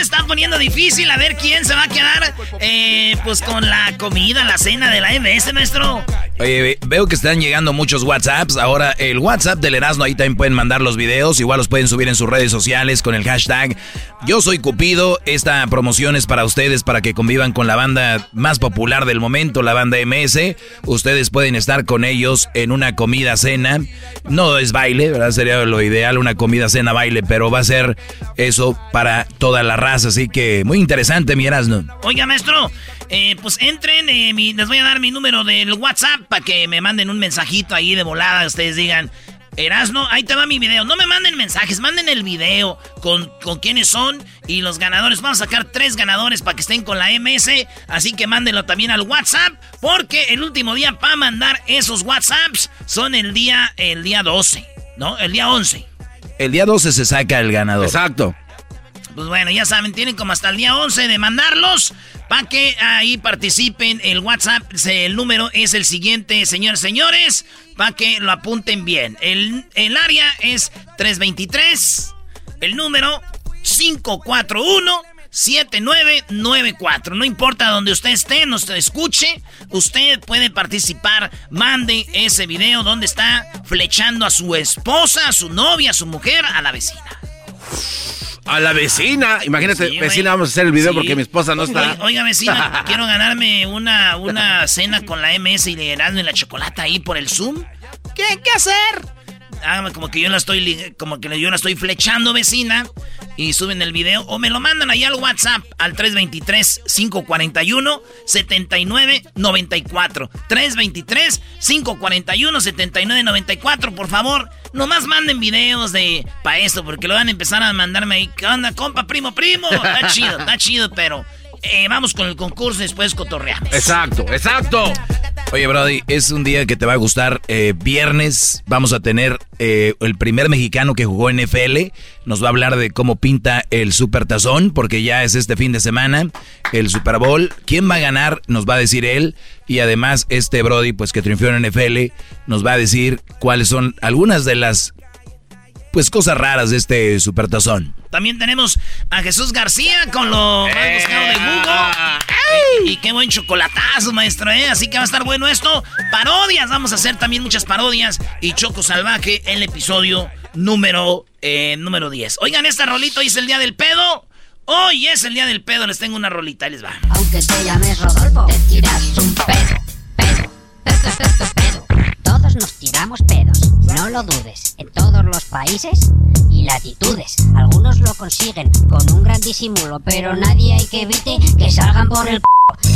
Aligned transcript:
Está 0.00 0.24
poniendo 0.26 0.58
difícil 0.58 1.10
a 1.10 1.16
ver 1.16 1.36
quién 1.36 1.64
se 1.64 1.74
va 1.74 1.84
a 1.84 1.88
quedar, 1.88 2.34
eh, 2.60 3.16
pues 3.24 3.40
con 3.42 3.68
la 3.68 3.96
comida, 3.98 4.44
la 4.44 4.58
cena 4.58 4.90
de 4.90 5.00
la 5.00 5.12
MS, 5.14 5.52
maestro. 5.52 6.04
Oye, 6.38 6.62
ve- 6.62 6.78
veo 6.86 7.06
que 7.06 7.14
están 7.14 7.40
llegando 7.40 7.72
muchos 7.72 8.02
WhatsApps. 8.02 8.56
Ahora, 8.58 8.92
el 8.92 9.18
WhatsApp 9.18 9.58
del 9.58 9.74
Erasmo, 9.74 10.04
ahí 10.04 10.14
también 10.14 10.36
pueden 10.36 10.52
mandar 10.52 10.82
los 10.82 10.96
videos. 10.96 11.40
Igual 11.40 11.58
los 11.58 11.68
pueden 11.68 11.88
subir 11.88 12.08
en 12.08 12.14
sus 12.14 12.28
redes 12.28 12.50
sociales 12.50 13.00
con 13.00 13.14
el 13.14 13.24
hashtag 13.24 13.74
Yo 14.26 14.42
Soy 14.42 14.58
Cupido. 14.58 15.18
Esta 15.24 15.66
promoción 15.68 16.14
es 16.14 16.26
para 16.26 16.44
ustedes, 16.44 16.82
para 16.82 17.00
que 17.00 17.14
convivan 17.14 17.52
con 17.52 17.66
la 17.66 17.74
banda 17.74 18.28
más 18.32 18.58
popular 18.58 19.06
del 19.06 19.18
momento, 19.18 19.62
la 19.62 19.72
banda 19.72 19.96
MS. 20.04 20.56
Ustedes 20.84 21.30
pueden 21.30 21.54
estar 21.56 21.86
con 21.86 22.04
ellos 22.04 22.48
en 22.54 22.70
una 22.70 22.94
comida 22.96 23.36
cena. 23.38 23.78
No 24.28 24.58
es 24.58 24.72
baile, 24.72 25.10
¿verdad? 25.10 25.30
Sería 25.30 25.64
lo 25.64 25.80
ideal, 25.80 26.18
una 26.18 26.34
comida 26.34 26.68
cena 26.68 26.92
baile, 26.92 27.22
pero 27.22 27.50
va 27.50 27.60
a 27.60 27.64
ser 27.64 27.96
eso 28.36 28.78
para 28.92 29.26
toda 29.38 29.62
la 29.62 29.76
raza. 29.76 29.85
Así 29.94 30.28
que 30.28 30.62
muy 30.64 30.78
interesante, 30.78 31.36
mi 31.36 31.46
Erasmo. 31.46 31.84
Oiga, 32.02 32.26
maestro, 32.26 32.70
eh, 33.08 33.36
pues 33.40 33.58
entren, 33.60 34.08
eh, 34.08 34.32
mi- 34.34 34.52
les 34.52 34.68
voy 34.68 34.78
a 34.78 34.84
dar 34.84 35.00
mi 35.00 35.10
número 35.10 35.44
del 35.44 35.72
WhatsApp 35.74 36.22
para 36.28 36.44
que 36.44 36.66
me 36.68 36.80
manden 36.80 37.10
un 37.10 37.18
mensajito 37.18 37.74
ahí 37.74 37.94
de 37.94 38.02
volada. 38.02 38.46
Ustedes 38.46 38.76
digan, 38.76 39.10
Erasno, 39.56 40.06
ahí 40.10 40.22
te 40.22 40.34
va 40.34 40.44
mi 40.46 40.58
video. 40.58 40.84
No 40.84 40.96
me 40.96 41.06
manden 41.06 41.34
mensajes, 41.36 41.80
manden 41.80 42.10
el 42.10 42.22
video 42.24 42.78
con, 43.00 43.30
con 43.42 43.58
quiénes 43.58 43.88
son 43.88 44.22
y 44.46 44.60
los 44.60 44.78
ganadores. 44.78 45.22
Vamos 45.22 45.40
a 45.40 45.44
sacar 45.44 45.64
tres 45.64 45.96
ganadores 45.96 46.42
para 46.42 46.56
que 46.56 46.60
estén 46.60 46.82
con 46.82 46.98
la 46.98 47.10
MS. 47.12 47.66
Así 47.88 48.12
que 48.12 48.26
mándenlo 48.26 48.66
también 48.66 48.90
al 48.90 49.00
WhatsApp. 49.02 49.54
Porque 49.80 50.24
el 50.24 50.42
último 50.42 50.74
día 50.74 50.98
para 50.98 51.16
mandar 51.16 51.62
esos 51.66 52.02
WhatsApps 52.02 52.70
son 52.84 53.14
el 53.14 53.32
día, 53.32 53.72
el 53.78 54.02
día 54.02 54.22
12, 54.22 54.66
¿no? 54.98 55.16
El 55.16 55.32
día 55.32 55.48
11. 55.48 55.86
El 56.38 56.52
día 56.52 56.66
12 56.66 56.92
se 56.92 57.06
saca 57.06 57.40
el 57.40 57.50
ganador. 57.50 57.86
Exacto. 57.86 58.34
Pues 59.16 59.28
bueno, 59.28 59.50
ya 59.50 59.64
saben, 59.64 59.94
tienen 59.94 60.14
como 60.14 60.32
hasta 60.32 60.50
el 60.50 60.58
día 60.58 60.76
11 60.76 61.08
de 61.08 61.18
mandarlos 61.18 61.94
para 62.28 62.46
que 62.46 62.76
ahí 62.78 63.16
participen. 63.16 63.98
El 64.04 64.18
WhatsApp, 64.18 64.62
el 64.84 65.16
número 65.16 65.48
es 65.54 65.72
el 65.72 65.86
siguiente, 65.86 66.44
señores, 66.44 66.80
señores, 66.80 67.46
para 67.78 67.92
que 67.92 68.20
lo 68.20 68.30
apunten 68.30 68.84
bien. 68.84 69.16
El, 69.22 69.64
el 69.74 69.96
área 69.96 70.30
es 70.40 70.70
323, 70.98 72.14
el 72.60 72.76
número 72.76 73.22
541. 73.62 75.02
7994. 75.28 77.14
No 77.14 77.24
importa 77.26 77.68
donde 77.68 77.92
usted 77.92 78.08
esté, 78.10 78.46
nos 78.46 78.70
escuche, 78.70 79.42
usted 79.68 80.18
puede 80.20 80.48
participar. 80.48 81.30
Mande 81.50 82.06
ese 82.14 82.46
video 82.46 82.82
donde 82.82 83.04
está 83.04 83.46
flechando 83.66 84.24
a 84.24 84.30
su 84.30 84.54
esposa, 84.54 85.28
a 85.28 85.32
su 85.32 85.50
novia, 85.50 85.90
a 85.90 85.94
su 85.94 86.06
mujer, 86.06 86.42
a 86.46 86.62
la 86.62 86.72
vecina. 86.72 87.20
A 88.46 88.60
la 88.60 88.72
vecina. 88.72 89.40
Imagínate, 89.44 89.88
Sí, 89.90 89.98
vecina, 89.98 90.30
vamos 90.30 90.48
a 90.48 90.52
hacer 90.52 90.66
el 90.66 90.72
video 90.72 90.90
Sí. 90.92 90.96
porque 90.98 91.16
mi 91.16 91.22
esposa 91.22 91.54
no 91.54 91.64
está. 91.64 91.96
Oiga, 92.00 92.22
vecina, 92.22 92.82
quiero 92.86 93.06
ganarme 93.06 93.66
una, 93.66 94.16
una 94.16 94.66
cena 94.68 95.04
con 95.04 95.20
la 95.20 95.36
MS 95.38 95.66
y 95.68 95.74
de 95.74 95.92
Erasmo 95.92 96.20
y 96.20 96.22
la 96.22 96.32
chocolate 96.32 96.80
ahí 96.82 97.00
por 97.00 97.16
el 97.16 97.28
Zoom. 97.28 97.64
¿Qué 98.14 98.22
hay 98.24 98.36
que 98.38 98.50
hacer? 98.50 98.74
Hágame 99.64 99.90
como 99.92 100.08
que 100.08 100.20
yo 100.20 100.28
la 100.28 100.36
estoy 100.36 100.94
como 100.98 101.18
que 101.18 101.40
yo 101.40 101.50
la 101.50 101.56
estoy 101.56 101.74
flechando, 101.74 102.32
vecina, 102.32 102.86
y 103.36 103.52
suben 103.52 103.82
el 103.82 103.92
video 103.92 104.22
o 104.22 104.38
me 104.38 104.50
lo 104.50 104.60
mandan 104.60 104.90
ahí 104.90 105.04
al 105.04 105.14
WhatsApp 105.14 105.64
al 105.78 105.94
323 105.94 106.82
541 106.94 108.02
7994. 108.24 110.30
323 110.48 111.42
541 111.66 112.60
7994, 112.60 113.94
por 113.94 114.08
favor. 114.08 114.50
Nomás 114.72 115.06
manden 115.06 115.40
videos 115.40 115.92
de 115.92 116.26
pa 116.42 116.58
esto 116.58 116.84
porque 116.84 117.08
lo 117.08 117.14
van 117.14 117.28
a 117.28 117.30
empezar 117.30 117.62
a 117.62 117.72
mandarme 117.72 118.16
ahí. 118.16 118.30
¿Qué 118.36 118.46
onda, 118.46 118.72
compa, 118.72 119.06
primo, 119.06 119.34
primo? 119.34 119.68
Está 119.70 120.08
chido, 120.08 120.38
está 120.38 120.58
chido, 120.58 120.90
pero 120.90 121.24
eh, 121.72 121.86
vamos 121.88 122.14
con 122.14 122.26
el 122.26 122.36
concurso 122.36 122.80
y 122.80 122.82
después 122.84 123.14
cotorreamos. 123.14 123.72
Exacto, 123.72 124.22
exacto. 124.28 124.92
Oye, 125.52 125.66
Brody, 125.68 126.02
es 126.08 126.32
un 126.32 126.42
día 126.42 126.66
que 126.66 126.76
te 126.76 126.86
va 126.86 126.94
a 126.94 126.96
gustar. 126.96 127.40
Eh, 127.46 127.72
viernes 127.76 128.64
vamos 128.66 128.92
a 128.92 129.00
tener 129.00 129.38
eh, 129.58 129.94
el 130.00 130.16
primer 130.16 130.48
mexicano 130.48 130.94
que 130.94 131.04
jugó 131.04 131.30
en 131.30 131.36
NFL. 131.36 131.92
Nos 132.24 132.42
va 132.42 132.48
a 132.48 132.50
hablar 132.50 132.76
de 132.76 132.90
cómo 132.90 133.16
pinta 133.16 133.64
el 133.70 133.92
Super 133.92 134.26
Tazón, 134.26 134.72
porque 134.72 135.02
ya 135.02 135.22
es 135.22 135.36
este 135.36 135.56
fin 135.56 135.70
de 135.70 135.80
semana, 135.80 136.28
el 136.72 136.90
Super 136.90 137.18
Bowl. 137.18 137.52
¿Quién 137.64 137.88
va 137.88 137.94
a 137.94 138.00
ganar? 138.00 138.42
Nos 138.48 138.66
va 138.66 138.74
a 138.74 138.78
decir 138.78 139.04
él. 139.04 139.36
Y 139.68 139.78
además, 139.78 140.26
este 140.30 140.62
Brody, 140.62 140.92
pues 140.92 141.12
que 141.12 141.22
triunfó 141.22 141.46
en 141.46 141.62
NFL, 141.62 142.12
nos 142.46 142.66
va 142.66 142.72
a 142.72 142.78
decir 142.78 143.20
cuáles 143.38 143.68
son 143.68 143.94
algunas 144.02 144.44
de 144.44 144.56
las 144.56 144.94
pues 145.96 146.10
cosas 146.10 146.36
raras 146.36 146.68
de 146.68 146.76
este 146.76 147.18
Super 147.20 147.48
Tazón. 147.48 147.94
También 148.10 148.38
tenemos 148.38 148.78
a 149.08 149.22
Jesús 149.22 149.54
García 149.54 150.10
con 150.12 150.28
lo 150.28 150.66
más 150.66 150.94
buscado 150.94 151.26
de 151.26 151.34
Google. 151.36 152.84
Y, 152.84 152.90
y 152.90 152.96
qué 152.98 153.12
buen 153.12 153.30
chocolatazo, 153.30 154.12
maestro, 154.12 154.50
¿eh? 154.50 154.68
Así 154.68 154.88
que 154.88 154.98
va 154.98 155.04
a 155.04 155.06
estar 155.06 155.24
bueno 155.24 155.48
esto. 155.48 155.82
Parodias, 156.10 156.68
vamos 156.68 156.92
a 156.92 156.96
hacer 156.96 157.16
también 157.16 157.42
muchas 157.42 157.64
parodias. 157.64 158.18
Y 158.42 158.52
Choco 158.52 158.82
Salvaje, 158.82 159.40
el 159.46 159.62
episodio 159.62 160.28
número, 160.52 161.24
eh, 161.40 161.76
número 161.78 162.10
10. 162.10 162.40
Oigan, 162.42 162.66
esta 162.66 162.84
rolita 162.84 163.20
hoy 163.20 163.28
es 163.28 163.36
el 163.36 163.46
día 163.46 163.58
del 163.58 163.74
pedo. 163.74 164.28
Hoy 164.66 165.06
es 165.06 165.24
el 165.24 165.32
día 165.32 165.46
del 165.46 165.62
pedo, 165.62 165.86
les 165.86 165.98
tengo 165.98 166.14
una 166.16 166.28
rolita, 166.28 166.66
ahí 166.66 166.72
les 166.72 166.84
va. 166.84 166.92
Aunque 167.08 167.40
te 167.40 167.64
llames 167.64 167.98
Rodolfo, 168.00 168.44
te 168.44 168.58
tiras 168.68 169.16
un 169.16 169.34
pedo, 169.34 169.80
pedo, 170.16 170.50
nos 172.56 172.72
tiramos 172.74 173.22
pedos, 173.22 173.72
no 173.82 174.08
lo 174.08 174.22
dudes, 174.22 174.74
en 174.78 174.90
todos 174.90 175.24
los 175.24 175.44
países 175.44 176.12
y 176.50 176.64
latitudes. 176.64 177.36
Algunos 177.54 177.98
lo 178.00 178.14
consiguen 178.14 178.70
con 178.88 179.12
un 179.12 179.22
gran 179.22 179.40
disimulo, 179.40 180.00
pero 180.00 180.34
nadie 180.34 180.74
hay 180.74 180.86
que 180.86 181.02
evite 181.02 181.38
que 181.58 181.70
salgan 181.70 182.08
por 182.08 182.26
el 182.28 182.40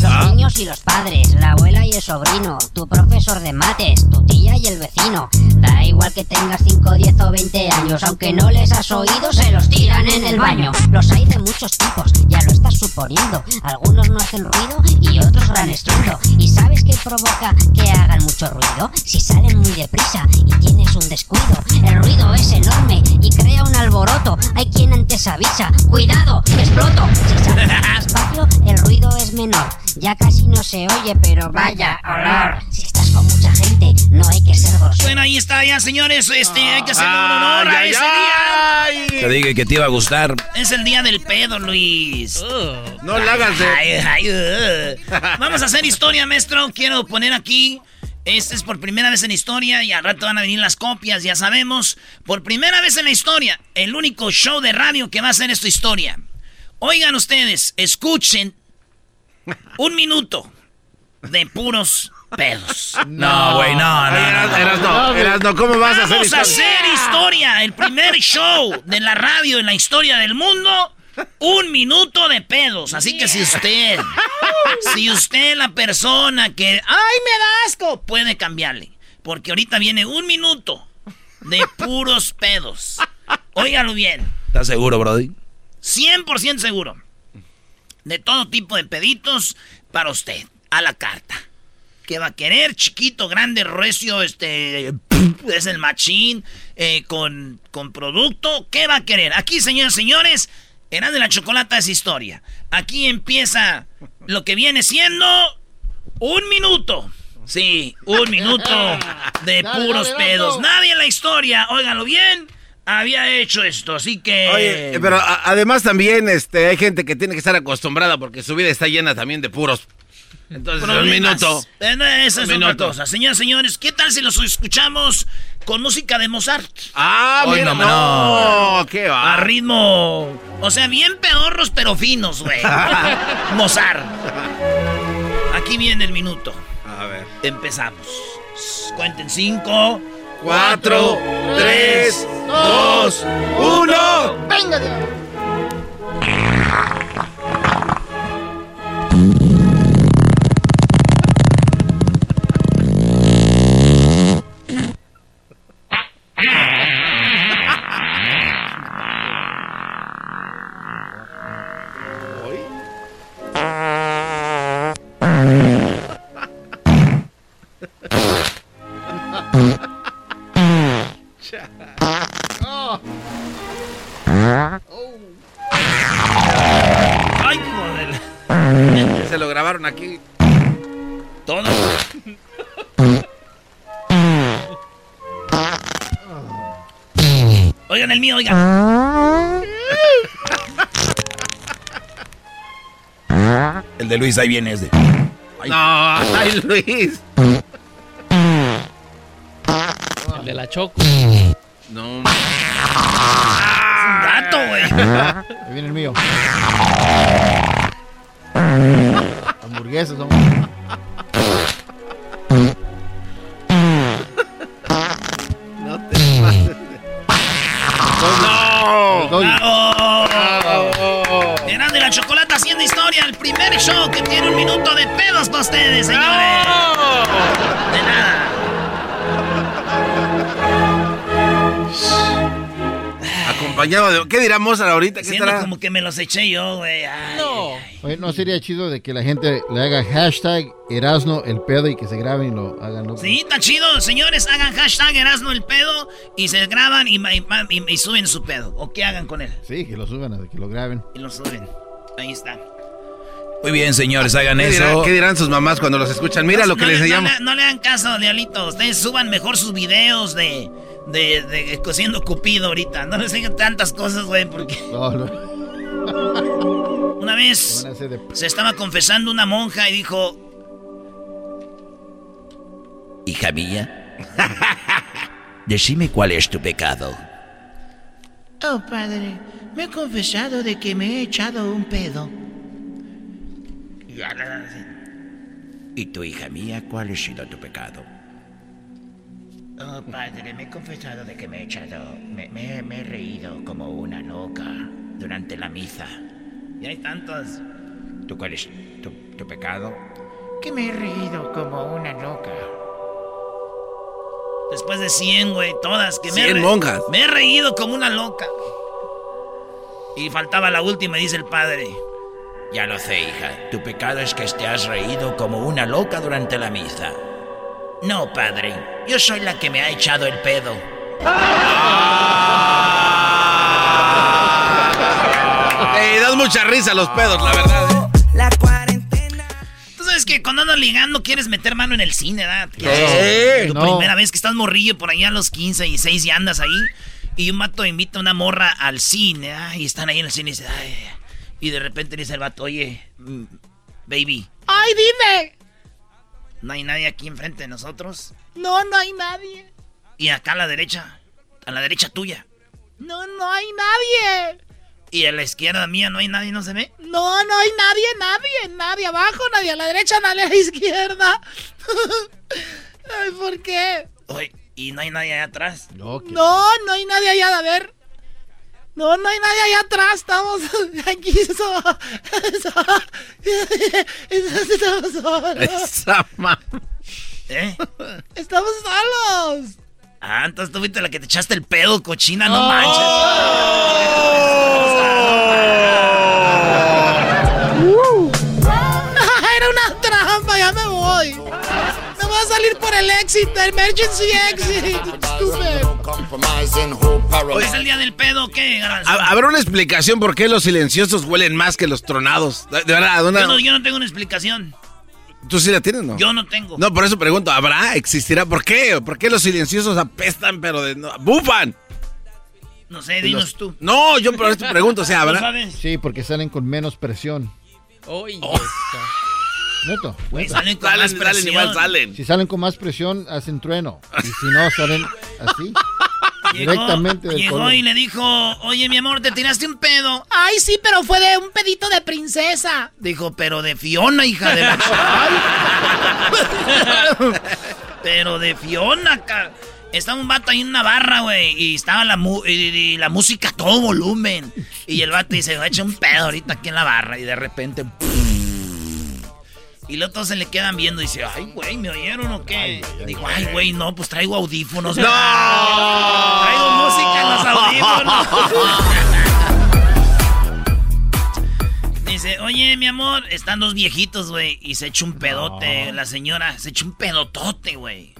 los 0.02 0.30
niños 0.30 0.58
y 0.58 0.64
los 0.64 0.80
padres, 0.80 1.34
la 1.34 1.52
abuela 1.52 1.84
y 1.86 1.92
el 1.92 2.02
sobrino, 2.02 2.58
tu 2.72 2.86
profesor 2.88 3.40
de 3.40 3.52
mates, 3.52 4.08
tu 4.10 4.24
tía 4.24 4.56
y 4.56 4.66
el 4.66 4.78
vecino. 4.78 5.28
Da 5.56 5.84
igual 5.84 6.12
que 6.12 6.24
tengas 6.24 6.60
5, 6.64 6.94
10 6.94 7.20
o 7.20 7.30
20 7.30 7.70
años, 7.70 8.02
aunque 8.04 8.32
no 8.32 8.50
les 8.50 8.72
has 8.72 8.90
oído, 8.90 9.32
se 9.32 9.50
los 9.52 9.68
tiran 9.68 10.08
en 10.08 10.26
el 10.26 10.38
baño. 10.38 10.72
Los 10.90 11.10
hay 11.12 11.24
de 11.26 11.38
muchos 11.38 11.76
tipos, 11.76 12.12
ya 12.28 12.40
lo 12.42 12.52
estás 12.52 12.78
suponiendo. 12.78 13.44
Algunos 13.62 14.08
no 14.08 14.16
hacen 14.16 14.44
ruido 14.44 14.82
y 15.00 15.18
otros 15.18 15.48
gran 15.48 15.68
estruendo. 15.68 16.18
¿Y 16.38 16.48
sabes 16.48 16.82
qué 16.82 16.96
provoca 17.04 17.54
que 17.74 17.90
hagan 17.90 18.22
mucho 18.24 18.48
ruido? 18.48 18.90
Si 19.04 19.20
salen 19.20 19.58
muy 19.58 19.72
deprisa 19.72 20.26
y 20.34 20.52
tienes 20.58 20.94
un 20.96 21.08
descuido. 21.08 21.62
El 21.84 21.96
ruido 22.02 22.34
es 22.34 22.52
enorme 22.52 23.02
y 23.20 23.30
crea 23.30 23.64
un 23.64 23.76
alboroto. 23.76 24.38
Hay 24.54 24.66
quien 24.70 24.92
antes 24.92 25.26
avisa, 25.26 25.70
cuidado, 25.88 26.42
exploto. 26.58 27.06
Si 27.14 27.44
sales 27.44 27.68
más 27.68 28.04
despacio, 28.04 28.48
el 28.66 28.78
ruido 28.78 29.16
es 29.16 29.32
menor. 29.34 29.59
Ya 29.96 30.14
casi 30.14 30.46
no 30.46 30.62
se 30.62 30.86
oye, 30.86 31.16
pero 31.22 31.50
vaya 31.50 31.98
olor. 32.04 32.62
Si 32.72 32.82
estás 32.82 33.10
con 33.10 33.24
mucha 33.26 33.52
gente, 33.54 33.92
no 34.10 34.26
hay 34.28 34.42
que 34.44 34.54
ser 34.54 34.78
grosero. 34.78 35.04
Bueno, 35.04 35.20
ahí 35.22 35.36
está 35.36 35.64
ya, 35.64 35.80
señores. 35.80 36.30
Este, 36.30 36.60
hay 36.60 36.82
que 36.84 36.92
hacer 36.92 37.06
un 37.06 37.12
honor 37.14 37.68
a 37.68 37.84
ese 37.84 37.98
ay, 38.00 39.06
día. 39.10 39.20
Te 39.20 39.28
dije 39.28 39.54
que 39.54 39.66
te 39.66 39.74
iba 39.74 39.84
a 39.84 39.88
gustar. 39.88 40.34
Es 40.54 40.70
el 40.70 40.84
día 40.84 41.02
del 41.02 41.20
pedo, 41.20 41.58
Luis. 41.58 42.42
No 43.02 43.18
le 43.18 43.30
hagas 43.30 43.58
de- 43.58 44.98
uh. 45.08 45.38
Vamos 45.38 45.62
a 45.62 45.64
hacer 45.66 45.84
historia, 45.84 46.26
maestro. 46.26 46.70
Quiero 46.72 47.04
poner 47.06 47.32
aquí. 47.32 47.80
Este 48.26 48.54
es 48.54 48.62
por 48.62 48.78
primera 48.80 49.10
vez 49.10 49.22
en 49.22 49.30
historia 49.30 49.82
y 49.82 49.92
al 49.92 50.04
rato 50.04 50.26
van 50.26 50.36
a 50.36 50.42
venir 50.42 50.58
las 50.58 50.76
copias, 50.76 51.22
ya 51.22 51.34
sabemos. 51.34 51.96
Por 52.24 52.42
primera 52.42 52.80
vez 52.82 52.96
en 52.98 53.06
la 53.06 53.10
historia, 53.10 53.58
el 53.74 53.94
único 53.94 54.30
show 54.30 54.60
de 54.60 54.72
radio 54.72 55.10
que 55.10 55.22
va 55.22 55.28
a 55.28 55.30
hacer 55.30 55.50
esta 55.50 55.68
historia. 55.68 56.18
Oigan 56.78 57.14
ustedes, 57.14 57.72
escuchen 57.76 58.54
un 59.78 59.94
minuto 59.94 60.50
de 61.22 61.46
puros 61.46 62.12
pedos. 62.36 62.96
No, 63.06 63.56
güey, 63.56 63.74
no, 63.74 64.10
no, 64.10 64.16
Eras, 64.16 64.50
no. 64.50 64.56
Eras, 64.56 64.80
no, 64.80 65.14
Eras, 65.16 65.40
no, 65.42 65.54
¿cómo 65.56 65.78
vas 65.78 65.98
a 65.98 66.04
hacer 66.04 66.16
Vamos 66.18 66.32
a 66.32 66.42
historia? 66.42 66.78
hacer 66.78 66.94
historia, 66.94 67.64
el 67.64 67.72
primer 67.72 68.14
show 68.16 68.82
de 68.84 69.00
la 69.00 69.14
radio 69.14 69.58
en 69.58 69.66
la 69.66 69.74
historia 69.74 70.18
del 70.18 70.34
mundo. 70.34 70.94
Un 71.40 71.70
minuto 71.72 72.28
de 72.28 72.40
pedos. 72.40 72.94
Así 72.94 73.18
que 73.18 73.28
si 73.28 73.42
usted, 73.42 73.98
si 74.94 75.10
usted 75.10 75.56
la 75.56 75.70
persona 75.70 76.54
que, 76.54 76.66
ay, 76.68 76.78
me 77.24 77.38
da 77.38 77.46
asco, 77.66 78.00
puede 78.02 78.36
cambiarle. 78.36 78.92
Porque 79.22 79.50
ahorita 79.50 79.78
viene 79.78 80.06
un 80.06 80.26
minuto 80.26 80.86
de 81.40 81.60
puros 81.76 82.32
pedos. 82.32 82.98
Óigalo 83.52 83.92
bien, 83.92 84.26
¿Estás 84.46 84.68
seguro, 84.68 84.98
Brody? 84.98 85.32
100% 85.82 86.58
seguro. 86.58 86.96
De 88.04 88.18
todo 88.18 88.48
tipo 88.48 88.76
de 88.76 88.84
peditos 88.84 89.56
para 89.92 90.10
usted, 90.10 90.46
a 90.70 90.82
la 90.82 90.94
carta. 90.94 91.34
¿Qué 92.06 92.18
va 92.18 92.26
a 92.26 92.32
querer? 92.32 92.74
Chiquito, 92.74 93.28
grande, 93.28 93.64
recio, 93.64 94.22
este... 94.22 94.92
Es 95.54 95.66
el 95.66 95.78
machín, 95.78 96.44
eh, 96.76 97.04
con, 97.06 97.60
con 97.70 97.92
producto. 97.92 98.66
¿Qué 98.70 98.86
va 98.86 98.96
a 98.96 99.04
querer? 99.04 99.32
Aquí, 99.34 99.60
señores, 99.60 99.94
señores, 99.94 100.48
Eran 100.90 101.12
de 101.12 101.18
la 101.18 101.28
Chocolata 101.28 101.78
es 101.78 101.88
historia. 101.88 102.42
Aquí 102.70 103.06
empieza 103.06 103.86
lo 104.26 104.44
que 104.44 104.54
viene 104.54 104.82
siendo 104.82 105.26
un 106.18 106.48
minuto. 106.48 107.12
Sí, 107.44 107.94
un 108.06 108.30
minuto 108.30 108.68
de 109.44 109.62
puros 109.62 110.10
dale, 110.10 110.24
pedos. 110.24 110.60
Nadie 110.60 110.92
en 110.92 110.98
la 110.98 111.06
historia, 111.06 111.66
óiganlo 111.70 112.04
bien, 112.04 112.48
había 112.86 113.30
hecho 113.30 113.62
esto, 113.62 113.94
así 113.94 114.18
que... 114.18 114.48
Oye, 114.48 114.98
pero 115.00 115.16
a- 115.16 115.42
además 115.44 115.82
también 115.82 116.28
este, 116.28 116.66
hay 116.68 116.76
gente 116.76 117.04
que 117.04 117.14
tiene 117.16 117.34
que 117.34 117.38
estar 117.38 117.54
acostumbrada 117.56 118.18
porque 118.18 118.42
su 118.42 118.54
vida 118.54 118.68
está 118.68 118.86
llena 118.88 119.14
también 119.14 119.40
de 119.40 119.50
puros. 119.50 119.86
Entonces, 120.48 120.82
un 120.82 120.88
Problemas. 120.94 121.20
minuto. 121.40 121.64
Eh, 121.78 121.94
no, 121.96 122.04
esa 122.04 122.42
es 122.42 122.48
Un 122.48 122.54
otra 122.56 122.58
minuto. 122.68 122.86
cosa. 122.88 123.06
Señoras, 123.06 123.38
señores, 123.38 123.78
¿qué 123.78 123.92
tal 123.92 124.10
si 124.10 124.20
los 124.20 124.36
escuchamos 124.42 125.28
con 125.64 125.80
música 125.80 126.18
de 126.18 126.26
Mozart? 126.26 126.66
Ah, 126.94 127.44
Ay, 127.46 127.60
mira, 127.60 127.74
no, 127.74 128.78
no, 128.80 128.86
qué 128.86 129.06
va. 129.08 129.34
A 129.34 129.36
ritmo. 129.36 130.40
O 130.60 130.70
sea, 130.72 130.88
bien 130.88 131.18
pedorros, 131.20 131.70
pero 131.70 131.94
finos, 131.94 132.42
güey. 132.42 132.58
Mozart. 133.54 134.04
Aquí 135.54 135.76
viene 135.78 136.04
el 136.04 136.12
minuto. 136.12 136.52
A 136.98 137.04
ver. 137.06 137.24
Empezamos. 137.44 138.06
Cuenten 138.96 139.30
cinco. 139.30 140.00
Cuatro, 140.42 141.18
tres, 141.54 142.26
dos, 142.46 143.26
uno. 143.58 144.48
¡Venga! 144.48 144.80
¡Ay, 177.44 177.60
joder! 178.48 179.28
Se 179.28 179.38
lo 179.38 179.48
grabaron 179.48 179.86
aquí. 179.86 180.18
Todo. 181.46 181.62
Oigan 187.88 188.10
el 188.10 188.20
mío, 188.20 188.36
oigan. 188.36 189.62
El 193.98 194.08
de 194.08 194.18
Luis 194.18 194.38
ahí 194.38 194.48
viene 194.48 194.72
es 194.72 194.80
de. 194.80 194.88
No, 195.66 196.16
ay, 196.16 196.60
Luis. 196.64 197.20
El 200.38 200.44
de 200.44 200.54
la 200.54 200.68
Choco. 200.68 201.00
No. 201.90 202.22
Gato, 204.40 204.58
güey. 204.68 204.82
Ahí 204.82 205.72
viene 205.72 205.88
el 205.88 205.92
mío. 205.94 206.12
Hamburguesas, 209.62 210.16
son. 210.16 210.28
No 215.84 216.00
te 216.08 216.40
pases. 216.40 216.76
No. 219.30 219.38
¡Bravo! 219.38 220.26
Eran 221.68 221.92
de 221.92 222.00
la 222.00 222.10
chocolate 222.10 222.54
haciendo 222.54 222.82
historia, 222.82 223.24
el 223.24 223.34
primer 223.34 223.78
show 223.78 224.10
que 224.10 224.22
tiene 224.22 224.50
un 224.50 224.56
minuto 224.56 224.94
de 224.94 225.06
pedos 225.06 225.48
para 225.48 225.60
ustedes, 225.62 226.06
señores. 226.06 226.28
De 227.92 228.02
nada. 228.02 228.39
Acompañado 233.80 234.12
de. 234.24 234.28
¿Qué 234.28 234.38
dirá 234.40 234.58
Mozart 234.58 234.90
ahorita? 234.90 235.22
¿Qué 235.22 235.30
estará? 235.30 235.60
como 235.60 235.78
que 235.78 235.90
me 235.90 236.00
los 236.00 236.18
eché 236.18 236.48
yo, 236.48 236.76
güey. 236.78 237.02
No. 237.38 237.74
ay. 237.76 237.98
Oye, 238.02 238.16
¿no 238.16 238.32
sería 238.32 238.60
chido 238.60 238.90
de 238.90 239.00
que 239.02 239.12
la 239.14 239.22
gente 239.22 239.62
le 239.72 239.80
haga 239.80 240.04
hashtag 240.04 240.66
Erasno 240.90 241.42
el 241.44 241.60
pedo 241.62 241.86
y 241.88 241.96
que 241.96 242.06
se 242.06 242.16
graben 242.16 242.52
y 242.52 242.54
lo 242.54 242.82
hagan? 242.82 243.06
¿no? 243.06 243.16
Sí, 243.16 243.40
está 243.40 243.58
chido. 243.58 244.00
Señores, 244.00 244.46
hagan 244.48 244.74
hashtag 244.74 245.16
Erasmo 245.16 245.50
el 245.50 245.62
pedo 245.62 246.08
y 246.36 246.48
se 246.48 246.66
graban 246.66 247.08
y, 247.08 247.16
y- 247.16 247.44
y- 247.70 247.84
y 247.92 247.96
suben 247.96 248.26
su 248.26 248.42
pedo. 248.42 248.74
O 248.76 248.92
que 248.92 249.04
hagan 249.04 249.26
con 249.26 249.40
él. 249.42 249.52
Sí, 249.62 249.84
que 249.86 249.96
lo 249.96 250.06
suban, 250.06 250.48
que 250.48 250.58
lo 250.58 250.68
graben. 250.68 251.02
Y 251.14 251.18
lo 251.18 251.30
suben. 251.30 251.66
Ahí 252.18 252.32
está. 252.32 252.58
Muy 253.62 253.72
bien, 253.72 253.92
señores, 253.92 254.34
hagan 254.34 254.56
¿Qué 254.58 254.70
dirán, 254.70 254.88
eso. 254.90 255.02
qué 255.02 255.12
dirán 255.12 255.36
sus 255.36 255.48
mamás 255.50 255.80
cuando 255.80 255.98
los 255.98 256.10
escuchan? 256.10 256.46
Mira 256.46 256.64
lo 256.66 256.76
que 256.76 256.82
no, 256.82 256.88
les 256.88 257.00
le- 257.00 257.08
no, 257.08 257.20
no 257.40 257.54
le 257.54 257.62
hagan 257.62 257.78
caso, 257.78 258.16
Diablito. 258.18 258.68
Ustedes 258.68 258.96
suban 258.96 259.28
mejor 259.28 259.56
sus 259.58 259.72
videos 259.74 260.34
de, 260.34 260.70
de, 261.08 261.42
de 261.42 261.80
cosiendo 261.82 262.22
cupido 262.22 262.68
ahorita. 262.68 263.04
No 263.06 263.18
les 263.18 263.32
digan 263.32 263.56
tantas 263.56 263.92
cosas, 263.92 264.24
güey, 264.24 264.46
porque 264.48 264.78
No, 264.90 265.10
no, 265.12 265.26
una 267.20 267.34
vez 267.34 267.84
de... 267.98 268.18
se 268.32 268.46
estaba 268.46 268.72
confesando 268.72 269.30
una 269.30 269.44
monja 269.44 269.90
y 269.90 269.92
dijo, 269.92 270.38
Hija 273.26 273.52
mía, 273.52 274.16
decime 275.66 276.08
cuál 276.08 276.32
es 276.32 276.48
tu 276.48 276.58
pecado. 276.60 277.14
Oh, 278.64 278.82
padre, 278.88 279.38
me 279.76 279.84
he 279.84 279.88
confesado 279.90 280.62
de 280.62 280.78
que 280.80 280.94
me 280.94 281.18
he 281.18 281.22
echado 281.22 281.70
un 281.72 281.84
pedo. 281.84 282.28
Y 285.96 286.06
tu 286.06 286.22
hija 286.24 286.48
mía, 286.48 286.82
¿cuál 286.88 287.10
ha 287.10 287.16
sido 287.16 287.46
tu 287.46 287.58
pecado? 287.58 288.02
Oh, 289.82 290.02
padre, 290.02 290.52
me 290.54 290.64
he 290.64 290.70
confesado 290.70 291.24
de 291.24 291.34
que 291.36 291.48
me 291.48 291.60
he 291.60 291.62
echado. 291.64 292.14
Me, 292.28 292.48
me- 292.48 292.82
me 292.82 293.00
he 293.00 293.04
reído 293.04 293.64
como 293.64 293.88
una 293.90 294.20
loca 294.20 294.64
durante 295.18 295.56
la 295.56 295.68
misa. 295.68 296.06
Y 296.80 296.86
hay 296.86 296.96
tantos. 296.98 297.46
¿Tú 298.28 298.36
cuál 298.36 298.52
es 298.54 298.68
tu, 299.02 299.10
tu 299.36 299.46
pecado? 299.46 299.94
Que 300.62 300.70
me 300.70 300.88
he 300.88 300.92
reído 300.92 301.52
como 301.52 301.94
una 301.94 302.12
loca. 302.12 302.52
Después 304.70 305.00
de 305.00 305.08
100, 305.08 305.54
güey, 305.54 305.74
todas. 305.82 306.20
Que 306.20 306.30
me 306.32 306.40
he 306.42 306.44
100 306.44 306.56
re- 306.56 306.62
monjas. 306.62 307.00
Me 307.10 307.22
he 307.22 307.26
reído 307.26 307.74
como 307.74 307.94
una 307.94 308.10
loca. 308.10 308.46
Y 310.16 310.28
faltaba 310.30 310.70
la 310.70 310.82
última, 310.82 311.16
dice 311.16 311.36
el 311.36 311.44
padre. 311.46 311.86
Ya 312.72 312.86
lo 312.86 312.98
sé, 312.98 313.20
hija. 313.20 313.70
Tu 313.70 313.82
pecado 313.82 314.20
es 314.20 314.32
que 314.34 314.44
te 314.46 314.66
has 314.66 314.86
reído 314.86 315.36
como 315.36 315.58
una 315.58 315.86
loca 315.86 316.20
durante 316.20 316.56
la 316.58 316.70
misa. 316.70 317.12
No, 318.02 318.32
padre. 318.32 318.74
Yo 319.08 319.18
soy 319.18 319.40
la 319.40 319.58
que 319.58 319.70
me 319.70 319.80
ha 319.82 319.90
echado 319.90 320.26
el 320.26 320.38
pedo. 320.40 320.74
Eh, 326.02 326.18
das 326.20 326.34
mucha 326.34 326.64
risa 326.64 326.92
a 326.92 326.94
los 326.94 327.08
pedos, 327.10 327.42
la 327.42 327.52
verdad. 327.52 327.90
¿eh? 328.14 328.18
La 328.34 328.48
cuarentena. 328.58 329.44
Tú 329.98 330.04
sabes 330.04 330.24
que 330.24 330.42
cuando 330.42 330.62
andas 330.62 330.78
ligando 330.78 331.22
quieres 331.22 331.48
meter 331.48 331.74
mano 331.74 331.94
en 331.94 332.00
el 332.00 332.12
cine, 332.14 332.46
¿verdad? 332.46 332.68
Sí. 332.76 333.68
Tu 333.68 333.74
No. 333.74 333.82
primera 333.82 334.14
vez 334.14 334.30
que 334.30 334.36
estás 334.36 334.54
morrillo 334.54 334.96
por 334.96 335.10
allá 335.10 335.28
a 335.28 335.30
los 335.30 335.50
15 335.50 335.86
y 335.88 335.98
6 335.98 336.24
y 336.24 336.30
andas 336.30 336.60
ahí. 336.60 336.68
Y 337.36 337.50
un 337.50 337.58
vato 337.58 337.84
invita 337.84 338.18
a 338.18 338.22
una 338.22 338.32
morra 338.34 338.70
al 338.70 338.98
cine, 339.00 339.52
¿ah? 339.52 339.76
Y 339.76 339.84
están 339.84 340.08
ahí 340.08 340.20
en 340.20 340.26
el 340.26 340.32
cine 340.32 340.50
y 340.50 340.52
dice, 340.52 340.66
ay. 340.68 340.96
Y 341.60 341.70
de 341.70 341.78
repente 341.78 342.16
dice 342.16 342.34
el 342.34 342.40
vato, 342.40 342.64
oye, 342.64 343.02
mm, 343.18 343.44
baby, 344.06 344.48
¡Ay, 344.66 344.94
dime! 344.94 345.58
¿no 346.62 346.72
hay 346.72 346.84
nadie 346.84 347.06
aquí 347.06 347.28
enfrente 347.28 347.64
de 347.64 347.68
nosotros? 347.68 348.32
No, 348.54 348.84
no 348.84 348.96
hay 348.96 349.12
nadie. 349.12 349.72
Y 350.16 350.28
acá 350.28 350.52
a 350.52 350.56
la 350.56 350.66
derecha, 350.66 351.20
a 351.66 351.70
la 351.70 351.80
derecha 351.80 352.08
tuya. 352.08 352.46
No, 352.98 353.26
no 353.26 353.50
hay 353.50 353.66
nadie. 353.72 354.60
Y 355.10 355.26
a 355.26 355.32
la 355.32 355.42
izquierda 355.42 355.86
mía 355.86 356.08
no 356.10 356.18
hay 356.18 356.28
nadie, 356.28 356.52
¿no 356.52 356.62
se 356.62 356.72
ve? 356.72 356.92
No, 356.98 357.44
no 357.44 357.58
hay 357.58 357.70
nadie, 357.76 358.06
nadie. 358.18 358.76
Nadie 358.76 359.06
abajo, 359.06 359.42
nadie 359.52 359.72
a 359.72 359.76
la 359.76 359.86
derecha, 359.86 360.20
nadie 360.20 360.42
a 360.42 360.48
la 360.48 360.54
izquierda. 360.54 361.40
Ay, 363.20 363.30
¿por 363.32 363.60
qué? 363.60 364.08
Oye, 364.26 364.52
y 364.76 364.92
no 364.92 365.00
hay 365.00 365.10
nadie 365.10 365.32
allá 365.32 365.44
atrás. 365.44 365.88
No, 365.94 366.20
no 366.20 366.92
hay 366.92 367.04
nadie 367.06 367.30
allá, 367.30 367.58
a 367.58 367.62
ver. 367.62 367.94
No, 368.94 369.16
no 369.16 369.28
hay 369.28 369.38
nadie 369.38 369.62
allá 369.62 369.80
atrás, 369.80 370.14
estamos 370.16 370.60
aquí 371.06 371.32
so- 371.56 371.82
so- 372.62 372.96
estamos 374.28 375.12
solos. 375.12 376.06
¿Eh? 377.48 377.76
Estamos 378.34 378.70
solos. 378.82 379.70
Ah, 380.20 380.42
entonces 380.44 380.72
tú 380.72 380.80
fuiste 380.80 381.00
la 381.00 381.08
que 381.08 381.18
te 381.18 381.24
echaste 381.24 381.54
el 381.54 381.62
pedo, 381.62 382.02
cochina, 382.02 382.48
no 382.48 382.68
Era 389.56 389.68
una 389.68 390.00
trampa, 390.00 390.58
ya 390.58 390.72
me 390.72 390.86
voy. 390.86 391.32
Me 391.34 392.26
voy 392.26 392.36
a 392.44 392.46
salir 392.48 392.76
por 392.78 392.94
el 392.94 393.10
exit, 393.10 393.48
emergency 393.56 394.30
exit. 394.50 394.96
Estúpido. 395.22 395.89
¿Hoy 397.52 397.64
es 397.64 397.74
el 397.74 397.84
día 397.84 397.96
del 397.96 398.12
pedo 398.14 398.48
qué, 398.48 398.82
¿Habrá 398.82 399.48
una 399.48 399.58
explicación 399.58 400.18
por 400.20 400.34
qué 400.34 400.48
los 400.48 400.62
silenciosos 400.62 401.24
huelen 401.24 401.54
más 401.54 401.76
que 401.76 401.86
los 401.86 402.02
tronados? 402.02 402.66
De, 402.70 402.82
verdad, 402.84 403.26
una- 403.26 403.40
Yo, 403.40 403.46
no, 403.46 403.58
yo 403.58 403.72
no 403.72 403.82
tengo 403.82 403.96
una 403.96 404.04
explicación. 404.06 404.74
¿tú 405.48 405.58
sí 405.58 405.70
la 405.70 405.80
tienes 405.80 406.02
no? 406.02 406.16
Yo 406.18 406.32
no 406.32 406.46
tengo. 406.46 406.76
No, 406.78 406.92
por 406.92 407.04
eso 407.04 407.18
pregunto, 407.18 407.50
¿habrá? 407.50 407.96
¿Existirá? 407.96 408.46
¿Por 408.46 408.62
qué? 408.64 409.00
¿Por 409.04 409.18
qué 409.18 409.28
los 409.30 409.42
silenciosos 409.42 409.96
apestan, 409.98 410.60
pero 410.60 410.82
de 410.82 410.94
no, 410.94 411.10
bufan? 411.20 411.74
No 412.88 413.02
sé, 413.02 413.20
dinos 413.22 413.54
tú. 413.54 413.74
No, 413.80 414.18
yo 414.18 414.32
por 414.32 414.50
esto 414.50 414.68
pregunto, 414.68 415.02
o 415.02 415.04
sea, 415.04 415.22
¿Tú 415.22 415.28
¿habrá? 415.28 415.40
sabes? 415.40 415.74
Sí, 415.74 415.96
porque 415.98 416.24
salen 416.24 416.48
con 416.48 416.66
menos 416.66 416.96
presión. 416.96 417.50
Oye, 418.06 418.40
Neto. 419.86 420.16
Güey, 420.30 420.44
neto. 420.46 420.54
salen 420.56 420.76
con 420.78 420.96
más 420.96 421.14
presión. 421.14 422.14
Si 422.16 422.24
salen 422.24 422.46
con 422.46 422.60
más 422.60 422.76
presión, 422.76 423.26
hacen 423.30 423.60
trueno. 423.60 424.00
Y 424.22 424.26
si 424.26 424.46
no, 424.52 424.70
salen 424.70 425.04
así. 425.40 425.72
Llegó, 426.52 426.72
directamente 426.72 427.28
del 427.28 427.36
llegó 427.36 427.58
colon. 427.58 427.74
y 427.74 427.82
le 427.82 427.94
dijo, 427.94 428.22
oye, 428.62 428.88
mi 428.88 428.96
amor, 428.96 429.20
te 429.20 429.30
tiraste 429.30 429.66
un 429.68 429.76
pedo. 429.76 430.26
Ay, 430.30 430.58
sí, 430.58 430.80
pero 430.82 431.04
fue 431.04 431.20
de 431.20 431.38
un 431.38 431.50
pedito 431.52 431.88
de 431.90 432.00
princesa. 432.00 432.90
Dijo, 432.98 433.36
pero 433.36 433.62
de 433.62 433.76
Fiona, 433.76 434.26
hija 434.26 434.52
de 434.56 434.62
la... 434.62 434.76
pero 438.02 438.40
de 438.40 438.56
Fiona. 438.56 439.22
Estaba 439.92 440.20
un 440.20 440.26
vato 440.26 440.50
ahí 440.50 440.62
en 440.62 440.68
una 440.68 440.82
barra, 440.82 441.20
güey, 441.20 441.54
y 441.56 441.74
estaba 441.76 442.04
la, 442.04 442.16
mu- 442.16 442.44
y, 442.44 442.50
y 442.52 442.96
la 442.96 443.10
música 443.10 443.50
a 443.50 443.52
todo 443.52 443.80
volumen. 443.80 444.52
Y 444.88 445.02
el 445.02 445.10
vato 445.10 445.28
dice, 445.34 445.54
voy 445.56 445.64
a 445.64 445.68
echar 445.68 445.86
un 445.86 445.94
pedo 445.94 446.24
ahorita 446.24 446.54
aquí 446.54 446.70
en 446.70 446.74
la 446.74 446.84
barra. 446.84 447.16
Y 447.18 447.22
de 447.22 447.36
repente... 447.36 447.84
Y 449.90 449.96
luego 449.96 450.12
todos 450.12 450.28
se 450.28 450.36
le 450.36 450.46
quedan 450.46 450.76
viendo 450.76 451.02
y 451.02 451.06
dice, 451.06 451.24
ay, 451.24 451.46
güey, 451.52 451.76
¿me 451.76 451.90
oyeron 451.90 452.30
o 452.30 452.46
qué? 452.46 452.80
Dijo, 453.06 453.26
ay, 453.26 453.46
güey, 453.46 453.72
no, 453.72 453.92
pues 453.92 454.08
traigo 454.08 454.36
audífonos. 454.36 454.96
¡No! 454.96 455.02
Traigo 455.02 456.70
música 456.70 457.20
en 457.20 457.28
los 457.28 457.44
audífonos. 457.44 458.28
Dice, 462.04 462.38
oye, 462.38 462.76
mi 462.76 462.86
amor, 462.86 463.24
están 463.30 463.58
dos 463.58 463.74
viejitos, 463.74 464.30
güey, 464.30 464.60
y 464.62 464.76
se 464.76 464.86
echa 464.86 465.04
un 465.04 465.14
pedote. 465.14 465.90
La 465.92 466.04
señora 466.04 466.56
se 466.56 466.68
echa 466.68 466.84
un 466.84 466.92
pedotote, 466.92 467.74
güey. 467.74 468.14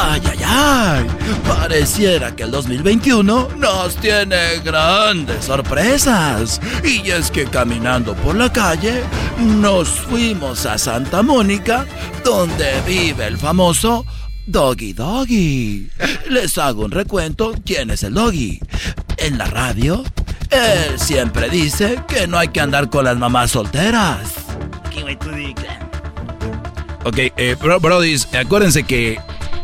Ay, 0.03 0.21
ay, 0.31 0.39
ay. 0.43 1.07
Pareciera 1.47 2.35
que 2.35 2.43
el 2.43 2.51
2021 2.51 3.49
nos 3.57 3.95
tiene 3.97 4.59
grandes 4.63 5.45
sorpresas. 5.45 6.59
Y 6.83 7.07
es 7.11 7.29
que 7.29 7.45
caminando 7.45 8.15
por 8.15 8.35
la 8.35 8.51
calle, 8.51 9.03
nos 9.37 9.89
fuimos 9.89 10.65
a 10.65 10.79
Santa 10.79 11.21
Mónica, 11.21 11.85
donde 12.23 12.81
vive 12.87 13.27
el 13.27 13.37
famoso 13.37 14.03
Doggy 14.47 14.93
Doggy. 14.93 15.89
Les 16.29 16.57
hago 16.57 16.85
un 16.85 16.91
recuento 16.91 17.53
quién 17.63 17.91
es 17.91 18.01
el 18.01 18.15
Doggy. 18.15 18.59
En 19.17 19.37
la 19.37 19.45
radio, 19.45 20.03
él 20.49 20.99
siempre 20.99 21.47
dice 21.49 22.01
que 22.07 22.27
no 22.27 22.39
hay 22.39 22.47
que 22.47 22.59
andar 22.59 22.89
con 22.89 23.05
las 23.05 23.17
mamás 23.17 23.51
solteras. 23.51 24.33
Ok, 27.03 27.17
eh, 27.17 27.55
bro, 27.61 27.79
brodis, 27.79 28.27
acuérdense 28.33 28.83
que 28.83 29.19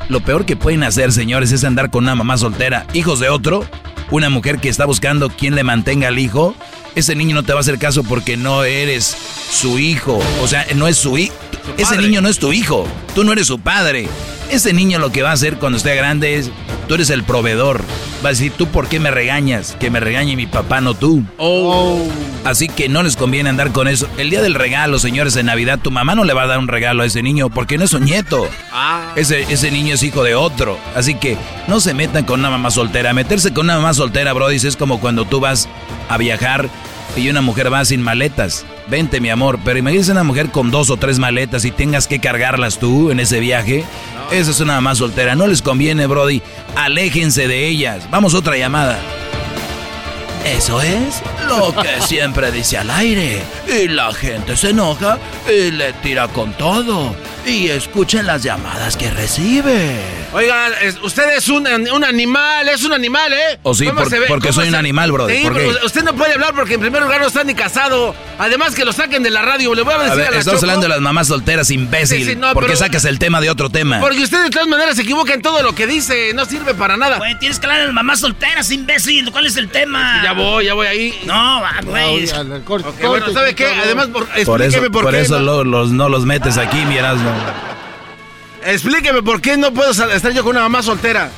lo 0.09 0.21
peor 0.21 0.45
que 0.45 0.55
pueden 0.55 0.83
hacer, 0.83 1.11
señores, 1.11 1.51
es 1.51 1.63
andar 1.63 1.89
con 1.89 2.03
una 2.03 2.15
mamá 2.15 2.37
soltera, 2.37 2.85
hijos 2.93 3.19
de 3.19 3.29
otro, 3.29 3.65
una 4.11 4.29
mujer 4.29 4.59
que 4.59 4.69
está 4.69 4.85
buscando 4.85 5.29
quien 5.29 5.55
le 5.55 5.63
mantenga 5.63 6.07
al 6.07 6.19
hijo. 6.19 6.55
Ese 6.97 7.13
niño 7.13 7.35
no 7.35 7.43
te 7.43 7.53
va 7.53 7.59
a 7.59 7.61
hacer 7.61 7.77
caso 7.77 8.03
porque 8.03 8.37
no 8.37 8.63
eres 8.63 9.15
su 9.51 9.77
hijo. 9.77 10.19
O 10.41 10.47
sea, 10.47 10.65
no 10.73 10.87
es 10.87 10.97
su 10.97 11.15
hijo. 11.19 11.35
Ese 11.77 11.95
niño 11.95 12.21
no 12.21 12.27
es 12.27 12.39
tu 12.39 12.51
hijo. 12.51 12.87
Tú 13.13 13.23
no 13.23 13.33
eres 13.33 13.45
su 13.45 13.59
padre. 13.59 14.07
Ese 14.49 14.73
niño 14.73 14.97
lo 14.97 15.11
que 15.11 15.21
va 15.21 15.29
a 15.29 15.33
hacer 15.33 15.57
cuando 15.57 15.77
esté 15.77 15.95
grande 15.95 16.37
es, 16.37 16.49
tú 16.87 16.95
eres 16.95 17.11
el 17.11 17.23
proveedor. 17.23 17.83
Va 18.25 18.29
a 18.29 18.31
decir, 18.31 18.51
¿tú 18.51 18.65
por 18.69 18.87
qué 18.87 18.99
me 18.99 19.11
regañas? 19.11 19.77
Que 19.79 19.91
me 19.91 19.99
regañe 19.99 20.35
mi 20.35 20.47
papá, 20.47 20.81
no 20.81 20.95
tú. 20.95 21.23
Oh. 21.37 22.01
Así 22.43 22.67
que 22.67 22.89
no 22.89 23.03
les 23.03 23.15
conviene 23.15 23.49
andar 23.49 23.73
con 23.73 23.87
eso. 23.87 24.09
El 24.17 24.31
día 24.31 24.41
del 24.41 24.55
regalo, 24.55 24.97
señores, 24.97 25.35
en 25.35 25.45
Navidad, 25.45 25.77
tu 25.77 25.91
mamá 25.91 26.15
no 26.15 26.23
le 26.23 26.33
va 26.33 26.43
a 26.43 26.47
dar 26.47 26.57
un 26.57 26.67
regalo 26.67 27.03
a 27.03 27.05
ese 27.05 27.21
niño 27.21 27.51
porque 27.51 27.77
no 27.77 27.83
es 27.83 27.91
su 27.91 27.99
nieto. 27.99 28.49
Ah. 28.71 29.13
Ese, 29.15 29.43
ese 29.43 29.69
niño 29.69 29.93
es 29.93 30.01
hijo 30.01 30.23
de 30.23 30.33
otro. 30.33 30.79
Así 30.95 31.13
que 31.13 31.37
no 31.67 31.79
se 31.79 31.93
metan 31.93 32.25
con 32.25 32.39
una 32.39 32.49
mamá 32.49 32.71
soltera. 32.71 33.13
Meterse 33.13 33.53
con 33.53 33.67
una 33.67 33.75
mamá 33.75 33.93
soltera, 33.93 34.33
Brody, 34.33 34.55
es 34.55 34.75
como 34.75 34.99
cuando 34.99 35.25
tú 35.25 35.39
vas 35.39 35.69
a 36.09 36.17
viajar 36.17 36.71
y 37.17 37.29
una 37.29 37.41
mujer 37.41 37.71
va 37.71 37.83
sin 37.85 38.01
maletas. 38.01 38.65
Vente, 38.87 39.19
mi 39.19 39.29
amor. 39.29 39.59
Pero 39.63 39.79
imagínese 39.79 40.11
una 40.11 40.23
mujer 40.23 40.49
con 40.49 40.71
dos 40.71 40.89
o 40.89 40.97
tres 40.97 41.19
maletas 41.19 41.65
y 41.65 41.71
tengas 41.71 42.07
que 42.07 42.19
cargarlas 42.19 42.79
tú 42.79 43.11
en 43.11 43.19
ese 43.19 43.39
viaje. 43.39 43.83
Esa 44.31 44.51
es 44.51 44.59
una 44.59 44.73
mamá 44.73 44.95
soltera. 44.95 45.35
No 45.35 45.47
les 45.47 45.61
conviene, 45.61 46.07
Brody. 46.07 46.41
Aléjense 46.75 47.47
de 47.47 47.67
ellas. 47.67 48.07
Vamos 48.11 48.33
otra 48.33 48.57
llamada. 48.57 48.99
Eso 50.45 50.81
es 50.81 51.21
lo 51.47 51.73
que 51.75 52.01
siempre 52.07 52.51
dice 52.51 52.77
al 52.77 52.89
aire. 52.89 53.41
Y 53.67 53.87
la 53.87 54.13
gente 54.13 54.55
se 54.55 54.69
enoja 54.69 55.17
y 55.49 55.71
le 55.71 55.93
tira 55.93 56.27
con 56.27 56.53
todo. 56.53 57.15
Y 57.47 57.69
escuchen 57.69 58.25
las 58.27 58.43
llamadas 58.43 58.97
que 58.97 59.09
recibe. 59.09 59.95
Oiga, 60.33 60.67
es- 60.81 60.97
usted 61.01 61.37
es 61.37 61.47
un, 61.47 61.65
un 61.65 62.03
animal, 62.03 62.67
es 62.67 62.83
un 62.83 62.91
animal, 62.91 63.31
¿eh? 63.31 63.57
¿O 63.63 63.73
sí? 63.73 63.85
¿Cómo 63.85 64.01
Por- 64.01 64.09
se 64.09 64.19
ve? 64.19 64.25
porque 64.27 64.49
¿Cómo 64.49 64.53
soy 64.55 64.65
se- 64.65 64.69
un 64.71 64.75
animal, 64.75 65.13
brother. 65.13 65.37
Sí, 65.37 65.43
¿Por 65.43 65.53
pero 65.53 65.79
qué? 65.79 65.85
usted 65.85 66.03
no 66.03 66.13
puede 66.13 66.33
hablar 66.33 66.53
porque 66.53 66.73
en 66.73 66.81
primer 66.81 67.01
lugar 67.03 67.21
no 67.21 67.27
está 67.27 67.45
ni 67.45 67.53
casado. 67.55 68.13
Además 68.37 68.75
que 68.75 68.83
lo 68.83 68.91
saquen 68.91 69.23
de 69.23 69.29
la 69.29 69.41
radio. 69.43 69.73
Le 69.73 69.81
voy 69.83 69.93
a 69.93 69.97
decir 69.97 70.11
a, 70.11 70.15
ver, 70.15 70.31
la 70.33 70.39
estamos 70.39 70.59
Choco, 70.59 70.65
hablando 70.65 70.81
de 70.83 70.89
las 70.89 70.99
mamás 70.99 71.27
solteras, 71.29 71.71
imbécil. 71.71 72.17
Sí, 72.25 72.29
sí, 72.31 72.35
no, 72.35 72.53
¿Por 72.53 72.63
qué 72.63 72.67
pero- 72.73 72.79
sacas 72.79 73.05
el 73.05 73.17
tema 73.17 73.39
de 73.39 73.49
otro 73.49 73.69
tema? 73.69 74.01
Porque 74.01 74.19
usted 74.23 74.43
de 74.43 74.49
todas 74.49 74.67
maneras 74.67 74.97
se 74.97 75.03
equivoca 75.03 75.33
en 75.33 75.41
todo 75.41 75.63
lo 75.63 75.73
que 75.73 75.87
dice. 75.87 76.33
No 76.33 76.43
sirve 76.45 76.73
para 76.73 76.97
nada. 76.97 77.17
Güey, 77.17 77.39
tienes 77.39 77.59
que 77.59 77.65
hablar 77.65 77.79
de 77.79 77.85
las 77.87 77.95
mamás 77.95 78.19
solteras, 78.19 78.69
imbécil. 78.71 79.31
¿Cuál 79.31 79.45
es 79.47 79.55
el 79.55 79.69
tema? 79.69 80.21
Ya 80.21 80.33
voy, 80.33 80.65
ya 80.65 80.73
voy 80.73 80.87
ahí. 80.87 81.17
No, 81.25 81.61
va, 81.61 81.71
güey. 81.83 82.25
Ok, 82.29 83.01
bueno, 83.07 83.31
¿sabe 83.31 83.55
qué? 83.55 83.67
Además, 83.67 84.07
por, 84.07 84.27
Por 84.27 84.37
eso, 84.37 84.53
explíqueme 84.57 84.89
por, 84.91 85.03
por 85.05 85.13
qué. 85.13 85.21
eso 85.21 85.39
no, 85.39 85.45
lo- 85.45 85.63
los, 85.63 85.91
no 85.91 86.09
los 86.09 86.25
metes 86.25 86.57
aquí, 86.57 86.83
mi 86.85 86.97
Erasmo. 86.97 87.31
Explíqueme 88.65 89.23
por 89.23 89.41
qué 89.41 89.57
no 89.57 89.73
puedo 89.73 89.91
estar 89.91 90.33
yo 90.33 90.43
con 90.43 90.51
una 90.51 90.61
mamá 90.61 90.83
soltera. 90.83 91.31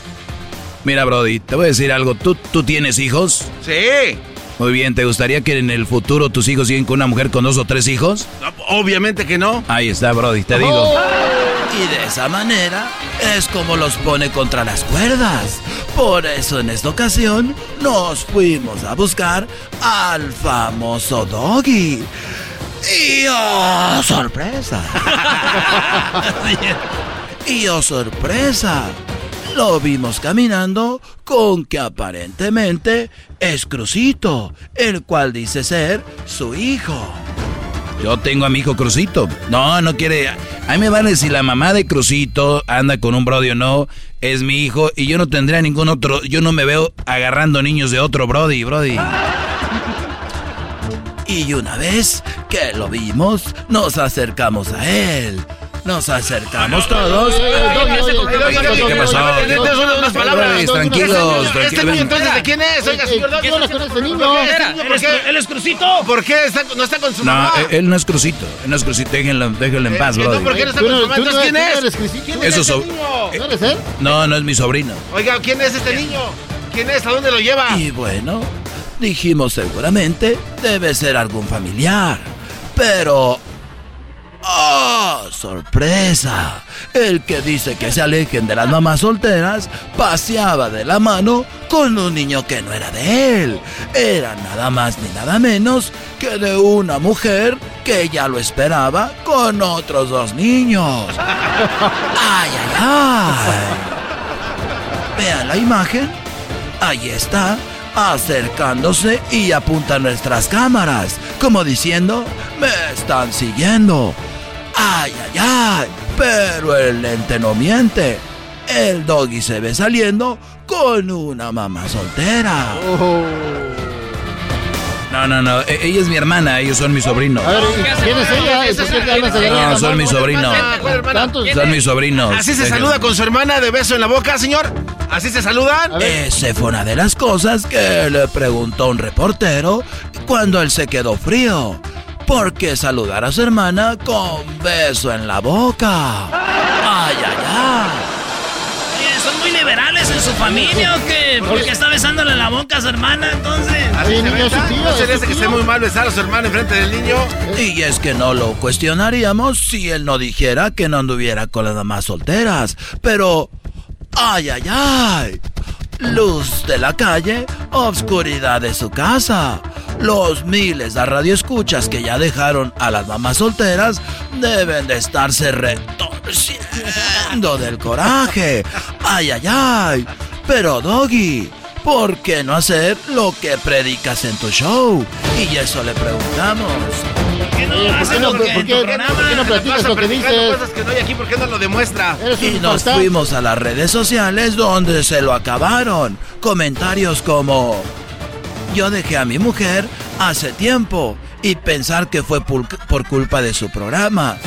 Mira, 0.84 1.06
Brody, 1.06 1.40
te 1.40 1.56
voy 1.56 1.66
a 1.66 1.68
decir 1.68 1.92
algo. 1.92 2.16
¿Tú, 2.16 2.36
¿Tú 2.36 2.64
tienes 2.64 2.98
hijos? 3.00 3.46
Sí. 3.64 4.18
Muy 4.58 4.74
bien, 4.74 4.94
¿te 4.96 5.06
gustaría 5.06 5.42
que 5.42 5.58
en 5.58 5.70
el 5.70 5.86
futuro 5.86 6.30
tus 6.30 6.48
hijos 6.48 6.68
lleguen 6.68 6.86
con 6.86 6.96
una 6.96 7.08
mujer 7.08 7.30
con 7.30 7.44
dos 7.44 7.58
o 7.58 7.66
tres 7.66 7.88
hijos? 7.88 8.28
Obviamente 8.68 9.26
que 9.26 9.38
no. 9.38 9.64
Ahí 9.68 9.90
está, 9.90 10.12
Brody, 10.12 10.44
te 10.44 10.58
digo. 10.58 10.94
Y 11.82 11.88
de 11.88 12.06
esa 12.06 12.28
manera 12.28 12.90
es 13.38 13.48
como 13.48 13.78
los 13.78 13.96
pone 13.98 14.32
contra 14.32 14.66
las 14.66 14.84
cuerdas. 14.84 15.60
Por 15.96 16.26
eso 16.26 16.60
en 16.60 16.70
esta 16.70 16.90
ocasión 16.90 17.56
nos 17.82 18.26
fuimos 18.26 18.84
a 18.84 18.96
buscar 18.96 19.48
al 19.82 20.34
famoso 20.34 21.26
Doggy. 21.26 22.04
Y 22.84 23.26
sorpresa. 24.04 24.84
y 27.48 27.66
sorpresa. 27.82 28.90
Lo 29.56 29.80
vimos 29.80 30.20
caminando 30.20 31.02
con 31.24 31.66
que 31.66 31.80
aparentemente 31.80 33.10
es 33.40 33.66
Crucito, 33.66 34.54
el 34.76 35.04
cual 35.04 35.34
dice 35.34 35.64
ser 35.64 36.04
su 36.26 36.56
hijo. 36.56 37.14
Yo 38.04 38.18
tengo 38.18 38.46
a 38.46 38.50
mi 38.50 38.60
hijo 38.60 38.76
Crucito. 38.76 39.28
No, 39.50 39.82
no 39.82 39.98
quiere. 39.98 40.30
A 40.30 40.74
mí 40.74 40.78
me 40.78 40.90
vale 40.90 41.16
si 41.16 41.28
la 41.28 41.44
mamá 41.44 41.74
de 41.74 41.86
Crucito 41.86 42.64
anda 42.68 42.98
con 43.00 43.16
un 43.16 43.26
Brody 43.26 43.50
o 43.50 43.56
no. 43.56 43.88
Es 44.22 44.42
mi 44.42 44.64
hijo 44.64 44.92
y 44.96 45.08
yo 45.08 45.18
no 45.18 45.28
tendría 45.28 45.62
ningún 45.62 45.90
otro. 45.90 46.24
Yo 46.24 46.42
no 46.42 46.54
me 46.54 46.64
veo 46.64 46.94
agarrando 47.06 47.62
niños 47.62 47.92
de 47.92 48.00
otro 48.00 48.28
Brody, 48.28 48.64
Brody. 48.64 48.98
Y 51.30 51.54
una 51.54 51.78
vez 51.78 52.24
que 52.50 52.74
lo 52.74 52.88
vimos, 52.88 53.44
nos 53.68 54.00
acercamos 54.00 54.74
a 54.74 54.90
él. 54.90 55.40
Nos 55.86 56.10
acercamos 56.10 56.88
todos. 56.90 57.36
¿Qué 57.36 57.52
pasó? 57.88 57.94
tranquilos, 60.74 61.46
Este 61.46 61.60
tranquilos. 61.60 61.86
niño 61.86 62.02
entonces 62.02 62.34
de 62.34 62.42
quién 62.42 62.62
es? 62.64 62.88
Oiga, 62.88 63.06
señor 63.06 63.30
Doggy. 63.30 63.42
¿Qué 63.44 63.52
onda 63.52 63.68
con 63.70 63.82
este 63.84 64.02
niño? 64.02 64.38
Este. 64.40 65.30
¿Él 65.30 65.38
es 65.38 65.46
Crucito? 65.48 65.86
¿Por 66.08 66.24
qué 66.24 66.46
está- 66.46 66.64
no 66.76 66.84
está 66.84 66.98
con 66.98 67.14
su 67.14 67.24
No, 67.24 67.32
mamá? 67.32 67.54
él, 67.60 67.68
él 67.76 67.90
no 67.90 67.96
es 67.96 68.06
Crucito. 68.06 68.46
Él 68.64 68.72
no 68.72 68.76
es 68.76 68.84
Crucito. 68.84 69.12
Déjenlo, 69.12 69.46
en 69.46 69.98
paz, 70.00 70.18
Eh, 70.18 70.22
Brody. 70.22 70.44
¿Por 70.44 70.56
qué 70.56 70.64
no 70.66 70.70
está 70.72 70.82
con 70.82 70.90
su 70.90 70.96
no- 70.96 71.02
mamá? 71.04 71.18
no- 71.18 71.24
Entonces, 71.24 71.42
¿quién 71.44 71.54
no 71.54 71.88
es? 71.88 71.96
¿Quién 72.26 72.40
es 72.40 72.46
Eso 72.46 72.62
este 72.62 72.74
so- 72.74 72.80
niño? 72.82 72.96
¿No 73.38 73.46
eres 73.46 73.62
él? 73.62 73.78
No, 74.00 74.28
no 74.28 74.36
es 74.36 74.44
mi 74.44 74.56
sobrino. 74.56 74.94
Oiga, 75.14 75.40
¿quién 75.42 75.62
es 75.62 75.76
este 75.76 75.96
niño? 75.96 76.20
¿Quién 76.74 76.90
es? 76.90 77.06
¿A 77.06 77.12
dónde 77.12 77.30
lo 77.32 77.40
lleva? 77.40 77.78
Y 77.78 77.92
bueno, 77.92 78.42
dijimos 79.00 79.54
seguramente 79.54 80.38
debe 80.62 80.94
ser 80.94 81.18
algún 81.18 81.48
familiar. 81.48 82.20
Pero... 82.76 83.40
¡Oh, 84.42 85.28
sorpresa! 85.32 86.64
El 86.94 87.24
que 87.24 87.42
dice 87.42 87.76
que 87.76 87.92
se 87.92 88.02
alejen 88.02 88.48
de 88.48 88.56
las 88.56 88.70
mamás 88.70 89.02
solteras 89.02 89.70
paseaba 89.98 90.70
de 90.70 90.86
la 90.86 90.98
mano 90.98 91.46
con 91.70 91.98
un 91.98 92.14
niño 92.14 92.48
que 92.48 92.62
no 92.62 92.72
era 92.72 92.90
de 92.92 93.44
él. 93.44 93.60
Era 93.94 94.36
nada 94.36 94.70
más 94.70 94.98
ni 95.00 95.10
nada 95.10 95.40
menos 95.40 95.92
que 96.20 96.38
de 96.38 96.56
una 96.56 97.00
mujer 97.00 97.58
que 97.84 98.08
ya 98.08 98.28
lo 98.30 98.40
esperaba 98.40 99.12
con 99.26 99.62
otros 99.62 100.10
dos 100.10 100.34
niños. 100.34 101.08
¡Ay, 101.18 102.52
ay, 102.52 102.76
ay! 102.80 103.90
Vean 105.18 105.48
la 105.50 105.58
imagen. 105.58 106.10
Ahí 106.80 107.10
está, 107.10 107.58
acercándose 108.00 109.20
y 109.32 109.52
apunta 109.52 109.96
a 109.96 110.00
nuestras 110.00 110.48
cámaras, 110.48 111.18
como 111.40 111.64
diciendo, 111.64 112.24
me 112.60 112.70
están 112.94 113.34
siguiendo. 113.34 114.14
Ay, 114.76 115.14
ay, 115.24 115.40
ay, 115.40 115.88
pero 116.18 116.76
el 116.78 117.02
lente 117.02 117.40
no 117.40 117.54
miente. 117.54 118.18
El 118.68 119.06
doggy 119.06 119.42
se 119.42 119.60
ve 119.60 119.74
saliendo 119.76 120.38
con 120.66 121.12
una 121.12 121.52
mamá 121.52 121.88
soltera. 121.90 122.76
No, 125.12 125.28
no, 125.28 125.42
no. 125.42 125.62
e- 125.62 125.80
Ella 125.88 126.02
es 126.02 126.08
mi 126.08 126.16
hermana. 126.16 126.60
Ellos 126.60 126.78
son 126.78 126.94
mi 126.94 127.02
sobrino. 127.02 127.42
A 127.42 127.52
ver, 127.52 127.64
¿quién 128.04 128.18
es 128.18 128.30
ella? 128.32 128.70
¿Y 128.70 128.74
por 128.76 128.86
qué 128.88 129.02
te 129.02 129.12
hablas 129.12 129.34
de 129.34 129.48
ella? 129.48 129.70
No, 129.72 129.80
son 129.80 129.98
mi 129.98 130.06
sobrino. 130.08 130.52
¿Cuál 130.82 130.94
hermana? 130.96 131.20
Tantos. 131.22 131.50
Son 131.54 131.72
mis 131.72 131.84
sobrinos. 131.84 132.36
¿Así 132.38 132.54
se 132.54 132.68
saluda 132.70 133.00
con 133.00 133.16
su 133.16 133.24
hermana 133.24 133.60
de 133.60 133.72
beso 133.72 133.96
en 133.96 134.02
la 134.02 134.08
boca, 134.08 134.38
señor? 134.38 134.72
¿Así 135.10 135.30
se 135.30 135.42
saludan? 135.42 136.00
Esa 136.02 136.54
fue 136.54 136.70
una 136.70 136.86
de 136.86 136.96
las 136.96 137.16
cosas 137.16 137.66
que 137.66 138.10
le 138.12 138.28
preguntó 138.28 138.90
un 138.90 139.00
reportero 139.00 139.84
cuando 140.28 140.62
él 140.62 140.70
se 140.70 140.86
quedó 140.88 141.18
frío. 141.18 141.82
¿Por 142.28 142.54
qué 142.54 142.76
saludar 142.76 143.26
a 143.26 143.32
su 143.32 143.42
hermana 143.42 143.98
con 144.06 144.44
beso 144.64 145.12
en 145.12 145.26
la 145.28 145.40
boca? 145.40 146.28
¡Ay, 146.28 147.16
ay, 147.26 147.38
ay! 147.48 148.19
Oye, 150.20 150.26
¿son 150.26 150.28
muy 150.28 150.28
liberales 150.28 150.28
en 150.28 150.32
su 150.32 150.32
familia 150.32 150.96
o 150.96 151.08
qué? 151.08 151.42
¿Por 151.48 151.64
qué 151.64 151.72
está 151.72 151.90
besándole 151.90 152.36
la 152.36 152.50
boca 152.50 152.78
a 152.78 152.82
su 152.82 152.90
hermana 152.90 153.32
entonces? 153.32 153.86
Así 153.98 154.16
se 154.16 154.22
ve, 154.22 154.50
¿No 154.84 154.94
se 154.98 155.08
le 155.08 155.14
hace 155.14 155.28
que 155.28 155.34
esté 155.34 155.48
muy 155.48 155.64
mal 155.64 155.80
besar 155.80 156.08
a 156.08 156.12
su 156.12 156.20
hermano 156.20 156.48
enfrente 156.48 156.76
del 156.76 156.92
niño? 156.92 157.16
Y 157.58 157.82
es 157.82 158.00
que 158.00 158.14
no 158.14 158.34
lo 158.34 158.54
cuestionaríamos 158.54 159.60
si 159.60 159.90
él 159.90 160.06
no 160.06 160.18
dijera 160.18 160.72
que 160.72 160.90
no 160.90 160.98
anduviera 160.98 161.48
con 161.48 161.66
las 161.66 161.76
mamás 161.76 162.06
solteras. 162.06 162.78
Pero, 163.02 163.50
ay, 164.18 164.50
ay, 164.50 164.64
ay. 164.70 165.42
Luz 166.00 166.66
de 166.66 166.78
la 166.78 166.96
calle, 166.96 167.46
obscuridad 167.72 168.62
de 168.62 168.74
su 168.74 168.90
casa. 168.90 169.62
Los 170.00 170.46
miles 170.46 170.94
de 170.94 171.06
radioescuchas 171.06 171.90
que 171.90 172.02
ya 172.02 172.18
dejaron 172.18 172.74
a 172.80 172.90
las 172.90 173.06
mamás 173.06 173.36
solteras 173.38 174.02
deben 174.40 174.88
de 174.88 174.96
estarse 174.96 175.52
retorciendo 175.52 177.58
del 177.58 177.78
coraje. 177.78 178.64
Ay, 179.04 179.32
ay, 179.32 179.42
ay. 179.46 180.08
Pero, 180.48 180.80
Doggy, 180.80 181.50
¿por 181.84 182.16
qué 182.20 182.46
no 182.46 182.56
hacer 182.56 182.96
lo 183.10 183.34
que 183.40 183.58
predicas 183.58 184.24
en 184.24 184.38
tu 184.38 184.50
show? 184.50 185.06
Y 185.38 185.58
eso 185.58 185.84
le 185.84 185.94
preguntamos. 185.94 186.72
¿Por 187.60 187.68
qué 187.68 187.68
no 187.68 187.76
Oye, 187.82 187.90
¿por 187.92 188.02
hace 188.02 188.14
qué 188.14 188.20
no- 188.20 188.34
lo 188.34 188.40
que 188.40 188.52
por 188.52 188.62
en 188.62 188.68
qué- 188.68 188.74
tu 188.74 188.80
programa? 188.84 189.14
por 189.14 189.28
qué 189.30 189.36
no 189.36 189.44
platicas 189.44 189.84
lo 189.84 189.96
que 189.96 190.08
dices? 190.08 190.56
cosas 190.58 190.70
que 190.70 190.84
no 190.84 190.92
hay 190.92 190.98
aquí, 190.98 191.16
¿por 191.16 191.28
qué 191.28 191.38
no 191.38 191.46
lo 191.48 191.60
demuestra? 191.60 192.18
Y 192.42 192.60
nos 192.60 192.84
fuimos 192.84 193.34
a 193.34 193.42
las 193.42 193.58
redes 193.58 193.92
sociales 193.92 194.56
donde 194.56 195.04
se 195.04 195.22
lo 195.22 195.34
acabaron. 195.34 196.18
Comentarios 196.40 197.22
como, 197.22 197.82
yo 198.76 198.90
dejé 198.90 199.18
a 199.18 199.26
mi 199.26 199.40
mujer 199.40 199.88
hace 200.20 200.52
tiempo 200.54 201.18
y 201.42 201.56
pensar 201.56 202.10
que 202.10 202.24
fue 202.24 202.40
pul- 202.42 202.68
por 202.88 203.08
culpa 203.08 203.42
de 203.42 203.54
su 203.54 203.70
programa. 203.70 204.38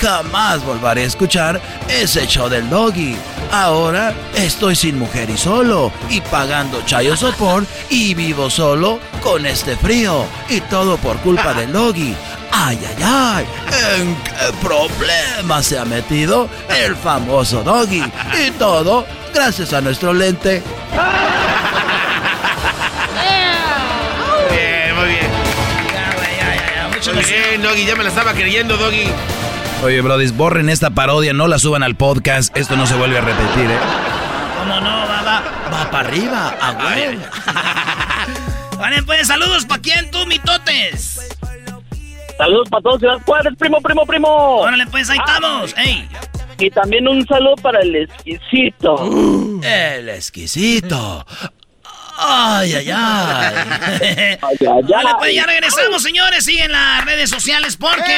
Jamás 0.00 0.64
volveré 0.64 1.02
a 1.02 1.06
escuchar 1.06 1.60
ese 1.88 2.24
show 2.26 2.48
del 2.48 2.70
doggy. 2.70 3.16
Ahora 3.50 4.14
estoy 4.36 4.76
sin 4.76 4.96
mujer 4.98 5.28
y 5.30 5.36
solo 5.36 5.90
y 6.08 6.20
pagando 6.20 6.82
chayo 6.86 7.16
sopor 7.16 7.64
y 7.90 8.14
vivo 8.14 8.48
solo 8.50 9.00
con 9.22 9.44
este 9.46 9.74
frío 9.76 10.24
y 10.48 10.60
todo 10.62 10.98
por 10.98 11.16
culpa 11.18 11.52
del 11.54 11.72
doggy. 11.72 12.14
Ay, 12.50 12.78
ay, 12.88 13.04
ay, 13.04 13.46
¿en 13.98 14.16
qué 14.16 14.32
problema 14.62 15.62
se 15.62 15.78
ha 15.78 15.84
metido 15.84 16.48
el 16.68 16.96
famoso 16.96 17.62
doggy? 17.62 18.02
Y 18.46 18.50
todo 18.52 19.06
gracias 19.34 19.72
a 19.72 19.80
nuestro 19.80 20.12
lente. 20.12 20.62
Bien, 24.50 24.96
muy 24.96 25.08
bien. 25.08 25.28
Muy 27.14 27.24
bien, 27.24 27.62
Doggy, 27.62 27.86
ya 27.86 27.96
me 27.96 28.02
la 28.02 28.10
estaba 28.10 28.32
creyendo, 28.32 28.76
Doggy. 28.76 29.04
Oye, 29.82 30.00
Brody, 30.00 30.28
borren 30.32 30.68
esta 30.68 30.90
parodia, 30.90 31.32
no 31.32 31.46
la 31.46 31.58
suban 31.58 31.82
al 31.82 31.94
podcast. 31.94 32.54
Esto 32.56 32.76
no 32.76 32.86
se 32.86 32.94
vuelve 32.96 33.18
a 33.18 33.20
repetir, 33.20 33.70
¿eh? 33.70 33.78
¿Cómo 34.58 34.80
no? 34.80 35.06
Va, 35.06 35.22
va. 35.22 35.42
Va 35.72 35.90
para 35.90 36.08
arriba, 36.08 36.56
a 36.60 36.72
huevo. 36.72 37.22
Vale, 38.78 39.02
pues 39.04 39.28
saludos 39.28 39.64
pa' 39.66 39.78
quién 39.78 40.10
tú, 40.10 40.26
mitotes. 40.26 41.20
Saludos 42.38 42.68
para 42.70 42.82
todos, 42.82 43.00
Ciudad 43.00 43.18
Juárez, 43.26 43.52
primo, 43.58 43.80
primo, 43.80 44.06
primo. 44.06 44.28
Órale, 44.28 44.86
pues 44.86 45.10
ahí 45.10 45.18
estamos. 45.18 45.74
Ey. 45.76 46.08
Y 46.60 46.70
también 46.70 47.06
un 47.06 47.26
saludo 47.26 47.56
para 47.56 47.80
el 47.80 47.94
exquisito. 47.96 49.60
El 49.62 50.08
exquisito. 50.08 51.26
Ay, 52.20 52.74
ay, 52.74 52.90
ay. 52.90 53.54
Ay, 54.42 54.56
ay, 54.60 54.82
Vale, 54.88 55.10
pues 55.18 55.34
ya 55.34 55.46
regresamos, 55.46 56.02
señores. 56.02 56.44
Siguen 56.44 56.72
las 56.72 57.04
redes 57.04 57.30
sociales 57.30 57.76
porque 57.76 58.12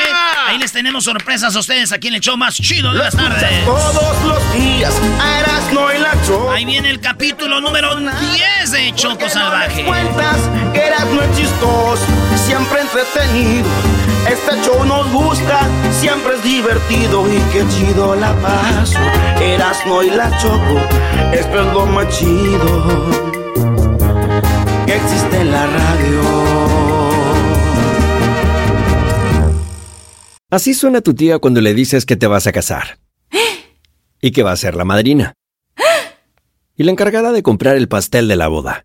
ahí 0.46 0.56
les 0.56 0.72
tenemos 0.72 1.04
sorpresas 1.04 1.54
a 1.54 1.58
ustedes 1.58 1.92
aquí 1.92 2.08
en 2.08 2.14
el 2.14 2.20
show 2.20 2.34
más 2.36 2.54
chido 2.54 2.92
de 2.92 2.98
las 2.98 3.14
tardes. 3.14 3.64
Todos 3.66 4.24
los 4.24 4.52
días 4.54 4.94
a 5.20 5.40
Erasmo 5.40 5.92
y 5.92 5.98
la 5.98 6.12
Choco. 6.26 6.50
Ahí 6.50 6.64
viene 6.64 6.88
el 6.88 7.00
capítulo 7.00 7.60
número 7.60 7.94
10 7.96 8.70
de 8.70 8.94
Choco 8.94 9.28
Salvaje. 9.28 9.84
Cuentas 9.84 10.38
que 10.72 10.80
Erasmo 10.80 11.20
es 11.20 11.36
chistoso, 11.36 12.06
siempre 12.36 12.80
entretenido. 12.80 13.68
Este 14.28 14.52
show 14.62 14.84
nos 14.84 15.10
gusta, 15.12 15.60
siempre 15.92 16.34
es 16.36 16.42
divertido 16.44 17.26
y 17.32 17.38
qué 17.52 17.64
chido 17.68 18.14
la 18.14 18.34
paso. 18.40 18.98
Erasmo 19.40 20.02
y 20.02 20.10
la 20.10 20.30
Choco, 20.38 20.80
esto 21.32 21.60
es 21.60 21.72
lo 21.72 21.86
más 21.86 22.08
chido 22.18 23.30
que 24.86 24.96
existe 24.96 25.40
en 25.40 25.50
la 25.50 25.66
radio. 25.66 26.20
Así 30.50 30.74
suena 30.74 31.00
tu 31.00 31.14
tía 31.14 31.38
cuando 31.38 31.60
le 31.60 31.74
dices 31.74 32.04
que 32.04 32.16
te 32.16 32.26
vas 32.26 32.46
a 32.46 32.52
casar. 32.52 32.98
Y 34.22 34.32
que 34.32 34.42
va 34.42 34.52
a 34.52 34.56
ser 34.56 34.74
la 34.74 34.84
madrina. 34.84 35.34
Y 36.76 36.82
la 36.82 36.90
encargada 36.90 37.32
de 37.32 37.42
comprar 37.42 37.76
el 37.76 37.88
pastel 37.88 38.28
de 38.28 38.36
la 38.36 38.48
boda. 38.48 38.84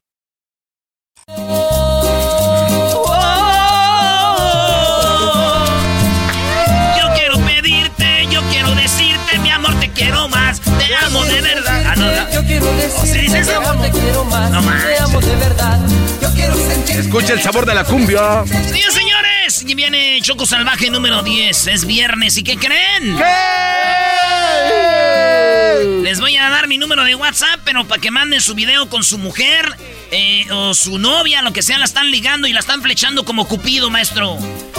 te 10.91 11.05
amo 11.05 11.23
de 11.23 11.41
verdad. 11.41 11.83
Ah, 11.87 11.95
no, 11.95 12.05
no. 12.05 12.31
Yo 12.31 12.43
quiero 12.45 12.65
decirte, 12.73 13.07
¿Se 13.07 13.17
dice 13.19 13.39
eso? 13.39 13.61
mi 13.61 13.67
amor, 13.67 13.81
te 13.81 13.91
quiero 13.91 14.25
más, 14.25 14.51
No 14.51 14.61
te 14.61 14.99
amo 14.99 15.21
de 15.21 15.35
verdad. 15.37 15.79
Yo 16.21 16.33
quiero 16.33 16.55
sentir. 16.55 16.99
Escucha 16.99 17.33
el 17.33 17.41
sabor 17.41 17.65
de 17.65 17.75
la 17.75 17.83
cumbia. 17.85 18.43
Señores, 18.45 18.93
señores, 18.93 19.65
y 19.65 19.75
viene 19.75 20.19
Choco 20.21 20.45
Salvaje 20.45 20.89
número 20.89 21.23
10. 21.23 21.67
Es 21.67 21.85
viernes, 21.85 22.37
¿y 22.37 22.43
qué 22.43 22.57
creen? 22.57 23.17
Les 26.03 26.19
voy 26.19 26.35
a 26.35 26.49
dar 26.49 26.67
mi 26.67 26.77
número 26.77 27.03
de 27.03 27.15
WhatsApp, 27.15 27.61
pero 27.63 27.85
para 27.85 28.01
que 28.01 28.11
manden 28.11 28.41
su 28.41 28.55
video 28.55 28.89
con 28.89 29.03
su 29.03 29.17
mujer 29.17 29.65
eh, 30.11 30.45
o 30.51 30.73
su 30.73 30.97
novia, 30.97 31.41
lo 31.41 31.53
que 31.53 31.61
sea, 31.61 31.77
la 31.77 31.85
están 31.85 32.11
ligando 32.11 32.47
y 32.47 32.53
la 32.53 32.59
están 32.59 32.81
flechando 32.81 33.23
como 33.23 33.47
Cupido, 33.47 33.89
maestro. 33.89 34.37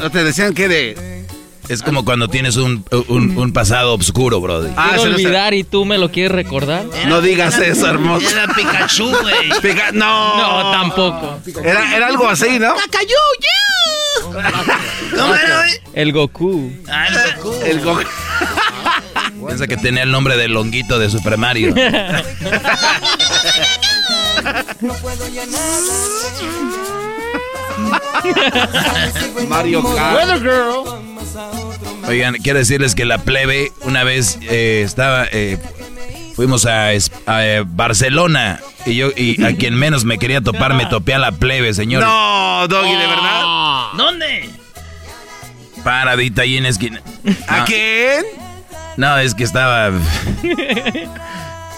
¿No 0.00 0.10
te 0.10 0.24
decían 0.24 0.52
que 0.52 0.66
de...? 0.66 1.26
Es 1.68 1.82
como 1.82 2.04
cuando 2.04 2.26
tienes 2.28 2.56
un, 2.56 2.84
un, 3.08 3.36
un 3.38 3.52
pasado 3.52 3.94
oscuro, 3.94 4.40
Brody. 4.40 4.70
Ah, 4.76 4.92
Quiero 4.96 5.02
olvidar 5.14 5.52
y 5.54 5.62
tú 5.64 5.84
me 5.84 5.96
lo 5.98 6.10
quieres 6.10 6.32
recordar. 6.32 6.86
No 7.06 7.20
digas 7.20 7.58
eso, 7.58 7.86
hermoso. 7.86 8.26
Era 8.28 8.52
Pikachu, 8.54 9.10
güey. 9.10 9.50
Pica- 9.62 9.92
no. 9.92 10.36
No, 10.38 10.72
tampoco. 10.72 11.38
Era, 11.62 11.94
era 11.94 12.06
algo 12.08 12.26
así, 12.26 12.58
¿no? 12.58 12.74
¡Cayó, 12.90 13.14
¿Cómo 15.14 15.34
era, 15.34 15.58
güey? 15.58 15.72
El 15.92 16.12
Goku. 16.12 16.72
Ah, 16.88 17.06
el 17.06 17.14
Goku. 17.42 17.62
El 17.64 17.80
Goku. 17.80 18.02
Piensa 19.46 19.66
que 19.68 19.76
tenía 19.76 20.02
el 20.02 20.10
nombre 20.10 20.36
del 20.36 20.52
longuito 20.52 20.98
de 20.98 21.10
Super 21.10 21.36
Mario. 21.36 21.74
Mario 29.48 29.82
Kart. 29.82 30.16
Weather 30.16 30.40
Girl. 30.40 30.84
Oigan, 32.08 32.34
quiero 32.36 32.58
decirles 32.58 32.94
que 32.94 33.04
la 33.04 33.18
plebe 33.18 33.72
una 33.82 34.04
vez 34.04 34.38
eh, 34.42 34.82
estaba... 34.84 35.26
eh, 35.30 35.58
fuimos 36.34 36.66
a, 36.66 36.92
eh, 36.94 37.64
Barcelona 37.66 38.60
y 38.86 38.94
yo 38.94 39.08
y 39.16 39.42
a 39.42 39.56
quien 39.56 39.74
menos 39.74 40.04
me 40.04 40.18
quería 40.18 40.40
topar 40.40 40.72
me 40.74 40.86
topé 40.86 41.14
a 41.14 41.18
la 41.18 41.32
plebe, 41.32 41.74
señor. 41.74 42.02
No, 42.02 42.66
Doggy, 42.68 42.92
¿de 42.92 43.06
verdad? 43.06 43.42
¿Dónde? 43.96 44.50
Paradita 45.82 46.42
ahí 46.42 46.56
en 46.56 46.66
esquina. 46.66 47.00
¿A 47.48 47.58
No, 47.58 47.64
quién? 47.64 48.24
No, 48.96 49.18
es 49.18 49.34
que 49.34 49.44
estaba... 49.44 49.90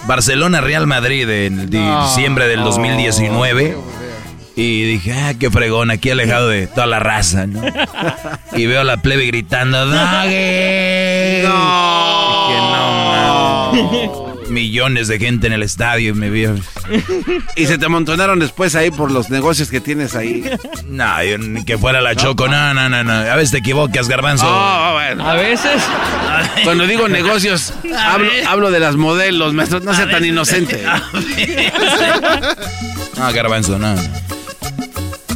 Barcelona 0.07 0.61
Real 0.61 0.87
Madrid 0.87 1.29
en 1.29 1.69
diciembre 1.69 2.47
del 2.47 2.61
2019. 2.61 3.77
Y 4.55 4.83
dije, 4.83 5.13
ah, 5.13 5.33
qué 5.39 5.49
fregón, 5.49 5.91
aquí 5.91 6.09
alejado 6.09 6.49
de 6.49 6.67
toda 6.67 6.85
la 6.85 6.99
raza, 6.99 7.47
¿no? 7.47 7.61
Y 8.53 8.65
veo 8.65 8.81
a 8.81 8.83
la 8.83 8.97
plebe 8.97 9.25
gritando, 9.25 9.85
¡Doggy! 9.85 9.97
No. 11.43 12.47
Dije, 12.47 12.59
no, 12.59 13.71
mames. 13.71 14.11
Millones 14.51 15.07
de 15.07 15.17
gente 15.17 15.47
en 15.47 15.53
el 15.53 15.63
estadio 15.63 16.09
y 16.09 16.13
me 16.13 16.29
vio. 16.29 16.55
Y 17.55 17.65
se 17.65 17.77
te 17.77 17.85
amontonaron 17.85 18.37
después 18.39 18.75
ahí 18.75 18.91
por 18.91 19.09
los 19.11 19.29
negocios 19.29 19.69
que 19.69 19.79
tienes 19.81 20.15
ahí. 20.15 20.43
No, 20.87 21.23
yo 21.23 21.37
ni 21.37 21.63
que 21.63 21.77
fuera 21.77 22.01
la 22.01 22.15
choco, 22.15 22.47
no, 22.47 22.73
no, 22.73 22.89
no, 22.89 23.03
no. 23.03 23.11
A 23.13 23.35
veces 23.35 23.51
te 23.51 23.57
equivocas, 23.59 24.07
garbanzo. 24.09 24.45
Oh, 24.47 24.93
bueno. 24.93 25.27
A 25.27 25.33
veces. 25.35 25.81
Cuando 26.63 26.85
digo 26.85 27.07
negocios, 27.07 27.73
hablo, 27.97 28.29
hablo 28.47 28.71
de 28.71 28.79
las 28.79 28.95
modelos, 28.97 29.53
maestro. 29.53 29.79
No 29.79 29.93
sea 29.93 30.09
tan 30.09 30.25
inocente. 30.25 30.83
No, 33.17 33.31
garbanzo, 33.33 33.77
no. 33.77 33.95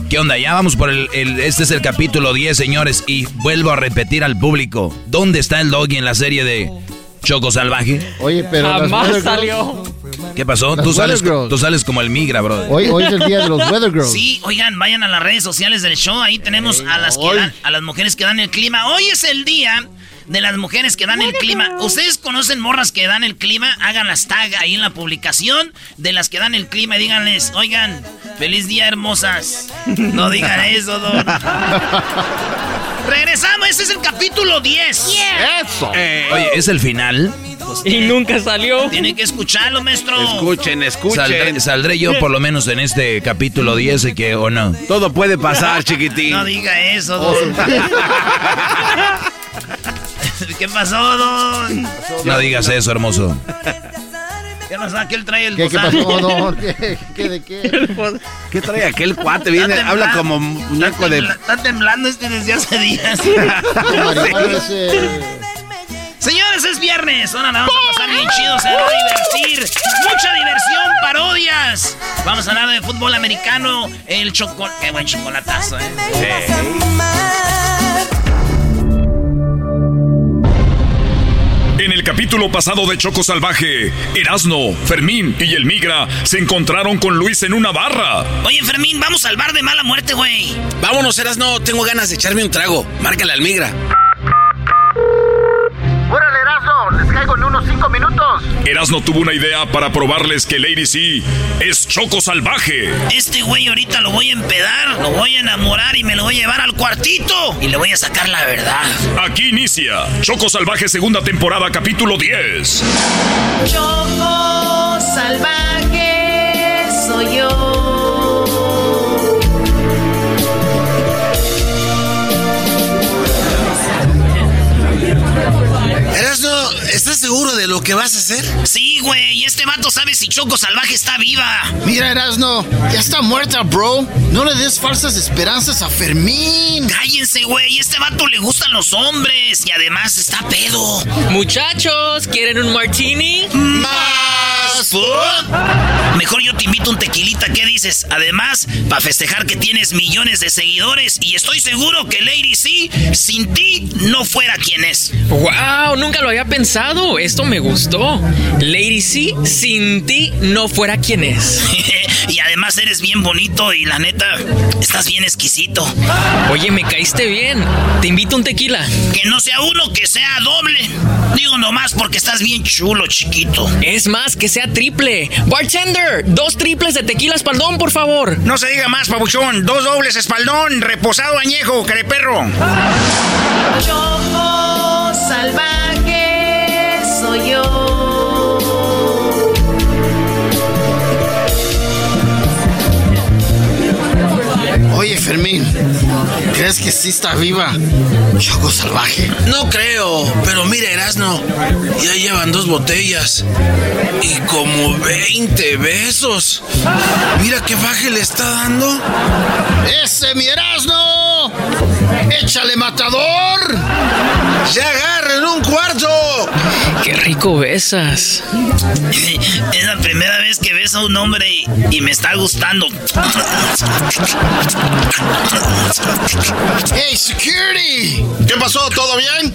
¿Qué 0.09 0.17
onda? 0.19 0.37
Ya 0.37 0.53
vamos 0.53 0.75
por 0.75 0.89
el, 0.89 1.07
el- 1.13 1.39
Este 1.39 1.63
es 1.63 1.71
el 1.71 1.81
capítulo 1.81 2.33
10, 2.33 2.55
señores. 2.57 3.03
Y 3.07 3.25
vuelvo 3.43 3.71
a 3.71 3.75
repetir 3.75 4.23
al 4.23 4.37
público. 4.37 4.95
¿Dónde 5.07 5.39
está 5.39 5.61
el 5.61 5.69
doggy 5.71 5.97
en 5.97 6.05
la 6.05 6.15
serie 6.15 6.43
de 6.43 6.71
Choco 7.25 7.51
Salvaje? 7.51 8.15
Oye, 8.19 8.43
pero 8.45 8.71
Jamás 8.71 9.21
salió. 9.23 9.83
¿Qué 10.35 10.45
pasó? 10.45 10.75
Tú 10.77 10.93
sales, 10.93 11.23
tú 11.49 11.57
sales 11.57 11.83
como 11.83 12.01
el 12.01 12.09
migra, 12.09 12.41
bro. 12.41 12.67
Hoy, 12.69 12.87
hoy 12.87 13.03
es 13.03 13.11
el 13.13 13.19
día 13.25 13.39
de 13.39 13.49
los 13.49 13.59
Weather 13.69 13.91
Girls. 13.91 14.11
Sí, 14.11 14.39
oigan, 14.43 14.77
vayan 14.79 15.03
a 15.03 15.07
las 15.07 15.21
redes 15.23 15.43
sociales 15.43 15.81
del 15.81 15.97
show. 15.97 16.21
Ahí 16.21 16.39
tenemos 16.39 16.83
a 16.87 16.97
las 16.99 17.17
que 17.17 17.35
dan, 17.35 17.53
a 17.63 17.71
las 17.71 17.81
mujeres 17.81 18.15
que 18.15 18.23
dan 18.23 18.39
el 18.39 18.49
clima. 18.49 18.87
Hoy 18.87 19.05
es 19.05 19.23
el 19.23 19.43
día 19.43 19.87
de 20.27 20.41
las 20.41 20.57
mujeres 20.57 20.95
que 20.97 21.05
dan 21.05 21.21
el 21.21 21.33
clima. 21.33 21.77
¿Ustedes 21.79 22.17
conocen 22.17 22.59
morras 22.59 22.91
que 22.91 23.07
dan 23.07 23.23
el 23.23 23.35
clima? 23.35 23.75
Hagan 23.81 24.07
las 24.07 24.27
tag 24.27 24.55
ahí 24.59 24.75
en 24.75 24.81
la 24.81 24.91
publicación 24.91 25.73
de 25.97 26.13
las 26.13 26.29
que 26.29 26.39
dan 26.39 26.53
el 26.55 26.67
clima 26.67 26.97
y 26.97 26.99
díganles, 26.99 27.51
oigan, 27.55 28.01
feliz 28.37 28.67
día 28.67 28.87
hermosas. 28.87 29.69
No 29.85 30.29
digan 30.29 30.59
eso, 30.65 30.99
don. 30.99 31.25
Regresamos, 33.07 33.69
este 33.69 33.83
es 33.83 33.89
el 33.89 34.01
capítulo 34.01 34.59
10. 34.61 34.89
Eso. 35.63 35.89
Oye, 35.89 36.49
¿es 36.55 36.67
el 36.67 36.79
final? 36.79 37.33
Y 37.83 37.99
nunca 38.01 38.39
salió. 38.39 38.89
Tienen 38.89 39.15
que 39.15 39.23
escucharlo, 39.23 39.81
maestro. 39.83 40.21
Escuchen, 40.21 40.83
escuchen. 40.83 41.15
Saldré, 41.15 41.59
saldré 41.59 41.99
yo 41.99 42.17
por 42.19 42.31
lo 42.31 42.39
menos 42.39 42.67
en 42.67 42.79
este 42.79 43.21
capítulo 43.21 43.75
10 43.75 44.05
y 44.05 44.15
que, 44.15 44.35
o 44.35 44.49
no. 44.49 44.73
Todo 44.87 45.11
puede 45.13 45.37
pasar, 45.37 45.83
chiquitín. 45.83 46.31
No 46.31 46.45
diga 46.45 46.79
eso, 46.91 47.17
don. 47.17 47.55
¿Qué 50.59 50.67
pasó, 50.69 51.17
don? 51.17 51.87
No 52.23 52.37
digas 52.39 52.67
eso, 52.69 52.91
hermoso. 52.91 53.37
¿Qué 54.67 54.77
pasó? 54.77 54.97
Aquel 54.97 55.23
trae 55.25 55.47
el 55.47 55.55
¿Qué, 55.55 55.69
qué 55.69 55.77
pasó? 55.77 56.19
No, 56.19 56.57
¿qué, 56.57 56.97
qué 57.15 57.29
de 57.29 57.43
qué? 57.43 57.61
¿Qué 58.51 58.61
trae 58.61 58.85
aquel 58.85 59.15
cuate? 59.15 59.51
Viene, 59.51 59.79
habla 59.79 60.13
como 60.13 60.39
muñeco 60.39 61.07
de... 61.09 61.19
Está 61.19 61.57
temblando 61.57 62.09
este 62.09 62.29
desde 62.29 62.53
hace 62.53 62.79
días. 62.79 63.19
Señores, 66.25 66.65
es 66.65 66.79
viernes. 66.79 67.35
Ahora 67.35 67.51
la 67.51 67.59
vamos 67.59 67.75
a 67.75 67.91
pasar 67.91 68.09
bien 68.09 68.27
chido. 68.35 68.59
Se 68.59 68.73
va 68.73 68.81
a 68.81 68.89
divertir. 68.89 69.59
Mucha 70.09 70.33
diversión, 70.33 70.91
parodias. 71.01 71.95
Vamos 72.25 72.47
a 72.47 72.51
hablar 72.51 72.69
de 72.69 72.81
fútbol 72.81 73.13
americano. 73.13 73.87
El 74.07 74.33
chocolate. 74.33 74.75
Qué 74.81 74.89
buen 74.91 75.05
chocolatazo, 75.05 75.77
eh. 75.77 76.47
En 81.77 81.91
el 81.91 82.03
capítulo 82.03 82.49
pasado 82.49 82.87
de 82.87 82.97
Choco 82.97 83.21
Salvaje, 83.21 83.91
Erasno, 84.15 84.73
Fermín 84.85 85.35
y 85.37 85.55
el 85.55 85.65
Migra 85.65 86.07
se 86.23 86.37
encontraron 86.39 86.97
con 86.97 87.17
Luis 87.17 87.43
en 87.43 87.51
una 87.51 87.73
barra. 87.73 88.23
Oye, 88.45 88.63
Fermín, 88.63 88.97
vamos 89.01 89.25
al 89.25 89.35
bar 89.35 89.51
de 89.51 89.61
mala 89.61 89.83
muerte, 89.83 90.13
güey. 90.13 90.55
Vámonos, 90.81 91.19
Eras, 91.19 91.37
no 91.37 91.59
tengo 91.59 91.83
ganas 91.83 92.07
de 92.09 92.15
echarme 92.15 92.45
un 92.45 92.49
trago. 92.49 92.87
Márcale 93.01 93.33
al 93.33 93.41
migra. 93.41 93.73
¡Les 96.91 97.11
caigo 97.11 97.37
en 97.37 97.43
unos 97.43 97.65
cinco 97.65 97.89
minutos! 97.89 98.43
Erasno 98.65 99.01
tuvo 99.01 99.19
una 99.19 99.33
idea 99.33 99.65
para 99.65 99.91
probarles 99.91 100.45
que 100.45 100.59
Lady 100.59 100.85
C 100.85 101.23
es 101.59 101.87
Choco 101.87 102.19
Salvaje. 102.21 102.93
Este 103.15 103.41
güey 103.41 103.67
ahorita 103.67 104.01
lo 104.01 104.11
voy 104.11 104.29
a 104.29 104.33
empedar, 104.33 104.99
lo 104.99 105.11
voy 105.11 105.37
a 105.37 105.39
enamorar 105.39 105.95
y 105.95 106.03
me 106.03 106.15
lo 106.15 106.23
voy 106.23 106.35
a 106.35 106.39
llevar 106.41 106.61
al 106.61 106.73
cuartito. 106.73 107.55
Y 107.61 107.69
le 107.69 107.77
voy 107.77 107.91
a 107.91 107.97
sacar 107.97 108.27
la 108.27 108.45
verdad. 108.45 108.83
Aquí 109.23 109.49
inicia 109.49 110.05
Choco 110.21 110.49
Salvaje 110.49 110.89
segunda 110.89 111.23
temporada 111.23 111.71
capítulo 111.71 112.17
10. 112.17 112.83
Choco 113.65 114.99
salvaje 114.99 116.04
Erasno, 126.17 126.71
¿estás 126.93 127.17
seguro 127.17 127.53
de 127.55 127.67
lo 127.67 127.81
que 127.81 127.93
vas 127.93 128.15
a 128.15 128.19
hacer? 128.19 128.45
Sí, 128.63 128.99
güey, 129.01 129.39
y 129.39 129.43
este 129.43 129.65
vato 129.65 129.91
sabe 129.91 130.15
si 130.15 130.29
Choco 130.29 130.57
Salvaje 130.57 130.93
está 130.93 131.17
viva. 131.17 131.45
Mira, 131.85 132.09
Erasno, 132.09 132.65
ya 132.89 133.01
está 133.01 133.21
muerta, 133.21 133.63
bro. 133.63 134.07
No 134.31 134.45
le 134.45 134.55
des 134.55 134.79
falsas 134.79 135.17
esperanzas 135.17 135.81
a 135.81 135.89
Fermín. 135.89 136.87
Cállense, 136.87 137.43
güey, 137.43 137.79
este 137.79 137.99
vato 137.99 138.27
le 138.27 138.37
gustan 138.37 138.71
los 138.71 138.93
hombres 138.93 139.63
y 139.65 139.71
además 139.71 140.17
está 140.17 140.39
pedo. 140.47 141.03
Muchachos, 141.31 142.27
¿quieren 142.27 142.63
un 142.63 142.71
martini? 142.71 143.49
Más 143.53 144.89
food. 144.89 146.15
Mejor 146.15 146.41
yo 146.41 146.55
te 146.55 146.63
invito 146.65 146.91
un 146.91 146.99
tequilita, 146.99 147.51
¿qué 147.51 147.65
dices? 147.65 148.05
Además, 148.09 148.67
para 148.89 149.01
festejar 149.01 149.45
que 149.45 149.57
tienes 149.57 149.93
millones 149.93 150.39
de 150.39 150.49
seguidores 150.49 151.17
y 151.19 151.35
estoy 151.35 151.59
seguro 151.59 152.07
que 152.07 152.21
Lady 152.21 152.55
C 152.55 153.13
sin 153.13 153.53
ti 153.53 153.89
no 153.95 154.23
fuera 154.23 154.55
quien 154.55 154.85
es. 154.85 155.11
¡Wow! 155.27 156.04
Nunca 156.05 156.21
lo 156.21 156.29
había 156.29 156.45
pensado. 156.45 157.17
Esto 157.17 157.45
me 157.45 157.57
gustó. 157.57 158.21
Lady 158.59 159.01
C, 159.01 159.33
sin 159.43 160.05
ti 160.05 160.31
no 160.39 160.67
fuera 160.67 160.97
quien 160.97 161.23
es. 161.23 161.63
Y 162.27 162.39
además 162.39 162.75
eres 162.79 163.01
bien 163.01 163.21
bonito 163.21 163.71
y 163.71 163.85
la 163.85 163.99
neta, 163.99 164.25
estás 164.81 165.05
bien 165.05 165.23
exquisito. 165.23 165.87
Oye, 166.49 166.71
me 166.71 166.81
caíste 166.81 167.27
bien. 167.27 167.63
Te 168.01 168.07
invito 168.07 168.35
a 168.35 168.39
un 168.39 168.43
tequila. 168.43 168.83
Que 169.13 169.29
no 169.29 169.39
sea 169.39 169.61
uno, 169.61 169.93
que 169.93 170.07
sea 170.07 170.39
doble. 170.43 170.79
Digo 171.35 171.59
nomás 171.59 171.93
porque 171.93 172.17
estás 172.17 172.41
bien 172.41 172.63
chulo, 172.63 173.05
chiquito. 173.05 173.69
Es 173.83 174.07
más, 174.07 174.35
que 174.35 174.49
sea 174.49 174.67
triple. 174.73 175.29
Bartender, 175.45 176.23
dos 176.25 176.57
triples 176.57 176.95
de 176.95 177.03
tequila 177.03 177.35
espaldón, 177.35 177.77
por 177.77 177.91
favor. 177.91 178.39
No 178.39 178.57
se 178.57 178.69
diga 178.69 178.87
más, 178.87 179.07
pabuchón. 179.07 179.63
Dos 179.63 179.83
dobles 179.83 180.15
espaldón, 180.15 180.81
reposado 180.81 181.37
añejo, 181.37 181.85
careperro. 181.85 182.49
Choco 183.85 184.94
salvaje 185.15 187.01
soy 187.21 187.51
yo. 187.51 187.95
Oye, 194.97 195.17
Fermín, 195.17 195.63
¿crees 196.53 196.79
que 196.79 196.91
sí 196.91 197.09
está 197.09 197.35
viva 197.35 197.73
Choco 198.39 198.71
Salvaje? 198.71 199.29
No 199.47 199.69
creo, 199.69 200.25
pero 200.43 200.65
mira, 200.65 200.89
Erasno, 200.89 201.41
ya 202.03 202.13
llevan 202.13 202.51
dos 202.51 202.67
botellas 202.67 203.45
y 204.21 204.39
como 204.47 204.97
20 204.97 205.77
besos. 205.77 206.63
Mira 207.41 207.61
qué 207.61 207.75
baje 207.75 208.09
le 208.09 208.21
está 208.21 208.49
dando. 208.49 208.99
¡Ese 210.03 210.33
mi 210.35 210.47
Erasno! 210.47 211.14
¡Échale 212.31 212.75
matador! 212.75 213.59
¡Se 214.65 214.81
agarren 215.35 215.49
un 215.49 215.61
cuarto! 215.61 216.09
Qué 217.03 217.13
rico 217.13 217.57
besas. 217.57 218.43
Es 219.73 219.85
la 219.85 219.97
primera 219.97 220.37
vez 220.39 220.59
que 220.59 220.73
beso 220.73 220.99
a 220.99 221.05
un 221.05 221.15
hombre 221.17 221.47
y, 221.49 221.65
y 221.91 222.01
me 222.01 222.11
está 222.11 222.35
gustando. 222.35 222.87
¡Hey, 226.93 227.15
security! 227.17 228.25
¿Qué 228.47 228.55
pasó? 228.59 228.89
¿Todo 228.89 229.17
bien? 229.17 229.53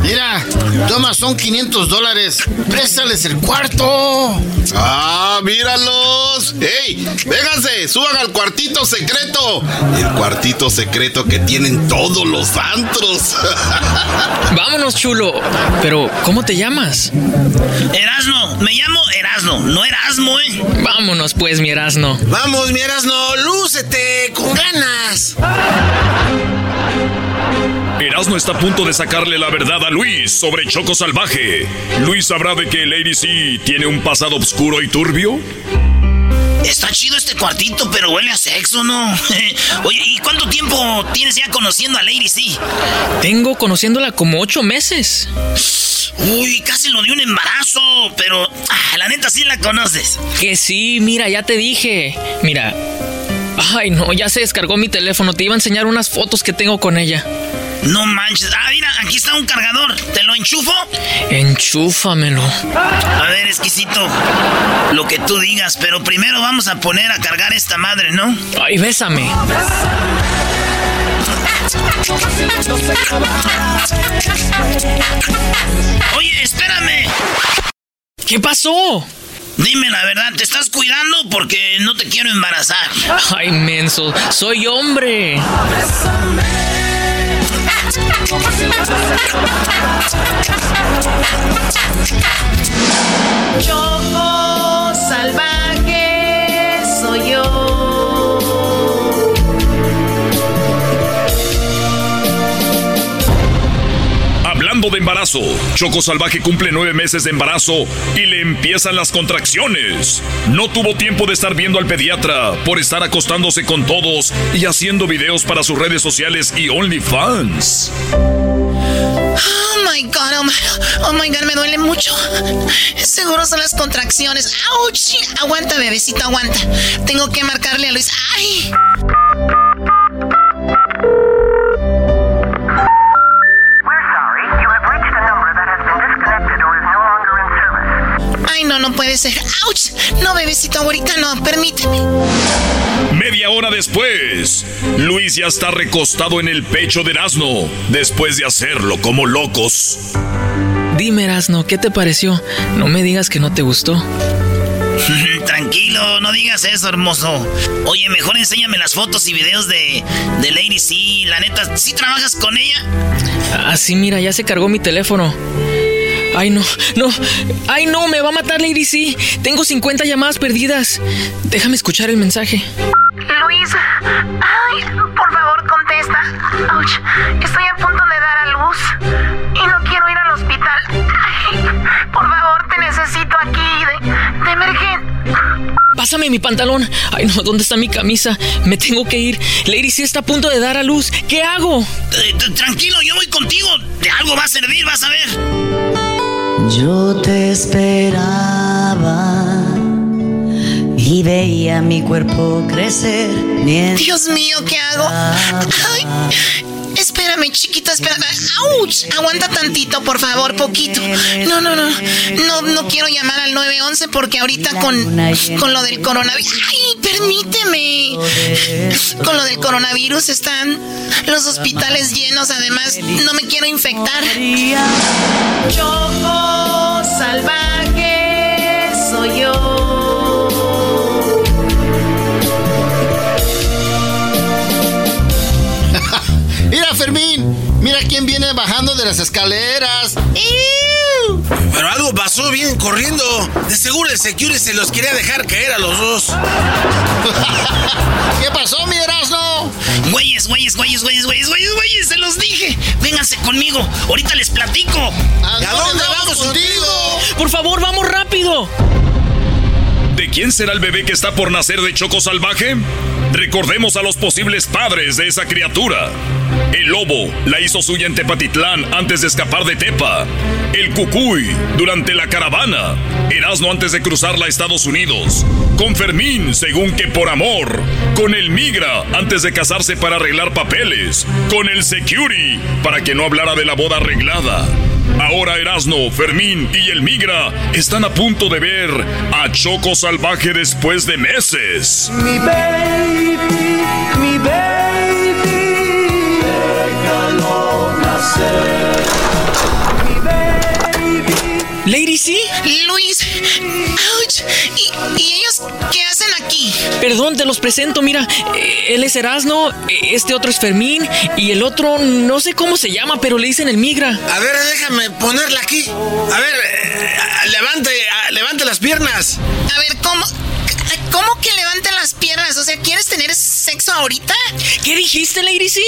Mira, 0.00 0.44
toma, 0.88 1.14
son 1.14 1.36
500 1.36 1.88
dólares. 1.88 2.38
Préstales 2.70 3.24
el 3.24 3.36
cuarto. 3.38 4.40
Ah, 4.74 5.40
míralos. 5.42 6.54
¡Ey! 6.60 7.04
Vénganse, 7.26 7.88
suban 7.88 8.16
al 8.16 8.30
cuartito 8.32 8.84
secreto. 8.86 9.62
El 9.96 10.08
cuartito 10.12 10.70
secreto 10.70 11.24
que 11.24 11.38
tienen 11.40 11.86
todos 11.88 12.26
los 12.26 12.56
antros. 12.56 13.36
Vámonos, 14.56 14.94
chulo. 14.96 15.09
Pero, 15.82 16.08
¿cómo 16.24 16.44
te 16.44 16.54
llamas? 16.56 17.12
Erasno, 17.92 18.56
me 18.58 18.70
llamo 18.72 19.00
Erasno, 19.18 19.58
no 19.58 19.84
Erasmo, 19.84 20.38
eh. 20.38 20.62
Vámonos, 20.84 21.34
pues, 21.34 21.60
mi 21.60 21.70
Erasno. 21.70 22.16
Vamos, 22.26 22.70
mi 22.70 22.80
Erasno, 22.80 23.36
lúcete 23.36 24.32
con 24.32 24.54
ganas. 24.54 25.36
Erasmo 27.98 28.36
está 28.36 28.52
a 28.52 28.58
punto 28.58 28.84
de 28.84 28.92
sacarle 28.92 29.36
la 29.36 29.50
verdad 29.50 29.84
a 29.84 29.90
Luis 29.90 30.30
sobre 30.30 30.64
Choco 30.66 30.94
Salvaje. 30.94 31.66
¿Luis 32.04 32.26
sabrá 32.26 32.54
de 32.54 32.68
que 32.68 32.86
Lady 32.86 33.14
C 33.14 33.60
tiene 33.64 33.86
un 33.86 34.00
pasado 34.02 34.36
oscuro 34.36 34.80
y 34.80 34.86
turbio? 34.88 35.40
Está 36.64 36.90
chido 36.92 37.16
este 37.16 37.34
cuartito, 37.34 37.90
pero 37.90 38.10
huele 38.10 38.30
a 38.30 38.36
sexo, 38.36 38.84
¿no? 38.84 39.12
Oye, 39.84 40.00
¿y 40.04 40.18
cuánto 40.18 40.48
tiempo 40.48 41.04
tienes 41.12 41.34
ya 41.36 41.48
conociendo 41.50 41.98
a 41.98 42.02
Lady 42.02 42.28
C? 42.28 42.42
Tengo 43.22 43.56
conociéndola 43.56 44.12
como 44.12 44.40
ocho 44.40 44.62
meses. 44.62 45.28
Uy, 46.18 46.60
casi 46.60 46.90
lo 46.90 47.02
dio 47.02 47.14
un 47.14 47.20
embarazo, 47.20 47.80
pero 48.16 48.44
ah, 48.44 48.96
la 48.98 49.08
neta 49.08 49.30
sí 49.30 49.44
la 49.44 49.58
conoces. 49.58 50.18
Que 50.38 50.54
sí, 50.56 50.98
mira, 51.00 51.28
ya 51.28 51.42
te 51.42 51.56
dije. 51.56 52.16
Mira. 52.42 52.74
Ay, 53.74 53.90
no, 53.90 54.12
ya 54.12 54.28
se 54.28 54.40
descargó 54.40 54.76
mi 54.76 54.88
teléfono. 54.88 55.32
Te 55.32 55.44
iba 55.44 55.54
a 55.54 55.56
enseñar 55.56 55.86
unas 55.86 56.08
fotos 56.08 56.42
que 56.42 56.52
tengo 56.52 56.78
con 56.78 56.98
ella. 56.98 57.24
No 57.84 58.06
manches. 58.06 58.50
Ah, 58.56 58.68
mira, 58.70 58.90
aquí 59.02 59.16
está 59.16 59.34
un 59.34 59.46
cargador. 59.46 59.94
¿Te 59.96 60.22
lo 60.22 60.34
enchufo? 60.34 60.72
Enchúfamelo. 61.30 62.42
A 62.42 63.30
ver, 63.30 63.46
exquisito. 63.46 64.08
Lo 64.92 65.06
que 65.06 65.18
tú 65.20 65.38
digas, 65.38 65.76
pero 65.76 66.02
primero 66.02 66.40
vamos 66.40 66.68
a 66.68 66.80
poner 66.80 67.10
a 67.10 67.18
cargar 67.18 67.52
esta 67.52 67.78
madre, 67.78 68.12
¿no? 68.12 68.36
Ay, 68.62 68.78
bésame. 68.78 69.30
Oye, 76.16 76.42
espérame. 76.42 77.08
¿Qué 78.26 78.40
pasó? 78.40 79.06
Dime 79.56 79.90
la 79.90 80.04
verdad, 80.04 80.32
¿te 80.36 80.44
estás 80.44 80.70
cuidando? 80.70 81.28
Porque 81.30 81.78
no 81.80 81.94
te 81.94 82.08
quiero 82.08 82.30
embarazar. 82.30 82.88
Ay, 83.36 83.50
menso, 83.50 84.14
soy 84.30 84.66
hombre. 84.66 85.40
Choco 93.58 94.39
Choco 105.74 106.00
Salvaje 106.00 106.40
cumple 106.40 106.72
nueve 106.72 106.94
meses 106.94 107.24
de 107.24 107.30
embarazo 107.30 107.84
y 108.16 108.24
le 108.24 108.40
empiezan 108.40 108.96
las 108.96 109.12
contracciones. 109.12 110.22
No 110.48 110.70
tuvo 110.70 110.96
tiempo 110.96 111.26
de 111.26 111.34
estar 111.34 111.54
viendo 111.54 111.78
al 111.78 111.84
pediatra 111.84 112.52
por 112.64 112.78
estar 112.78 113.02
acostándose 113.02 113.66
con 113.66 113.84
todos 113.84 114.32
y 114.54 114.64
haciendo 114.64 115.06
videos 115.06 115.44
para 115.44 115.62
sus 115.62 115.78
redes 115.78 116.00
sociales 116.00 116.54
y 116.56 116.70
OnlyFans. 116.70 117.92
Oh 118.14 119.76
my 119.92 120.02
god, 120.04 120.32
oh 120.38 120.44
my, 120.44 120.52
oh 121.04 121.12
god, 121.12 121.44
me 121.46 121.54
duele 121.54 121.76
mucho. 121.76 122.16
Seguro 122.96 123.44
son 123.44 123.60
las 123.60 123.74
contracciones. 123.74 124.54
¡Auch! 124.70 125.42
Aguanta, 125.42 125.76
bebecito, 125.76 126.24
aguanta. 126.24 126.58
Tengo 127.04 127.28
que 127.30 127.44
marcarle 127.44 127.88
a 127.88 127.92
Luis. 127.92 128.10
¡Ay! 128.36 128.72
No, 138.70 138.78
no 138.78 138.94
puede 138.94 139.18
ser. 139.18 139.32
¡Auch! 139.66 140.22
No, 140.22 140.32
bebecito, 140.32 140.78
ahorita 140.78 141.16
no, 141.16 141.42
permíteme. 141.42 141.98
Media 143.12 143.50
hora 143.50 143.68
después, 143.68 144.64
Luis 144.96 145.34
ya 145.34 145.46
está 145.48 145.72
recostado 145.72 146.38
en 146.38 146.46
el 146.46 146.62
pecho 146.62 147.02
de 147.02 147.10
Erasmo, 147.10 147.68
después 147.88 148.36
de 148.36 148.46
hacerlo 148.46 149.00
como 149.02 149.26
locos. 149.26 150.12
Dime, 150.96 151.24
Erasno, 151.24 151.66
¿qué 151.66 151.78
te 151.78 151.90
pareció? 151.90 152.40
No 152.76 152.86
me 152.86 153.02
digas 153.02 153.28
que 153.28 153.40
no 153.40 153.52
te 153.52 153.62
gustó. 153.62 154.00
Tranquilo, 155.46 156.20
no 156.20 156.30
digas 156.30 156.64
eso, 156.64 156.88
hermoso. 156.88 157.44
Oye, 157.86 158.08
mejor 158.10 158.36
enséñame 158.36 158.78
las 158.78 158.94
fotos 158.94 159.26
y 159.26 159.32
videos 159.32 159.66
de, 159.66 160.04
de 160.42 160.50
Lady 160.52 160.78
C. 160.78 160.94
La 161.26 161.40
neta, 161.40 161.76
¿sí 161.76 161.92
trabajas 161.92 162.36
con 162.36 162.56
ella? 162.56 162.84
Ah, 163.52 163.76
sí, 163.76 163.96
mira, 163.96 164.20
ya 164.20 164.32
se 164.32 164.44
cargó 164.44 164.68
mi 164.68 164.78
teléfono. 164.78 165.34
Ay, 166.40 166.48
no, 166.48 166.62
no. 166.96 167.10
Ay, 167.68 167.84
no, 167.84 168.08
me 168.08 168.22
va 168.22 168.30
a 168.30 168.32
matar 168.32 168.62
Lady 168.62 168.86
C. 168.86 169.14
Tengo 169.42 169.62
50 169.62 170.06
llamadas 170.06 170.38
perdidas. 170.38 170.98
Déjame 171.44 171.76
escuchar 171.76 172.08
el 172.08 172.16
mensaje. 172.16 172.64
Luis, 173.42 173.68
ay, 174.00 174.84
por 175.14 175.30
favor, 175.34 175.66
contesta. 175.68 176.74
Ouch, 176.76 176.92
estoy 177.44 177.62
a 177.64 177.76
punto 177.76 178.02
de 178.06 178.20
dar 178.20 178.38
a 178.38 178.46
luz 178.52 178.78
y 179.54 179.66
no 179.66 179.84
quiero 179.86 180.08
ir 180.08 180.16
al 180.16 180.30
hospital. 180.30 180.80
Ay, 180.88 182.08
por 182.10 182.26
favor, 182.26 182.66
te 182.70 182.80
necesito 182.80 183.36
aquí 183.42 183.60
de, 184.00 184.44
de 184.46 184.50
emergen. 184.52 185.76
Pásame 185.94 186.30
mi 186.30 186.38
pantalón. 186.38 186.88
Ay, 187.12 187.26
no, 187.26 187.42
¿dónde 187.42 187.62
está 187.64 187.76
mi 187.76 187.90
camisa? 187.90 188.38
Me 188.64 188.78
tengo 188.78 189.04
que 189.04 189.18
ir. 189.18 189.38
Lady 189.66 189.90
C 189.90 190.04
está 190.04 190.20
a 190.20 190.22
punto 190.22 190.48
de 190.48 190.58
dar 190.58 190.78
a 190.78 190.82
luz. 190.84 191.10
¿Qué 191.28 191.42
hago? 191.42 191.82
Eh, 191.82 192.34
Tranquilo, 192.54 192.96
yo 193.02 193.14
voy 193.14 193.26
contigo. 193.26 193.68
De 194.00 194.08
algo 194.08 194.34
va 194.36 194.44
a 194.44 194.48
servir, 194.48 194.86
vas 194.86 195.04
a 195.04 195.10
ver. 195.10 196.19
Yo 196.68 197.16
te 197.22 197.52
esperaba 197.52 198.94
y 200.96 201.22
veía 201.22 201.80
mi 201.82 202.02
cuerpo 202.02 202.64
crecer. 202.68 203.30
Dios 203.96 204.28
mío, 204.28 204.58
¿qué 204.66 204.76
hago? 204.78 205.08
Ay, 205.08 206.06
espérame, 206.96 207.50
chiquita, 207.52 207.92
espérame. 207.92 208.24
¡Auch! 208.58 209.18
Aguanta 209.18 209.48
tantito, 209.48 210.02
por 210.02 210.18
favor, 210.18 210.56
poquito. 210.56 211.00
No, 211.48 211.60
no, 211.60 211.76
no. 211.76 211.90
No, 212.46 212.62
no 212.62 212.88
quiero 212.88 213.08
llamar 213.08 213.40
al 213.40 213.54
911 213.54 214.08
porque 214.08 214.38
ahorita 214.38 214.70
con, 214.80 214.96
con 215.58 215.72
lo 215.72 215.82
del 215.82 216.00
coronavirus. 216.00 216.52
¡Ay, 216.68 216.96
permíteme! 217.02 218.16
Con 219.24 219.36
lo 219.36 219.44
del 219.44 219.56
coronavirus 219.58 220.28
están 220.28 220.78
los 221.26 221.46
hospitales 221.46 222.12
llenos. 222.12 222.50
Además, 222.50 222.98
no 222.98 223.34
me 223.34 223.42
quiero 223.42 223.66
infectar. 223.66 224.24
Choco 225.68 227.02
salvaje 227.18 227.99
las 239.10 239.18
escaleras. 239.18 240.14
Pero 241.72 241.90
algo 241.90 242.14
pasó, 242.14 242.50
vienen 242.50 242.76
corriendo. 242.76 243.24
De 243.68 243.76
seguro 243.76 244.08
el 244.10 244.18
security 244.18 244.58
se 244.58 244.74
los 244.74 244.92
quería 244.92 245.12
dejar 245.14 245.46
caer 245.46 245.72
a 245.72 245.78
los 245.78 245.98
dos. 245.98 246.26
¿Qué 248.40 248.50
pasó, 248.52 248.86
mi 248.86 248.96
Erasmo? 248.96 249.72
Güeyes, 250.10 250.46
güeyes, 250.46 250.76
güeyes, 250.76 251.02
güeyes, 251.02 251.26
güeyes, 251.26 251.48
güeyes, 251.48 251.74
güeyes, 251.74 252.08
se 252.08 252.16
los 252.18 252.38
dije. 252.38 252.78
Vénganse 253.00 253.36
conmigo, 253.38 253.80
ahorita 254.08 254.34
les 254.36 254.50
platico. 254.50 255.12
¿A 255.42 255.72
dónde 255.72 256.04
vamos 256.08 256.36
contigo? 256.36 256.86
Por 257.36 257.50
favor, 257.50 257.80
vamos 257.80 258.06
rápido. 258.06 258.68
¿De 260.20 260.28
quién 260.28 260.52
será 260.52 260.74
el 260.74 260.80
bebé 260.80 261.06
que 261.06 261.14
está 261.14 261.34
por 261.34 261.50
nacer 261.50 261.80
de 261.80 261.94
Choco 261.94 262.20
Salvaje? 262.20 262.76
Recordemos 263.32 263.96
a 263.96 264.02
los 264.02 264.18
posibles 264.18 264.66
padres 264.66 265.16
de 265.16 265.26
esa 265.26 265.46
criatura. 265.46 266.10
El 266.74 266.88
lobo 266.88 267.32
la 267.46 267.58
hizo 267.58 267.80
suya 267.80 268.04
en 268.04 268.14
Tepatitlán 268.14 268.84
antes 268.92 269.22
de 269.22 269.28
escapar 269.28 269.64
de 269.64 269.76
Tepa. 269.76 270.26
El 270.74 270.90
cucuy 270.90 271.56
durante 271.78 272.12
la 272.12 272.26
caravana. 272.26 272.96
Erasmo 273.30 273.70
antes 273.70 273.92
de 273.92 274.02
cruzarla 274.02 274.44
a 274.44 274.48
Estados 274.50 274.84
Unidos. 274.84 275.46
Con 275.78 275.96
Fermín, 275.96 276.54
según 276.54 276.92
que 276.92 277.08
por 277.08 277.30
amor. 277.30 277.80
Con 278.14 278.34
el 278.34 278.50
migra 278.50 279.04
antes 279.14 279.40
de 279.40 279.54
casarse 279.54 279.96
para 279.96 280.16
arreglar 280.16 280.52
papeles. 280.52 281.26
Con 281.48 281.66
el 281.70 281.82
security 281.82 282.60
para 282.82 283.00
que 283.00 283.14
no 283.14 283.24
hablara 283.24 283.54
de 283.54 283.64
la 283.64 283.72
boda 283.72 283.96
arreglada. 283.96 284.68
Ahora 285.18 285.56
Erasno, 285.58 286.10
Fermín 286.10 286.68
y 286.72 286.90
el 286.90 287.02
Migra 287.02 287.52
están 287.72 288.04
a 288.04 288.10
punto 288.10 288.48
de 288.48 288.60
ver 288.60 288.90
a 289.32 289.50
Choco 289.50 289.94
Salvaje 289.94 290.52
después 290.52 291.06
de 291.06 291.16
meses. 291.16 292.10
Mi 292.14 292.38
baby, 292.38 293.38
mi 294.18 294.38
baby, 294.38 294.79
Lady 301.86 302.18
C. 302.18 302.36
Luis. 302.86 303.18
Ouch. 303.60 304.42
¿Y, 304.76 305.20
y 305.22 305.32
ellos 305.40 305.62
qué 305.92 306.02
hacen 306.04 306.28
aquí? 306.42 306.72
Perdón, 307.00 307.36
te 307.36 307.44
los 307.44 307.58
presento, 307.58 308.02
mira. 308.02 308.26
eh, 308.56 308.86
Él 308.94 309.04
es 309.04 309.16
Erasno, 309.16 309.70
eh, 309.88 310.00
este 310.12 310.34
otro 310.34 310.50
es 310.50 310.58
Fermín 310.58 311.08
y 311.36 311.50
el 311.52 311.62
otro 311.62 311.98
no 311.98 312.40
sé 312.40 312.54
cómo 312.54 312.76
se 312.76 312.90
llama, 312.90 313.20
pero 313.20 313.38
le 313.38 313.46
dicen 313.46 313.68
el 313.68 313.76
migra. 313.78 314.08
A 314.10 314.38
ver, 314.38 314.56
déjame 314.72 315.10
ponerla 315.10 315.60
aquí. 315.60 315.84
A 315.88 316.40
ver, 316.40 316.54
eh, 316.54 317.50
levante, 317.50 317.90
ah, 318.12 318.30
levante 318.32 318.64
las 318.64 318.78
piernas. 318.78 319.38
A 319.74 319.78
ver, 319.78 319.96
¿cómo? 320.02 320.24
¿Cómo 321.12 321.40
que 321.40 321.52
levanten 321.54 321.94
las 321.96 322.14
piernas? 322.14 322.56
O 322.56 322.64
sea, 322.64 322.76
¿quieres 322.78 323.06
tener 323.06 323.34
sexo 323.34 323.92
ahorita? 323.92 324.34
¿Qué 324.84 324.94
dijiste, 324.96 325.42
Lady 325.42 325.68
C? 325.68 325.80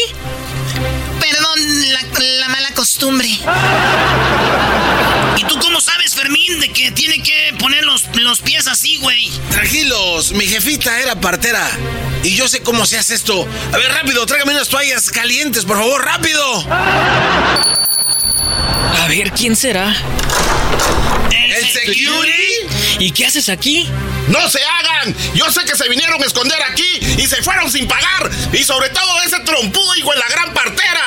Perdón, 1.20 1.92
la, 1.92 2.00
la 2.20 2.48
mala 2.48 2.70
costumbre. 2.74 3.28
¿Y 5.42 5.44
tú 5.46 5.58
cómo 5.58 5.80
sabes, 5.80 6.14
Fermín, 6.14 6.60
de 6.60 6.68
que 6.68 6.92
tiene 6.92 7.20
que 7.20 7.52
poner 7.58 7.82
los, 7.84 8.04
los 8.14 8.38
pies 8.40 8.68
así, 8.68 8.98
güey? 8.98 9.28
Tranquilos, 9.50 10.30
mi 10.30 10.46
jefita 10.46 11.00
era 11.00 11.20
partera. 11.20 11.68
Y 12.22 12.36
yo 12.36 12.46
sé 12.46 12.62
cómo 12.62 12.86
se 12.86 12.96
hace 12.96 13.16
esto. 13.16 13.48
A 13.72 13.76
ver, 13.76 13.90
rápido, 13.92 14.24
tráigame 14.24 14.52
unas 14.52 14.68
toallas 14.68 15.10
calientes, 15.10 15.64
por 15.64 15.78
favor, 15.78 16.04
rápido. 16.04 16.64
A 19.00 19.06
ver, 19.08 19.32
¿quién 19.32 19.56
será? 19.56 19.96
¿El 21.32 21.66
security? 21.66 23.00
¿Y 23.00 23.10
qué 23.10 23.26
haces 23.26 23.48
aquí? 23.48 23.88
¡No 24.28 24.48
se 24.48 24.60
hagan! 24.62 25.12
Yo 25.34 25.50
sé 25.50 25.64
que 25.64 25.74
se 25.74 25.88
vinieron 25.88 26.22
a 26.22 26.26
esconder 26.26 26.62
aquí 26.70 27.00
y 27.18 27.26
se 27.26 27.42
fueron 27.42 27.68
sin 27.68 27.88
pagar. 27.88 28.30
Y 28.52 28.62
sobre 28.62 28.90
todo 28.90 29.20
ese 29.22 29.40
trompudo 29.40 29.96
hijo 29.96 30.12
de 30.12 30.18
la 30.18 30.28
gran 30.28 30.54
partera. 30.54 31.02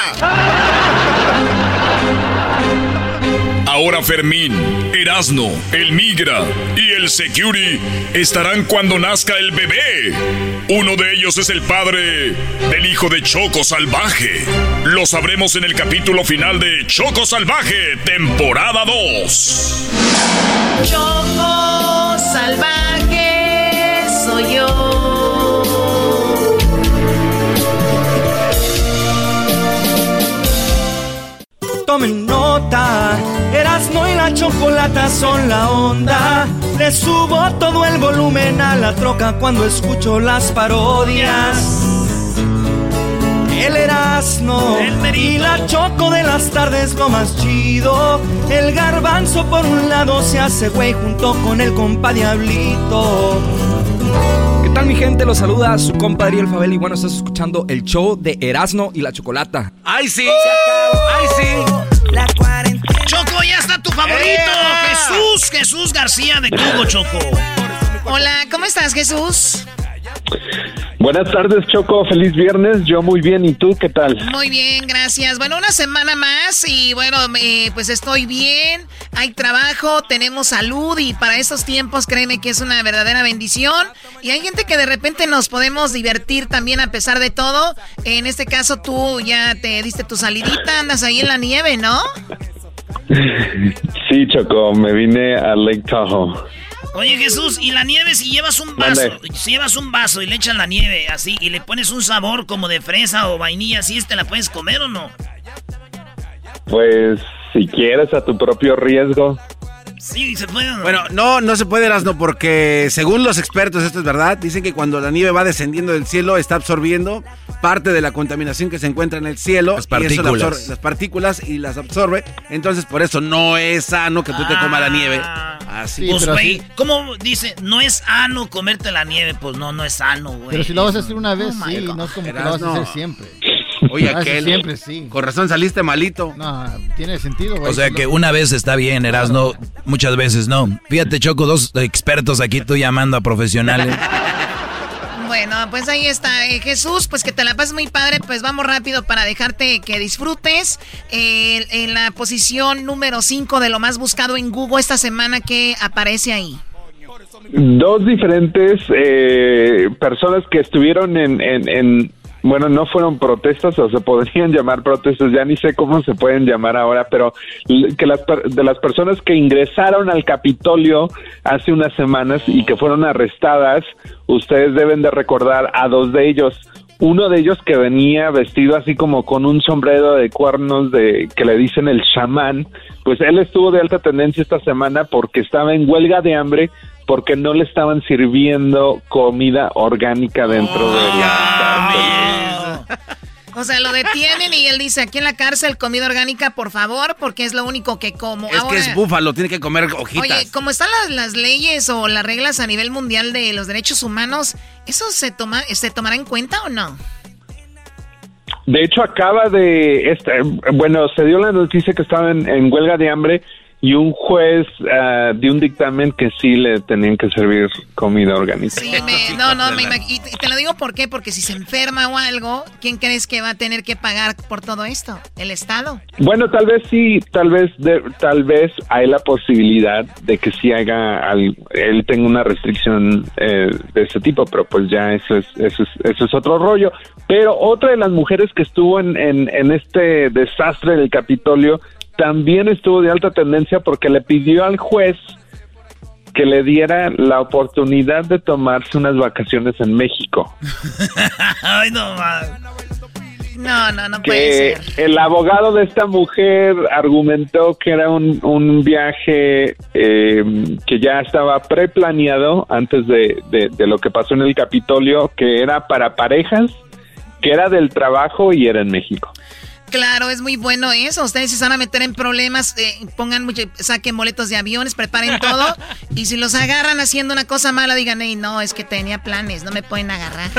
Ahora 3.76 4.02
Fermín, 4.02 4.54
Erasno, 4.94 5.52
el 5.74 5.92
Migra 5.92 6.46
y 6.78 6.94
el 6.94 7.10
Security 7.10 7.78
estarán 8.14 8.64
cuando 8.64 8.98
nazca 8.98 9.38
el 9.38 9.52
bebé. 9.52 10.14
Uno 10.70 10.96
de 10.96 11.14
ellos 11.14 11.38
es 11.38 11.50
el 11.50 11.62
padre 11.62 12.32
del 12.70 12.86
hijo 12.86 13.10
de 13.10 13.22
Choco 13.22 13.66
Salvaje. 13.66 14.46
Lo 14.86 15.06
sabremos 15.06 15.58
en 15.58 15.66
el 15.66 15.76
capítulo 15.76 16.24
final 16.24 16.58
de 16.58 16.88
Choco 16.88 17.26
Salvaje, 17.26 17.98
temporada 18.06 18.86
2. 18.86 19.90
Choco 20.90 22.18
salvaje 22.32 24.06
soy 24.26 24.56
yo. 24.56 25.66
Tomen 31.86 32.26
nota, 32.26 33.18
Erasmo 33.76 34.08
y 34.08 34.14
la 34.14 34.34
chocolata 34.34 35.10
son 35.10 35.50
la 35.50 35.70
onda. 35.70 36.48
Le 36.78 36.94
subo 36.94 37.52
todo 37.60 37.84
el 37.84 37.98
volumen 37.98 38.62
a 38.62 38.78
la 38.78 38.96
troca 38.96 39.34
cuando 39.38 39.66
escucho 39.66 40.18
las 40.18 40.54
parodias. 40.54 41.58
El 43.52 43.76
Erasmo 43.76 44.78
y 45.14 45.38
la 45.40 45.66
choco 45.66 46.10
de 46.10 46.24
las 46.24 46.52
tardes 46.52 46.94
lo 46.94 47.10
más 47.10 47.36
chido. 47.36 48.22
El 48.50 48.74
garbanzo 48.74 49.46
por 49.48 49.66
un 49.66 49.90
lado 49.90 50.24
se 50.24 50.40
hace 50.40 50.70
güey 50.70 50.94
junto 50.94 51.34
con 51.44 51.60
el 51.60 51.74
compa 51.74 52.14
Diablito. 52.14 53.42
¿Qué 54.76 54.82
tal 54.82 54.88
mi 54.90 54.96
gente? 54.98 55.24
Los 55.24 55.38
saluda 55.38 55.78
su 55.78 55.94
compadre 55.94 56.42
El 56.42 56.50
Fabel 56.50 56.74
y 56.74 56.78
bueno, 56.78 56.96
estás 56.96 57.14
escuchando 57.14 57.66
el 57.70 57.84
show 57.84 58.18
de 58.22 58.38
Erasmo 58.42 58.92
y 58.94 59.00
la 59.00 59.14
Chocolata. 59.14 59.72
¡Ay, 59.86 60.10
sí! 60.10 60.28
¡Ay, 60.28 61.28
sí! 61.38 62.12
La 62.12 62.28
Choco, 63.06 63.42
ya 63.42 63.60
está 63.60 63.82
tu 63.82 63.90
favorito. 63.92 64.52
Jesús, 64.90 65.50
Jesús 65.50 65.94
García 65.94 66.42
de 66.42 66.50
Cubo, 66.50 66.84
Choco. 66.84 67.20
Hola, 68.04 68.48
¿cómo 68.52 68.66
estás, 68.66 68.94
Jesús? 68.94 69.66
Buenas 71.00 71.32
tardes, 71.32 71.68
Choco. 71.68 72.04
Feliz 72.06 72.34
viernes. 72.34 72.84
Yo 72.86 73.02
muy 73.02 73.22
bien. 73.22 73.46
¿Y 73.46 73.54
tú 73.54 73.78
qué 73.80 73.90
tal? 73.90 74.18
Muy 74.32 74.50
bien, 74.50 74.88
gracias. 74.88 75.38
Bueno, 75.38 75.58
una 75.58 75.70
semana 75.70 76.16
más 76.16 76.66
y 76.68 76.94
bueno, 76.94 77.18
eh, 77.40 77.70
pues 77.74 77.90
estoy 77.90 78.26
bien. 78.26 78.82
Hay 79.16 79.32
trabajo, 79.32 80.02
tenemos 80.02 80.48
salud 80.48 80.98
y 80.98 81.14
para 81.14 81.38
estos 81.38 81.64
tiempos 81.64 82.08
créeme 82.08 82.42
que 82.42 82.50
es 82.50 82.62
una 82.62 82.82
verdadera 82.82 83.22
bendición. 83.24 83.86
Y 84.24 84.32
hay 84.32 84.42
gente 84.42 84.64
que 84.66 84.78
de 84.78 84.86
repente 84.86 85.28
nos 85.28 85.48
podemos 85.48 85.94
divertir 85.94 86.48
también 86.48 86.80
a 86.80 86.92
pesar 86.92 87.20
de 87.20 87.30
todo. 87.30 87.76
En 88.04 88.26
este 88.26 88.46
caso 88.46 88.82
tú 88.82 89.20
ya 89.20 89.54
te 89.62 89.84
diste 89.84 90.04
tu 90.04 90.18
salidita, 90.18 90.80
andas 90.80 91.04
ahí 91.04 91.20
en 91.20 91.28
la 91.28 91.38
nieve, 91.38 91.78
¿no? 91.78 92.00
Sí, 94.10 94.28
Choco. 94.28 94.74
Me 94.74 94.92
vine 94.92 95.36
a 95.36 95.56
Lake 95.56 95.84
Tahoe. 95.88 96.34
Oye, 96.96 97.18
Jesús, 97.18 97.60
¿y 97.62 97.72
la 97.72 97.84
nieve 97.84 98.16
si 98.16 98.32
llevas 98.32 98.60
un 98.62 98.76
vaso? 98.78 99.20
Si 99.34 99.52
llevas 99.52 99.76
un 99.76 99.92
vaso 99.92 100.22
y 100.22 100.28
le 100.28 100.36
echas 100.36 100.56
la 100.56 100.66
nieve 100.66 101.08
así 101.10 101.36
y 101.42 101.50
le 101.50 101.60
pones 101.60 101.92
un 101.92 102.02
sabor 102.02 102.46
como 102.46 102.70
de 102.70 102.80
fresa 102.80 103.30
o 103.30 103.38
vainilla, 103.38 103.82
¿sí 103.82 104.00
te 104.08 104.16
la 104.16 104.24
puedes 104.24 104.50
comer 104.50 104.82
o 104.82 104.88
no? 104.88 105.10
Pues 106.66 107.20
si 107.52 107.68
quieres 107.68 108.14
a 108.14 108.24
tu 108.24 108.38
propio 108.38 108.76
riesgo. 108.76 109.38
Sí, 110.14 110.36
se 110.36 110.48
puede. 110.48 110.68
no? 110.70 110.82
Bueno, 110.84 111.04
no, 111.12 111.42
no 111.42 111.56
se 111.56 111.66
puede, 111.66 111.88
Erasno, 111.88 112.18
porque 112.18 112.88
según 112.92 113.24
los 113.24 113.38
expertos, 113.40 113.84
esto 113.84 114.00
es 114.00 114.06
verdad, 114.06 114.38
dicen 114.38 114.62
que 114.62 114.72
cuando 114.74 115.02
la 115.02 115.10
nieve 115.10 115.32
va 115.32 115.44
descendiendo 115.44 115.94
del 115.94 116.06
cielo, 116.06 116.38
está 116.38 116.56
absorbiendo 116.56 117.24
parte 117.62 117.92
de 117.92 118.02
la 118.02 118.12
contaminación 118.12 118.70
que 118.70 118.78
se 118.78 118.86
encuentra 118.88 119.18
en 119.18 119.26
el 119.26 119.38
cielo. 119.40 119.76
Las 119.76 119.86
y 119.86 120.06
eso 120.06 120.22
la 120.22 120.30
partículas. 120.30 120.44
absorbe- 120.44 120.68
las 120.70 120.80
partículas 120.80 121.44
y 121.44 121.58
las 121.58 121.78
absorbe. 121.78 122.24
Entonces, 122.52 122.86
por 122.86 123.02
eso 123.02 123.20
no 123.20 123.58
es 123.58 123.86
sano 123.86 124.24
que 124.24 124.32
tú 124.34 124.46
te 124.48 124.54
comas 124.60 124.80
la 124.82 124.90
nieve. 124.90 125.20
Así. 125.68 126.08
pues, 126.10 126.26
güey, 126.28 126.62
¿cómo 126.76 127.16
dice? 127.18 127.56
No 127.62 127.82
es 127.82 127.96
sano 128.06 128.50
comerte 128.50 128.92
la 128.92 129.04
nieve. 129.04 129.34
Pues 129.34 129.58
no, 129.58 129.74
no 129.74 129.84
es 129.84 129.94
sano, 129.94 130.32
güey. 130.34 130.50
Pero 130.52 130.64
si 130.64 130.74
lo 130.74 130.86
vas 130.86 130.96
a 130.96 131.00
hacer 131.00 131.16
una 131.16 131.36
vez, 131.36 131.54
Oh, 131.60 131.66
sí, 131.66 131.86
God. 131.86 131.96
no 131.96 132.06
es 132.06 132.12
como 132.12 132.28
que 132.28 132.34
lo 132.34 132.44
vas 132.52 132.62
a 132.62 132.72
hacer 132.74 132.88
siempre. 132.94 133.28
Oye, 133.92 134.10
aquel. 134.10 134.46
Siempre, 134.46 134.78
sí. 134.78 135.08
Con 135.10 135.24
razón 135.24 135.50
saliste 135.50 135.84
malito. 135.84 136.34
No, 136.38 136.66
tiene 136.96 137.20
sentido, 137.20 137.56
güey. 137.58 137.72
O 137.72 137.74
sea 137.74 137.90
que 137.92 138.08
una 138.08 138.32
vez 138.32 138.52
está 138.52 138.76
bien, 138.76 139.06
Erasno, 139.06 139.54
muchas 139.86 140.16
veces 140.16 140.48
no. 140.48 140.80
Fíjate, 140.90 141.20
Choco, 141.20 141.46
dos 141.46 141.72
expertos 141.76 142.42
aquí, 142.42 142.62
tú 142.62 142.76
llamando 142.78 143.18
a 143.18 143.22
profesionales. 143.22 143.96
Bueno, 145.28 145.56
pues 145.70 145.90
ahí 145.90 146.06
está. 146.06 146.48
eh, 146.48 146.60
Jesús, 146.62 147.08
pues 147.08 147.24
que 147.24 147.32
te 147.32 147.44
la 147.44 147.56
pases 147.56 147.74
muy 147.74 147.88
padre. 147.88 148.20
Pues 148.26 148.42
vamos 148.42 148.66
rápido 148.66 149.04
para 149.04 149.26
dejarte 149.26 149.80
que 149.82 150.00
disfrutes. 150.00 150.80
Eh, 151.12 151.66
en 151.72 151.94
la 151.94 152.12
posición 152.12 152.86
número 152.86 153.22
5 153.22 153.60
de 153.60 153.70
lo 153.70 153.80
más 153.80 153.98
buscado 153.98 154.38
en 154.38 154.52
Google 154.52 154.80
esta 154.80 154.98
semana 154.98 155.42
que 155.42 155.76
aparece 155.82 156.32
ahí. 156.32 156.58
Dos 157.52 158.06
diferentes 158.06 158.82
eh, 158.96 159.90
personas 160.00 160.44
que 160.50 160.60
estuvieron 160.60 161.18
en, 161.18 161.42
en, 161.42 161.68
en- 161.70 162.12
bueno, 162.46 162.70
no 162.70 162.86
fueron 162.86 163.18
protestas 163.18 163.78
o 163.80 163.90
se 163.90 164.00
podrían 164.00 164.52
llamar 164.54 164.84
protestas, 164.84 165.32
ya 165.32 165.44
ni 165.44 165.58
sé 165.58 165.74
cómo 165.74 166.02
se 166.04 166.14
pueden 166.14 166.46
llamar 166.46 166.78
ahora, 166.78 167.08
pero 167.10 167.34
que 167.98 168.06
las, 168.06 168.24
de 168.46 168.64
las 168.64 168.78
personas 168.78 169.20
que 169.22 169.34
ingresaron 169.34 170.10
al 170.12 170.24
Capitolio 170.24 171.08
hace 171.44 171.72
unas 171.72 171.94
semanas 171.96 172.44
y 172.48 172.64
que 172.64 172.76
fueron 172.76 173.04
arrestadas, 173.04 173.84
ustedes 174.28 174.76
deben 174.76 175.02
de 175.02 175.10
recordar 175.10 175.72
a 175.74 175.88
dos 175.88 176.14
de 176.14 176.30
ellos. 176.30 176.60
Uno 177.00 177.30
de 177.30 177.40
ellos 177.40 177.58
que 177.66 177.78
venía 177.78 178.30
vestido 178.32 178.78
así 178.78 178.96
como 178.96 179.24
con 179.24 179.46
un 179.46 179.62
sombrero 179.62 180.14
de 180.14 180.30
cuernos 180.30 180.92
de 180.92 181.28
que 181.36 181.46
le 181.46 181.58
dicen 181.58 181.88
el 181.88 182.02
chamán, 182.14 182.68
pues 183.04 183.20
él 183.22 183.40
estuvo 183.40 183.72
de 183.72 183.82
alta 183.82 184.00
tendencia 184.00 184.42
esta 184.42 184.60
semana 184.60 185.04
porque 185.04 185.42
estaba 185.42 185.74
en 185.74 185.90
huelga 185.90 186.22
de 186.22 186.36
hambre 186.36 186.70
porque 187.06 187.36
no 187.36 187.54
le 187.54 187.64
estaban 187.64 188.02
sirviendo 188.04 189.02
comida 189.10 189.72
orgánica 189.76 190.48
dentro 190.48 190.92
de 190.92 191.08
la 191.20 192.86
O 193.56 193.64
sea, 193.64 193.80
lo 193.80 193.92
detienen 193.92 194.54
y 194.54 194.68
él 194.68 194.78
dice, 194.78 195.02
aquí 195.02 195.18
en 195.18 195.24
la 195.24 195.36
cárcel 195.36 195.78
comida 195.78 196.06
orgánica, 196.06 196.52
por 196.52 196.72
favor, 196.72 197.16
porque 197.20 197.46
es 197.46 197.54
lo 197.54 197.64
único 197.64 198.00
que 198.00 198.14
como. 198.14 198.50
Es 198.50 198.64
que 198.64 198.78
es 198.78 198.94
búfalo, 198.94 199.34
tiene 199.34 199.50
que 199.50 199.60
comer 199.60 199.86
hojitas. 199.86 200.22
Oye, 200.22 200.52
como 200.52 200.70
están 200.70 200.90
las, 200.92 201.10
las, 201.16 201.34
leyes 201.36 201.90
o 201.90 202.08
las 202.08 202.26
reglas 202.26 202.60
a 202.60 202.68
nivel 202.68 202.92
mundial 202.92 203.34
de 203.34 203.54
los 203.54 203.68
derechos 203.68 204.04
humanos, 204.04 204.56
¿eso 204.86 205.10
se, 205.12 205.32
toma, 205.32 205.62
se 205.62 205.90
tomará 205.90 206.16
en 206.16 206.26
cuenta 206.26 206.62
o 206.64 206.70
no? 206.70 206.98
De 208.66 208.84
hecho, 208.84 209.02
acaba 209.04 209.50
de, 209.50 210.12
este, 210.12 210.32
bueno, 210.74 211.08
se 211.16 211.24
dio 211.24 211.40
la 211.40 211.52
noticia 211.52 211.94
que 211.94 212.02
estaba 212.02 212.32
en 212.32 212.72
huelga 212.72 212.98
de 212.98 213.10
hambre 213.10 213.42
y 213.82 213.94
un 213.94 214.14
juez 214.14 214.66
uh, 214.80 215.38
dio 215.38 215.52
un 215.52 215.60
dictamen 215.60 216.12
que 216.12 216.30
sí 216.42 216.56
le 216.56 216.80
tenían 216.80 217.18
que 217.18 217.30
servir 217.30 217.70
comida 217.94 218.36
orgánica. 218.36 218.82
Sí, 218.82 218.92
me, 219.06 219.38
no, 219.38 219.54
no, 219.54 219.72
me 219.76 219.84
y 220.08 220.20
te 220.20 220.50
lo 220.50 220.56
digo 220.56 220.74
por 220.76 220.94
qué, 220.94 221.08
porque 221.08 221.32
si 221.32 221.42
se 221.42 221.54
enferma 221.54 222.08
o 222.08 222.18
algo, 222.18 222.64
¿quién 222.82 222.98
crees 222.98 223.28
que 223.28 223.42
va 223.42 223.52
a 223.52 223.56
tener 223.56 223.84
que 223.84 223.96
pagar 223.96 224.36
por 224.50 224.62
todo 224.62 224.86
esto? 224.86 225.20
¿El 225.38 225.52
Estado? 225.52 226.00
Bueno, 226.20 226.50
tal 226.50 226.66
vez 226.66 226.84
sí, 226.90 227.20
tal 227.32 227.50
vez, 227.50 227.72
de, 227.78 228.02
tal 228.20 228.44
vez 228.44 228.72
hay 228.90 229.08
la 229.08 229.20
posibilidad 229.20 230.06
de 230.24 230.38
que 230.38 230.52
sí 230.52 230.72
haga, 230.72 231.32
él 231.34 232.06
tenga 232.08 232.28
una 232.28 232.44
restricción 232.44 233.26
eh, 233.38 233.70
de 233.94 234.02
ese 234.04 234.20
tipo, 234.20 234.46
pero 234.46 234.66
pues 234.66 234.90
ya 234.90 235.14
eso 235.14 235.36
es, 235.36 235.46
eso 235.58 235.84
es, 235.84 235.90
eso 236.04 236.26
es 236.26 236.34
otro 236.34 236.58
rollo. 236.58 236.92
Pero 237.28 237.58
otra 237.58 237.92
de 237.92 237.98
las 237.98 238.12
mujeres 238.12 238.52
que 238.54 238.64
estuvo 238.64 239.00
en, 239.00 239.18
en, 239.18 239.50
en 239.54 239.72
este 239.72 240.30
desastre 240.30 240.96
del 240.96 241.10
Capitolio 241.10 241.80
también 242.18 242.68
estuvo 242.68 243.02
de 243.02 243.12
alta 243.12 243.32
tendencia 243.32 243.80
porque 243.80 244.10
le 244.10 244.22
pidió 244.22 244.66
al 244.66 244.78
juez 244.78 245.18
que 246.36 246.46
le 246.46 246.64
diera 246.64 247.10
la 247.10 247.40
oportunidad 247.40 248.26
de 248.26 248.40
tomarse 248.40 248.98
unas 248.98 249.16
vacaciones 249.16 249.74
en 249.80 249.94
México. 249.94 250.54
Ay, 251.64 251.90
no, 251.92 252.14
No, 253.58 253.92
no, 253.94 254.10
no 254.10 254.22
puede 254.22 254.76
ser. 254.76 255.00
El 255.06 255.18
abogado 255.18 255.72
de 255.72 255.86
esta 255.86 256.06
mujer 256.06 256.76
argumentó 256.92 257.78
que 257.80 257.92
era 257.92 258.10
un, 258.10 258.40
un 258.44 258.84
viaje 258.84 259.78
eh, 259.94 260.44
que 260.86 261.00
ya 261.00 261.22
estaba 261.22 261.60
preplaneado 261.62 262.68
antes 262.70 263.08
de, 263.08 263.42
de 263.50 263.88
lo 263.88 263.98
que 263.98 264.12
pasó 264.12 264.34
en 264.34 264.42
el 264.42 264.54
Capitolio, 264.54 265.32
que 265.38 265.62
era 265.62 265.88
para 265.88 266.18
parejas, 266.18 266.70
que 267.42 267.52
era 267.52 267.70
del 267.70 267.90
trabajo 267.90 268.52
y 268.52 268.68
era 268.68 268.82
en 268.82 268.90
México. 268.90 269.32
Claro, 269.92 270.30
es 270.30 270.42
muy 270.42 270.56
bueno 270.56 270.92
eso. 270.92 271.24
Ustedes 271.24 271.52
se 271.52 271.64
van 271.64 271.72
a 271.72 271.78
meter 271.78 272.02
en 272.02 272.14
problemas, 272.14 272.76
eh, 272.78 273.06
pongan 273.16 273.46
mucho, 273.46 273.64
saquen 273.76 274.18
boletos 274.18 274.50
de 274.50 274.58
aviones, 274.58 274.96
preparen 274.96 275.40
todo. 275.40 275.76
y 276.16 276.26
si 276.26 276.38
los 276.38 276.56
agarran 276.56 277.00
haciendo 277.00 277.34
una 277.34 277.46
cosa 277.46 277.72
mala, 277.72 277.96
digan, 277.96 278.22
hey, 278.22 278.36
no, 278.36 278.62
es 278.62 278.74
que 278.74 278.84
tenía 278.84 279.24
planes, 279.24 279.64
no 279.64 279.72
me 279.72 279.84
pueden 279.84 280.12
agarrar. 280.12 280.52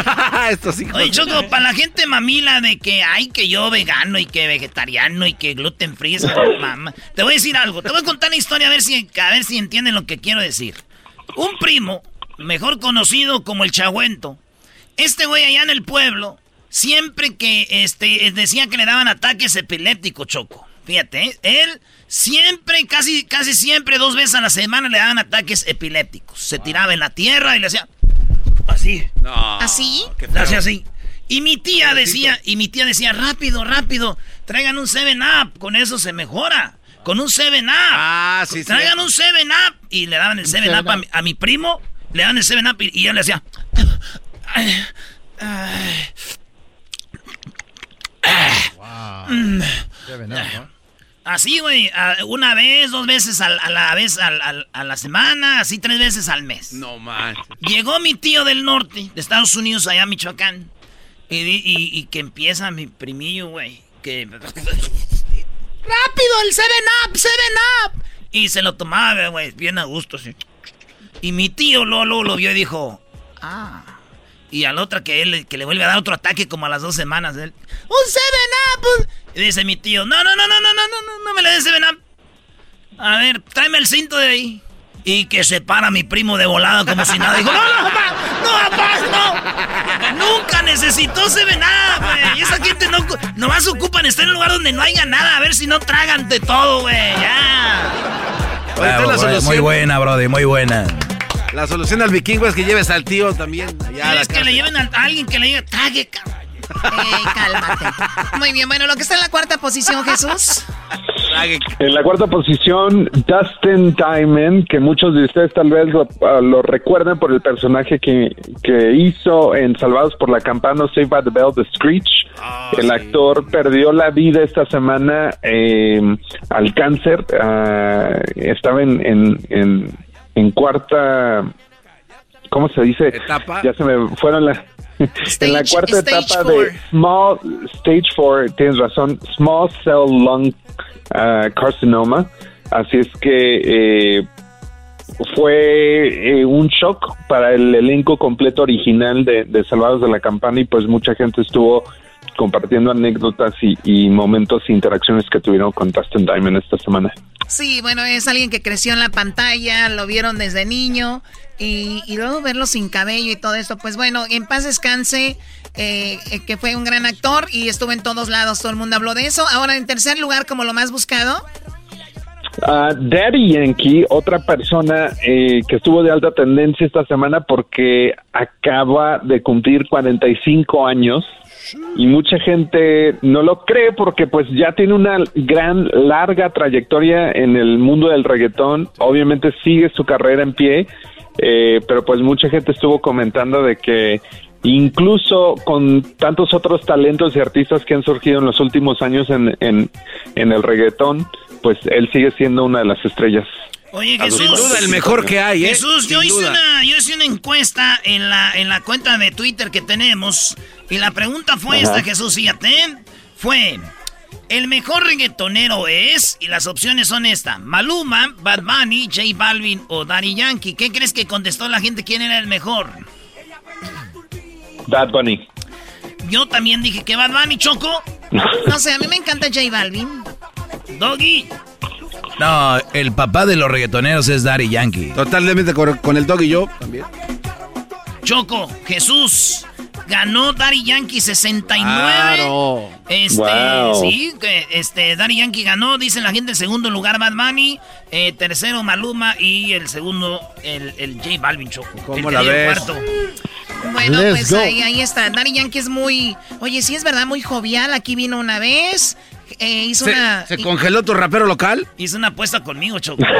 Esto 0.50 0.72
sí. 0.72 0.86
Oye, 0.94 1.10
Choco, 1.10 1.48
para 1.48 1.64
la 1.64 1.74
gente 1.74 2.06
mamila 2.06 2.60
de 2.60 2.78
que 2.78 3.02
hay 3.02 3.28
que 3.28 3.48
yo 3.48 3.70
vegano 3.70 4.18
y 4.18 4.26
que 4.26 4.46
vegetariano 4.46 5.26
y 5.26 5.34
que 5.34 5.54
gluten 5.54 5.96
free, 5.96 6.18
mamá. 6.60 6.94
Te 7.14 7.22
voy 7.22 7.34
a 7.34 7.36
decir 7.36 7.56
algo, 7.56 7.82
te 7.82 7.90
voy 7.90 8.00
a 8.00 8.04
contar 8.04 8.30
una 8.30 8.36
historia 8.36 8.68
a 8.68 8.70
ver 8.70 8.82
si, 8.82 9.08
a 9.20 9.30
ver 9.30 9.44
si 9.44 9.58
entienden 9.58 9.94
lo 9.94 10.06
que 10.06 10.18
quiero 10.18 10.40
decir. 10.40 10.74
Un 11.36 11.58
primo, 11.58 12.02
mejor 12.38 12.80
conocido 12.80 13.44
como 13.44 13.64
el 13.64 13.72
Chagüento, 13.72 14.38
este 14.96 15.26
güey 15.26 15.44
allá 15.44 15.62
en 15.62 15.70
el 15.70 15.82
pueblo 15.82 16.38
siempre 16.76 17.36
que 17.36 17.66
este, 17.70 18.30
decía 18.32 18.66
que 18.66 18.76
le 18.76 18.84
daban 18.84 19.08
ataques 19.08 19.56
epilépticos, 19.56 20.26
Choco. 20.26 20.68
Fíjate, 20.84 21.24
¿eh? 21.24 21.38
él 21.42 21.80
siempre, 22.06 22.86
casi, 22.86 23.24
casi 23.24 23.54
siempre, 23.54 23.96
dos 23.96 24.14
veces 24.14 24.34
a 24.34 24.42
la 24.42 24.50
semana 24.50 24.90
le 24.90 24.98
daban 24.98 25.18
ataques 25.18 25.64
epilépticos. 25.66 26.38
Se 26.38 26.58
tiraba 26.58 26.92
en 26.92 27.00
la 27.00 27.10
tierra 27.10 27.56
y 27.56 27.60
le 27.60 27.68
hacía 27.68 27.88
así. 28.68 29.08
¿Así? 29.24 30.04
Le 30.32 30.38
hacía 30.38 30.58
así. 30.58 30.84
Y 31.28 31.40
mi 31.40 31.56
tía 31.56 31.94
decía, 31.94 32.38
y 32.44 32.56
mi 32.56 32.68
tía 32.68 32.84
decía, 32.84 33.14
rápido, 33.14 33.64
rápido, 33.64 34.18
traigan 34.44 34.76
un 34.76 34.86
7-Up, 34.86 35.58
con 35.58 35.76
eso 35.76 35.98
se 35.98 36.12
mejora. 36.12 36.76
Con 37.04 37.20
un 37.20 37.28
7-Up. 37.28 37.70
Ah, 37.70 38.44
sí, 38.48 38.64
Traigan 38.64 38.98
un 39.00 39.08
7-Up. 39.08 39.76
Y 39.88 40.06
le 40.06 40.16
daban 40.16 40.38
el 40.38 40.46
7-Up 40.46 41.06
a, 41.10 41.22
mi 41.22 41.32
primo, 41.32 41.80
le 42.12 42.22
daban 42.22 42.36
el 42.36 42.44
7-Up 42.44 42.82
y, 42.82 43.00
y, 43.00 43.06
él 43.06 43.14
le 43.14 43.22
hacía... 43.22 43.42
Mm. 49.28 49.60
Así, 51.24 51.58
güey, 51.58 51.90
una 52.26 52.54
vez, 52.54 52.92
dos 52.92 53.04
veces 53.06 53.40
a, 53.40 53.48
la 53.48 53.94
vez 53.96 54.18
a, 54.18 54.84
la 54.84 54.96
semana, 54.96 55.58
así 55.60 55.78
tres 55.78 55.98
veces 55.98 56.28
al 56.28 56.44
mes. 56.44 56.72
No 56.72 57.00
manches. 57.00 57.44
Llegó 57.60 57.98
mi 57.98 58.14
tío 58.14 58.44
del 58.44 58.64
norte, 58.64 59.10
de 59.12 59.20
Estados 59.20 59.56
Unidos, 59.56 59.88
allá 59.88 60.04
a 60.04 60.06
Michoacán. 60.06 60.70
Y, 61.28 62.04
que 62.04 62.20
empieza 62.20 62.70
mi 62.70 62.86
primillo, 62.86 63.48
güey. 63.48 63.82
Que. 64.02 64.26
¡Rápido, 64.30 64.44
el 66.44 66.54
7-Up, 66.54 67.12
7-Up! 67.12 68.04
Y 68.30 68.48
se 68.48 68.62
lo 68.62 68.76
tomaba, 68.76 69.26
güey, 69.28 69.50
bien 69.50 69.78
a 69.78 69.84
gusto, 69.84 70.18
sí. 70.18 70.36
Y 71.22 71.32
mi 71.32 71.48
tío 71.48 71.84
Lolo 71.84 72.22
lo 72.22 72.36
vio 72.36 72.52
y 72.52 72.54
dijo: 72.54 73.02
Ah. 73.42 73.95
Y 74.56 74.64
al 74.64 74.78
otro 74.78 75.04
que 75.04 75.20
él 75.20 75.46
que 75.46 75.58
le 75.58 75.66
vuelve 75.66 75.84
a 75.84 75.88
dar 75.88 75.98
otro 75.98 76.14
ataque 76.14 76.48
como 76.48 76.64
a 76.64 76.70
las 76.70 76.80
dos 76.80 76.94
semanas. 76.94 77.36
Él, 77.36 77.52
¡Un 77.88 77.96
7-Up! 78.08 79.06
Y 79.34 79.40
dice 79.40 79.66
mi 79.66 79.76
tío, 79.76 80.06
no, 80.06 80.24
no, 80.24 80.34
no, 80.34 80.48
no, 80.48 80.60
no, 80.60 80.72
no, 80.72 80.88
no, 80.88 81.24
no 81.26 81.34
me 81.34 81.42
le 81.42 81.50
des 81.50 81.66
7-Up. 81.66 82.00
A 82.96 83.18
ver, 83.18 83.42
tráeme 83.42 83.76
el 83.76 83.86
cinto 83.86 84.16
de 84.16 84.28
ahí. 84.28 84.62
Y 85.04 85.26
que 85.26 85.44
se 85.44 85.60
para 85.60 85.90
mi 85.90 86.04
primo 86.04 86.38
de 86.38 86.46
volada 86.46 86.86
como 86.86 87.04
si 87.04 87.18
nada. 87.18 87.36
Dijo, 87.36 87.52
no, 87.52 87.58
no, 87.62 87.82
papá, 87.90 88.14
no, 88.42 88.50
papá, 88.70 88.98
no. 89.12 90.16
Nunca 90.24 90.62
necesitó 90.62 91.26
7-Up, 91.26 92.02
güey. 92.02 92.38
Y 92.38 92.42
esa 92.42 92.56
gente 92.56 92.88
no, 92.88 93.06
nomás 93.36 93.68
ocupan 93.68 94.06
estar 94.06 94.22
en 94.22 94.30
un 94.30 94.36
lugar 94.36 94.52
donde 94.52 94.72
no 94.72 94.80
haya 94.80 95.04
nada. 95.04 95.36
A 95.36 95.40
ver 95.40 95.54
si 95.54 95.66
no 95.66 95.80
tragan 95.80 96.30
de 96.30 96.40
todo, 96.40 96.80
güey. 96.80 96.96
Ya. 96.96 97.92
muy 99.42 99.58
buena, 99.58 99.98
brody, 99.98 100.28
muy 100.28 100.46
buena. 100.46 100.86
La 101.56 101.66
solución 101.66 102.02
al 102.02 102.10
vikingo 102.10 102.46
es 102.46 102.54
que 102.54 102.64
lleves 102.64 102.90
al 102.90 103.02
tío 103.02 103.32
también 103.32 103.70
allá 103.88 104.20
Es 104.20 104.28
que 104.28 104.44
le 104.44 104.52
lleven 104.52 104.76
a 104.76 104.90
alguien 104.92 105.24
que 105.24 105.38
le 105.38 105.46
diga, 105.46 105.62
trague, 105.62 106.06
cálmate. 107.34 107.86
Muy 108.38 108.52
bien, 108.52 108.68
bueno, 108.68 108.86
lo 108.86 108.94
que 108.94 109.00
está 109.00 109.14
en 109.14 109.22
la 109.22 109.30
cuarta 109.30 109.56
posición, 109.56 110.04
Jesús. 110.04 110.66
En 111.78 111.94
la 111.94 112.02
cuarta 112.02 112.26
posición, 112.26 113.10
Dustin 113.26 113.94
Diamond, 113.94 114.66
que 114.68 114.80
muchos 114.80 115.14
de 115.14 115.24
ustedes 115.24 115.54
tal 115.54 115.70
vez 115.70 115.88
lo, 115.88 116.02
uh, 116.02 116.62
recuerden 116.62 117.18
por 117.18 117.32
el 117.32 117.40
personaje 117.40 117.98
que, 118.00 118.36
que, 118.62 118.92
hizo 118.92 119.54
en 119.54 119.78
Salvados 119.78 120.14
por 120.16 120.28
la 120.28 120.40
Campana, 120.40 120.84
Save 120.94 121.06
by 121.06 121.24
the 121.24 121.30
Bell, 121.30 121.54
The 121.54 121.64
Screech. 121.74 122.08
Ah, 122.38 122.70
el 122.76 122.90
actor 122.90 123.46
perdió 123.50 123.92
la 123.92 124.10
vida 124.10 124.42
esta 124.42 124.66
semana 124.66 125.30
eh, 125.42 126.00
al 126.50 126.74
cáncer. 126.74 127.24
Uh, 127.32 128.20
estaba 128.36 128.82
en, 128.82 129.00
en 129.06 129.38
en 129.48 129.96
cuarta, 130.52 131.44
¿cómo 132.50 132.68
se 132.68 132.82
dice? 132.82 133.08
Etapa. 133.08 133.62
Ya 133.62 133.72
se 133.74 133.84
me 133.84 134.08
fueron 134.16 134.46
la... 134.46 134.64
en 134.98 135.52
la 135.52 135.62
cuarta 135.62 135.98
etapa 135.98 136.44
de 136.44 136.72
Small 136.90 137.38
Stage 137.74 138.08
4, 138.16 138.54
tienes 138.56 138.78
razón, 138.78 139.18
Small 139.36 139.68
Cell 139.84 140.08
Lung 140.08 140.54
uh, 141.14 141.52
Carcinoma. 141.54 142.30
Así 142.70 142.98
es 142.98 143.08
que 143.20 144.18
eh, 144.18 144.26
fue 145.34 146.38
eh, 146.40 146.44
un 146.44 146.68
shock 146.68 147.16
para 147.28 147.54
el 147.54 147.74
elenco 147.74 148.16
completo 148.16 148.62
original 148.62 149.24
de, 149.24 149.44
de, 149.44 149.64
Salvados 149.64 150.00
de 150.00 150.08
la 150.08 150.20
Campana 150.20 150.60
y 150.60 150.64
pues 150.64 150.86
mucha 150.86 151.14
gente 151.14 151.42
estuvo 151.42 151.84
compartiendo 152.36 152.90
anécdotas 152.90 153.54
y, 153.62 153.76
y 153.84 154.08
momentos 154.08 154.62
e 154.68 154.72
interacciones 154.72 155.28
que 155.30 155.40
tuvieron 155.40 155.72
con 155.72 155.90
Dustin 155.90 156.24
Diamond 156.26 156.58
esta 156.58 156.78
semana. 156.78 157.12
Sí, 157.48 157.80
bueno, 157.80 158.04
es 158.04 158.26
alguien 158.26 158.50
que 158.50 158.60
creció 158.60 158.92
en 158.92 158.98
la 158.98 159.08
pantalla, 159.08 159.88
lo 159.88 160.06
vieron 160.06 160.36
desde 160.36 160.64
niño 160.64 161.22
y, 161.58 162.02
luego 162.16 162.42
verlo 162.42 162.66
sin 162.66 162.88
cabello 162.88 163.30
y 163.30 163.36
todo 163.36 163.54
esto, 163.54 163.76
pues 163.78 163.96
bueno, 163.96 164.24
en 164.28 164.46
paz 164.46 164.64
descanse, 164.64 165.36
eh, 165.76 166.18
eh, 166.32 166.40
que 166.46 166.56
fue 166.56 166.76
un 166.76 166.84
gran 166.84 167.06
actor 167.06 167.46
y 167.52 167.68
estuvo 167.68 167.92
en 167.92 168.02
todos 168.02 168.28
lados, 168.28 168.60
todo 168.60 168.70
el 168.70 168.76
mundo 168.76 168.96
habló 168.96 169.14
de 169.14 169.26
eso. 169.26 169.44
Ahora, 169.52 169.76
en 169.76 169.86
tercer 169.86 170.18
lugar, 170.18 170.46
como 170.46 170.64
lo 170.64 170.72
más 170.72 170.90
buscado. 170.90 171.36
Uh, 172.62 172.94
Daddy 172.94 173.52
Yankee, 173.52 174.06
otra 174.08 174.38
persona 174.38 175.10
eh, 175.22 175.60
que 175.68 175.76
estuvo 175.76 176.02
de 176.02 176.10
alta 176.10 176.32
tendencia 176.32 176.86
esta 176.86 177.04
semana 177.04 177.42
porque 177.42 178.14
acaba 178.32 179.18
de 179.18 179.42
cumplir 179.42 179.86
45 179.88 180.86
años 180.86 181.24
y 181.96 182.06
mucha 182.06 182.38
gente 182.38 183.16
no 183.22 183.42
lo 183.42 183.60
cree 183.64 183.92
porque 183.92 184.26
pues 184.26 184.46
ya 184.50 184.72
tiene 184.72 184.94
una 184.94 185.18
gran 185.34 185.88
larga 185.88 186.50
trayectoria 186.50 187.30
en 187.32 187.56
el 187.56 187.78
mundo 187.78 188.08
del 188.08 188.24
reggaetón, 188.24 188.88
obviamente 188.98 189.52
sigue 189.64 189.90
su 189.90 190.04
carrera 190.04 190.42
en 190.42 190.52
pie, 190.52 190.86
eh, 191.38 191.80
pero 191.86 192.04
pues 192.04 192.20
mucha 192.20 192.48
gente 192.48 192.72
estuvo 192.72 193.00
comentando 193.00 193.62
de 193.62 193.76
que 193.76 194.20
incluso 194.62 195.54
con 195.64 196.02
tantos 196.16 196.52
otros 196.54 196.84
talentos 196.84 197.36
y 197.36 197.40
artistas 197.40 197.84
que 197.84 197.94
han 197.94 198.02
surgido 198.02 198.40
en 198.40 198.46
los 198.46 198.60
últimos 198.60 199.02
años 199.02 199.30
en, 199.30 199.56
en, 199.60 199.90
en 200.34 200.52
el 200.52 200.62
reggaetón, 200.62 201.26
pues 201.62 201.78
él 201.86 202.08
sigue 202.12 202.30
siendo 202.32 202.64
una 202.64 202.80
de 202.80 202.86
las 202.86 203.04
estrellas. 203.04 203.46
Oye, 203.96 204.18
Jesús. 204.18 204.40
Sin 204.40 204.54
duda, 204.54 204.78
el 204.78 204.88
mejor 204.90 205.24
que 205.24 205.40
hay, 205.40 205.64
¿eh? 205.64 205.68
Jesús, 205.70 206.06
yo 206.06 206.22
hice, 206.22 206.46
una, 206.46 206.84
yo 206.84 206.98
hice 206.98 207.14
una 207.14 207.24
encuesta 207.24 207.98
en 208.04 208.28
la, 208.28 208.52
en 208.52 208.68
la 208.68 208.82
cuenta 208.82 209.16
de 209.16 209.30
Twitter 209.30 209.70
que 209.70 209.80
tenemos. 209.80 210.54
Y 210.90 210.98
la 210.98 211.12
pregunta 211.12 211.56
fue 211.56 211.78
Ajá. 211.78 211.86
esta, 211.86 212.02
Jesús, 212.02 212.34
fíjate. 212.34 212.98
Fue, 213.38 213.80
¿el 214.50 214.68
mejor 214.68 215.02
reggaetonero 215.06 215.88
es? 215.88 216.36
Y 216.40 216.48
las 216.48 216.66
opciones 216.66 217.08
son 217.08 217.24
esta. 217.24 217.56
Maluma, 217.56 218.34
Bad 218.40 218.64
Bunny, 218.64 219.06
J 219.06 219.22
Balvin 219.34 219.82
o 219.88 220.04
Daddy 220.04 220.34
Yankee. 220.34 220.74
¿Qué 220.74 220.92
crees 220.92 221.14
que 221.14 221.26
contestó 221.26 221.66
la 221.66 221.80
gente 221.80 222.04
quién 222.04 222.20
era 222.20 222.38
el 222.38 222.48
mejor? 222.48 222.90
Bad 224.88 225.08
Bunny. 225.08 225.48
Yo 226.28 226.44
también 226.44 226.82
dije 226.82 227.02
que 227.02 227.16
Bad 227.16 227.30
Bunny, 227.32 227.56
Choco. 227.56 228.02
No 228.66 228.78
sé, 228.78 228.92
a 228.92 228.98
mí 228.98 229.06
me 229.08 229.16
encanta 229.16 229.46
J 229.46 229.70
Balvin. 229.70 230.22
Doggy. 230.98 231.48
No, 232.38 232.78
el 232.92 233.12
papá 233.12 233.46
de 233.46 233.56
los 233.56 233.70
reggaetoneros 233.70 234.28
es 234.28 234.42
Daddy 234.42 234.68
Yankee. 234.68 235.12
Totalmente 235.14 235.72
con, 235.72 235.96
con 235.98 236.16
el 236.16 236.26
dog 236.26 236.42
y 236.42 236.48
yo 236.48 236.68
también. 236.78 237.04
Choco, 238.22 238.68
Jesús. 238.86 239.64
Ganó 240.08 240.52
Daddy 240.52 240.84
Yankee 240.84 241.20
69. 241.20 241.82
Claro. 242.36 242.88
Este, 243.08 243.36
Wow. 243.42 244.00
sí, 244.00 244.32
este, 244.70 245.16
Daddy 245.16 245.36
Yankee 245.38 245.62
ganó, 245.64 245.98
dicen 245.98 246.22
la 246.22 246.32
gente, 246.32 246.52
en 246.52 246.56
segundo 246.56 246.90
lugar 246.90 247.18
Bad 247.18 247.32
Bunny, 247.34 247.80
eh, 248.10 248.32
tercero 248.32 248.82
Maluma 248.82 249.34
y 249.38 249.72
el 249.72 249.88
segundo 249.88 250.40
el, 250.62 250.94
el 250.98 251.16
J 251.16 251.30
Balvin 251.40 251.70
Choco. 251.70 251.88
¿Cómo 252.06 252.28
el 252.28 252.34
la 252.34 252.42
dio 252.42 252.50
el 252.52 252.56
ves? 252.68 252.78
cuarto. 252.80 253.00
Bueno, 253.92 254.20
Let's 254.20 254.48
pues 254.48 254.52
ahí, 254.54 254.82
ahí 254.82 255.00
está. 255.00 255.28
Daddy 255.30 255.52
Yankee 255.52 255.78
es 255.78 255.88
muy. 255.88 256.36
Oye, 256.60 256.82
sí 256.82 256.94
es 256.96 257.04
verdad, 257.04 257.26
muy 257.26 257.40
jovial. 257.42 257.92
Aquí 257.94 258.16
vino 258.16 258.38
una 258.38 258.58
vez. 258.58 259.16
eh, 259.60 259.84
hizo 259.84 260.04
¿Se, 260.06 260.12
una. 260.12 260.46
se 260.46 260.58
congeló 260.58 261.02
tu 261.04 261.14
rapero 261.14 261.46
local? 261.46 261.86
Hizo 261.96 262.16
una 262.16 262.28
apuesta 262.28 262.62
conmigo, 262.64 262.98
Choco. 262.98 263.22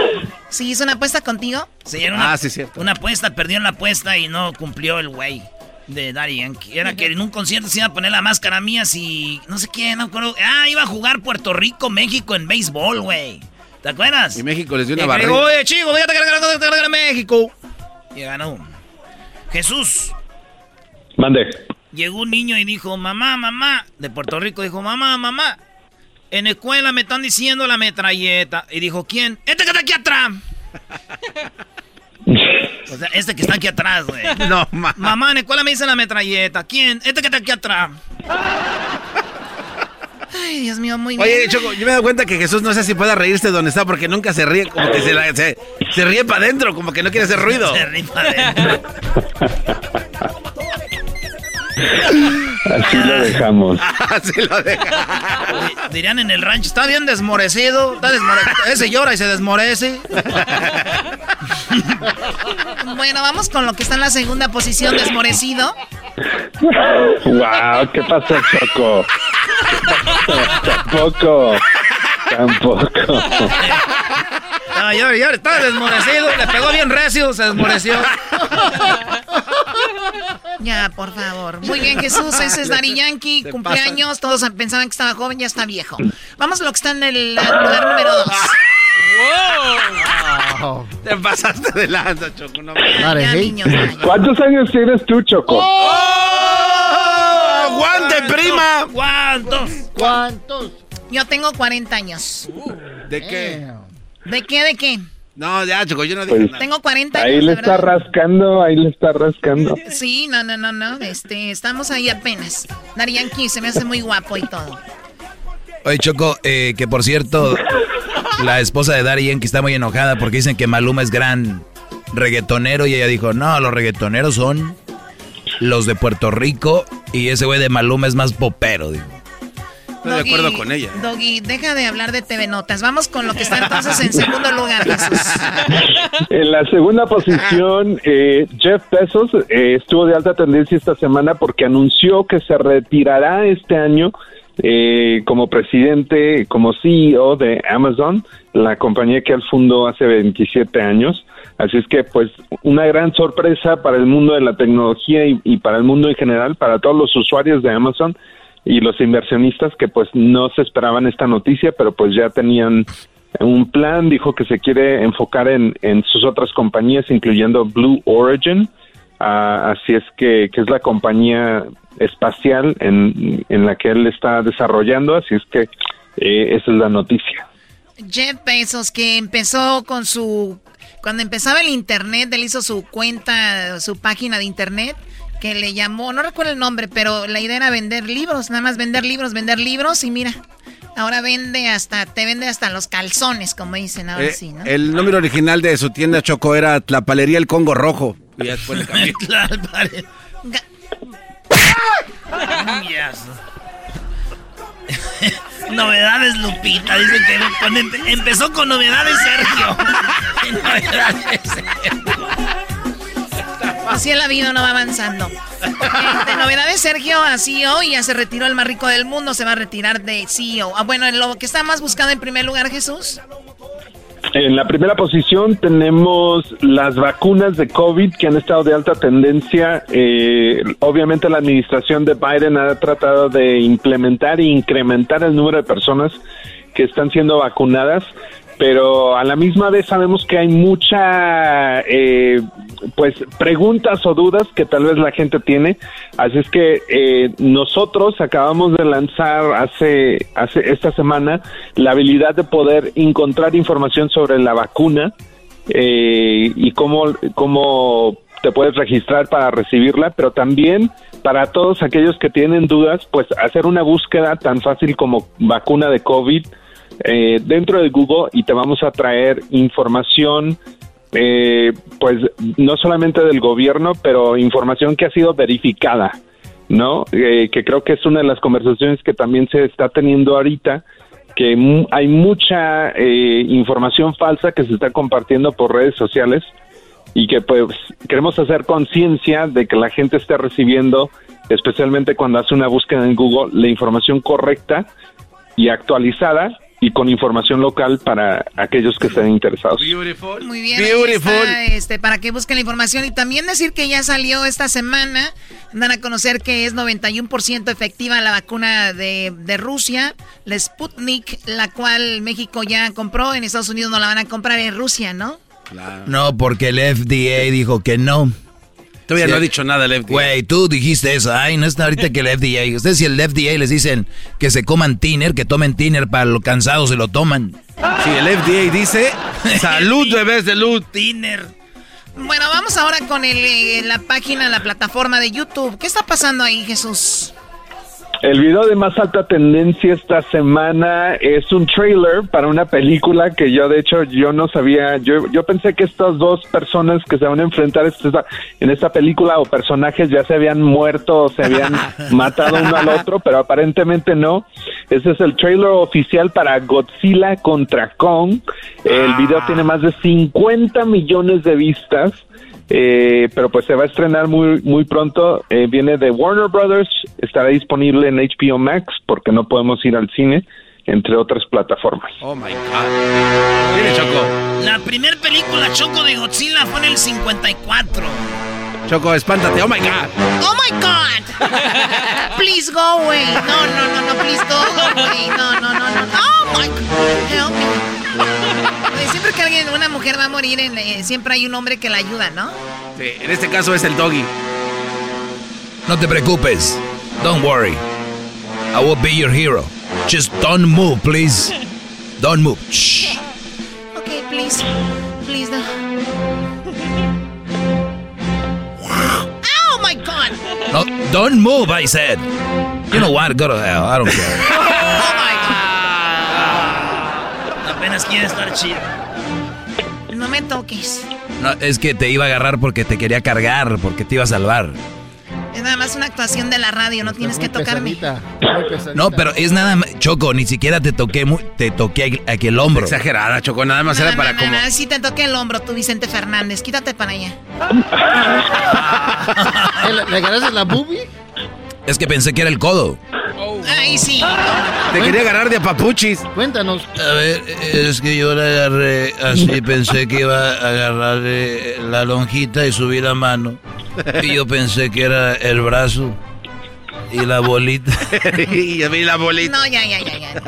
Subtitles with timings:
[0.48, 1.68] Sí, hizo una apuesta contigo.
[1.84, 2.80] Sí, era una, Ah, sí, cierto.
[2.80, 5.42] una apuesta, perdió en la apuesta y no cumplió el güey
[5.86, 6.78] de Daddy Yankee.
[6.78, 9.40] Era que en un concierto se iba a poner la máscara mía si...
[9.48, 10.34] No sé qué, no me acuerdo.
[10.44, 13.40] Ah, iba a jugar Puerto Rico, México en béisbol, güey.
[13.82, 14.36] ¿Te acuerdas?
[14.38, 15.32] Y México les dio una barrida.
[15.32, 17.52] Oye, chico, que ganó- que ganó México.
[18.16, 18.58] Y ganó.
[19.52, 20.10] Jesús,
[21.16, 21.46] Mande.
[21.92, 25.56] llegó un niño y dijo, mamá, mamá, de Puerto Rico, dijo, mamá, mamá,
[26.32, 28.66] en la escuela me están diciendo la metralleta.
[28.70, 29.38] Y dijo, ¿quién?
[29.46, 30.32] Este que está aquí atrás.
[32.88, 34.22] O sea, este que está aquí atrás, güey.
[34.48, 34.94] No, ma.
[34.96, 36.62] Mamá, en escuela me dicen la metralleta.
[36.64, 37.00] ¿Quién?
[37.04, 37.90] Este que está aquí atrás.
[40.34, 41.26] Ay, Dios mío, muy bien.
[41.28, 43.70] Oye, Choco, yo me he dado cuenta que Jesús no sé si pueda reírse donde
[43.70, 45.56] está porque nunca se ríe, como que se, la- se,
[45.92, 47.74] se ríe para adentro, como que no quiere hacer ruido.
[47.74, 48.82] Se ríe para adentro.
[51.76, 53.78] Así lo dejamos.
[54.10, 54.84] Así lo deja.
[55.68, 57.94] Di- Dirían en el rancho, está bien desmorecido.
[57.94, 58.40] Está desmore-
[58.72, 60.00] Ese llora y se desmorece.
[62.96, 65.74] Bueno, vamos con lo que está en la segunda posición, desmorecido.
[66.60, 69.04] wow, ¿qué pasó, Choco?
[70.64, 71.56] Tampoco.
[72.30, 72.90] Tampoco.
[74.78, 76.36] No, llora, llora, está desmorecido.
[76.36, 77.94] Le pegó bien recio, se desmoreció.
[80.66, 81.60] Ya, por favor.
[81.64, 82.34] Muy bien, Jesús.
[82.40, 83.42] Ese es Daddy Yankee.
[83.44, 84.18] Se Cumpleaños.
[84.18, 85.96] Todos pensaban que estaba joven, ya está viejo.
[86.38, 88.26] Vamos a lo que está en el lugar número dos.
[91.04, 92.62] Te pasaste de lanza, Choco.
[92.62, 93.68] No me- Dale, Ya, niños.
[94.02, 95.62] ¿Cuántos años tienes tú, Choco?
[97.62, 98.86] ¡Aguante, prima!
[98.92, 99.70] ¿Cuántos?
[99.96, 100.72] ¿Cuántos?
[101.10, 102.48] Yo tengo 40 años.
[103.08, 103.68] ¿De qué?
[104.24, 104.64] ¿De qué?
[104.64, 104.98] ¿De qué?
[105.36, 106.58] No, ya, Choco, yo no dije Pues, nada.
[106.58, 107.28] Tengo 40 años.
[107.30, 107.98] Ahí le está verdad.
[107.98, 109.76] rascando, ahí le está rascando.
[109.90, 110.96] Sí, no, no, no, no.
[110.98, 112.66] Este, estamos ahí apenas.
[112.96, 114.78] Yankee se me hace muy guapo y todo.
[115.84, 117.54] Oye, Choco, eh, que por cierto,
[118.42, 121.62] la esposa de Daddy Yankee está muy enojada porque dicen que Maluma es gran
[122.14, 124.74] reggaetonero y ella dijo, no, los reggaetoneros son
[125.60, 128.90] los de Puerto Rico y ese güey de Maluma es más popero.
[128.90, 129.04] dijo.
[130.06, 130.90] Estoy de acuerdo con ella.
[131.02, 132.80] Doggy, deja de hablar de TV Notas.
[132.80, 135.20] Vamos con lo que está entonces en segundo lugar, Jesús.
[136.30, 141.64] En la segunda posición, eh, Jeff Bezos eh, estuvo de alta tendencia esta semana porque
[141.64, 144.12] anunció que se retirará este año
[144.62, 151.26] eh, como presidente, como CEO de Amazon, la compañía que él fundó hace 27 años.
[151.58, 152.30] Así es que, pues,
[152.62, 156.14] una gran sorpresa para el mundo de la tecnología y, y para el mundo en
[156.14, 158.16] general, para todos los usuarios de Amazon
[158.66, 162.84] y los inversionistas que, pues, no se esperaban esta noticia, pero pues ya tenían
[163.40, 168.68] un plan, dijo que se quiere enfocar en, en sus otras compañías, incluyendo Blue Origin,
[169.18, 171.64] Ah, así es que, que es la compañía
[171.98, 175.62] espacial en, en la que él está desarrollando, así es que
[176.18, 177.48] eh, esa es la noticia.
[178.10, 180.58] Jeff Bezos, que empezó con su...
[181.02, 184.96] Cuando empezaba el internet, él hizo su cuenta, su página de internet,
[185.40, 188.76] que le llamó, no recuerdo el nombre, pero la idea era vender libros, nada más
[188.76, 190.32] vender libros, vender libros, y mira,
[190.96, 194.64] ahora vende hasta, te vende hasta los calzones, como dicen ahora Eh, sí, ¿no?
[194.64, 198.16] El número original de su tienda Choco era Tlapalería El Congo Rojo.
[198.38, 199.12] Y ya después le cambió.
[205.70, 209.76] Novedades Lupita, dicen que con- em- empezó con novedades Sergio.
[210.62, 212.04] novedades Sergio.
[213.88, 215.26] Así es la vida, no va avanzando.
[215.28, 219.52] De novedades, Sergio a CEO ya se retiró el más rico del mundo, se va
[219.52, 220.72] a retirar de CEO.
[220.76, 223.20] Ah, bueno, lo que está más buscado en primer lugar, Jesús.
[224.32, 229.84] En la primera posición tenemos las vacunas de COVID que han estado de alta tendencia.
[229.90, 235.62] Eh, obviamente la administración de Biden ha tratado de implementar e incrementar el número de
[235.62, 236.12] personas
[236.74, 238.04] que están siendo vacunadas,
[238.58, 242.40] pero a la misma vez sabemos que hay mucha eh,
[242.94, 245.76] pues preguntas o dudas que tal vez la gente tiene.
[246.16, 251.42] Así es que eh, nosotros acabamos de lanzar hace, hace esta semana
[251.74, 255.12] la habilidad de poder encontrar información sobre la vacuna
[255.68, 257.04] eh, y cómo,
[257.34, 260.90] cómo te puedes registrar para recibirla, pero también
[261.22, 266.00] para todos aquellos que tienen dudas, pues hacer una búsqueda tan fácil como vacuna de
[266.00, 266.46] COVID
[267.04, 270.58] eh, dentro de Google y te vamos a traer información
[271.12, 272.18] eh, pues
[272.56, 276.12] no solamente del gobierno, pero información que ha sido verificada,
[276.68, 277.04] ¿no?
[277.12, 280.84] Eh, que creo que es una de las conversaciones que también se está teniendo ahorita,
[281.34, 286.42] que hay mucha eh, información falsa que se está compartiendo por redes sociales
[287.14, 287.66] y que pues
[288.08, 291.08] queremos hacer conciencia de que la gente esté recibiendo,
[291.48, 294.86] especialmente cuando hace una búsqueda en Google, la información correcta
[295.56, 299.80] y actualizada y con información local para aquellos que estén interesados.
[300.42, 300.80] Muy bien,
[301.40, 305.32] Está, este, para que busquen la información y también decir que ya salió esta semana,
[305.72, 310.14] dan a conocer que es 91% efectiva la vacuna de, de Rusia,
[310.44, 314.58] la Sputnik, la cual México ya compró, en Estados Unidos no la van a comprar
[314.58, 315.38] en Rusia, ¿no?
[316.06, 318.30] No, porque el FDA dijo que no.
[319.06, 320.12] Todavía no ha dicho nada el FDA.
[320.12, 321.32] Güey, tú dijiste eso.
[321.32, 322.76] Ay, no está ahorita que el FDA.
[322.76, 324.06] Ustedes si el FDA les dicen
[324.38, 327.52] que se coman tiner, que tomen tiner para los cansados se lo toman.
[328.04, 329.12] Sí, el FDA dice
[329.60, 330.82] salud, bebés de luz.
[330.90, 331.46] Tiner.
[332.16, 335.78] Bueno, vamos ahora con el, eh, la página, la plataforma de YouTube.
[335.78, 337.34] ¿Qué está pasando ahí, Jesús?
[338.22, 343.52] El video de más alta tendencia esta semana es un trailer para una película que
[343.52, 347.26] yo de hecho yo no sabía, yo, yo pensé que estas dos personas que se
[347.26, 348.24] van a enfrentar esta-
[348.58, 351.74] en esta película o personajes ya se habían muerto o se habían
[352.10, 354.46] matado uno al otro, pero aparentemente no.
[354.90, 358.40] Ese es el trailer oficial para Godzilla contra Kong.
[358.84, 362.12] El video tiene más de 50 millones de vistas.
[362.68, 365.44] Eh, pero pues se va a estrenar muy muy pronto.
[365.50, 366.88] Eh, viene de Warner Brothers,
[367.18, 370.44] estará disponible en HBO Max porque no podemos ir al cine,
[370.84, 372.10] entre otras plataformas.
[372.22, 373.74] Oh my God.
[373.74, 374.64] Viene Choco.
[374.64, 378.06] La primer película Choco de Godzilla fue en el 54.
[378.88, 379.62] Choco, espántate.
[379.62, 380.08] Oh my God.
[380.42, 381.06] Oh my God.
[382.36, 383.24] Please go away.
[383.46, 385.28] No, no, no, no, please go away.
[385.36, 386.02] No, no, no, no.
[386.14, 387.28] Oh my God.
[387.28, 388.45] Help me.
[389.06, 391.78] Oye, Siempre que alguien, una mujer va a morir, en- eh, siempre hay un hombre
[391.78, 392.50] que la ayuda, ¿no?
[392.98, 394.24] Sí, en este caso es el doggy.
[395.88, 396.76] No te preocupes.
[397.22, 397.74] Don't worry.
[398.74, 399.64] I will be your hero.
[400.08, 401.52] Just don't move, please.
[402.20, 402.58] Don't move.
[402.70, 403.16] Shh.
[403.96, 404.62] Okay, please.
[405.24, 405.62] Please, no.
[408.82, 410.32] Oh my God.
[410.72, 412.18] No, don't move, I said.
[412.92, 413.36] You know what?
[413.36, 413.84] Go to hell.
[413.84, 415.22] I don't care.
[417.96, 418.76] Apenas quiere estar chido.
[420.14, 421.02] No me toques.
[421.40, 424.26] No, es que te iba a agarrar porque te quería cargar, porque te iba a
[424.26, 424.70] salvar.
[425.54, 427.96] Es nada más una actuación de la radio, no tienes que tocarme.
[428.94, 432.58] No, pero es nada más, Choco, ni siquiera te toqué, mu- te toqué aquí- el
[432.58, 432.84] hombro.
[432.84, 434.50] Exagerada, Choco, nada más No, era no, para no, como...
[434.52, 436.60] no, sí te toqué el hombro, tú Vicente Fernández.
[436.62, 437.32] Quítate para allá.
[440.10, 441.08] ¿Le agarraste la boobie?
[441.86, 442.98] Es que pensé que era el codo.
[443.68, 444.22] Ay, sí.
[444.92, 446.20] Te quería agarrar de papuchis.
[446.34, 446.86] Cuéntanos.
[446.98, 452.66] A ver, es que yo le agarré así, pensé que iba a agarrarle la lonjita
[452.66, 453.58] y subí la mano.
[454.22, 456.14] Y yo pensé que era el brazo
[457.12, 457.92] y la bolita.
[458.52, 459.56] y a mí la bolita.
[459.56, 460.42] No, ya, ya, ya, ya.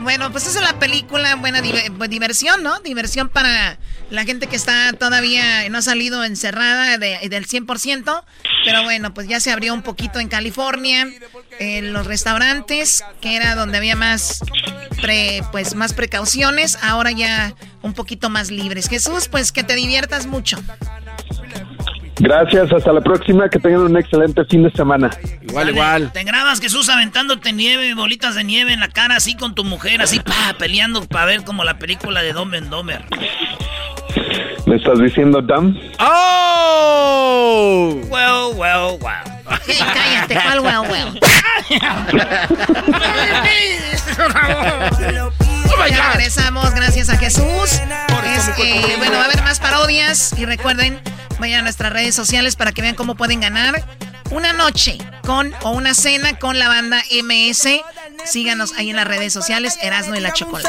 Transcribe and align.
Bueno, 0.00 0.30
pues 0.30 0.46
esa 0.46 0.60
es 0.60 0.64
la 0.64 0.78
película, 0.78 1.36
buena 1.36 1.60
pues, 1.96 2.10
diversión, 2.10 2.62
¿no? 2.62 2.78
Diversión 2.80 3.28
para 3.28 3.78
la 4.10 4.24
gente 4.24 4.46
que 4.46 4.56
está 4.56 4.92
todavía, 4.92 5.68
no 5.68 5.78
ha 5.78 5.82
salido 5.82 6.24
encerrada 6.24 6.98
de- 6.98 7.28
del 7.28 7.46
100%. 7.46 8.24
Pero 8.64 8.82
bueno, 8.82 9.12
pues 9.14 9.28
ya 9.28 9.40
se 9.40 9.50
abrió 9.52 9.74
un 9.74 9.82
poquito 9.82 10.18
en 10.20 10.28
California, 10.28 11.06
en 11.58 11.92
los 11.92 12.06
restaurantes, 12.06 13.04
que 13.20 13.36
era 13.36 13.54
donde 13.54 13.78
había 13.78 13.96
más, 13.96 14.40
pre- 15.00 15.42
pues 15.52 15.74
más 15.74 15.92
precauciones, 15.92 16.78
ahora 16.82 17.10
ya 17.12 17.54
un 17.82 17.94
poquito 17.94 18.28
más 18.30 18.50
libres. 18.50 18.88
Jesús, 18.88 19.28
pues 19.28 19.52
que 19.52 19.62
te 19.64 19.74
diviertas 19.74 20.26
mucho. 20.26 20.58
Gracias, 22.18 22.72
hasta 22.72 22.92
la 22.94 23.02
próxima, 23.02 23.46
que 23.50 23.58
tengan 23.58 23.82
un 23.82 23.96
excelente 23.98 24.42
fin 24.46 24.62
de 24.62 24.70
semana. 24.72 25.10
Igual, 25.42 25.74
Dale, 25.74 26.06
Te 26.06 26.24
grabas, 26.24 26.60
Jesús, 26.60 26.88
aventándote 26.88 27.52
nieve, 27.52 27.92
bolitas 27.92 28.34
de 28.34 28.42
nieve 28.42 28.72
en 28.72 28.80
la 28.80 28.88
cara, 28.88 29.16
así 29.16 29.36
con 29.36 29.54
tu 29.54 29.64
mujer, 29.64 30.00
así, 30.00 30.18
pa, 30.20 30.54
peleando 30.58 31.06
para 31.06 31.26
ver 31.26 31.44
como 31.44 31.62
la 31.62 31.78
película 31.78 32.22
de 32.22 32.30
and 32.30 32.70
Dumber. 32.70 33.04
¿Me 34.66 34.76
estás 34.76 34.98
diciendo 34.98 35.40
Dan? 35.40 35.78
¡Oh! 35.98 37.94
Well, 38.08 38.52
well, 38.56 38.98
well. 39.00 39.24
cállate, 39.94 40.34
¿cuál 40.34 40.60
well, 40.60 40.82
well? 40.90 41.18
Ya 45.90 46.10
regresamos, 46.12 46.74
gracias 46.74 47.08
a 47.10 47.16
Jesús. 47.16 47.80
Es, 48.24 48.48
eh, 48.58 48.94
bueno, 48.98 49.16
va 49.18 49.22
a 49.22 49.24
haber 49.26 49.42
más 49.42 49.60
parodias 49.60 50.34
y 50.36 50.44
recuerden, 50.44 51.00
vayan 51.38 51.60
a 51.60 51.62
nuestras 51.62 51.92
redes 51.92 52.14
sociales 52.14 52.56
para 52.56 52.72
que 52.72 52.82
vean 52.82 52.94
cómo 52.94 53.14
pueden 53.14 53.40
ganar 53.40 53.84
una 54.30 54.52
noche 54.52 54.98
con 55.22 55.52
o 55.62 55.70
una 55.70 55.94
cena 55.94 56.38
con 56.38 56.58
la 56.58 56.68
banda 56.68 57.02
MS. 57.22 57.68
Síganos 58.24 58.72
ahí 58.76 58.90
en 58.90 58.96
las 58.96 59.06
redes 59.06 59.32
sociales, 59.32 59.78
Erasmo 59.82 60.16
y 60.16 60.20
la 60.20 60.32
Chocolate. 60.32 60.68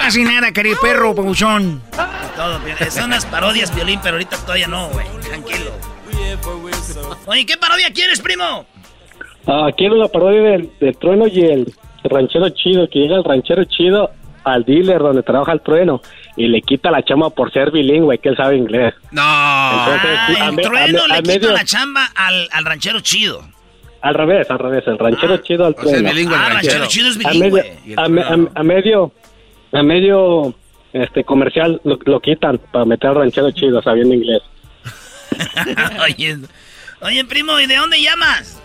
Casi 0.00 0.24
nada, 0.24 0.52
querido 0.52 0.78
perro, 0.80 1.14
pabuchón. 1.14 1.82
Todo, 2.34 2.58
son 2.90 3.10
las 3.10 3.26
parodias, 3.26 3.74
violín, 3.74 4.00
pero 4.02 4.14
ahorita 4.14 4.38
todavía 4.38 4.68
no, 4.68 4.88
güey. 4.88 5.06
Tranquilo. 5.20 5.72
Oye, 7.26 7.44
¿qué 7.44 7.56
parodia 7.58 7.92
quieres, 7.92 8.20
primo? 8.20 8.64
Ah, 9.46 9.68
quiero 9.76 9.96
la 9.96 10.08
parodia 10.08 10.40
del, 10.42 10.70
del 10.80 10.96
trueno 10.96 11.26
y 11.26 11.40
el 11.40 11.74
ranchero 12.04 12.48
chido, 12.50 12.88
que 12.90 13.00
llega 13.00 13.16
el 13.16 13.24
ranchero 13.24 13.64
chido 13.64 14.10
al 14.44 14.64
dealer 14.64 14.98
donde 15.00 15.22
trabaja 15.22 15.52
el 15.52 15.60
trueno 15.60 16.00
y 16.36 16.48
le 16.48 16.62
quita 16.62 16.90
la 16.90 17.04
chama 17.04 17.30
por 17.30 17.52
ser 17.52 17.70
bilingüe, 17.70 18.18
que 18.18 18.30
él 18.30 18.36
sabe 18.36 18.56
inglés. 18.56 18.94
No. 19.10 19.20
Ah, 19.24 20.26
el 20.48 20.52
me- 20.54 20.62
trueno 20.62 21.02
a 21.04 21.06
le 21.08 21.14
a 21.14 21.18
quita 21.22 21.32
medio- 21.34 21.52
la 21.52 21.64
chamba 21.64 22.06
al, 22.14 22.48
al 22.50 22.64
ranchero 22.64 23.00
chido. 23.00 23.46
Al 24.02 24.14
revés, 24.14 24.50
al 24.50 24.58
revés, 24.58 24.82
el 24.86 24.98
ranchero 24.98 25.36
chido 25.38 25.64
al 25.64 25.76
o 25.78 25.88
sea, 25.88 25.98
bilingüe 26.00 26.36
Ah, 26.36 26.48
ranchero. 26.54 26.86
chido 26.86 27.08
es 27.08 27.24
A 27.24 27.30
bilingüe. 27.30 27.78
medio- 27.86 28.00
A, 28.00 28.08
me- 28.08 28.22
trueno. 28.22 28.50
a- 28.54 28.60
a 28.60 28.62
medio, 28.64 29.12
a 29.72 29.82
medio 29.82 30.54
este 30.92 31.22
comercial 31.24 31.80
lo, 31.84 31.98
lo 32.04 32.20
quitan 32.20 32.58
para 32.72 32.84
meter 32.84 33.10
al 33.10 33.16
ranchero 33.16 33.50
chido 33.52 33.80
sabiendo 33.80 34.14
inglés. 34.14 34.42
oye, 36.04 36.36
oye, 37.00 37.24
primo, 37.24 37.58
¿y 37.60 37.66
de 37.66 37.76
dónde 37.76 38.00
llamas? 38.02 38.58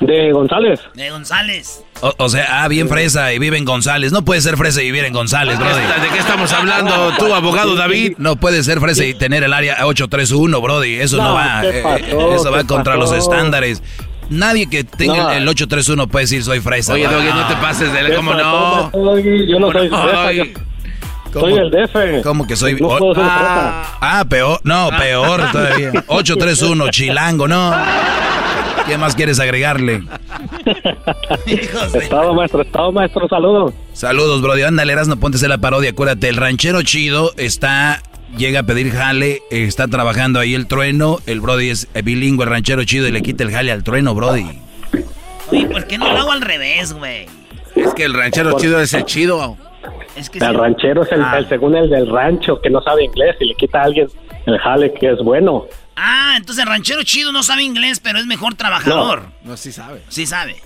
De 0.00 0.32
González. 0.32 0.80
De 0.94 1.08
González. 1.10 1.84
O, 2.00 2.12
o 2.18 2.28
sea, 2.28 2.64
ah, 2.64 2.68
bien 2.68 2.88
fresa 2.88 3.32
y 3.32 3.38
vive 3.38 3.56
en 3.58 3.64
González. 3.64 4.10
No 4.10 4.24
puede 4.24 4.40
ser 4.40 4.56
fresa 4.56 4.82
y 4.82 4.86
vivir 4.86 5.04
en 5.04 5.12
González, 5.12 5.56
Brody. 5.56 5.80
¿De 6.02 6.08
qué 6.12 6.18
estamos 6.18 6.52
hablando, 6.52 7.12
tú, 7.18 7.32
abogado 7.32 7.76
David? 7.76 8.14
No 8.18 8.34
puede 8.36 8.64
ser 8.64 8.80
fresa 8.80 9.04
y 9.04 9.14
tener 9.14 9.44
el 9.44 9.52
área 9.52 9.86
831, 9.86 10.60
Brody. 10.60 10.96
Eso 10.96 11.18
no, 11.18 11.28
No, 11.28 11.34
va. 11.34 11.60
¿qué 11.62 11.68
eh, 11.78 12.34
eso 12.34 12.50
va 12.50 12.62
¿Qué 12.62 12.66
contra 12.66 12.96
pasó? 12.98 13.14
los 13.14 13.22
estándares. 13.24 13.82
Nadie 14.30 14.68
que 14.68 14.84
tenga 14.84 15.16
No. 15.16 15.30
el, 15.32 15.42
el 15.42 15.48
831 15.48 16.06
puede 16.08 16.24
decir 16.24 16.42
soy 16.42 16.60
fresa. 16.60 16.94
Oye. 16.94 17.06
Doggy, 17.06 17.28
no 17.28 17.46
te 17.46 17.56
pases 17.56 17.92
de... 17.92 18.00
¿Qué 18.06 18.14
¿Cómo 18.14 18.34
no? 18.34 18.90
Yo 18.92 19.58
no 19.58 19.66
¿Cómo 19.66 19.72
soy 19.72 19.88
no, 19.88 20.02
fresa, 20.02 20.60
Soy 21.32 21.52
el 21.54 21.70
DF. 21.70 22.22
¿Cómo 22.22 22.46
que 22.46 22.56
soy? 22.56 22.74
No 22.80 22.88
o- 22.88 22.98
puedo 22.98 23.14
ser 23.14 23.24
ah, 23.26 23.98
ah, 24.00 24.24
peor. 24.28 24.60
No, 24.62 24.90
peor 24.96 25.50
todavía. 25.50 25.90
831, 26.06 26.90
chilango, 26.90 27.48
no. 27.48 27.74
¿Qué 28.86 28.98
más 28.98 29.14
quieres 29.14 29.40
agregarle? 29.40 30.04
Estado 31.94 32.34
maestro, 32.34 32.62
estado 32.62 32.92
maestro, 32.92 33.28
saludos. 33.28 33.72
Saludos, 33.94 34.42
Brody. 34.42 34.62
Ándale, 34.62 34.92
Erasno, 34.92 35.16
ponte 35.16 35.48
la 35.48 35.58
parodia. 35.58 35.90
Acuérdate, 35.90 36.28
el 36.28 36.36
ranchero 36.36 36.82
chido 36.82 37.32
está... 37.36 38.02
Llega 38.36 38.60
a 38.60 38.62
pedir 38.64 38.90
jale, 38.92 39.42
está 39.50 39.86
trabajando 39.86 40.40
ahí 40.40 40.54
el 40.54 40.66
trueno. 40.66 41.18
El 41.26 41.40
Brody 41.40 41.70
es 41.70 41.88
bilingüe, 42.02 42.44
el 42.44 42.50
ranchero 42.50 42.84
chido, 42.84 43.06
y 43.06 43.12
le 43.12 43.22
quita 43.22 43.44
el 43.44 43.50
jale 43.52 43.70
al 43.70 43.84
trueno, 43.84 44.14
Brody. 44.14 44.58
Oye, 45.50 45.66
¿por 45.66 45.86
qué 45.86 45.98
no 45.98 46.10
lo 46.12 46.18
hago 46.18 46.32
al 46.32 46.40
revés, 46.40 46.92
güey? 46.94 47.26
Es 47.76 47.94
que 47.94 48.04
el 48.04 48.14
ranchero 48.14 48.58
chido 48.58 48.80
es 48.80 48.92
el 48.94 49.04
chido. 49.04 49.56
Es 50.16 50.30
que 50.30 50.38
El 50.38 50.46
sí. 50.48 50.52
ranchero 50.52 51.02
es 51.04 51.12
el, 51.12 51.22
Ah. 51.22 51.38
el 51.38 51.48
según 51.48 51.76
el 51.76 51.90
del 51.90 52.10
rancho 52.10 52.60
que 52.60 52.70
no 52.70 52.80
sabe 52.82 53.04
inglés 53.04 53.36
y 53.40 53.46
le 53.46 53.54
quita 53.54 53.80
a 53.80 53.84
alguien 53.84 54.08
el 54.46 54.58
jale 54.58 54.92
que 54.94 55.10
es 55.12 55.18
bueno. 55.18 55.66
Ah, 55.96 56.34
entonces 56.36 56.62
el 56.64 56.68
ranchero 56.68 57.02
chido 57.04 57.30
no 57.30 57.42
sabe 57.44 57.62
inglés, 57.62 58.00
pero 58.00 58.18
es 58.18 58.26
mejor 58.26 58.54
trabajador. 58.54 59.26
No, 59.44 59.56
sí 59.56 59.70
sabe. 59.70 60.02
Sí 60.08 60.26
sabe. 60.26 60.56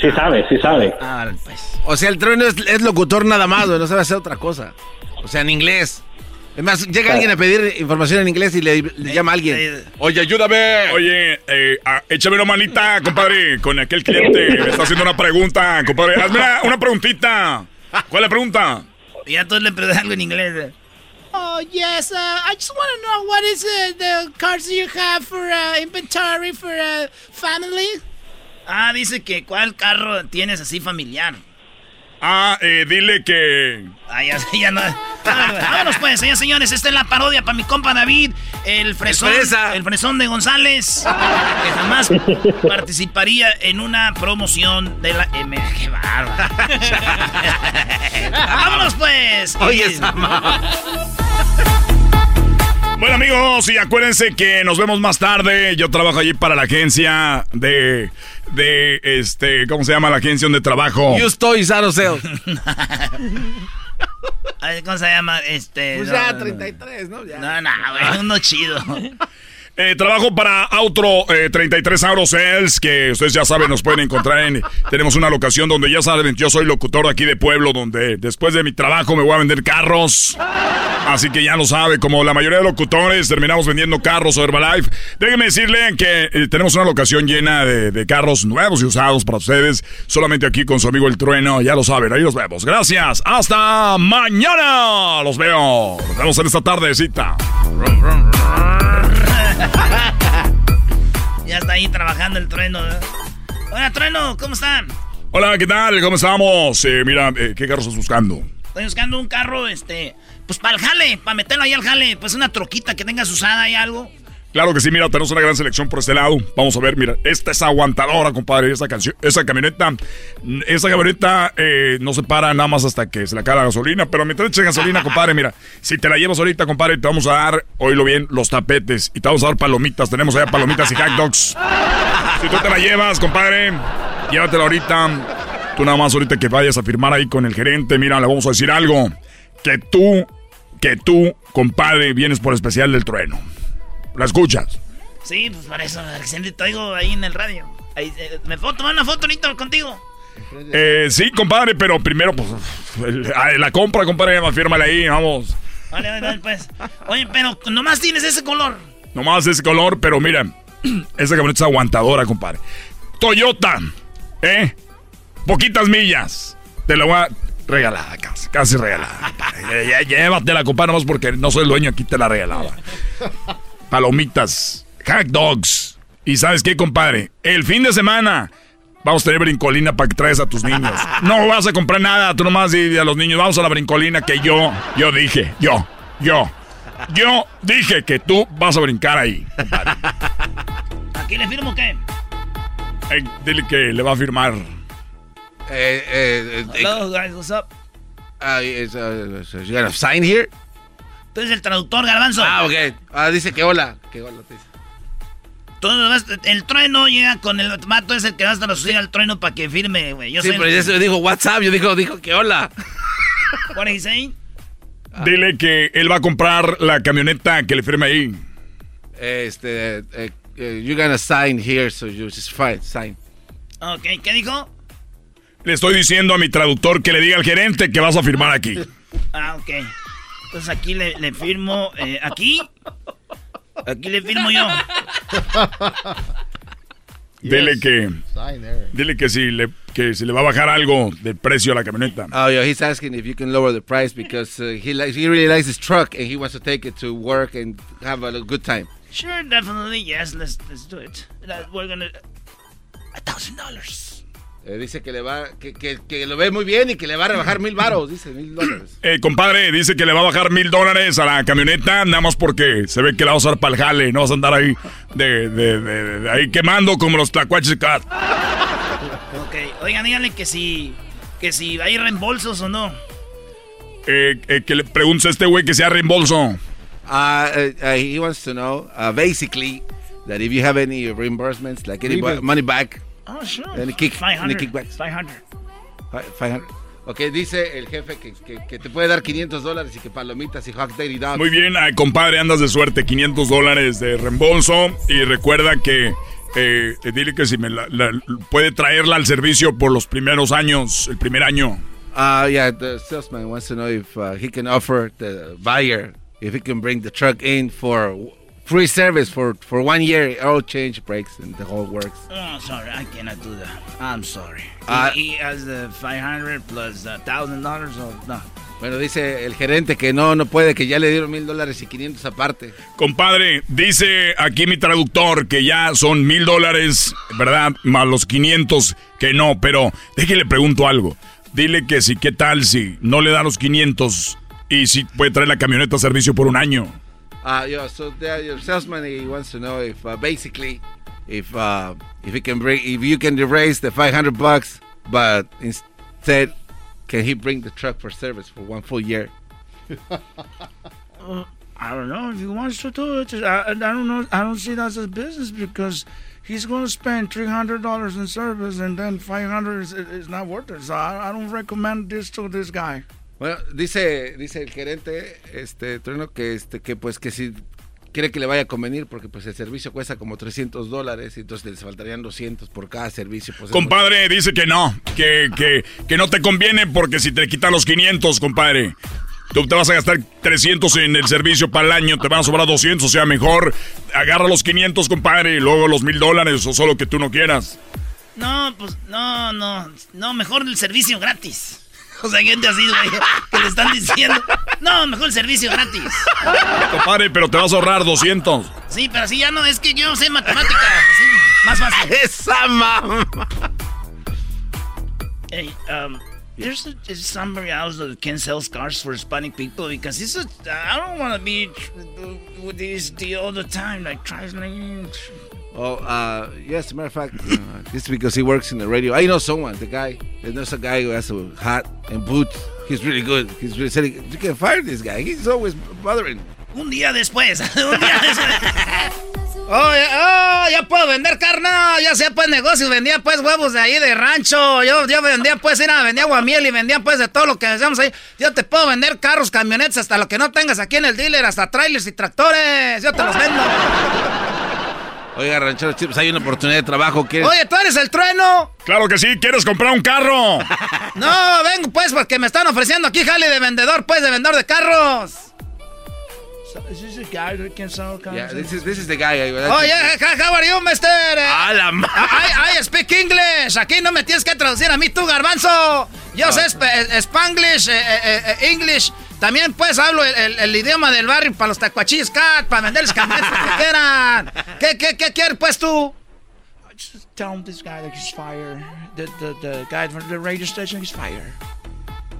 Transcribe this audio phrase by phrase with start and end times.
[0.00, 0.94] Sí sabe, sí sabe.
[1.00, 1.78] Ah, pues.
[1.86, 4.74] O sea, el trueno es, es locutor nada más, güey, no sabe hacer otra cosa.
[5.24, 6.02] O sea, en inglés.
[6.56, 9.84] Es más, llega alguien a pedir información en inglés y le, le llama a alguien.
[9.98, 10.90] Oye, ayúdame.
[10.92, 14.50] Oye, eh, ah, échame una manita, compadre, con aquel cliente.
[14.50, 16.20] Me está haciendo una pregunta, compadre.
[16.20, 17.64] Hazme una, una preguntita.
[18.08, 18.84] ¿Cuál es la pregunta?
[19.26, 20.54] Ya todos le preguntan algo en inglés.
[20.56, 20.72] eh.
[21.32, 22.10] Oh, yes.
[22.10, 25.80] Uh, I just want to know what is uh, the cards you have for uh,
[25.80, 27.86] inventory for uh, family?
[28.66, 31.36] Ah, dice que cuál carro tienes así familiar.
[32.20, 33.84] Ah, eh, dile que...
[34.08, 34.82] Ah, ya, ya no.
[35.24, 36.72] Vámonos pues, señores, señores.
[36.72, 38.32] Esta es la parodia para mi compa David,
[38.64, 39.32] el fresón,
[39.74, 42.10] el fresón de González, que jamás
[42.68, 45.56] participaría en una promoción de la M.
[45.78, 46.54] ¡Qué bárbaro!
[48.32, 49.56] ¡Vámonos pues!
[49.56, 50.60] Oye, Sama.
[53.00, 55.74] Bueno amigos, y acuérdense que nos vemos más tarde.
[55.74, 58.10] Yo trabajo allí para la agencia de...
[58.52, 61.16] De, este, ¿cómo se llama la agencia donde trabajo?
[61.18, 62.22] You estoy Zaro Sales.
[64.84, 65.38] ¿Cómo se llama?
[65.40, 65.96] Este.
[65.98, 67.24] Pues no, ya, no, 33, ¿no?
[67.24, 67.38] Ya.
[67.38, 68.82] No, no, güey, uno chido.
[69.76, 74.62] Eh, trabajo para Auto 33 Auto Sales, que ustedes ya saben, nos pueden encontrar en...
[74.90, 78.52] Tenemos una locación donde ya saben, yo soy locutor de aquí de Pueblo, donde después
[78.52, 80.36] de mi trabajo me voy a vender carros.
[81.10, 84.88] Así que ya lo sabe, como la mayoría de locutores, terminamos vendiendo carros o Herbalife.
[85.18, 89.38] Déjenme decirle que eh, tenemos una locación llena de, de carros nuevos y usados para
[89.38, 92.64] ustedes, solamente aquí con su amigo El Trueno, ya lo saben, ahí los vemos.
[92.64, 95.24] Gracias, hasta mañana.
[95.24, 95.96] Los veo.
[95.98, 97.36] Nos vemos en esta tardecita.
[101.44, 102.86] ya está ahí trabajando el trueno.
[102.86, 103.00] ¿eh?
[103.72, 104.86] Hola, trueno, ¿cómo están?
[105.32, 106.00] Hola, ¿qué tal?
[106.00, 106.84] ¿Cómo estamos?
[106.84, 108.44] Eh, mira, ¿qué carro estás buscando?
[108.70, 110.14] Estoy buscando un carro, este,
[110.50, 113.68] pues para el jale, para meterlo ahí al jale, pues una troquita que tengas usada
[113.68, 114.10] y algo.
[114.52, 116.38] Claro que sí, mira, tenemos una gran selección por este lado.
[116.56, 119.94] Vamos a ver, mira, esta es aguantadora, compadre, esa canción, esa camioneta,
[120.66, 124.06] esa camioneta eh, no se para nada más hasta que se le cae la gasolina,
[124.06, 127.34] pero mientras eches gasolina, compadre, mira, si te la llevas ahorita, compadre, te vamos a
[127.34, 130.96] dar, oílo bien, los tapetes y te vamos a dar palomitas, tenemos allá palomitas y
[130.96, 131.56] hot dogs.
[132.40, 133.72] Si tú te la llevas, compadre,
[134.32, 135.74] llévatela ahorita.
[135.76, 138.46] Tú nada más ahorita que vayas a firmar ahí con el gerente, mira, le vamos
[138.46, 139.12] a decir algo,
[139.62, 140.26] que tú,
[140.80, 143.38] que tú, compadre, vienes por especial del trueno.
[144.16, 144.78] ¿La escuchas?
[145.22, 147.66] Sí, pues para eso, Alexander, te oigo ahí en el radio.
[147.94, 150.00] Ahí, eh, ¿Me puedo tomar una foto ahorita contigo?
[150.72, 152.48] Eh, sí, compadre, pero primero, pues,
[153.58, 155.54] la compra, compadre, fírmale ahí, vamos.
[155.90, 156.68] Vale, vale, pues.
[157.08, 158.76] Oye, pero nomás tienes ese color.
[159.14, 160.44] Nomás ese color, pero mira,
[161.18, 162.58] esa camioneta es aguantadora, compadre.
[163.18, 163.78] Toyota,
[164.42, 164.74] ¿eh?
[165.46, 166.56] Poquitas millas.
[166.86, 167.28] Te la voy a...
[167.70, 169.32] Regalada, casi, casi regalada.
[170.06, 172.70] Llévatela, compadre, nomás porque no soy el dueño, aquí te la regalaba
[173.90, 175.98] palomitas, hot dogs.
[176.24, 178.50] Y sabes qué, compadre, el fin de semana
[179.04, 180.92] vamos a tener brincolina para que traes a tus niños.
[181.22, 184.22] No vas a comprar nada, tú nomás di a los niños, vamos a la brincolina
[184.22, 185.86] que yo, yo dije, yo,
[186.20, 186.50] yo,
[187.12, 189.92] yo dije que tú vas a brincar ahí, compadre.
[191.14, 191.96] ¿Aquí le firmo qué?
[193.44, 194.54] dile que le va a firmar.
[195.70, 197.72] Eh, eh, eh Hello, guys, what's up?
[198.42, 200.48] Uh, is, uh, you got a sign here?
[201.32, 202.42] Tú eres el traductor, Garbanzo.
[202.44, 202.94] Ah, ok.
[203.12, 203.96] Ah, dice que hola.
[204.10, 204.66] Que hola, te dice.
[206.50, 209.54] el trueno llega con el mato es el que va a traducir al trueno para
[209.54, 210.34] que firme, güey.
[210.42, 212.70] sí, pero ya se dijo WhatsApp, yo dijo, dijo que hola.
[213.76, 214.34] What are you saying?
[215.24, 218.34] Dile que él va a comprar la camioneta que le firme ahí.
[219.18, 223.16] Este, uh, you're gonna sign here, so you just fine, sign.
[223.80, 224.68] Ok, ¿qué dijo?
[225.64, 228.52] Le estoy diciendo a mi traductor que le diga al gerente que vas a firmar
[228.52, 228.78] aquí.
[229.32, 229.70] ah, ok.
[230.46, 232.60] Entonces aquí le, le firmo, eh, aquí,
[233.86, 234.66] aquí le firmo yo.
[237.42, 238.10] Dile que,
[238.92, 241.84] dile que si le que si le va a bajar algo del precio a la
[241.84, 242.26] camioneta.
[242.32, 245.26] Oh yeah, he's asking if you can lower the price because uh, he likes he
[245.26, 248.40] really likes his truck and he wants to take it to work and have a
[248.42, 248.88] good time.
[249.10, 250.34] Sure, definitely, yes.
[250.34, 251.26] Let's let's do it.
[251.72, 252.10] We're gonna
[253.16, 254.09] a thousand dollars.
[254.66, 257.24] Eh, dice que le va, que, que, lo ve muy bien y que le va
[257.24, 258.98] a rebajar mil baros, dice, mil dólares.
[259.02, 262.36] Eh, compadre, dice que le va a bajar mil dólares a la camioneta, nada más
[262.36, 264.52] porque se ve que la va a usar para el jale, no vas a andar
[264.52, 264.74] ahí
[265.14, 268.02] de, de, de, ahí quemando como los tlacuaches de Ok,
[269.82, 270.92] oigan, díganle que si,
[271.40, 272.92] que si hay reembolsos o no.
[274.06, 276.58] Eh, eh que le pregunte a este güey que sea reembolso.
[277.08, 279.82] Uh, he wants to know, uh, basically,
[280.26, 283.00] that if you have any reimbursements, like any money back...
[283.38, 283.80] Oh, sure.
[283.80, 284.56] Any kick, 500.
[284.56, 284.96] kickbacks.
[284.96, 285.32] 500.
[286.38, 286.80] 500.
[287.06, 288.34] Ok, dice el jefe que,
[288.68, 291.38] que, te puede dar 500 dólares y que palomitas y hot dog dogs.
[291.38, 293.04] Muy bien, compadre, andas de suerte.
[293.04, 294.88] 500 dólares de reembolso.
[295.08, 296.12] Y recuerda que
[296.56, 297.86] eh, dile que si me la,
[298.50, 301.78] puede traerla al servicio por los primeros años, el primer año.
[302.14, 306.12] Ah, uh, yeah, the salesman wants to know if uh, he can offer the buyer,
[306.40, 308.16] if he can bring the truck in for
[308.70, 312.20] free service for, for one year, all change breaks and the whole works.
[312.30, 313.76] Oh, sorry, I cannot do that.
[313.98, 314.62] I'm sorry.
[314.86, 318.40] Uh, he, has the 500 plus the $1,000 or no.
[318.78, 321.86] Bueno, dice el gerente que no, no puede, que ya le dieron mil dólares y
[321.86, 322.72] 500 aparte.
[322.96, 327.72] Compadre, dice aquí mi traductor que ya son mil dólares, ¿verdad?
[327.82, 331.16] Más los 500 que no, pero déjele pregunto algo.
[331.52, 334.38] Dile que si, ¿qué tal si no le da los 500
[334.68, 336.86] y si puede traer la camioneta a servicio por un año?
[337.44, 340.80] Uh, yeah, so there, your salesman he wants to know if uh, basically
[341.26, 344.80] if uh, if he can bring if you can erase the 500 bucks,
[345.10, 346.52] but instead
[347.08, 349.30] can he bring the truck for service for one full year?
[350.10, 351.44] uh,
[351.76, 353.32] I don't know if he wants to do it.
[353.32, 354.26] I, I don't know.
[354.30, 356.04] I don't see that as a business because
[356.42, 360.28] he's going to spend three hundred dollars in service and then five hundred is, is
[360.28, 360.82] not worth it.
[360.82, 363.04] So I, I don't recommend this to this guy.
[363.40, 367.54] Bueno, dice, dice el gerente, este, Trueno, que este, que pues que si
[368.12, 371.40] quiere que le vaya a convenir porque pues el servicio cuesta como 300 dólares y
[371.40, 373.54] entonces les faltarían 200 por cada servicio.
[373.58, 377.72] Pues, compadre, dice que no, que, que, que no te conviene porque si te quitan
[377.72, 378.94] los 500, compadre,
[379.54, 382.42] tú te vas a gastar 300 en el servicio para el año, te van a
[382.42, 383.74] sobrar 200, o sea, mejor
[384.12, 387.78] agarra los 500, compadre, y luego los mil dólares o solo que tú no quieras.
[388.36, 391.86] No, pues no, no, no, mejor el servicio gratis.
[392.22, 393.10] O sea, gente así, güey,
[393.50, 394.42] que le están diciendo,
[394.80, 396.12] no, mejor el servicio gratis.
[396.90, 398.70] Compadre, pero te vas a ahorrar 200.
[398.88, 401.24] Sí, pero así ya no, es que yo no sé matemáticas, así,
[401.64, 402.12] más fácil.
[402.22, 403.26] Esa mamá.
[405.50, 406.20] Hey, um,
[406.56, 410.46] there's, a, there's somebody else that can sell cars for Hispanic people because it's a,
[410.70, 411.70] I don't want to be
[412.62, 415.08] with this deal all the time, like traveling.
[415.82, 419.14] Oh, uh, yes, matter of fact, uh, is because he works in the radio.
[419.14, 420.18] I know someone, the guy.
[420.42, 422.54] There's a guy who has a hat and boots.
[422.86, 423.50] He's really good.
[423.52, 425.22] He's really saying, you can fire this guy.
[425.22, 425.72] He's always
[426.04, 426.38] bothering.
[426.74, 429.40] Un día después, un día después.
[429.72, 431.70] Oh, ya, ya puedo vender carne,
[432.02, 435.78] ya sea pues negocios, vendía pues huevos de ahí de rancho, yo, yo vendía pues,
[435.78, 438.12] era, vendía guamiel y vendía pues de todo lo que hacemos ahí.
[438.38, 441.46] Yo te puedo vender carros, camionetas, hasta lo que no tengas aquí en el dealer,
[441.46, 443.62] hasta trailers y tractores, yo te los vendo.
[445.40, 447.26] Oiga, ranchero Chips, hay una oportunidad de trabajo.
[447.26, 447.48] ¿quieres?
[447.48, 448.72] Oye, ¿tú eres el trueno?
[448.84, 450.58] Claro que sí, ¿quieres comprar un carro?
[451.14, 454.66] no, vengo pues porque me están ofreciendo aquí jale de vendedor, pues, de vendedor de
[454.66, 455.32] carros.
[456.90, 458.36] Is this a guy that can sell cars?
[458.36, 459.40] Yeah, this is, this is the guy.
[459.40, 461.08] Oh, yeah, how are you, mister?
[461.08, 463.78] A la I, I speak English.
[463.78, 466.06] Aquí no me tienes que traducir a mí, tú, garbanzo.
[466.34, 469.10] Yo sé Spanglish, eh, eh, eh, English.
[469.40, 473.50] También, pues, hablo el, el, idioma del barrio para los tacuachillos, cat, para venderles camionetas
[473.50, 474.52] que quieran.
[474.78, 476.14] ¿Qué, qué, qué quieres, pues, tú?
[476.96, 478.84] Just tell him this guy that he's fired.
[479.16, 481.54] The, the, the guy from the radio station is fired.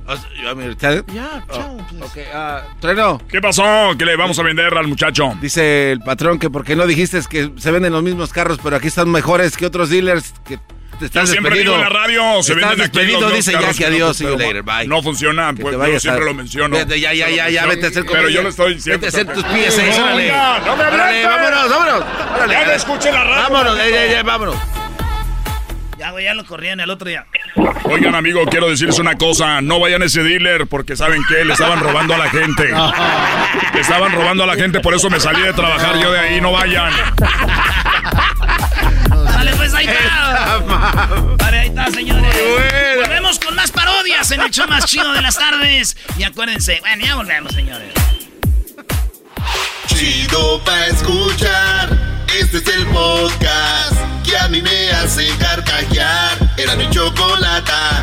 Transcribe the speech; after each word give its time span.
I 0.06 0.54
mean, 0.54 0.76
tell 0.76 1.02
Yeah, 1.12 1.42
tell 1.50 1.78
him, 1.78 1.84
please. 1.86 2.04
Okay, 2.04 2.26
uh, 2.34 2.62
Trueno. 2.80 3.20
¿Qué 3.28 3.40
pasó? 3.40 3.94
¿Qué 3.96 4.04
le 4.04 4.16
vamos 4.16 4.38
a 4.38 4.42
vender 4.42 4.74
al 4.76 4.86
muchacho? 4.86 5.32
Dice 5.40 5.92
el 5.92 6.00
patrón 6.00 6.38
que 6.38 6.50
porque 6.50 6.74
no 6.74 6.86
dijiste 6.86 7.20
que 7.28 7.52
se 7.56 7.70
venden 7.70 7.92
los 7.92 8.02
mismos 8.02 8.32
carros, 8.32 8.58
pero 8.62 8.76
aquí 8.76 8.88
están 8.88 9.10
mejores 9.10 9.56
que 9.56 9.66
otros 9.66 9.88
dealers 9.88 10.34
que 10.44 10.58
te 11.00 11.06
están 11.06 11.26
Yo 11.26 11.32
siempre 11.32 11.58
digo 11.58 11.74
en 11.74 11.80
la 11.80 11.88
radio, 11.88 12.42
se 12.42 12.52
Estás 12.52 12.56
venden 12.56 12.70
aquí 12.72 12.80
despedido, 12.80 13.20
los 13.20 13.30
dos 13.30 13.36
dice 13.38 13.52
ya 13.52 13.58
que 13.72 13.80
no, 13.80 13.86
adiós, 13.88 14.16
see 14.16 14.26
you 14.26 14.38
later, 14.38 14.62
bye. 14.62 14.86
No 14.86 15.02
funciona, 15.02 15.52
Que 15.54 15.62
pues 15.62 15.72
te 15.72 15.72
yo 15.72 15.78
vayas 15.78 16.02
siempre 16.02 16.22
a- 16.22 16.26
lo 16.26 16.34
menciono. 16.34 16.76
Vete, 16.76 17.00
ya, 17.00 17.12
ya, 17.12 17.28
ya, 17.28 17.48
ya, 17.48 17.66
vete 17.66 17.86
a 17.86 17.88
hacer 17.88 18.04
Pero 18.06 18.28
yo 18.28 18.42
le 18.42 18.48
estoy 18.50 18.74
diciendo. 18.74 19.00
Vete 19.04 19.06
a 19.06 19.20
hacer 19.20 19.34
tus 19.34 19.44
pies, 19.52 19.76
No, 19.76 20.04
órale. 20.04 20.32
no 20.66 20.76
me 20.76 20.84
Órale, 20.84 21.26
vámonos, 21.26 21.68
vámonos. 21.70 22.04
Órale, 22.36 22.52
Ya 22.54 22.66
me 22.66 22.74
escuché 22.74 23.10
la 23.12 23.24
radio. 23.24 23.42
Vámonos, 23.50 23.76
ya, 23.78 23.88
ya, 23.88 24.06
ya, 24.12 24.22
vámonos. 24.22 24.56
Ya, 25.98 26.10
güey, 26.12 26.24
ya 26.24 26.32
lo 26.34 26.46
corrían 26.46 26.80
el 26.80 26.88
otro 26.88 27.08
día. 27.08 27.26
Oigan, 27.84 28.14
amigo, 28.14 28.44
quiero 28.46 28.70
decirles 28.70 28.98
una 28.98 29.16
cosa. 29.16 29.60
No 29.60 29.78
vayan 29.80 30.00
a 30.00 30.06
ese 30.06 30.22
dealer 30.22 30.66
porque 30.66 30.96
¿saben 30.96 31.20
qué? 31.28 31.44
Le 31.44 31.52
estaban 31.52 31.78
robando 31.80 32.14
a 32.14 32.18
la 32.18 32.30
gente. 32.30 32.72
Le 33.74 33.80
estaban 33.80 34.10
robando 34.12 34.44
a 34.44 34.46
la 34.46 34.54
gente, 34.54 34.80
por 34.80 34.94
eso 34.94 35.10
me 35.10 35.20
salí 35.20 35.42
de 35.42 35.52
trabajar 35.52 35.98
yo 36.00 36.10
de 36.10 36.18
ahí. 36.18 36.40
No 36.40 36.52
vayan. 36.52 36.90
Pues 39.70 39.86
ahí 39.86 39.86
está. 39.86 40.58
Vale, 41.38 41.58
ahí 41.58 41.68
está, 41.68 41.90
señores. 41.90 42.36
Volvemos 42.96 43.38
con 43.38 43.54
más 43.54 43.70
parodias 43.70 44.30
en 44.32 44.40
el 44.40 44.50
show 44.50 44.66
más 44.68 44.84
chido 44.86 45.12
de 45.12 45.22
las 45.22 45.36
tardes. 45.36 45.96
Y 46.18 46.24
acuérdense, 46.24 46.80
bueno, 46.80 47.04
ya 47.04 47.14
volvemos, 47.14 47.52
señores. 47.52 47.92
Chido 49.86 50.60
para 50.64 50.86
escuchar. 50.88 51.88
Este 52.40 52.58
es 52.58 52.66
el 52.66 52.86
podcast 52.86 53.94
que 54.24 54.36
a 54.36 54.48
mí 54.48 54.60
me 54.60 54.90
hace 54.90 55.28
carcajear. 55.38 56.38
Era 56.56 56.74
mi 56.74 56.90
chocolata. 56.90 58.02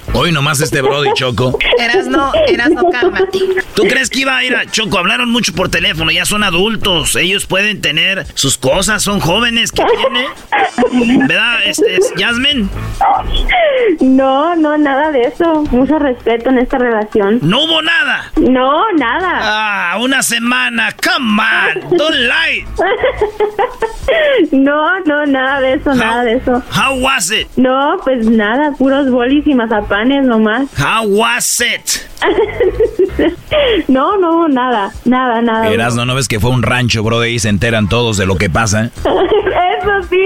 Hoy 0.13 0.33
nomás 0.33 0.59
este 0.59 0.81
Brody 0.81 1.09
Choco. 1.13 1.57
Erasno, 1.79 2.33
Erasno, 2.47 2.83
cálmate. 2.91 3.39
¿Tú 3.73 3.83
crees 3.83 4.09
que 4.09 4.19
iba 4.19 4.35
a 4.35 4.43
ir 4.43 4.53
a 4.55 4.65
Choco? 4.65 4.97
Hablaron 4.97 5.31
mucho 5.31 5.53
por 5.53 5.69
teléfono, 5.69 6.11
ya 6.11 6.25
son 6.25 6.43
adultos. 6.43 7.15
Ellos 7.15 7.45
pueden 7.45 7.79
tener 7.81 8.25
sus 8.33 8.57
cosas, 8.57 9.01
son 9.01 9.21
jóvenes. 9.21 9.71
¿Qué 9.71 9.83
tiene? 9.85 11.27
¿Verdad, 11.27 11.59
este, 11.65 11.97
Jasmine? 12.17 12.67
No, 14.01 14.55
no, 14.57 14.77
nada 14.77 15.11
de 15.11 15.21
eso. 15.21 15.63
Mucho 15.71 15.97
respeto 15.97 16.49
en 16.49 16.57
esta 16.57 16.77
relación. 16.77 17.39
¿No 17.41 17.63
hubo 17.63 17.81
nada? 17.81 18.31
No, 18.35 18.91
nada. 18.97 19.39
Ah, 19.93 19.97
una 20.01 20.21
semana. 20.23 20.89
Come 21.01 21.41
on, 21.41 21.97
don't 21.97 22.15
lie. 22.15 22.65
No, 24.51 24.99
no, 25.05 25.25
nada 25.25 25.61
de 25.61 25.73
eso, 25.73 25.93
nada 25.93 26.23
de 26.23 26.33
eso. 26.33 26.61
How 26.71 26.99
was 26.99 27.31
it? 27.31 27.47
No, 27.55 27.97
pues 28.03 28.25
nada, 28.27 28.73
puros 28.77 29.09
bolis 29.09 29.45
y 29.47 29.53
mazapanes 30.01 30.25
nomás. 30.25 30.69
How 30.77 31.05
was 31.07 31.61
it? 31.61 32.11
No, 33.87 34.17
no, 34.17 34.47
nada, 34.47 34.91
nada, 35.05 35.41
nada. 35.41 35.69
Erasno, 35.69 36.05
¿no 36.05 36.15
ves 36.15 36.27
que 36.27 36.39
fue 36.39 36.51
un 36.51 36.63
rancho, 36.63 37.03
Brody? 37.03 37.29
Y 37.29 37.39
se 37.39 37.49
enteran 37.49 37.89
todos 37.89 38.17
de 38.17 38.25
lo 38.25 38.35
que 38.35 38.49
pasa. 38.49 38.89
Eso 39.05 40.07
sí. 40.09 40.21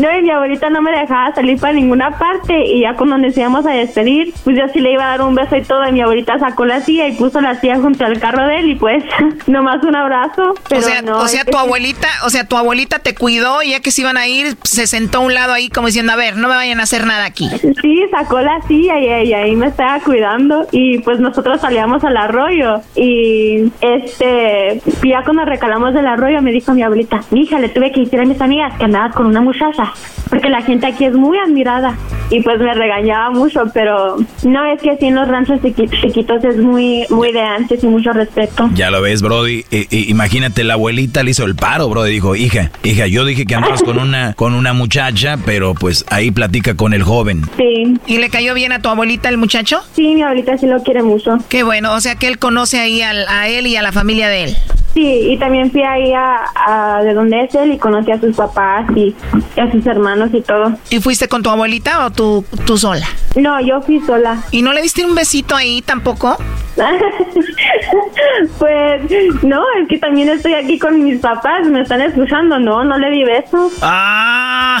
No, 0.00 0.16
y 0.16 0.22
mi 0.22 0.30
abuelita 0.30 0.70
no 0.70 0.82
me 0.82 0.90
dejaba 0.90 1.34
salir 1.34 1.58
para 1.58 1.72
ninguna 1.72 2.18
parte. 2.18 2.66
Y 2.66 2.82
ya 2.82 2.94
cuando 2.94 3.18
nos 3.18 3.36
íbamos 3.36 3.66
a 3.66 3.70
despedir, 3.70 4.34
pues 4.44 4.56
yo 4.56 4.64
sí 4.72 4.80
le 4.80 4.92
iba 4.92 5.04
a 5.04 5.08
dar 5.10 5.22
un 5.22 5.34
beso 5.34 5.56
y 5.56 5.62
todo. 5.62 5.86
Y 5.88 5.92
mi 5.92 6.00
abuelita 6.00 6.38
sacó 6.38 6.66
la 6.66 6.80
silla 6.80 7.08
y 7.08 7.12
puso 7.12 7.40
la 7.40 7.58
silla 7.60 7.76
junto 7.76 8.04
al 8.04 8.20
carro 8.20 8.46
de 8.46 8.58
él. 8.58 8.70
Y 8.70 8.74
pues, 8.74 9.02
nomás 9.46 9.82
un 9.82 9.96
abrazo. 9.96 10.54
Pero 10.68 10.80
o 10.80 10.84
sea, 10.84 11.02
no, 11.02 11.18
o 11.18 11.28
sea 11.28 11.44
tu 11.44 11.56
abuelita, 11.56 12.08
o 12.24 12.30
sea, 12.30 12.44
tu 12.44 12.56
abuelita 12.56 12.98
te 12.98 13.14
cuidó 13.14 13.62
y 13.62 13.70
ya 13.70 13.80
que 13.80 13.90
se 13.90 14.02
iban 14.02 14.16
a 14.16 14.26
ir, 14.26 14.56
se 14.62 14.86
sentó 14.86 15.18
a 15.18 15.20
un 15.22 15.34
lado 15.34 15.52
ahí 15.52 15.68
como 15.70 15.86
diciendo, 15.86 16.12
a 16.12 16.16
ver, 16.16 16.36
no 16.36 16.48
me 16.48 16.54
vayan 16.54 16.80
a 16.80 16.82
hacer 16.84 17.06
nada 17.06 17.24
aquí. 17.24 17.48
Sí, 17.80 18.02
sacó 18.10 18.40
la 18.40 18.60
silla 18.68 18.98
y, 18.98 19.08
y 19.24 19.32
ahí 19.34 19.54
me 19.56 19.66
estaba 19.66 20.00
cuidando 20.00 20.66
y 20.72 20.98
pues 21.00 21.20
nosotros 21.20 21.60
salíamos 21.60 22.04
al 22.04 22.16
arroyo 22.16 22.80
y 22.96 23.70
este, 23.80 24.80
ya 25.04 25.22
cuando 25.24 25.44
recalamos 25.44 25.94
del 25.94 26.06
arroyo 26.06 26.40
me 26.42 26.52
dijo 26.52 26.72
mi 26.72 26.82
abuelita, 26.82 27.20
hija, 27.32 27.58
le 27.58 27.68
tuve 27.68 27.92
que 27.92 28.00
decir 28.00 28.20
a 28.20 28.24
mis 28.24 28.40
amigas 28.40 28.74
que 28.78 28.84
andabas 28.84 29.14
con 29.14 29.26
una 29.26 29.40
muchacha 29.40 29.92
porque 30.30 30.48
la 30.50 30.60
gente 30.62 30.86
aquí 30.86 31.04
es 31.06 31.14
muy 31.14 31.38
admirada 31.38 31.96
y 32.30 32.42
pues 32.42 32.58
me 32.58 32.74
regañaba 32.74 33.30
mucho, 33.30 33.62
pero 33.72 34.16
no 34.44 34.64
es 34.66 34.82
que 34.82 34.90
así 34.90 35.06
en 35.06 35.14
los 35.14 35.26
ranchos 35.26 35.60
chiqui- 35.62 35.88
chiquitos 36.02 36.44
es 36.44 36.58
muy, 36.58 37.06
muy 37.08 37.32
de 37.32 37.40
antes 37.40 37.82
y 37.82 37.86
mucho 37.86 38.12
respeto. 38.12 38.68
Ya 38.74 38.90
lo 38.90 39.00
ves, 39.00 39.22
Brody. 39.22 39.64
I- 39.70 39.86
i- 39.90 40.10
imagínate, 40.10 40.64
la 40.64 40.74
abuelita 40.74 41.22
le 41.22 41.30
hizo 41.30 41.46
el 41.46 41.54
paro, 41.56 41.88
Brody. 41.88 42.12
Dijo, 42.12 42.36
hija, 42.36 42.70
hija, 42.84 43.06
yo 43.06 43.24
dije 43.24 43.46
que 43.46 43.54
andabas 43.54 43.82
con 43.82 43.98
una, 43.98 44.34
con 44.34 44.52
una 44.52 44.74
muchacha, 44.74 45.38
pero 45.46 45.72
pues 45.72 46.04
ahí 46.10 46.30
platica 46.30 46.74
con 46.76 46.92
el 46.92 47.02
joven. 47.02 47.44
Sí. 47.56 47.94
¿Y 48.06 48.18
le 48.18 48.28
cayó 48.28 48.52
bien 48.52 48.72
a 48.72 48.82
tu 48.82 48.90
abuelita 48.90 49.07
el 49.08 49.38
muchacho? 49.38 49.80
Sí, 49.94 50.14
mi 50.14 50.22
abuelita 50.22 50.56
sí 50.58 50.66
lo 50.66 50.82
quiere 50.82 51.02
mucho. 51.02 51.38
Qué 51.48 51.62
bueno, 51.62 51.94
o 51.94 52.00
sea 52.00 52.16
que 52.16 52.28
él 52.28 52.38
conoce 52.38 52.78
ahí 52.78 53.00
al- 53.02 53.26
a 53.28 53.48
él 53.48 53.66
y 53.66 53.76
a 53.76 53.82
la 53.82 53.92
familia 53.92 54.28
de 54.28 54.44
él. 54.44 54.56
Sí, 54.94 55.28
y 55.30 55.38
también 55.38 55.70
fui 55.70 55.82
ahí 55.82 56.12
a, 56.12 56.44
a 56.98 57.02
de 57.04 57.14
donde 57.14 57.44
es 57.44 57.54
él 57.54 57.72
y 57.72 57.78
conocí 57.78 58.10
a 58.10 58.18
sus 58.20 58.34
papás 58.34 58.86
y, 58.96 59.14
y 59.56 59.60
a 59.60 59.70
sus 59.70 59.86
hermanos 59.86 60.30
y 60.32 60.40
todo. 60.40 60.72
¿Y 60.90 60.98
fuiste 61.00 61.28
con 61.28 61.42
tu 61.42 61.50
abuelita 61.50 62.04
o 62.06 62.10
tú, 62.10 62.44
tú 62.66 62.76
sola? 62.78 63.06
No, 63.36 63.60
yo 63.60 63.80
fui 63.82 64.00
sola. 64.00 64.42
¿Y 64.50 64.62
no 64.62 64.72
le 64.72 64.82
diste 64.82 65.04
un 65.04 65.14
besito 65.14 65.54
ahí 65.54 65.82
tampoco? 65.82 66.36
pues 68.58 69.02
no, 69.42 69.62
es 69.80 69.88
que 69.88 69.98
también 69.98 70.28
estoy 70.30 70.54
aquí 70.54 70.78
con 70.78 71.02
mis 71.04 71.20
papás, 71.20 71.66
me 71.66 71.82
están 71.82 72.00
escuchando, 72.00 72.58
no, 72.58 72.82
no 72.84 72.98
le 72.98 73.10
di 73.10 73.24
beso. 73.24 73.70
Ah, 73.82 74.80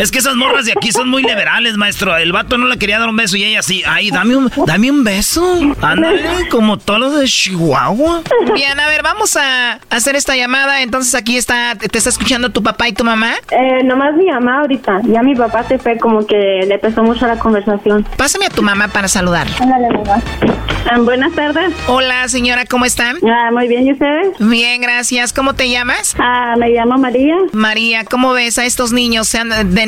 Es 0.00 0.10
que 0.10 0.18
esas 0.18 0.34
morras 0.34 0.64
de 0.64 0.72
aquí 0.72 0.92
son 0.92 1.10
muy 1.10 1.22
liberales, 1.22 1.76
maestro. 1.76 2.16
El 2.16 2.32
vato 2.32 2.56
no 2.56 2.66
le 2.68 2.78
quería 2.78 2.98
dar 2.98 3.10
un 3.10 3.16
beso 3.16 3.36
y 3.36 3.44
ella 3.44 3.60
sí. 3.60 3.82
Ay, 3.86 4.10
dame 4.10 4.34
un, 4.34 4.50
dame 4.64 4.90
un 4.90 5.04
beso. 5.04 5.74
Ándale, 5.82 6.48
como 6.48 6.78
todos 6.78 7.00
los 7.00 7.20
de 7.20 7.26
Chihuahua. 7.26 8.22
Bien, 8.54 8.80
a 8.80 8.88
ver, 8.88 9.02
vamos 9.02 9.36
a 9.36 9.78
hacer 9.90 10.16
esta 10.16 10.34
llamada. 10.34 10.80
Entonces 10.80 11.14
aquí 11.14 11.36
está, 11.36 11.74
te 11.74 11.98
está 11.98 12.08
escuchando 12.08 12.48
tu 12.48 12.62
papá 12.62 12.88
y 12.88 12.94
tu 12.94 13.04
mamá. 13.04 13.34
Eh, 13.50 13.84
nomás 13.84 14.14
mi 14.14 14.24
mamá 14.24 14.60
ahorita, 14.60 15.02
ya 15.04 15.22
mi 15.22 15.34
papá 15.34 15.64
se 15.64 15.78
fue 15.78 15.98
como 15.98 16.26
que 16.26 16.64
le 16.66 16.78
pesó 16.78 17.02
mucho 17.02 17.26
la 17.26 17.38
conversación. 17.38 18.06
Pásame 18.16 18.46
a 18.46 18.50
tu 18.50 18.62
mamá 18.62 18.88
para 18.88 19.06
saludarla. 19.06 19.54
Ándale, 19.60 19.88
mamá. 19.98 20.22
Ah, 20.90 20.98
buenas 20.98 21.32
tardes. 21.34 21.74
Hola, 21.88 22.26
señora, 22.28 22.64
¿cómo 22.64 22.86
están? 22.86 23.16
Ah, 23.22 23.50
muy 23.52 23.68
bien, 23.68 23.86
¿y 23.86 23.92
ustedes? 23.92 24.28
Bien, 24.38 24.80
gracias. 24.80 25.34
¿Cómo 25.34 25.52
te 25.52 25.68
llamas? 25.68 26.14
Ah, 26.18 26.54
me 26.56 26.70
llamo 26.70 26.96
María. 26.96 27.36
María, 27.52 28.04
¿cómo 28.04 28.32
ves 28.32 28.58
a 28.58 28.64
estos 28.64 28.90
niños 28.90 29.28
sean 29.28 29.50
de 29.74 29.86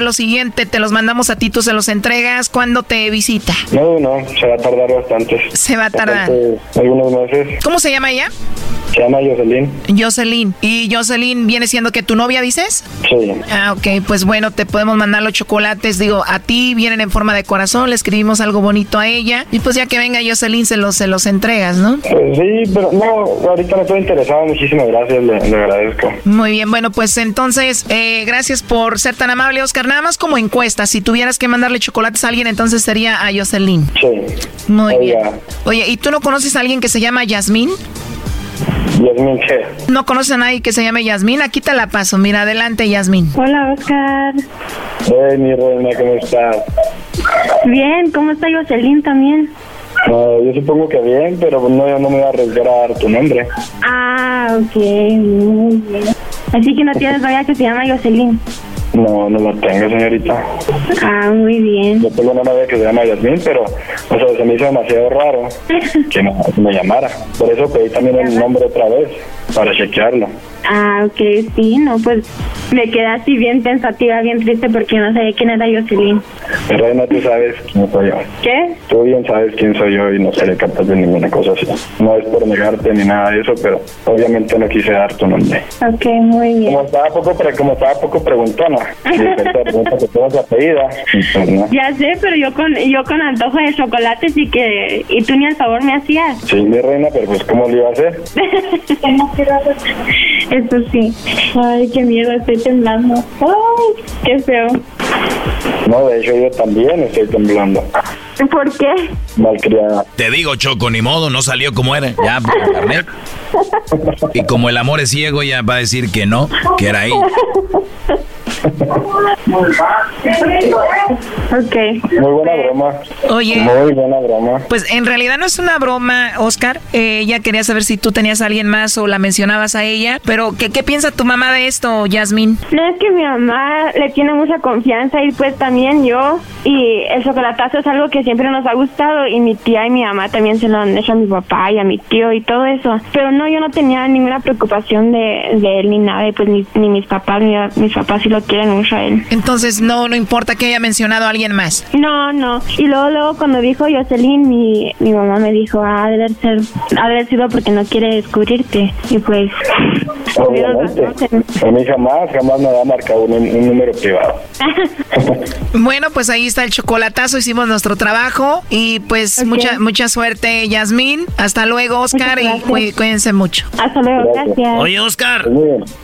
lo 0.00 0.12
siguiente, 0.12 0.66
te 0.66 0.78
los 0.78 0.92
mandamos 0.92 1.30
a 1.30 1.36
ti, 1.36 1.50
tú 1.50 1.62
se 1.62 1.72
los 1.72 1.88
entregas 1.88 2.48
cuando 2.48 2.82
te 2.82 3.10
visita. 3.10 3.54
No, 3.72 3.98
no, 3.98 4.26
se 4.28 4.46
va 4.46 4.54
a 4.54 4.58
tardar 4.58 4.92
bastante. 4.92 5.40
Se 5.52 5.76
va 5.76 5.86
a 5.86 5.90
tardar. 5.90 6.30
Bastante, 6.30 6.58
algunos 6.80 7.12
meses. 7.12 7.64
¿Cómo 7.64 7.78
se 7.78 7.90
llama 7.90 8.10
ella? 8.10 8.28
Se 8.94 9.00
llama 9.00 9.18
Jocelyn. 9.18 9.70
Jocelyn. 9.98 10.54
¿Y 10.60 10.88
Jocelyn 10.92 11.46
viene 11.46 11.66
siendo 11.66 11.92
que 11.92 12.02
tu 12.02 12.16
novia, 12.16 12.40
dices? 12.40 12.84
Sí. 13.08 13.32
Ah, 13.50 13.74
ok, 13.76 14.04
pues 14.06 14.24
bueno, 14.24 14.52
te 14.52 14.64
podemos 14.64 14.96
mandar 14.96 15.22
los 15.22 15.32
chocolates, 15.32 15.98
digo, 15.98 16.24
a 16.26 16.38
ti 16.38 16.74
vienen 16.74 17.00
en 17.00 17.10
forma 17.10 17.34
de 17.34 17.44
corazón, 17.44 17.90
le 17.90 17.94
escribimos 17.94 18.40
algo 18.40 18.60
bonito 18.60 18.98
a 18.98 19.06
ella 19.06 19.44
y 19.52 19.60
pues 19.60 19.76
ya 19.76 19.86
que 19.86 19.98
venga 19.98 20.20
Jocelyn 20.26 20.64
se 20.66 20.76
los, 20.76 20.96
se 20.96 21.06
los 21.08 21.26
entregas, 21.26 21.76
¿no? 21.76 21.98
Pues 21.98 22.38
sí, 22.38 22.70
pero 22.72 22.90
no, 22.92 23.48
ahorita 23.48 23.76
no 23.76 23.82
estoy 23.82 24.00
interesado. 24.00 24.46
Muchísimas 24.46 24.86
gracias, 24.86 25.22
le, 25.22 25.50
le 25.50 25.56
agradezco. 25.56 26.12
Muy 26.24 26.52
bien, 26.52 26.70
bueno, 26.70 26.90
pues 26.90 27.16
entonces, 27.18 27.84
eh, 27.88 28.24
gracias 28.26 28.62
por 28.62 28.98
ser 28.98 29.14
tan 29.14 29.30
amable, 29.30 29.62
Oscar. 29.66 29.86
Nada 29.86 30.00
más 30.00 30.16
como 30.16 30.38
encuesta, 30.38 30.86
si 30.86 31.00
tuvieras 31.00 31.38
que 31.38 31.48
mandarle 31.48 31.78
chocolates 31.80 32.24
a 32.24 32.28
alguien, 32.28 32.46
entonces 32.46 32.82
sería 32.82 33.26
a 33.26 33.32
Jocelyn. 33.32 33.84
Sí. 34.00 34.08
Muy 34.72 34.94
Oiga. 34.94 35.20
bien. 35.22 35.40
Oye, 35.64 35.88
¿y 35.88 35.96
tú 35.96 36.10
no 36.10 36.20
conoces 36.20 36.54
a 36.56 36.60
alguien 36.60 36.80
que 36.80 36.88
se 36.88 37.00
llama 37.00 37.24
Yasmín? 37.24 37.70
Yasmin, 39.02 39.38
¿qué? 39.40 39.66
¿No 39.92 40.06
conoces 40.06 40.32
a 40.32 40.36
nadie 40.38 40.62
que 40.62 40.72
se 40.72 40.82
llame 40.82 41.04
Yasmín? 41.04 41.42
Aquí 41.42 41.60
te 41.60 41.74
la 41.74 41.88
paso. 41.88 42.16
Mira, 42.16 42.42
adelante, 42.42 42.88
Yasmín. 42.88 43.28
Hola, 43.36 43.74
Oscar. 43.76 44.34
Hey, 45.04 45.36
mi 45.38 45.54
reina, 45.54 45.90
¿cómo 45.98 46.14
estás? 46.14 46.56
Bien, 47.66 48.10
¿cómo 48.12 48.30
está 48.32 48.46
Jocelyn 48.50 49.02
también? 49.02 49.50
No, 50.08 50.42
yo 50.44 50.52
supongo 50.54 50.88
que 50.88 51.00
bien, 51.00 51.36
pero 51.40 51.68
no, 51.68 51.88
yo 51.88 51.98
no 51.98 52.08
me 52.08 52.16
voy 52.18 52.24
a 52.24 52.28
arriesgar 52.28 52.68
a 52.68 52.76
dar 52.88 52.94
tu 52.98 53.08
nombre. 53.08 53.46
Ah, 53.86 54.56
ok, 54.60 54.76
muy 54.76 55.76
bien. 55.76 56.04
Así 56.52 56.74
que 56.76 56.84
no 56.84 56.92
tienes 56.92 57.20
novia 57.20 57.44
que 57.44 57.54
se 57.54 57.64
llama 57.64 57.82
Jocelyn. 57.88 58.38
No, 58.96 59.28
no 59.28 59.38
la 59.52 59.60
tengo, 59.60 59.90
señorita. 59.90 60.42
Ah, 61.02 61.30
muy 61.30 61.60
bien. 61.60 62.02
Yo 62.02 62.10
tengo 62.10 62.32
una 62.32 62.42
novia 62.42 62.66
que 62.66 62.76
se 62.76 62.82
llama 62.84 63.04
Yasmin, 63.04 63.38
pero, 63.44 63.62
o 63.64 64.18
sea, 64.18 64.28
se 64.36 64.42
me 64.44 64.54
hizo 64.54 64.64
demasiado 64.64 65.10
raro 65.10 65.48
que 66.10 66.22
me, 66.22 66.32
me 66.56 66.72
llamara. 66.72 67.08
Por 67.38 67.52
eso 67.52 67.70
pedí 67.70 67.90
también 67.90 68.18
el 68.20 68.38
nombre 68.38 68.64
otra 68.64 68.88
vez, 68.88 69.10
para 69.54 69.76
chequearlo. 69.76 70.28
Ah, 70.68 71.04
ok, 71.06 71.20
sí, 71.54 71.78
no, 71.78 71.96
pues 72.02 72.28
me 72.72 72.90
quedé 72.90 73.06
así 73.06 73.36
bien 73.36 73.62
pensativa, 73.62 74.20
bien 74.22 74.40
triste 74.40 74.68
porque 74.68 74.98
no 74.98 75.12
sabía 75.12 75.32
quién 75.36 75.50
era 75.50 75.64
Jocelyn. 75.66 76.20
Reina, 76.68 77.06
tú 77.06 77.20
sabes 77.20 77.54
quién 77.72 77.90
soy 77.92 78.08
yo. 78.08 78.14
¿Qué? 78.42 78.74
Tú 78.88 79.02
bien 79.04 79.24
sabes 79.26 79.54
quién 79.56 79.74
soy 79.76 79.94
yo 79.94 80.12
y 80.12 80.18
no 80.18 80.32
seré 80.32 80.56
capaz 80.56 80.82
de 80.84 80.96
ninguna 80.96 81.30
cosa 81.30 81.52
así. 81.52 81.66
No 82.02 82.16
es 82.16 82.24
por 82.26 82.46
negarte 82.46 82.92
ni 82.92 83.04
nada 83.04 83.30
de 83.30 83.40
eso, 83.40 83.52
pero 83.62 83.80
obviamente 84.06 84.58
no 84.58 84.68
quise 84.68 84.92
dar 84.92 85.12
tu 85.14 85.26
nombre. 85.26 85.62
Ok, 85.86 86.04
muy 86.20 86.54
bien. 86.58 86.72
Como 86.74 86.86
estaba 86.86 87.08
poco, 87.10 87.36
pre- 87.36 87.54
como 87.54 87.72
estaba 87.74 88.00
poco 88.00 88.24
preguntona, 88.24 88.78
pregunta 89.04 89.96
que 89.98 90.08
todas 90.08 90.36
apellida, 90.36 90.88
pues 91.12 91.50
no. 91.50 91.68
Ya 91.70 91.92
sé, 91.94 92.12
pero 92.20 92.34
yo 92.36 92.52
con 92.54 92.74
yo 92.74 93.04
con 93.04 93.20
antojo 93.22 93.58
de 93.58 93.72
chocolates 93.74 94.36
y 94.36 94.48
que 94.50 95.04
y 95.08 95.22
tú 95.22 95.36
ni 95.36 95.46
al 95.46 95.54
favor 95.56 95.82
me 95.84 95.94
hacías. 95.94 96.40
Sí, 96.42 96.56
mi 96.56 96.80
reina, 96.80 97.08
pero 97.12 97.26
pues 97.26 97.44
¿cómo 97.44 97.68
le 97.68 97.76
iba 97.78 97.88
a 97.88 97.92
hacer? 97.92 98.20
Eso 100.56 100.78
sí. 100.90 101.12
Ay, 101.54 101.90
qué 101.92 102.02
miedo, 102.02 102.32
estoy 102.32 102.56
temblando. 102.56 103.14
Ay, 103.40 104.04
qué 104.24 104.38
feo. 104.38 104.68
No, 105.86 106.08
de 106.08 106.18
hecho 106.18 106.34
yo 106.34 106.50
también 106.50 107.02
estoy 107.02 107.26
temblando. 107.26 107.84
¿Por 108.50 108.76
qué? 108.76 109.10
Malcriada. 109.36 110.04
Te 110.16 110.30
digo, 110.30 110.56
Choco, 110.56 110.90
ni 110.90 111.02
modo, 111.02 111.30
no 111.30 111.42
salió 111.42 111.72
como 111.72 111.96
era. 111.96 112.12
Ya, 112.22 112.40
por 112.40 112.56
internet. 112.58 113.06
Y 114.34 114.44
como 114.44 114.68
el 114.68 114.76
amor 114.76 115.00
es 115.00 115.10
ciego, 115.10 115.42
ya 115.42 115.62
va 115.62 115.74
a 115.74 115.78
decir 115.78 116.10
que 116.10 116.26
no, 116.26 116.48
que 116.76 116.88
era 116.88 117.00
ahí. 117.00 117.12
Ok. 121.52 121.76
Muy 122.20 122.32
buena 122.32 122.52
broma. 122.56 122.94
Oye. 123.30 123.56
Muy 123.56 123.92
buena 123.92 124.18
broma. 124.20 124.60
Pues 124.68 124.90
en 124.90 125.06
realidad 125.06 125.38
no 125.38 125.46
es 125.46 125.58
una 125.58 125.78
broma, 125.78 126.32
Oscar. 126.38 126.80
Eh, 126.92 127.20
ella 127.20 127.40
quería 127.40 127.64
saber 127.64 127.84
si 127.84 127.96
tú 127.96 128.12
tenías 128.12 128.42
a 128.42 128.46
alguien 128.46 128.68
más 128.68 128.98
o 128.98 129.06
la 129.06 129.18
mencionabas 129.18 129.74
a 129.74 129.84
ella. 129.84 130.20
Pero, 130.24 130.52
¿qué, 130.58 130.70
qué 130.70 130.82
piensa 130.82 131.10
tu 131.10 131.24
mamá 131.24 131.52
de 131.52 131.66
esto, 131.66 132.06
Yasmín? 132.06 132.58
No 132.72 132.86
es 132.88 132.98
que 132.98 133.10
mi 133.10 133.22
mamá 133.22 133.92
le 133.92 134.10
tiene 134.10 134.34
mucha 134.34 134.58
confianza 134.58 135.22
y 135.22 135.32
pues 135.32 135.56
también 135.56 136.04
yo. 136.04 136.40
Y 136.64 137.02
el 137.10 137.22
chocolatazo 137.22 137.78
es 137.78 137.86
algo 137.86 138.08
que 138.08 138.24
siempre 138.26 138.50
nos 138.50 138.66
ha 138.66 138.74
gustado 138.74 139.28
y 139.28 139.38
mi 139.38 139.54
tía 139.54 139.86
y 139.86 139.90
mi 139.90 140.02
mamá 140.02 140.28
también 140.28 140.58
se 140.58 140.66
lo 140.66 140.78
han 140.78 140.98
hecho 140.98 141.12
a 141.12 141.14
mi 141.14 141.28
papá 141.28 141.70
y 141.70 141.78
a 141.78 141.84
mi 141.84 141.96
tío 141.98 142.32
y 142.32 142.40
todo 142.40 142.66
eso. 142.66 142.96
Pero 143.12 143.30
no, 143.30 143.48
yo 143.48 143.60
no 143.60 143.70
tenía 143.70 144.08
ninguna 144.08 144.40
preocupación 144.40 145.12
de, 145.12 145.58
de 145.60 145.78
él 145.78 145.90
ni 145.90 146.00
nada 146.00 146.26
y 146.26 146.32
pues 146.32 146.48
ni, 146.48 146.66
ni 146.74 146.88
mis 146.88 147.06
papás, 147.06 147.40
ni 147.40 147.54
mis 147.80 147.94
papás 147.94 148.22
sí 148.22 148.28
lo 148.28 148.40
quieren 148.40 148.70
mucho 148.70 148.96
a 148.96 149.04
él. 149.04 149.22
Entonces, 149.30 149.80
no, 149.80 150.08
no 150.08 150.16
importa 150.16 150.56
que 150.56 150.66
haya 150.66 150.80
mencionado 150.80 151.26
a 151.26 151.30
alguien 151.30 151.52
más. 151.54 151.86
No, 151.96 152.32
no. 152.32 152.60
Y 152.78 152.88
luego, 152.88 153.10
luego 153.10 153.38
cuando 153.38 153.60
dijo 153.60 153.86
Jocelyn, 153.88 154.48
mi, 154.48 154.92
mi 154.98 155.12
mamá 155.12 155.38
me 155.38 155.52
dijo, 155.52 155.80
ah, 155.84 156.08
debe 156.10 156.28
ser, 156.30 156.58
ha 156.98 157.06
de 157.06 157.14
haber 157.14 157.28
sido 157.28 157.48
porque 157.48 157.70
no 157.70 157.84
quiere 157.84 158.16
descubrirte. 158.16 158.92
Y 159.08 159.18
pues. 159.20 159.52
A 160.36 161.70
mí 161.70 161.84
jamás, 161.84 162.30
jamás 162.32 162.58
me 162.58 162.80
ha 162.80 162.84
marcado 162.84 163.20
un, 163.22 163.34
un 163.34 163.66
número 163.68 163.92
privado. 163.92 164.34
Bueno, 165.78 166.08
pues 166.12 166.30
ahí 166.30 166.46
está 166.46 166.64
el 166.64 166.70
chocolatazo, 166.70 167.38
hicimos 167.38 167.68
nuestro 167.68 167.96
trabajo 167.96 168.15
y 168.70 169.00
pues 169.00 169.44
mucha 169.44 169.78
mucha 169.78 170.08
suerte, 170.08 170.66
Yasmín. 170.68 171.26
Hasta 171.36 171.66
luego, 171.66 172.00
Oscar, 172.00 172.38
y 172.40 172.46
cuí- 172.62 172.92
cuídense 172.92 173.32
mucho. 173.32 173.66
Hasta 173.78 174.00
luego, 174.00 174.32
gracias. 174.32 174.80
Oye, 174.80 175.00
Oscar. 175.00 175.48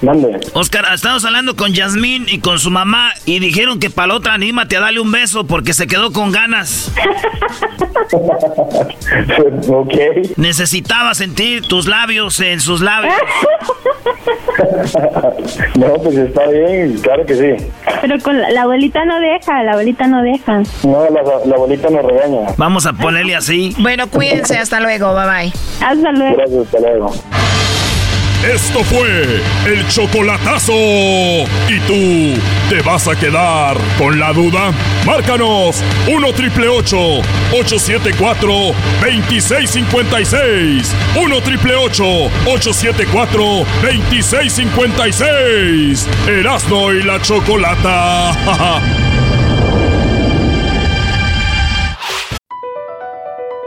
Mande. 0.02 0.40
Oscar, 0.52 0.84
estamos 0.92 1.24
hablando 1.24 1.56
con 1.56 1.72
Yasmín 1.72 2.26
y 2.28 2.40
con 2.40 2.58
su 2.58 2.70
mamá 2.70 3.12
y 3.24 3.38
dijeron 3.38 3.78
que 3.80 3.88
para 3.90 4.08
la 4.08 4.14
otra 4.16 4.34
anímate 4.34 4.76
a 4.76 4.80
darle 4.80 5.00
un 5.00 5.10
beso 5.10 5.46
porque 5.46 5.72
se 5.72 5.86
quedó 5.86 6.12
con 6.12 6.32
ganas. 6.32 6.92
ok. 9.68 9.94
Necesitaba 10.36 11.14
sentir 11.14 11.66
tus 11.66 11.86
labios 11.86 12.38
en 12.40 12.60
sus 12.60 12.80
labios. 12.82 13.14
no, 15.76 15.94
pues 15.94 16.16
está 16.16 16.46
bien, 16.48 16.98
claro 17.02 17.24
que 17.26 17.34
sí. 17.34 17.66
Pero 18.00 18.18
con 18.20 18.40
la, 18.40 18.50
la 18.50 18.62
abuelita 18.62 19.04
no 19.04 19.18
deja, 19.20 19.62
la 19.62 19.72
abuelita 19.72 20.06
no 20.06 20.22
deja. 20.22 20.62
No, 20.84 21.04
la, 21.10 21.22
la 21.46 21.54
abuelita 21.54 21.90
regaña. 22.02 22.48
Vamos 22.56 22.86
a 22.86 22.92
ponerle 22.92 23.36
así. 23.36 23.74
Bueno, 23.78 24.08
cuídense, 24.08 24.58
hasta 24.58 24.80
luego, 24.80 25.14
bye 25.14 25.24
bye. 25.26 25.52
Hasta 25.80 26.12
luego. 26.12 26.36
Gracias, 26.36 26.64
hasta 26.66 26.78
luego. 26.80 27.14
Esto 28.42 28.82
fue 28.82 29.40
el 29.66 29.86
chocolatazo. 29.88 30.72
¿Y 30.72 31.78
tú 31.86 32.40
te 32.68 32.82
vas 32.82 33.06
a 33.06 33.14
quedar 33.14 33.76
con 33.96 34.18
la 34.18 34.32
duda? 34.32 34.72
Márcanos 35.06 35.80
1 36.08 36.32
triple 36.32 36.66
874 36.66 38.52
2656. 39.00 40.92
1 41.22 41.40
triple 41.42 41.76
874 41.76 43.64
2656. 43.82 46.08
Erasno 46.26 46.92
y 46.92 47.02
la 47.04 47.22
chocolata. 47.22 48.32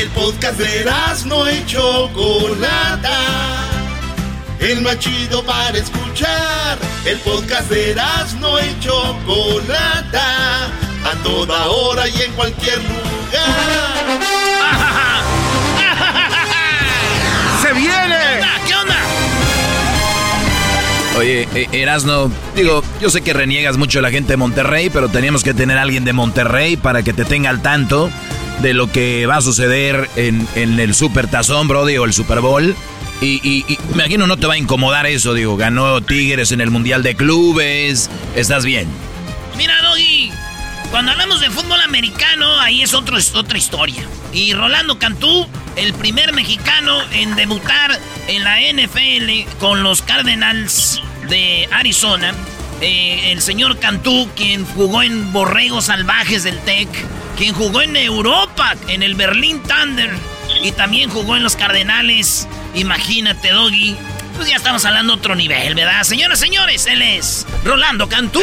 El 0.00 0.08
podcast 0.08 0.58
de 0.58 0.84
no 1.26 1.48
y 1.50 1.66
Chocolata. 1.66 3.18
El 4.58 4.80
más 4.80 4.98
chido 4.98 5.44
para 5.44 5.76
escuchar. 5.76 6.78
El 7.04 7.18
podcast 7.18 7.68
de 7.68 7.94
no 8.40 8.58
y 8.60 8.80
Chocolata. 8.80 10.68
A 11.04 11.12
toda 11.22 11.66
hora 11.66 12.08
y 12.08 12.22
en 12.22 12.32
cualquier 12.32 12.78
lugar. 12.78 12.96
¡Se 17.62 17.74
viene! 17.74 18.40
¿Qué 18.66 18.74
onda? 18.74 18.96
Oye, 21.18 21.46
eh, 21.54 21.68
Erasno, 21.72 22.32
digo, 22.56 22.82
yo 23.02 23.10
sé 23.10 23.20
que 23.20 23.34
reniegas 23.34 23.76
mucho 23.76 23.98
a 23.98 24.02
la 24.02 24.10
gente 24.10 24.32
de 24.32 24.38
Monterrey, 24.38 24.88
pero 24.88 25.10
teníamos 25.10 25.44
que 25.44 25.52
tener 25.52 25.76
a 25.76 25.82
alguien 25.82 26.06
de 26.06 26.14
Monterrey 26.14 26.78
para 26.78 27.02
que 27.02 27.12
te 27.12 27.26
tenga 27.26 27.50
al 27.50 27.60
tanto 27.60 28.10
de 28.62 28.74
lo 28.74 28.90
que 28.90 29.26
va 29.26 29.36
a 29.36 29.40
suceder 29.40 30.08
en, 30.16 30.46
el 30.54 30.94
Super 30.94 31.28
Tazón, 31.28 31.68
Brody, 31.68 31.96
o 31.98 32.04
el 32.04 32.12
Super 32.12 32.40
Bowl. 32.40 32.74
Y, 33.20 33.40
y, 33.42 33.78
me 33.88 33.94
imagino 33.94 34.26
no 34.26 34.38
te 34.38 34.46
va 34.46 34.54
a 34.54 34.58
incomodar 34.58 35.06
eso, 35.06 35.34
digo, 35.34 35.56
ganó 35.56 36.00
Tigres 36.00 36.52
en 36.52 36.62
el 36.62 36.70
Mundial 36.70 37.02
de 37.02 37.14
Clubes, 37.14 38.08
estás 38.34 38.64
bien. 38.64 38.88
Mira, 39.58 39.74
Doggy, 39.82 40.30
cuando 40.90 41.12
hablamos 41.12 41.40
de 41.40 41.50
fútbol 41.50 41.80
americano, 41.82 42.58
ahí 42.60 42.82
es 42.82 42.94
otro, 42.94 43.18
otra 43.34 43.58
historia. 43.58 44.02
Y 44.32 44.54
Rolando 44.54 44.98
Cantú, 44.98 45.46
el 45.76 45.92
primer 45.94 46.32
mexicano 46.32 46.98
en 47.12 47.36
debutar 47.36 47.98
en 48.26 48.44
la 48.44 48.58
NFL 48.60 49.58
con 49.58 49.82
los 49.82 50.02
Cardinals 50.02 51.00
de 51.28 51.68
Arizona. 51.72 52.34
Eh, 52.80 53.32
el 53.32 53.42
señor 53.42 53.78
Cantú, 53.78 54.28
quien 54.34 54.64
jugó 54.64 55.02
en 55.02 55.32
Borregos 55.32 55.86
Salvajes 55.86 56.44
del 56.44 56.58
TEC, 56.60 56.88
quien 57.36 57.54
jugó 57.54 57.82
en 57.82 57.96
Europa, 57.96 58.74
en 58.88 59.02
el 59.02 59.14
Berlin 59.14 59.62
Thunder, 59.62 60.10
y 60.62 60.72
también 60.72 61.10
jugó 61.10 61.36
en 61.36 61.42
los 61.42 61.56
Cardenales. 61.56 62.48
Imagínate, 62.74 63.50
Doggy. 63.50 63.96
Pues 64.36 64.48
ya 64.48 64.56
estamos 64.56 64.84
hablando 64.86 65.14
otro 65.14 65.34
nivel, 65.34 65.74
¿verdad? 65.74 66.02
Señoras, 66.04 66.38
señores, 66.38 66.86
él 66.86 67.02
es 67.02 67.46
Rolando 67.64 68.08
Cantú. 68.08 68.40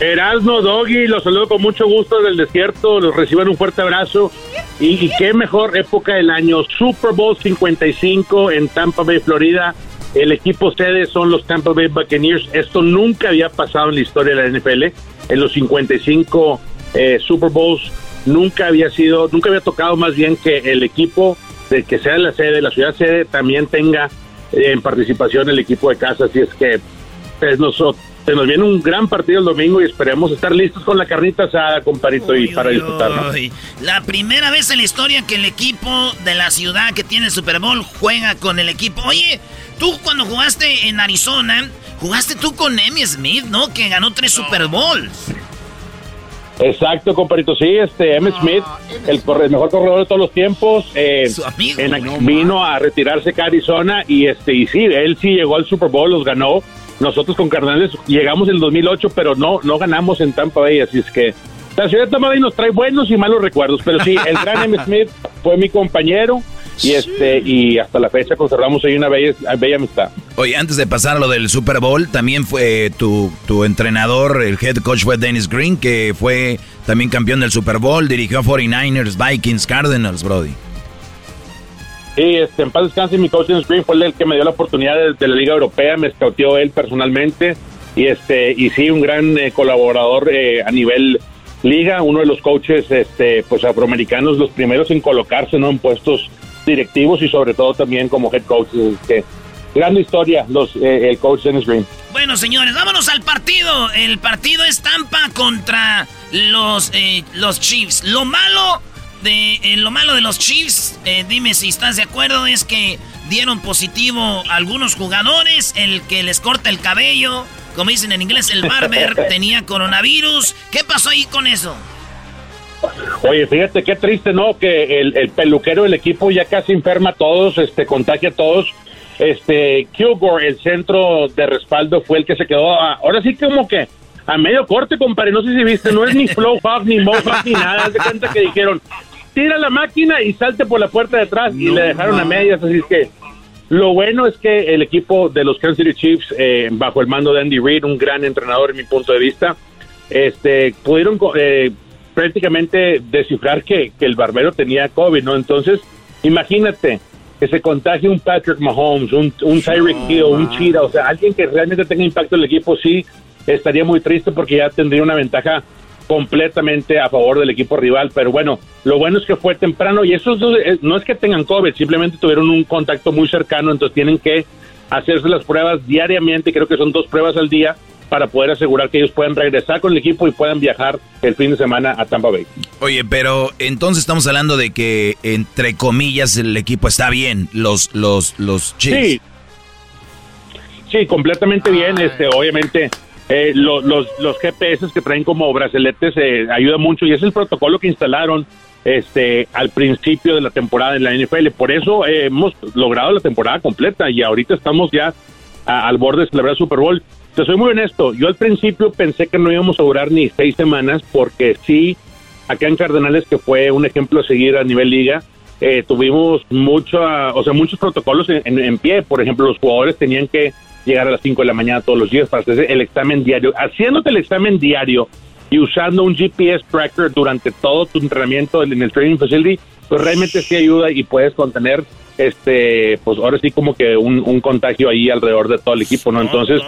Erasmo, 0.00 0.62
Doggy, 0.62 1.06
los 1.06 1.22
saludo 1.22 1.46
con 1.46 1.60
mucho 1.60 1.86
gusto 1.86 2.22
del 2.22 2.38
desierto, 2.38 3.00
los 3.00 3.14
reciban 3.14 3.48
un 3.48 3.56
fuerte 3.56 3.82
abrazo. 3.82 4.32
Y, 4.80 5.10
qué 5.18 5.34
mejor 5.34 5.76
época 5.76 6.14
del 6.14 6.30
año, 6.30 6.64
Super 6.64 7.12
Bowl 7.12 7.36
55 7.36 8.50
en 8.50 8.68
Tampa 8.68 9.02
Bay, 9.02 9.20
Florida. 9.20 9.74
El 10.14 10.32
equipo 10.32 10.72
sede 10.72 11.06
son 11.06 11.30
los 11.30 11.44
Tampa 11.44 11.72
Bay 11.72 11.86
Buccaneers. 11.86 12.48
Esto 12.52 12.82
nunca 12.82 13.28
había 13.28 13.48
pasado 13.48 13.90
en 13.90 13.96
la 13.96 14.00
historia 14.00 14.34
de 14.34 14.42
la 14.42 14.58
NFL. 14.58 14.84
En 15.28 15.40
los 15.40 15.52
55 15.52 16.60
eh, 16.94 17.18
Super 17.20 17.50
Bowls 17.50 17.92
nunca 18.26 18.66
había 18.66 18.90
sido, 18.90 19.28
nunca 19.30 19.48
había 19.48 19.60
tocado 19.60 19.96
más 19.96 20.14
bien 20.14 20.36
que 20.36 20.58
el 20.58 20.82
equipo 20.82 21.36
de 21.70 21.84
que 21.84 21.98
sea 22.00 22.18
la 22.18 22.32
sede, 22.32 22.60
la 22.60 22.70
ciudad 22.70 22.94
sede, 22.94 23.24
también 23.24 23.66
tenga 23.68 24.06
eh, 24.52 24.72
en 24.72 24.82
participación 24.82 25.48
el 25.48 25.60
equipo 25.60 25.90
de 25.90 25.96
casa. 25.96 26.24
Así 26.24 26.40
es 26.40 26.52
que 26.54 26.80
pues, 27.38 27.60
nosotros 27.60 28.02
se 28.24 28.32
nos 28.32 28.46
viene 28.46 28.62
un 28.64 28.80
gran 28.80 29.08
partido 29.08 29.40
el 29.40 29.44
domingo 29.44 29.80
y 29.80 29.84
esperemos 29.84 30.30
estar 30.32 30.52
listos 30.52 30.84
con 30.84 30.98
la 30.98 31.06
carnita 31.06 31.44
asada, 31.44 31.80
comparito, 31.82 32.34
y 32.36 32.48
para 32.48 32.70
disfrutarlo. 32.70 33.32
La 33.80 34.02
primera 34.02 34.50
vez 34.50 34.70
en 34.70 34.78
la 34.78 34.84
historia 34.84 35.26
que 35.26 35.36
el 35.36 35.44
equipo 35.44 36.12
de 36.24 36.34
la 36.34 36.50
ciudad 36.50 36.92
que 36.94 37.04
tiene 37.04 37.26
el 37.26 37.32
Super 37.32 37.60
Bowl 37.60 37.82
juega 37.82 38.34
con 38.34 38.58
el 38.58 38.68
equipo. 38.68 39.02
Oye, 39.06 39.40
tú 39.78 39.98
cuando 40.02 40.24
jugaste 40.24 40.88
en 40.88 41.00
Arizona, 41.00 41.68
jugaste 41.98 42.34
tú 42.34 42.54
con 42.54 42.78
Emmy 42.78 43.04
Smith, 43.06 43.44
¿no? 43.44 43.72
Que 43.72 43.88
ganó 43.88 44.12
tres 44.12 44.32
Super 44.32 44.66
Bowls. 44.68 45.32
Exacto, 46.60 47.14
comparito, 47.14 47.56
sí, 47.56 47.78
este 47.78 48.16
Emmy 48.16 48.32
Smith, 48.38 48.64
el, 49.06 49.22
mejor 49.50 49.70
corredor 49.70 50.00
de 50.00 50.04
todos 50.04 50.20
los 50.20 50.30
tiempos, 50.30 50.92
eh, 50.94 51.32
vino 52.20 52.62
a 52.62 52.78
retirarse 52.78 53.34
a 53.38 53.44
Arizona 53.46 54.04
y 54.06 54.26
este 54.26 54.52
y 54.52 54.66
sí, 54.66 54.84
él 54.84 55.16
sí 55.18 55.30
llegó 55.30 55.56
al 55.56 55.64
Super 55.64 55.88
Bowl, 55.88 56.10
los 56.10 56.22
ganó 56.22 56.62
nosotros 57.00 57.36
con 57.36 57.48
Cardenales 57.48 57.92
llegamos 58.06 58.48
en 58.48 58.56
el 58.56 58.60
2008, 58.60 59.08
pero 59.14 59.34
no, 59.34 59.60
no 59.62 59.78
ganamos 59.78 60.20
en 60.20 60.32
Tampa 60.32 60.60
Bay, 60.60 60.80
así 60.80 60.98
es 60.98 61.10
que 61.10 61.34
la 61.76 61.88
ciudad 61.88 62.04
de 62.04 62.10
Tampa 62.10 62.28
Bay 62.28 62.40
nos 62.40 62.54
trae 62.54 62.70
buenos 62.70 63.10
y 63.10 63.16
malos 63.16 63.42
recuerdos, 63.42 63.80
pero 63.84 64.02
sí, 64.04 64.16
el 64.26 64.36
gran 64.36 64.64
M. 64.64 64.78
Smith 64.84 65.08
fue 65.42 65.56
mi 65.56 65.68
compañero 65.68 66.42
y 66.82 66.92
este 66.92 67.38
y 67.38 67.78
hasta 67.78 67.98
la 67.98 68.08
fecha 68.08 68.36
conservamos 68.36 68.84
ahí 68.84 68.96
una 68.96 69.08
bella, 69.08 69.34
bella 69.58 69.76
amistad. 69.76 70.10
Oye, 70.36 70.56
antes 70.56 70.76
de 70.76 70.86
pasar 70.86 71.16
a 71.16 71.20
lo 71.20 71.28
del 71.28 71.48
Super 71.48 71.80
Bowl, 71.80 72.08
también 72.08 72.46
fue 72.46 72.90
tu, 72.96 73.32
tu 73.46 73.64
entrenador, 73.64 74.42
el 74.42 74.58
head 74.60 74.76
coach 74.76 75.04
fue 75.04 75.16
Dennis 75.16 75.48
Green, 75.48 75.76
que 75.76 76.14
fue 76.18 76.58
también 76.86 77.10
campeón 77.10 77.40
del 77.40 77.50
Super 77.50 77.78
Bowl, 77.78 78.08
dirigió 78.08 78.40
a 78.40 78.42
49ers, 78.42 79.16
Vikings, 79.16 79.66
Cardinals, 79.66 80.22
Brody. 80.22 80.54
Sí, 82.20 82.36
este, 82.36 82.64
en 82.64 82.70
paz 82.70 82.82
descanse, 82.84 83.16
mi 83.16 83.30
coach 83.30 83.48
en 83.48 83.62
Screen 83.64 83.82
fue 83.82 83.96
el 83.96 84.12
que 84.12 84.26
me 84.26 84.34
dio 84.34 84.44
la 84.44 84.50
oportunidad 84.50 84.94
de, 85.18 85.26
la 85.26 85.34
Liga 85.34 85.54
Europea, 85.54 85.96
me 85.96 86.08
escauteó 86.08 86.58
él 86.58 86.68
personalmente 86.68 87.56
y 87.96 88.08
este 88.08 88.52
y 88.52 88.68
sí, 88.68 88.90
un 88.90 89.00
gran 89.00 89.38
eh, 89.38 89.52
colaborador 89.52 90.28
eh, 90.30 90.62
a 90.62 90.70
nivel 90.70 91.18
liga, 91.62 92.02
uno 92.02 92.18
de 92.18 92.26
los 92.26 92.42
coaches 92.42 92.90
este, 92.90 93.42
pues 93.44 93.64
afroamericanos, 93.64 94.36
los 94.36 94.50
primeros 94.50 94.90
en 94.90 95.00
colocarse 95.00 95.58
¿no? 95.58 95.70
en 95.70 95.78
puestos 95.78 96.28
directivos 96.66 97.22
y 97.22 97.28
sobre 97.30 97.54
todo 97.54 97.72
también 97.72 98.10
como 98.10 98.30
head 98.30 98.42
coach. 98.42 98.68
Este, 98.74 99.24
gran 99.74 99.96
historia, 99.96 100.44
los, 100.46 100.76
eh, 100.76 101.08
el 101.08 101.18
coach 101.18 101.44
Dennis 101.44 101.64
Green. 101.66 101.86
Bueno, 102.12 102.36
señores, 102.36 102.74
vámonos 102.74 103.08
al 103.08 103.22
partido. 103.22 103.90
El 103.92 104.18
partido 104.18 104.62
es 104.64 104.82
Tampa 104.82 105.30
contra 105.32 106.06
los, 106.32 106.92
los 107.32 107.60
Chiefs. 107.60 108.04
Lo 108.04 108.26
malo 108.26 108.82
de 109.22 109.54
eh, 109.62 109.76
lo 109.76 109.90
malo 109.90 110.14
de 110.14 110.20
los 110.20 110.38
Chiefs, 110.38 110.98
eh, 111.04 111.24
dime 111.28 111.54
si 111.54 111.68
estás 111.68 111.96
de 111.96 112.02
acuerdo, 112.02 112.46
es 112.46 112.64
que 112.64 112.98
dieron 113.28 113.60
positivo 113.60 114.42
algunos 114.50 114.94
jugadores, 114.94 115.74
el 115.76 116.02
que 116.02 116.22
les 116.22 116.40
corta 116.40 116.70
el 116.70 116.80
cabello, 116.80 117.44
como 117.76 117.90
dicen 117.90 118.12
en 118.12 118.22
inglés, 118.22 118.50
el 118.50 118.62
barber 118.62 119.14
tenía 119.28 119.64
coronavirus. 119.64 120.54
¿Qué 120.70 120.84
pasó 120.84 121.10
ahí 121.10 121.24
con 121.24 121.46
eso? 121.46 121.74
Oye, 123.22 123.46
fíjate 123.46 123.82
qué 123.82 123.96
triste, 123.96 124.32
¿no? 124.32 124.58
Que 124.58 125.00
el, 125.00 125.30
peluquero 125.30 125.82
del 125.82 125.94
equipo 125.94 126.30
ya 126.30 126.44
casi 126.46 126.72
enferma 126.72 127.10
a 127.10 127.14
todos, 127.14 127.58
este, 127.58 127.86
contagia 127.86 128.30
a 128.30 128.32
todos. 128.32 128.66
Este, 129.18 129.86
Kilgore, 129.92 130.48
el 130.48 130.58
centro 130.60 131.28
de 131.28 131.46
respaldo, 131.46 132.00
fue 132.00 132.18
el 132.18 132.24
que 132.24 132.36
se 132.36 132.46
quedó. 132.46 132.72
ahora 132.72 133.20
sí, 133.22 133.34
como 133.34 133.68
que 133.68 133.86
a 134.26 134.38
medio 134.38 134.66
corte, 134.66 134.96
compadre. 134.96 135.32
No 135.32 135.42
sé 135.42 135.48
si 135.48 135.64
viste, 135.64 135.92
no 135.92 136.06
es 136.06 136.14
ni 136.14 136.28
Flow 136.28 136.58
Hawk, 136.62 136.84
ni 136.84 137.00
Mo 137.00 137.12
ni 137.44 137.52
nada. 137.52 137.84
Haz 137.84 137.92
de 137.92 137.98
cuenta 137.98 138.32
que 138.32 138.40
dijeron, 138.40 138.80
tira 139.34 139.58
la 139.58 139.70
máquina 139.70 140.22
y 140.22 140.32
salte 140.32 140.66
por 140.66 140.80
la 140.80 140.88
puerta 140.88 141.16
de 141.16 141.24
atrás 141.24 141.54
y 141.54 141.70
le 141.70 141.82
dejaron 141.82 142.18
a 142.18 142.24
medias, 142.24 142.62
así 142.62 142.78
es 142.78 142.84
que 142.84 143.10
lo 143.70 143.94
bueno 143.94 144.26
es 144.26 144.36
que 144.36 144.74
el 144.74 144.82
equipo 144.82 145.28
de 145.28 145.44
los 145.44 145.58
Kansas 145.58 145.76
City 145.76 145.94
Chiefs, 145.94 146.34
eh, 146.36 146.68
bajo 146.72 147.00
el 147.00 147.06
mando 147.06 147.32
de 147.32 147.40
Andy 147.40 147.60
Reid, 147.60 147.84
un 147.84 147.96
gran 147.96 148.24
entrenador 148.24 148.70
en 148.70 148.78
mi 148.78 148.82
punto 148.82 149.12
de 149.12 149.20
vista, 149.20 149.56
este, 150.10 150.74
pudieron 150.82 151.20
eh, 151.36 151.70
prácticamente 152.12 153.00
descifrar 153.00 153.62
que, 153.62 153.92
el 154.00 154.16
barbero 154.16 154.50
tenía 154.50 154.88
COVID, 154.88 155.22
¿no? 155.22 155.36
Entonces, 155.36 155.80
imagínate 156.24 156.98
que 157.38 157.46
se 157.46 157.60
contagie 157.60 158.08
un 158.08 158.18
Patrick 158.18 158.58
Mahomes, 158.58 159.12
un, 159.12 159.32
un 159.42 159.62
Tyreek 159.62 159.96
Hill, 160.08 160.24
un 160.24 160.50
Cheetah, 160.50 160.82
o 160.82 160.90
sea, 160.90 161.06
alguien 161.06 161.32
que 161.32 161.46
realmente 161.46 161.84
tenga 161.84 162.02
impacto 162.02 162.34
en 162.34 162.40
el 162.40 162.46
equipo, 162.46 162.76
sí, 162.76 163.06
estaría 163.46 163.84
muy 163.84 164.00
triste 164.00 164.32
porque 164.32 164.56
ya 164.56 164.68
tendría 164.68 165.02
una 165.02 165.14
ventaja 165.14 165.62
completamente 166.10 166.98
a 166.98 167.08
favor 167.08 167.38
del 167.38 167.50
equipo 167.50 167.76
rival, 167.76 168.10
pero 168.12 168.32
bueno, 168.32 168.58
lo 168.82 168.98
bueno 168.98 169.20
es 169.20 169.24
que 169.24 169.36
fue 169.36 169.54
temprano 169.54 170.04
y 170.04 170.12
eso 170.12 170.32
eh, 170.56 170.76
no 170.82 170.96
es 170.96 171.04
que 171.04 171.14
tengan 171.14 171.44
COVID, 171.44 171.72
simplemente 171.76 172.18
tuvieron 172.20 172.50
un 172.50 172.64
contacto 172.64 173.12
muy 173.12 173.28
cercano, 173.28 173.70
entonces 173.70 173.94
tienen 173.94 174.18
que 174.18 174.44
hacerse 174.90 175.28
las 175.28 175.44
pruebas 175.44 175.86
diariamente, 175.86 176.52
creo 176.52 176.66
que 176.66 176.76
son 176.76 176.90
dos 176.90 177.06
pruebas 177.06 177.36
al 177.36 177.48
día 177.48 177.76
para 178.08 178.26
poder 178.26 178.50
asegurar 178.50 178.90
que 178.90 178.98
ellos 178.98 179.12
puedan 179.12 179.36
regresar 179.36 179.80
con 179.80 179.92
el 179.92 179.98
equipo 179.98 180.26
y 180.26 180.32
puedan 180.32 180.58
viajar 180.58 180.98
el 181.22 181.36
fin 181.36 181.52
de 181.52 181.56
semana 181.56 181.94
a 181.96 182.04
Tampa 182.06 182.28
Bay. 182.28 182.44
Oye, 182.80 183.04
pero 183.04 183.50
entonces 183.60 184.00
estamos 184.00 184.26
hablando 184.26 184.56
de 184.56 184.70
que 184.70 185.14
entre 185.22 185.74
comillas 185.74 186.36
el 186.36 186.56
equipo 186.56 186.88
está 186.88 187.08
bien, 187.10 187.48
los 187.52 187.94
los 187.94 188.34
los 188.36 188.74
Sí. 188.78 189.20
Sí, 190.90 191.06
completamente 191.06 191.70
bien, 191.70 192.00
este 192.00 192.26
obviamente 192.26 192.90
eh, 193.30 193.52
los, 193.54 193.84
los 193.84 194.38
GPS 194.40 194.88
que 194.92 195.00
traen 195.00 195.22
como 195.22 195.52
braceletes 195.52 196.14
eh, 196.16 196.48
ayuda 196.50 196.78
mucho 196.78 197.06
y 197.06 197.12
es 197.12 197.22
el 197.22 197.32
protocolo 197.32 197.78
que 197.78 197.86
instalaron 197.86 198.44
este 198.84 199.46
al 199.52 199.70
principio 199.70 200.34
de 200.34 200.40
la 200.40 200.50
temporada 200.50 200.96
en 200.96 201.04
la 201.04 201.14
NFL. 201.14 201.48
Por 201.56 201.70
eso 201.70 202.06
eh, 202.06 202.26
hemos 202.26 202.54
logrado 202.74 203.12
la 203.12 203.20
temporada 203.20 203.60
completa 203.60 204.10
y 204.10 204.22
ahorita 204.22 204.54
estamos 204.54 204.90
ya 204.90 205.14
al 205.64 205.96
borde 205.98 206.22
de 206.22 206.30
celebrar 206.30 206.52
el 206.52 206.58
Super 206.58 206.80
Bowl. 206.80 207.02
Te 207.36 207.44
soy 207.44 207.56
muy 207.56 207.70
honesto, 207.70 208.12
yo 208.12 208.26
al 208.26 208.34
principio 208.34 208.90
pensé 208.90 209.28
que 209.28 209.38
no 209.38 209.52
íbamos 209.52 209.78
a 209.78 209.84
durar 209.84 210.10
ni 210.10 210.28
seis 210.30 210.56
semanas 210.56 211.02
porque 211.12 211.56
sí, 211.64 211.96
acá 212.48 212.66
en 212.66 212.74
Cardenales, 212.74 213.24
que 213.28 213.38
fue 213.38 213.70
un 213.70 213.86
ejemplo 213.86 214.20
a 214.20 214.24
seguir 214.24 214.56
a 214.56 214.64
nivel 214.64 214.90
liga, 214.90 215.22
eh, 215.60 215.84
tuvimos 215.86 216.42
mucho, 216.50 217.00
o 217.00 217.44
sea, 217.44 217.52
muchos 217.52 217.78
protocolos 217.78 218.28
en, 218.28 218.58
en, 218.58 218.78
pie. 218.78 219.02
Por 219.02 219.20
ejemplo, 219.22 219.46
los 219.46 219.58
jugadores 219.58 219.96
tenían 219.96 220.26
que 220.26 220.52
llegar 220.84 221.08
a 221.08 221.10
las 221.10 221.20
5 221.20 221.42
de 221.42 221.46
la 221.46 221.54
mañana 221.54 221.80
todos 221.80 221.98
los 221.98 222.10
días 222.10 222.28
para 222.28 222.42
hacer 222.42 222.70
el 222.70 222.80
examen 222.80 223.24
diario. 223.24 223.52
Haciéndote 223.56 224.10
el 224.10 224.16
examen 224.16 224.58
diario 224.58 225.08
y 225.50 225.58
usando 225.58 226.04
un 226.04 226.14
GPS 226.14 226.64
tracker 226.70 227.12
durante 227.12 227.50
todo 227.50 227.86
tu 227.86 227.98
entrenamiento 227.98 228.62
en 228.62 228.80
el 228.80 228.92
training 228.92 229.18
facility, 229.18 229.60
pues 229.88 230.02
realmente 230.02 230.42
sí 230.42 230.56
ayuda 230.56 230.90
y 230.90 231.02
puedes 231.02 231.34
contener 231.34 231.84
este, 232.26 232.98
pues 233.02 233.18
ahora 233.18 233.38
sí 233.38 233.50
como 233.50 233.74
que 233.74 233.96
un, 233.96 234.22
un 234.24 234.40
contagio 234.40 234.88
ahí 234.90 235.10
alrededor 235.10 235.48
de 235.48 235.58
todo 235.58 235.74
el 235.74 235.82
equipo, 235.82 236.12
¿no? 236.12 236.20
Entonces, 236.20 236.60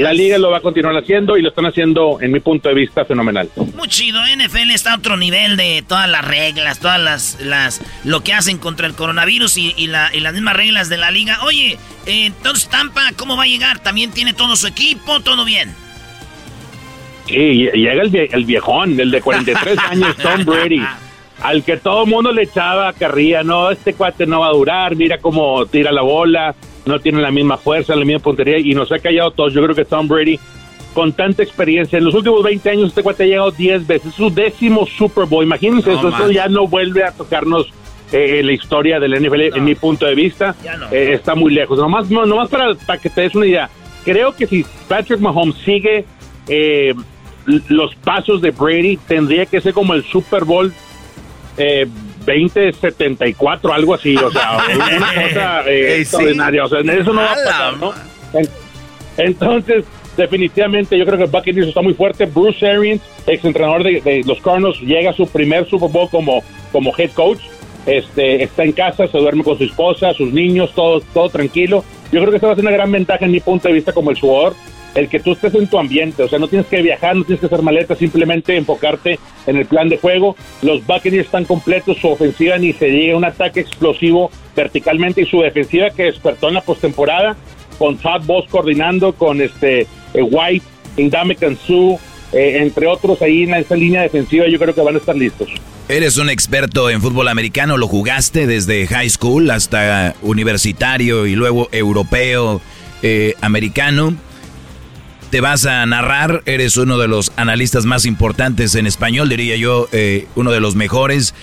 la 0.00 0.12
liga 0.12 0.38
lo 0.38 0.50
va 0.50 0.58
a 0.58 0.60
continuar 0.60 0.96
haciendo 0.96 1.36
y 1.36 1.42
lo 1.42 1.48
están 1.48 1.66
haciendo, 1.66 2.18
en 2.20 2.32
mi 2.32 2.40
punto 2.40 2.68
de 2.68 2.74
vista, 2.74 3.04
fenomenal. 3.04 3.48
Muy 3.74 3.88
chido, 3.88 4.20
NFL 4.22 4.70
está 4.72 4.92
a 4.92 4.96
otro 4.96 5.16
nivel 5.16 5.56
de 5.56 5.82
todas 5.86 6.08
las 6.08 6.24
reglas, 6.24 6.78
todas 6.78 7.00
las, 7.00 7.40
las 7.40 7.80
lo 8.04 8.22
que 8.22 8.32
hacen 8.32 8.58
contra 8.58 8.86
el 8.86 8.94
coronavirus 8.94 9.56
y, 9.58 9.74
y, 9.76 9.86
la, 9.86 10.10
y 10.12 10.20
las 10.20 10.34
mismas 10.34 10.56
reglas 10.56 10.88
de 10.88 10.98
la 10.98 11.10
liga. 11.10 11.38
Oye, 11.44 11.78
eh, 12.06 12.26
entonces 12.26 12.68
Tampa, 12.68 13.02
¿cómo 13.16 13.36
va 13.36 13.44
a 13.44 13.46
llegar? 13.46 13.78
¿También 13.80 14.10
tiene 14.10 14.34
todo 14.34 14.56
su 14.56 14.66
equipo? 14.66 15.20
¿Todo 15.20 15.44
bien? 15.44 15.74
Sí, 17.26 17.68
llega 17.74 18.02
el 18.02 18.44
viejón, 18.44 18.98
el 18.98 19.10
de 19.10 19.20
43 19.20 19.78
años, 19.90 20.16
Tom 20.16 20.44
Brady, 20.44 20.82
al 21.42 21.62
que 21.62 21.76
todo 21.76 22.04
el 22.04 22.10
mundo 22.10 22.32
le 22.32 22.42
echaba 22.42 22.92
carrilla, 22.92 23.42
no, 23.42 23.70
este 23.70 23.94
cuate 23.94 24.26
no 24.26 24.40
va 24.40 24.48
a 24.48 24.52
durar, 24.52 24.96
mira 24.96 25.18
cómo 25.18 25.64
tira 25.66 25.92
la 25.92 26.02
bola, 26.02 26.54
no 26.84 26.98
tiene 27.00 27.20
la 27.20 27.30
misma 27.30 27.56
fuerza, 27.56 27.94
la 27.94 28.04
misma 28.04 28.22
puntería, 28.22 28.58
y 28.58 28.74
nos 28.74 28.90
ha 28.90 28.98
callado 28.98 29.30
todos. 29.30 29.52
Yo 29.52 29.62
creo 29.62 29.74
que 29.74 29.84
Tom 29.84 30.08
Brady, 30.08 30.38
con 30.94 31.12
tanta 31.12 31.42
experiencia, 31.42 31.98
en 31.98 32.04
los 32.04 32.14
últimos 32.14 32.42
20 32.42 32.70
años 32.70 32.88
este 32.88 33.02
cuate 33.02 33.24
ha 33.24 33.26
llegado 33.26 33.50
10 33.50 33.86
veces, 33.86 34.08
es 34.08 34.14
su 34.14 34.30
décimo 34.30 34.86
Super 34.86 35.26
Bowl, 35.26 35.44
imagínense, 35.44 35.90
No 35.92 35.98
eso, 35.98 36.08
eso 36.08 36.30
ya 36.30 36.48
no 36.48 36.66
vuelve 36.66 37.04
a 37.04 37.12
tocarnos 37.12 37.68
eh, 38.10 38.42
la 38.42 38.52
historia 38.52 38.98
del 38.98 39.14
NFL, 39.14 39.56
en 39.56 39.64
mi 39.64 39.74
punto 39.74 40.06
de 40.06 40.14
vista, 40.14 40.56
eh, 40.90 41.12
está 41.12 41.34
muy 41.34 41.52
lejos. 41.52 41.78
Nomás, 41.78 42.10
no, 42.10 42.26
nomás 42.26 42.48
para, 42.48 42.74
para 42.74 42.98
que 42.98 43.10
te 43.10 43.20
des 43.20 43.34
una 43.34 43.46
idea, 43.46 43.70
creo 44.04 44.34
que 44.34 44.46
si 44.46 44.64
Patrick 44.88 45.20
Mahomes 45.20 45.56
sigue 45.64 46.04
eh, 46.48 46.94
los 47.68 47.94
pasos 47.96 48.40
de 48.40 48.50
Brady, 48.50 48.96
tendría 48.96 49.46
que 49.46 49.60
ser 49.60 49.72
como 49.72 49.94
el 49.94 50.04
Super 50.04 50.44
Bowl 50.44 50.72
eh, 51.58 51.86
2074, 52.24 53.72
algo 53.72 53.94
así, 53.94 54.16
o 54.16 54.30
sea, 54.30 54.58
una 54.74 55.14
cosa 55.14 55.62
eh, 55.66 55.94
sí. 55.96 56.00
extraordinaria, 56.02 56.64
o 56.64 56.68
sea, 56.68 56.80
eso 56.80 57.12
no 57.12 57.20
va 57.20 57.32
a 57.32 57.34
pasar, 57.34 57.76
¿no? 57.78 57.92
En- 58.34 58.48
Entonces, 59.16 59.84
definitivamente 60.16 60.96
yo 60.98 61.04
creo 61.04 61.18
que 61.18 61.24
el 61.24 61.30
Buccaneers 61.30 61.68
está 61.68 61.80
muy 61.82 61.94
fuerte. 61.94 62.26
Bruce 62.26 62.66
Arians, 62.68 63.00
ex 63.26 63.44
entrenador 63.44 63.82
de, 63.82 64.00
de 64.00 64.22
los 64.24 64.40
Cardinals, 64.40 64.80
llega 64.80 65.10
a 65.10 65.14
su 65.14 65.26
primer 65.28 65.68
Super 65.68 65.88
Bowl 65.90 66.08
como, 66.10 66.42
como 66.72 66.92
head 66.96 67.10
coach. 67.12 67.40
Este, 67.86 68.42
está 68.42 68.64
en 68.64 68.72
casa, 68.72 69.06
se 69.06 69.16
duerme 69.18 69.42
con 69.42 69.56
su 69.56 69.64
esposa, 69.64 70.12
sus 70.12 70.30
niños, 70.32 70.72
todo, 70.74 71.00
todo 71.14 71.30
tranquilo. 71.30 71.82
Yo 72.12 72.20
creo 72.20 72.30
que 72.30 72.36
esa 72.36 72.46
va 72.48 72.52
a 72.52 72.56
ser 72.56 72.64
una 72.64 72.70
gran 72.72 72.92
ventaja 72.92 73.24
en 73.24 73.30
mi 73.32 73.40
punto 73.40 73.68
de 73.68 73.74
vista 73.74 73.92
como 73.92 74.10
el 74.10 74.20
jugador, 74.20 74.54
el 74.94 75.08
que 75.08 75.20
tú 75.20 75.32
estés 75.32 75.54
en 75.54 75.66
tu 75.66 75.78
ambiente, 75.78 76.22
o 76.22 76.28
sea, 76.28 76.38
no 76.38 76.48
tienes 76.48 76.66
que 76.66 76.82
viajar, 76.82 77.16
no 77.16 77.24
tienes 77.24 77.40
que 77.40 77.46
hacer 77.46 77.62
maletas, 77.62 77.98
simplemente 77.98 78.56
enfocarte 78.56 79.18
en 79.46 79.56
el 79.56 79.66
plan 79.66 79.88
de 79.88 79.98
juego. 79.98 80.36
Los 80.62 80.86
Buccaneers 80.86 81.26
están 81.26 81.44
completos, 81.44 81.98
su 81.98 82.08
ofensiva 82.08 82.58
ni 82.58 82.72
se 82.72 82.88
llega 82.88 83.16
un 83.16 83.24
ataque 83.24 83.60
explosivo 83.60 84.30
verticalmente 84.56 85.22
y 85.22 85.26
su 85.26 85.40
defensiva 85.40 85.90
que 85.90 86.04
despertó 86.04 86.48
en 86.48 86.54
la 86.54 86.62
postemporada 86.62 87.36
con 87.78 87.96
Todd 87.96 88.22
Boss 88.24 88.46
coordinando, 88.50 89.12
con 89.12 89.40
este 89.40 89.82
eh, 89.82 90.22
White, 90.22 90.66
Indame 90.96 91.36
Kansu, 91.36 91.98
eh, 92.32 92.58
entre 92.60 92.86
otros 92.86 93.22
ahí 93.22 93.44
en 93.44 93.54
esa 93.54 93.76
línea 93.76 94.02
defensiva, 94.02 94.46
yo 94.48 94.58
creo 94.58 94.74
que 94.74 94.80
van 94.80 94.96
a 94.96 94.98
estar 94.98 95.16
listos. 95.16 95.48
Eres 95.88 96.18
un 96.18 96.28
experto 96.28 96.90
en 96.90 97.00
fútbol 97.00 97.28
americano, 97.28 97.78
lo 97.78 97.88
jugaste 97.88 98.46
desde 98.46 98.86
high 98.86 99.08
school 99.08 99.50
hasta 99.50 100.14
universitario 100.20 101.26
y 101.26 101.34
luego 101.34 101.68
europeo, 101.72 102.60
eh, 103.02 103.34
americano. 103.40 104.14
Te 105.30 105.42
vas 105.42 105.66
a 105.66 105.84
narrar, 105.84 106.42
eres 106.46 106.78
uno 106.78 106.96
de 106.96 107.06
los 107.06 107.32
analistas 107.36 107.84
más 107.84 108.06
importantes 108.06 108.74
en 108.74 108.86
español, 108.86 109.28
diría 109.28 109.56
yo, 109.56 109.86
eh, 109.92 110.26
uno 110.36 110.50
de 110.52 110.60
los 110.60 110.74
mejores. 110.74 111.34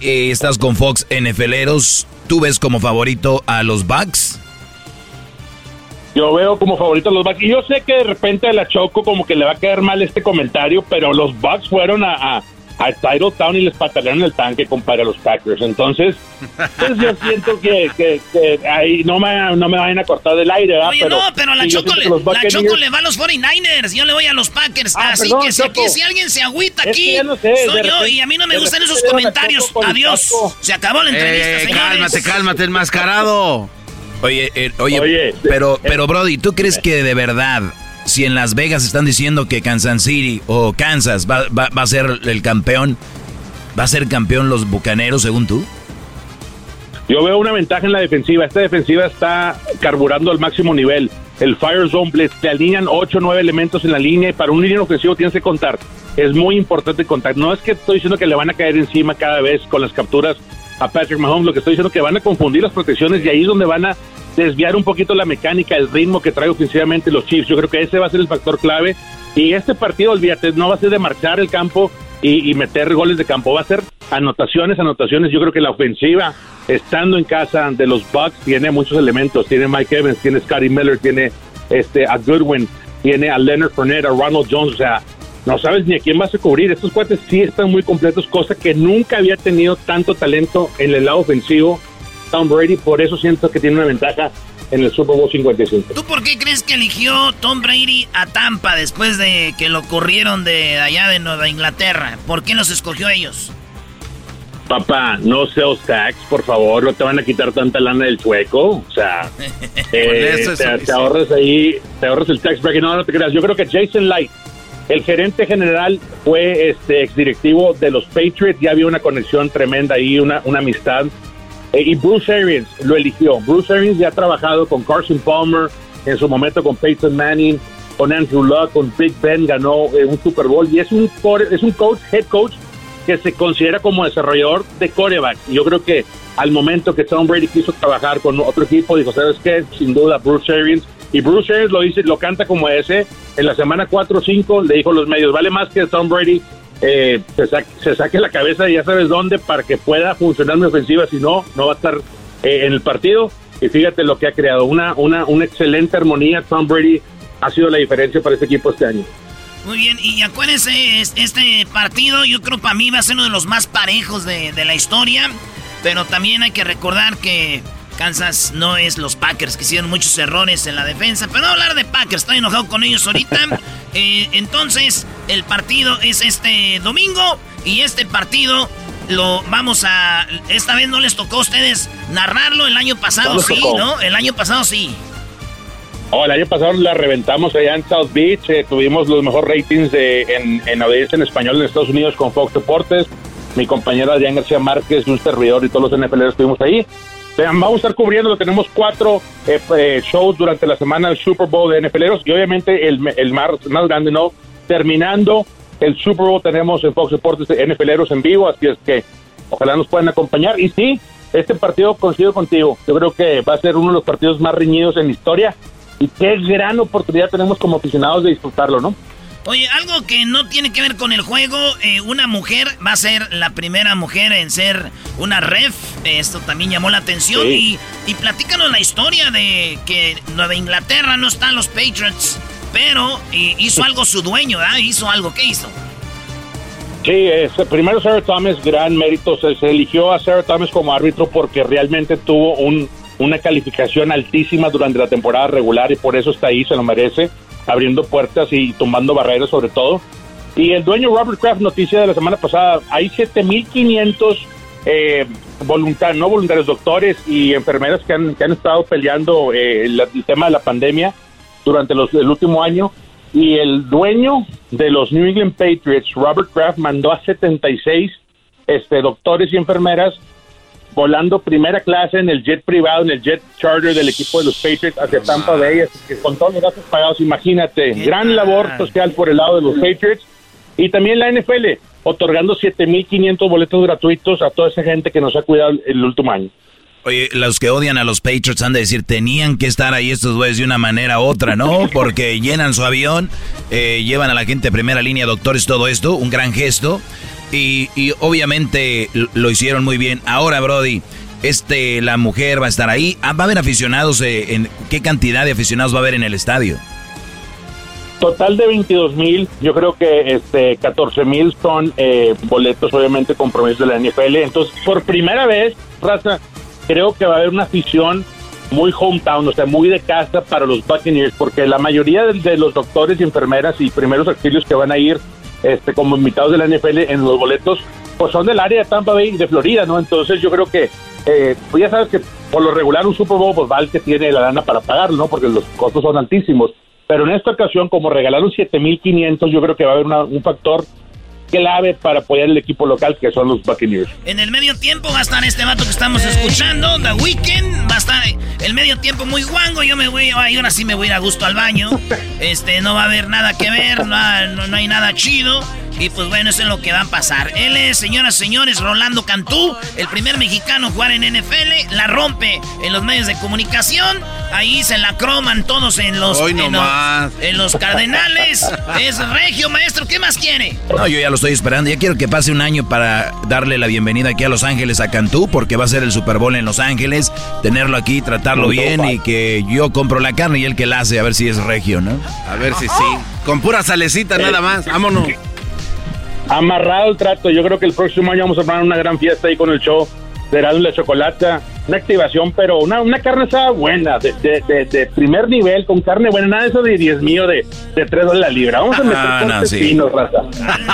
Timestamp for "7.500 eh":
253.08-255.26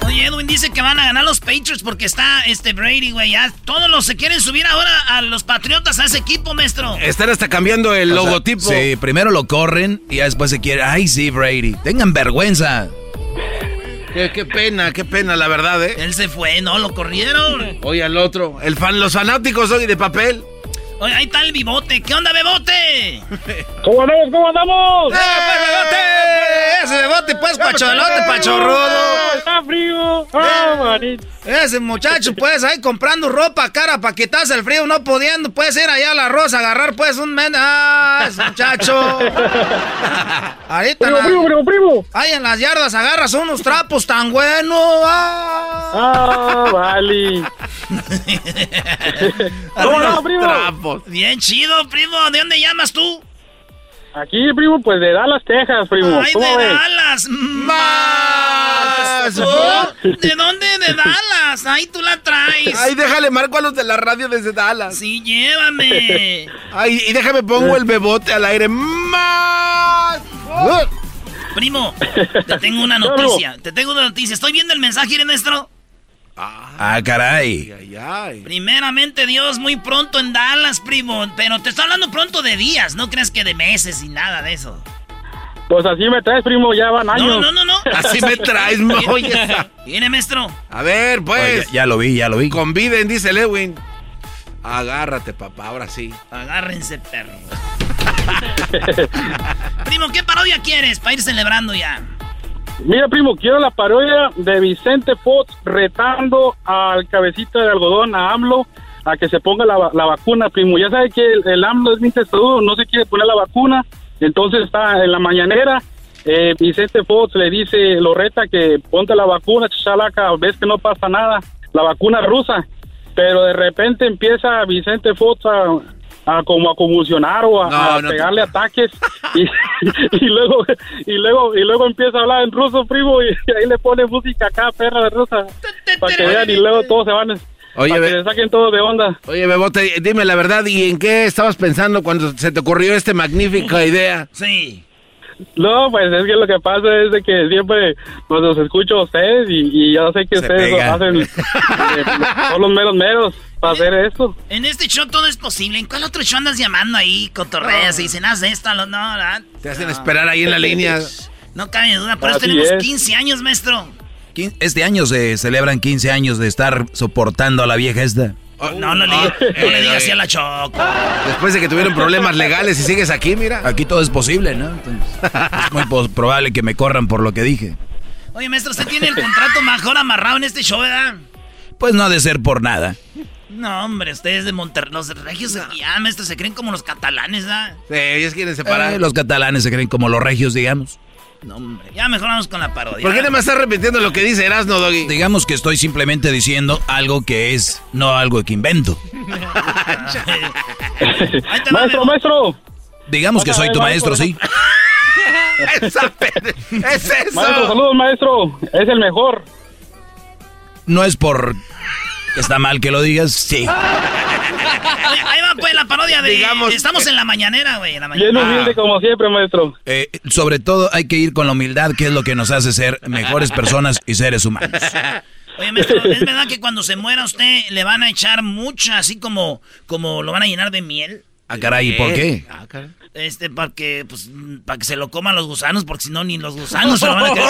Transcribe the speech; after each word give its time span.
Oye, 0.06 0.26
Edwin 0.26 0.48
dice 0.48 0.72
que 0.72 0.82
van 0.82 1.00
a 1.00 1.06
ganar 1.06 1.24
los 1.24 1.40
Patriots 1.40 1.84
porque 1.84 2.06
está 2.06 2.42
este 2.44 2.74
Brady, 2.74 3.12
güey. 3.12 3.32
Ya 3.32 3.54
todos 3.66 3.90
los 3.90 4.06
se 4.06 4.16
quieren 4.16 4.42
subir 4.42 4.66
ahora 4.66 5.00
a 5.08 5.22
los 5.22 5.44
Patriotas, 5.44 6.00
a 6.00 6.06
ese 6.06 6.18
equipo, 6.18 6.54
maestro. 6.54 6.98
Están 6.98 7.30
hasta 7.30 7.48
cambiando 7.48 7.94
el 7.94 8.12
O 8.12 8.16
sea, 8.16 8.24
logotipo. 8.26 8.62
sí, 8.70 8.96
primero 8.96 9.32
lo 9.32 9.46
corren 9.48 10.02
y 10.10 10.18
ya 10.18 10.26
después 10.26 10.50
se 10.50 10.60
quiere. 10.60 10.84
Ay, 10.84 11.08
sí, 11.08 11.30
Brady. 11.30 11.74
Tengan 11.84 12.14
vergüenza. 12.14 12.88
Qué, 14.14 14.32
qué 14.32 14.46
pena, 14.46 14.92
qué 14.92 15.06
pena, 15.06 15.36
la 15.36 15.48
verdad, 15.48 15.84
¿eh? 15.84 15.96
Él 16.00 16.14
se 16.14 16.30
fue, 16.30 16.62
¿no? 16.62 16.80
Lo 16.80 16.94
corrieron. 16.94 17.78
Oye, 17.84 18.04
al 18.04 18.18
otro. 18.18 18.58
El 18.62 18.76
fan, 18.76 19.00
los 19.00 19.14
fanáticos 19.14 19.72
hoy 19.72 19.86
de 19.86 19.98
papel. 19.98 20.44
Oye, 21.00 21.14
ahí 21.14 21.26
está 21.26 21.42
el 21.44 21.52
bibote. 21.54 22.02
¿Qué 22.02 22.14
onda, 22.14 22.32
bebote? 22.34 23.24
¿Cómo 23.84 24.02
andamos? 24.02 24.30
¿Cómo 24.32 24.48
andamos? 24.50 25.14
¡Eh, 25.14 25.18
pues, 25.90 26.84
Ese 26.84 26.98
bebote, 27.08 27.36
pues, 27.38 27.58
pacholote, 27.58 28.22
pachorrudo. 28.28 29.34
Está 29.38 29.62
frío. 29.64 30.28
Ah, 30.34 30.76
manito. 30.78 31.26
Ese 31.46 31.80
muchacho, 31.80 32.36
pues, 32.36 32.64
ahí 32.66 32.82
comprando 32.82 33.30
ropa 33.30 33.70
cara 33.72 34.00
para 34.02 34.14
quitarse 34.14 34.54
el 34.54 34.64
frío, 34.64 34.86
no 34.88 35.02
pudiendo, 35.04 35.52
pues, 35.52 35.76
ir 35.78 35.90
allá 35.90 36.12
a 36.12 36.16
la 36.16 36.28
rosa, 36.30 36.60
agarrar, 36.60 36.94
pues, 36.96 37.18
un 37.18 37.34
men... 37.34 37.54
¡Ah, 37.56 38.26
ese 38.28 38.44
muchacho! 38.44 38.94
Ahorita... 40.70 41.06
Primo, 41.06 41.18
na- 41.18 41.24
primo, 41.26 41.46
primo, 41.46 41.66
primo. 41.66 42.06
Ahí 42.14 42.32
en 42.34 42.44
las 42.44 42.60
yardas 42.60 42.94
agarras 42.94 43.34
unos 43.34 43.62
trapos 43.64 44.06
tan 44.06 44.32
buenos. 44.32 45.02
¡Ah! 45.06 45.92
Ah, 45.94 46.66
vale. 46.72 47.44
¿Cómo 49.76 49.98
andamos, 49.98 50.24
primo? 50.24 50.42
Trapos. 50.42 51.04
Bien 51.08 51.40
chido, 51.40 51.88
primo. 51.90 52.18
¿De 52.32 52.40
dónde 52.40 52.60
llamas 52.60 52.92
tú? 52.94 53.22
Aquí, 54.14 54.52
primo, 54.56 54.82
pues 54.82 55.00
de 55.00 55.12
Dallas, 55.14 55.44
Texas, 55.46 55.88
primo. 55.88 56.20
¡Ay, 56.20 56.34
¿Cómo 56.34 56.46
de 56.46 56.58
ves? 56.58 56.74
Dallas! 56.74 57.28
¡Más! 57.30 57.80
Oh, 59.40 59.88
¿De 60.04 60.36
dónde? 60.36 60.66
De 60.80 60.94
Dallas. 60.94 61.66
Ahí 61.68 61.86
tú 61.88 62.02
la 62.02 62.18
traes. 62.18 62.76
Ay, 62.76 62.96
déjale 62.96 63.30
marco 63.30 63.60
a 63.60 63.62
los 63.62 63.76
de 63.76 63.84
la 63.84 63.98
radio 63.98 64.28
desde 64.28 64.52
Dallas. 64.52 64.96
Sí, 64.96 65.22
llévame. 65.24 66.48
Ay, 66.74 67.00
y 67.08 67.14
déjame 67.14 67.44
pongo 67.44 67.78
el 67.78 67.86
bebote 67.86 68.34
al 68.34 68.46
aire. 68.46 68.68
¡Más! 68.68 70.22
Primo, 71.54 71.94
te 72.48 72.58
tengo 72.58 72.84
una 72.84 72.98
noticia. 73.00 73.58
Te 73.62 73.72
tengo 73.72 73.92
una 73.92 74.02
noticia. 74.04 74.34
Estoy 74.34 74.52
viendo 74.54 74.74
el 74.74 74.80
mensaje, 74.80 75.16
Ernesto. 75.16 75.70
Ah, 76.42 77.02
caray. 77.04 77.74
Ay, 77.78 77.96
ay. 77.98 78.42
Primeramente, 78.42 79.26
Dios, 79.26 79.60
muy 79.60 79.76
pronto 79.76 80.20
en 80.20 80.32
Dallas, 80.32 80.80
primo. 80.80 81.30
Pero 81.36 81.60
te 81.60 81.70
estoy 81.70 81.84
hablando 81.84 82.10
pronto 82.10 82.42
de 82.42 82.56
días. 82.56 82.96
No 82.96 83.10
creas 83.10 83.32
que 83.32 83.44
de 83.44 83.54
meses 83.54 84.02
y 84.04 84.10
nada 84.10 84.42
de 84.42 84.54
eso. 84.54 84.82
Pues 85.68 85.86
así 85.86 86.10
me 86.10 86.22
traes, 86.22 86.44
primo, 86.44 86.74
ya 86.74 86.90
van 86.90 87.10
años. 87.10 87.28
No, 87.28 87.40
no, 87.40 87.52
no, 87.52 87.66
no. 87.66 87.74
Así 87.94 88.20
me 88.22 88.38
traes, 88.38 88.80
oye. 89.08 89.56
Viene, 89.86 90.10
maestro. 90.10 90.48
A 90.72 90.82
ver, 90.82 91.20
Oye, 91.20 91.26
pues. 91.26 91.66
ya, 91.68 91.74
ya 91.74 91.86
lo 91.86 91.98
vi, 92.00 92.16
ya 92.16 92.28
lo 92.28 92.38
vi. 92.38 92.50
Conviden, 92.50 93.08
dice 93.08 93.34
Lewin. 93.34 93.76
Agárrate, 94.64 95.34
papá, 95.34 95.68
ahora 95.68 95.88
sí. 95.88 96.12
Agárrense, 96.32 96.98
perro. 96.98 97.34
primo, 99.86 100.10
¿qué 100.10 100.24
parodia 100.24 100.60
quieres 100.60 101.00
para 101.00 101.14
ir 101.14 101.22
celebrando 101.22 101.76
ya? 101.76 102.02
Mira, 102.86 103.10
primo, 103.10 103.36
quiero 103.36 103.60
la 103.60 103.72
parodia 103.72 104.30
de 104.36 104.60
Vicente 104.62 105.16
Fox 105.18 105.54
retando 105.66 106.56
al 106.64 107.08
cabecita 107.08 107.62
de 107.62 107.70
algodón, 107.70 108.16
a 108.16 108.32
AMLO, 108.32 108.66
a 109.04 109.18
que 109.18 109.28
se 109.28 109.40
ponga 109.42 109.66
la, 109.66 110.06
vacuna, 110.06 110.50
primo. 110.50 110.78
Ya 110.78 110.90
sabe 110.90 111.10
que 111.10 111.34
el, 111.46 111.64
AMLO 111.64 111.94
es 111.94 112.00
bien 112.00 112.14
testudo, 112.14 112.62
no 112.62 112.76
se 112.76 112.86
quiere 112.86 113.06
poner 113.06 113.28
la 113.28 113.36
vacuna, 113.36 113.86
entonces 114.20 114.62
está 114.64 115.04
en 115.04 115.12
la 115.12 115.20
mañanera. 115.20 115.82
eh, 116.26 116.54
Vicente 116.58 117.04
Fox 117.04 117.36
le 117.36 117.50
dice, 117.50 117.96
lo 118.00 118.14
reta 118.14 118.48
que 118.48 118.80
ponte 118.90 119.16
la 119.16 119.26
vacuna, 119.26 119.68
chalaca, 119.70 120.32
ves 120.38 120.58
que 120.58 120.66
no 120.66 120.78
pasa 120.78 121.10
nada, 121.10 121.40
la 121.74 121.84
vacuna 121.84 122.22
rusa. 122.22 122.66
Pero 123.14 123.44
de 123.44 123.54
repente 123.54 124.06
empieza 124.06 124.64
Vicente 124.66 125.14
Fox 125.16 125.46
a, 125.46 125.80
a 126.30 126.44
como 126.44 126.70
a 126.72 126.76
convulsionar 126.76 127.44
o 127.46 127.64
a, 127.64 127.70
No, 127.70 127.78
a 127.98 128.02
no. 128.02 128.10
pegarle 128.10 128.42
ataques 128.42 128.92
y, 129.36 129.42
y 129.42 130.26
luego 130.28 130.66
y 131.06 131.14
luego 131.14 131.56
y 131.56 131.62
luego 131.64 131.86
empieza 131.88 132.18
a 132.18 132.22
hablar 132.22 132.44
en 132.44 132.52
ruso 132.52 132.86
primo 132.86 133.22
y, 133.22 133.28
ahí 133.30 133.66
le 133.68 133.78
pone 133.78 134.06
música 134.06 134.48
acá 134.48 134.70
perra 134.78 135.04
de 135.04 135.10
rusa 135.10 135.46
para 136.00 136.16
que 136.16 136.26
vean 136.26 136.50
y 136.50 136.56
luego 136.58 136.84
todos 136.84 137.06
se 137.06 137.12
van 137.12 137.32
Oye, 137.76 137.90
para 137.90 138.00
ve- 138.02 138.08
que 138.08 138.18
se 138.20 138.24
saquen 138.24 138.50
todo 138.50 138.72
de 138.72 138.82
onda 138.82 139.20
Oye, 139.28 139.46
Bebote, 139.48 139.94
dime 140.02 140.26
la 140.26 140.36
verdad, 140.36 140.66
¿y 140.66 140.90
en 140.90 140.98
qué 141.00 141.26
estabas 141.26 141.56
pensando 141.56 142.02
cuando 142.04 142.32
se 142.32 142.52
te 142.52 142.60
ocurrió 142.60 142.94
esta 142.94 143.14
magnífica 143.14 143.86
idea? 143.86 144.28
Sí. 144.32 144.84
no 145.56 145.90
pues 145.92 146.12
es 146.12 146.26
que 146.26 146.34
lo 146.34 146.46
que 146.48 146.60
pasa 146.60 146.88
es 147.04 147.12
de 147.12 147.22
que 147.24 147.48
siempre 147.48 147.96
pues 148.28 148.42
los 148.42 148.58
escucho 148.58 148.96
a 148.98 149.04
ustedes 149.04 149.50
y, 149.50 149.70
y 149.72 149.94
yo 149.94 150.12
sé 150.12 150.26
que 150.28 150.38
Se 150.38 150.42
ustedes 150.42 150.74
pega. 150.74 150.94
hacen 150.96 151.16
eh, 151.22 151.26
son 152.52 152.62
los 152.62 152.72
meros 152.72 152.96
meros 152.96 153.36
para 153.60 153.74
hacer 153.74 153.94
esto 153.94 154.36
En 154.50 154.66
este 154.66 154.88
show 154.88 155.06
todo 155.08 155.28
es 155.28 155.38
posible. 155.38 155.80
¿En 155.80 155.86
cuál 155.86 156.04
otro 156.04 156.22
show 156.24 156.38
andas 156.38 156.58
llamando 156.58 156.98
ahí? 156.98 157.30
Cotorreas 157.34 158.00
y 158.00 158.04
dicen, 158.04 158.26
haz 158.26 158.42
esto, 158.44 158.74
lo- 158.74 158.86
no, 158.86 158.98
¿verdad? 159.12 159.42
Te 159.62 159.70
hacen 159.70 159.90
esperar 159.90 160.28
ahí 160.30 160.44
en 160.44 160.52
la 160.52 160.60
línea. 160.60 161.00
No 161.56 161.70
cabe 161.72 161.96
duda, 161.96 162.16
por 162.18 162.30
eso 162.32 162.40
tenemos 162.40 162.70
es. 162.70 162.82
15 162.84 163.16
años, 163.16 163.42
maestro. 163.42 163.88
Este 164.62 164.84
año 164.86 165.06
se 165.06 165.38
celebran 165.38 165.80
15 165.82 166.12
años 166.12 166.38
de 166.38 166.48
estar 166.48 166.86
soportando 166.94 167.62
a 167.64 167.68
la 167.68 167.76
vieja 167.76 168.04
esta. 168.04 168.36
No, 168.78 168.94
no 168.96 169.06
le, 169.06 169.14
Ah, 169.16 169.34
no 169.40 169.70
le 169.70 169.82
digas 169.82 169.98
así 169.98 170.12
a 170.12 170.16
la 170.16 170.28
Choco. 170.28 170.80
Después 171.28 171.54
de 171.54 171.60
que 171.62 171.68
tuvieron 171.70 171.94
problemas 171.96 172.36
legales 172.36 172.80
y 172.80 172.84
sigues 172.84 173.10
aquí, 173.10 173.36
mira. 173.36 173.62
Aquí 173.66 173.86
todo 173.86 174.02
es 174.02 174.10
posible, 174.10 174.56
¿no? 174.56 174.70
Entonces, 174.70 175.02
es 175.66 175.72
muy 175.90 176.08
probable 176.10 176.52
que 176.54 176.62
me 176.62 176.76
corran 176.76 177.08
por 177.08 177.22
lo 177.22 177.34
que 177.34 177.42
dije. 177.44 177.76
Oye, 178.34 178.48
maestro, 178.48 178.72
usted 178.72 178.88
tiene 178.88 179.08
el 179.08 179.16
contrato 179.16 179.62
mejor 179.62 179.98
amarrado 179.98 180.38
en 180.38 180.44
este 180.46 180.62
show, 180.64 180.80
¿verdad? 180.82 181.16
Pues 181.78 181.94
no 181.94 182.04
ha 182.04 182.10
de 182.10 182.20
ser 182.20 182.42
por 182.42 182.62
nada. 182.62 182.96
No, 183.50 183.86
hombre, 183.86 184.12
ustedes 184.12 184.46
de 184.46 184.52
Monterrey, 184.52 184.94
los 184.94 185.10
regios, 185.24 185.58
ya, 185.76 186.00
maestro, 186.00 186.24
se 186.26 186.38
creen 186.38 186.54
como 186.54 186.72
los 186.72 186.84
catalanes, 186.84 187.46
¿verdad? 187.46 187.76
Sí, 187.88 187.96
ellos 187.96 188.34
quieren 188.34 188.56
separar. 188.56 188.94
Eh, 188.94 189.00
los 189.00 189.14
catalanes 189.14 189.64
se 189.64 189.72
creen 189.72 189.88
como 189.88 190.08
los 190.08 190.22
regios, 190.22 190.54
digamos. 190.54 191.00
No, 191.42 191.56
hombre, 191.56 191.90
ya 191.96 192.10
mejoramos 192.10 192.48
con 192.48 192.60
la 192.60 192.74
parodia. 192.74 193.02
¿Por 193.02 193.12
qué 193.14 193.20
nada 193.20 193.32
más 193.32 193.42
estás 193.42 193.58
repitiendo 193.58 194.02
lo 194.02 194.12
que 194.12 194.24
dice 194.24 194.46
Erasno, 194.46 194.78
Doggy? 194.80 195.08
Digamos 195.08 195.46
que 195.46 195.54
estoy 195.54 195.78
simplemente 195.78 196.32
diciendo 196.32 196.82
algo 196.88 197.22
que 197.22 197.54
es, 197.56 197.82
no 197.94 198.18
algo 198.18 198.44
que 198.44 198.54
invento. 198.54 199.00
Maestro 201.72 202.04
maestro 202.04 202.56
Digamos 203.08 203.44
que 203.44 203.54
soy 203.54 203.72
tu 203.72 203.80
maestro, 203.80 204.16
sí. 204.16 204.36
Esa 205.82 206.12
es 206.22 207.06
eso. 207.06 207.34
maestro 207.34 207.68
saludos 207.68 207.96
maestro 207.96 208.60
es 208.62 208.88
el 208.88 209.00
mejor 209.00 209.44
No 210.86 211.04
es 211.04 211.18
por 211.18 211.56
que 212.34 212.40
está 212.40 212.60
mal 212.60 212.80
que 212.80 212.92
lo 212.92 213.02
digas, 213.02 213.32
sí. 213.32 213.66
Ahí 213.68 215.42
va, 215.42 215.56
pues, 215.58 215.74
la 215.74 215.86
parodia 215.86 216.22
de... 216.22 216.32
Digamos 216.32 216.74
Estamos 216.74 217.06
en 217.08 217.16
la 217.16 217.26
mañanera, 217.26 217.78
güey, 217.78 218.00
bien 218.16 218.36
humilde 218.36 218.76
como 218.76 219.00
siempre 219.00 219.30
maestro 219.30 219.78
Eh, 219.86 220.10
sobre 220.30 220.60
todo 220.60 220.90
hay 220.94 221.08
que 221.08 221.16
ir 221.18 221.34
con 221.34 221.48
la 221.48 221.54
humildad, 221.54 221.92
que 221.98 222.06
es 222.06 222.12
lo 222.12 222.24
que 222.24 222.36
nos 222.36 222.52
hace 222.52 222.72
ser 222.74 223.00
mejores 223.08 223.52
personas 223.52 224.00
y 224.06 224.16
seres 224.16 224.46
humanos. 224.46 224.82
Oye, 225.58 225.72
maestro, 225.72 226.04
¿es 226.06 226.20
verdad 226.22 226.48
que 226.48 226.60
cuando 226.60 226.84
se 226.84 226.96
muera 226.96 227.24
usted 227.26 227.64
le 227.70 227.84
van 227.84 228.04
a 228.04 228.10
echar 228.10 228.44
mucha, 228.44 228.98
así 228.98 229.20
como, 229.20 229.62
como 229.88 230.24
lo 230.24 230.32
van 230.32 230.44
a 230.44 230.46
llenar 230.46 230.72
de 230.72 230.82
miel? 230.82 231.24
Ah, 231.48 231.58
caray, 231.58 231.90
¿y 231.90 231.94
por 231.94 232.14
qué? 232.14 232.46
Ah, 232.50 232.66
caray. 232.68 232.90
Este, 233.16 233.50
para 233.50 233.72
que, 233.72 234.06
pues, 234.08 234.30
para 234.66 234.78
que 234.78 234.86
se 234.86 234.96
lo 234.96 235.10
coman 235.10 235.36
los 235.36 235.48
gusanos, 235.48 235.84
porque 235.84 236.04
si 236.04 236.12
no, 236.12 236.24
ni 236.24 236.38
los 236.38 236.56
gusanos 236.56 237.00
se 237.00 237.08
lo 237.08 237.16
van 237.16 237.26
a 237.26 237.34
querer. 237.34 237.48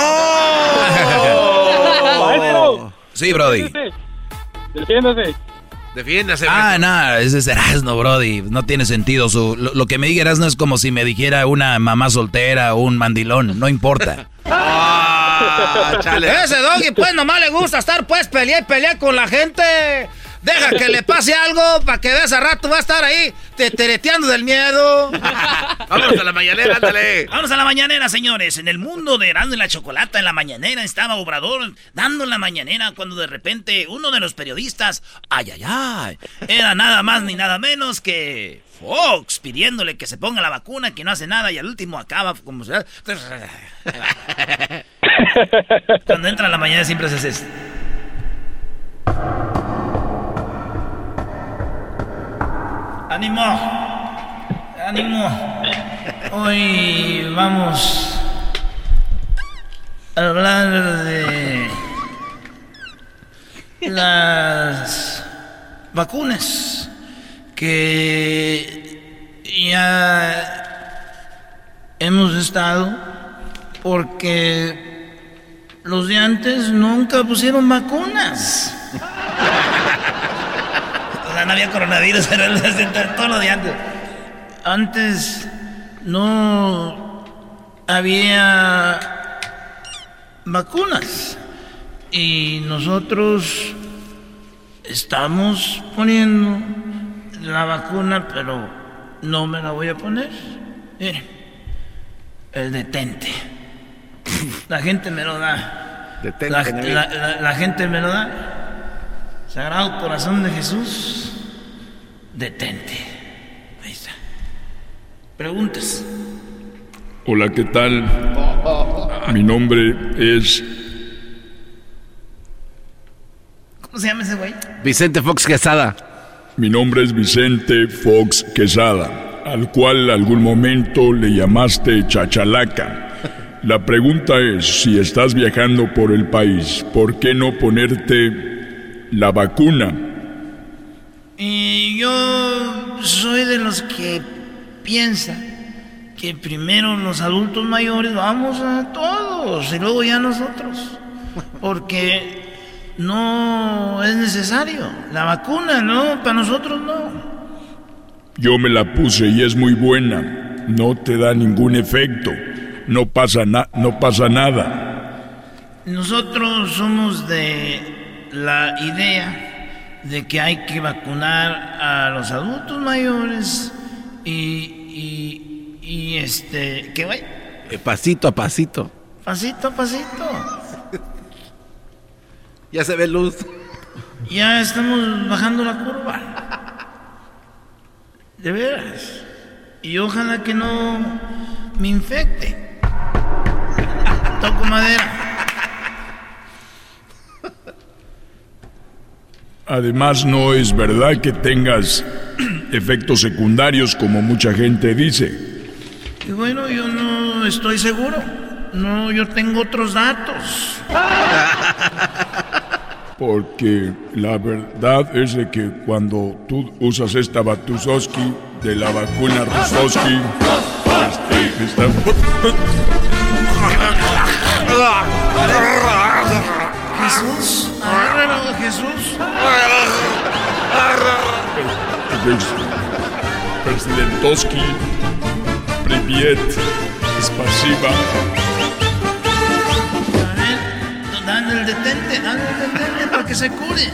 maestro 2.19 2.93
Sí, 3.13 3.33
Brody. 3.33 3.69
Defiéndase 4.73 5.35
Defiéndase. 5.95 6.45
Ah, 6.47 6.77
maestro. 6.77 6.87
no, 6.87 7.13
ese 7.15 7.37
es 7.39 7.47
Erasno, 7.47 7.97
Brody. 7.97 8.43
No 8.43 8.63
tiene 8.63 8.85
sentido. 8.85 9.27
Su, 9.27 9.55
lo, 9.57 9.73
lo 9.73 9.85
que 9.87 9.97
me 9.97 10.07
diga 10.07 10.21
Erasno 10.21 10.45
es 10.45 10.55
como 10.55 10.77
si 10.77 10.91
me 10.91 11.03
dijera 11.03 11.47
una 11.47 11.79
mamá 11.79 12.11
soltera 12.11 12.75
o 12.75 12.81
un 12.81 12.97
mandilón. 12.97 13.59
No 13.59 13.67
importa. 13.67 14.27
Ah, 14.51 15.97
chale. 16.01 16.29
Ese 16.43 16.57
doggy, 16.57 16.91
pues, 16.91 17.13
nomás 17.13 17.39
le 17.39 17.49
gusta 17.49 17.79
estar, 17.79 18.05
pues, 18.05 18.27
pelear 18.27 18.63
y 18.63 18.65
pelear 18.65 18.97
con 18.97 19.15
la 19.15 19.27
gente. 19.27 19.63
Deja 20.41 20.69
que 20.71 20.87
le 20.87 21.03
pase 21.03 21.33
algo 21.33 21.61
para 21.85 21.99
que 21.99 22.09
veas 22.09 22.31
a 22.31 22.39
rato 22.39 22.69
va 22.69 22.77
a 22.77 22.79
estar 22.79 23.03
ahí 23.03 23.33
tetereteando 23.57 24.27
del 24.27 24.43
miedo. 24.43 25.11
Vámonos 25.89 26.17
a 26.17 26.23
la 26.23 26.31
mañanera, 26.31 26.75
ándale. 26.75 27.25
Vámonos 27.25 27.51
a 27.51 27.57
la 27.57 27.65
mañanera, 27.65 28.07
señores. 28.07 28.57
En 28.57 28.67
el 28.69 28.77
mundo 28.77 29.17
de 29.17 29.29
Erasmo 29.29 29.55
y 29.55 29.57
la 29.57 29.67
Chocolata, 29.67 30.17
en 30.19 30.25
la 30.25 30.33
mañanera 30.33 30.83
estaba 30.83 31.15
Obrador 31.15 31.73
dando 31.93 32.25
la 32.25 32.37
mañanera 32.37 32.93
cuando 32.95 33.15
de 33.15 33.27
repente 33.27 33.85
uno 33.89 34.11
de 34.11 34.21
los 34.21 34.33
periodistas, 34.33 35.03
ay, 35.29 35.51
ay, 35.51 35.63
ay, 35.65 36.17
era 36.47 36.73
nada 36.73 37.03
más 37.03 37.23
ni 37.23 37.35
nada 37.35 37.59
menos 37.59 37.99
que 37.99 38.63
Fox 38.79 39.39
pidiéndole 39.39 39.97
que 39.97 40.07
se 40.07 40.17
ponga 40.17 40.41
la 40.41 40.49
vacuna, 40.49 40.95
que 40.95 41.03
no 41.03 41.11
hace 41.11 41.27
nada 41.27 41.51
y 41.51 41.57
al 41.57 41.65
último 41.65 41.99
acaba 41.99 42.33
como 42.33 42.63
se... 42.63 42.73
Cuando 46.05 46.27
entra 46.27 46.47
a 46.47 46.49
la 46.49 46.57
mañana 46.57 46.85
siempre 46.85 47.09
se 47.09 47.15
hace 47.15 47.29
esto. 47.29 47.45
¡Ánimo! 53.09 53.41
¡Ánimo! 54.87 55.61
Hoy 56.31 57.33
vamos 57.35 58.19
a 60.15 60.21
hablar 60.21 60.69
de 61.05 61.71
las 63.81 65.25
vacunas 65.91 66.87
que 67.55 69.41
ya 69.67 70.67
hemos 71.97 72.35
estado 72.35 72.95
porque 73.81 75.17
los 75.81 76.07
de 76.07 76.15
antes 76.15 76.69
nunca 76.69 77.23
pusieron 77.23 77.67
vacunas. 77.67 78.75
No 81.49 81.53
había 81.53 81.71
coronavirus, 81.71 82.27
pero 82.93 83.09
todo 83.15 83.27
lo 83.27 83.39
de 83.39 83.49
antes. 83.49 83.73
Antes 84.63 85.49
no 86.03 87.25
había 87.87 88.99
vacunas 90.45 91.37
y 92.11 92.63
nosotros 92.67 93.73
estamos 94.83 95.83
poniendo 95.95 96.59
la 97.41 97.65
vacuna, 97.65 98.27
pero 98.27 98.69
no 99.23 99.47
me 99.47 99.61
la 99.63 99.71
voy 99.71 99.89
a 99.89 99.95
poner. 99.95 100.29
Mire, 100.99 101.23
el 102.51 102.71
detente. 102.71 103.27
La 104.67 104.79
gente 104.81 105.09
me 105.09 105.23
lo 105.23 105.39
da. 105.39 106.19
Detente, 106.21 106.49
La, 106.51 106.63
Nelly. 106.63 106.91
la- 106.93 107.07
la- 107.07 107.41
la 107.41 107.55
gente 107.55 107.87
me 107.87 108.01
lo 108.01 108.09
da. 108.09 108.29
Sagrado 109.47 109.99
Corazón 109.99 110.43
de 110.43 110.51
Jesús, 110.51 111.28
detente. 112.39 112.93
Ahí 113.83 113.91
está. 113.91 114.11
Preguntas. 115.37 116.05
Hola, 117.25 117.49
¿qué 117.49 117.65
tal? 117.65 118.05
Mi 119.33 119.43
nombre 119.43 119.93
es 120.17 120.63
¿Cómo 123.81 123.99
se 123.99 124.07
llama 124.07 124.23
ese 124.23 124.35
güey? 124.35 124.53
Vicente 124.83 125.21
Fox 125.21 125.45
Quesada. 125.45 125.95
Mi 126.55 126.69
nombre 126.69 127.03
es 127.03 127.13
Vicente 127.13 127.87
Fox 127.87 128.45
Quesada, 128.55 129.41
al 129.45 129.71
cual 129.71 130.09
algún 130.09 130.41
momento 130.41 131.11
le 131.11 131.31
llamaste 131.31 132.07
Chachalaca. 132.07 133.59
La 133.63 133.85
pregunta 133.85 134.39
es, 134.39 134.65
si 134.65 134.97
estás 134.97 135.33
viajando 135.33 135.93
por 135.93 136.13
el 136.13 136.27
país, 136.29 136.85
¿por 136.93 137.19
qué 137.19 137.33
no 137.33 137.57
ponerte 137.57 139.07
la 139.11 139.31
vacuna? 139.31 140.08
Y 141.41 141.97
yo 141.97 142.97
soy 143.01 143.45
de 143.45 143.57
los 143.59 143.81
que 143.83 144.21
piensa 144.83 145.37
que 146.19 146.35
primero 146.35 146.97
los 146.97 147.21
adultos 147.21 147.63
mayores 147.65 148.13
vamos 148.13 148.59
a 148.59 148.91
todos 148.91 149.71
y 149.73 149.79
luego 149.79 150.03
ya 150.03 150.19
nosotros. 150.19 150.97
Porque 151.61 152.43
no 152.97 154.03
es 154.03 154.17
necesario. 154.17 154.85
La 155.13 155.23
vacuna, 155.23 155.81
no, 155.81 156.21
para 156.21 156.33
nosotros 156.33 156.81
no. 156.81 157.29
Yo 158.35 158.57
me 158.57 158.67
la 158.69 158.93
puse 158.93 159.27
y 159.27 159.41
es 159.41 159.55
muy 159.55 159.73
buena. 159.75 160.65
No 160.67 160.93
te 160.95 161.17
da 161.17 161.33
ningún 161.33 161.77
efecto. 161.77 162.31
No 162.87 163.05
pasa, 163.05 163.45
na- 163.45 163.69
no 163.75 163.97
pasa 163.97 164.27
nada. 164.27 165.31
Nosotros 165.85 166.73
somos 166.73 167.29
de 167.29 168.27
la 168.33 168.75
idea 168.81 169.48
de 170.03 170.27
que 170.27 170.39
hay 170.39 170.65
que 170.65 170.79
vacunar 170.79 171.77
a 171.81 172.09
los 172.11 172.31
adultos 172.31 172.79
mayores 172.79 173.71
y, 174.23 174.31
y, 174.31 175.79
y 175.81 176.17
este, 176.17 176.91
¿qué 176.93 177.05
güey? 177.05 177.23
Eh, 177.69 177.77
pasito 177.77 178.27
a 178.27 178.31
pasito. 178.31 178.89
Pasito 179.23 179.67
a 179.67 179.71
pasito. 179.71 180.25
Ya 182.71 182.83
se 182.83 182.95
ve 182.95 183.07
luz. 183.07 183.35
Ya 184.29 184.61
estamos 184.61 185.27
bajando 185.27 185.63
la 185.63 185.79
curva. 185.79 186.21
De 188.37 188.51
veras. 188.51 189.23
Y 189.81 189.97
ojalá 189.97 190.43
que 190.43 190.53
no 190.53 190.99
me 191.79 191.87
infecte. 191.87 192.79
Toco 194.39 194.65
madera. 194.65 195.28
Además, 199.69 200.25
no 200.25 200.53
es 200.55 200.75
verdad 200.75 201.21
que 201.21 201.31
tengas 201.31 202.03
efectos 202.71 203.21
secundarios 203.21 203.95
como 203.95 204.19
mucha 204.19 204.51
gente 204.51 204.95
dice. 204.95 205.31
Y 206.27 206.31
bueno, 206.31 206.67
yo 206.67 206.87
no 206.87 207.45
estoy 207.45 207.77
seguro. 207.77 208.17
No, 208.73 209.11
yo 209.11 209.27
tengo 209.27 209.61
otros 209.61 209.93
datos. 209.93 210.81
Porque 213.19 213.93
la 214.15 214.39
verdad 214.39 215.15
es 215.15 215.35
de 215.35 215.51
que 215.51 215.69
cuando 215.85 216.35
tú 216.47 216.73
usas 216.79 217.13
esta 217.13 217.43
Batusoski 217.43 218.33
de 218.63 218.75
la 218.75 218.89
vacuna 218.89 219.45
Rusoski, 219.45 220.19
este, 221.09 221.63
está... 221.63 221.83
Jesús, 227.09 227.71
agárralo, 227.83 228.53
Jesús. 228.55 229.17
Presidentoski, 233.63 234.61
Privet, 235.83 236.39
Spasiba. 237.21 237.91
Dale 241.25 241.51
el 241.53 241.65
detente, 241.65 242.19
dale 242.21 242.41
el 242.41 242.59
detente 242.59 243.07
para 243.11 243.25
que 243.25 243.35
se 243.35 243.49
cure. 243.49 243.91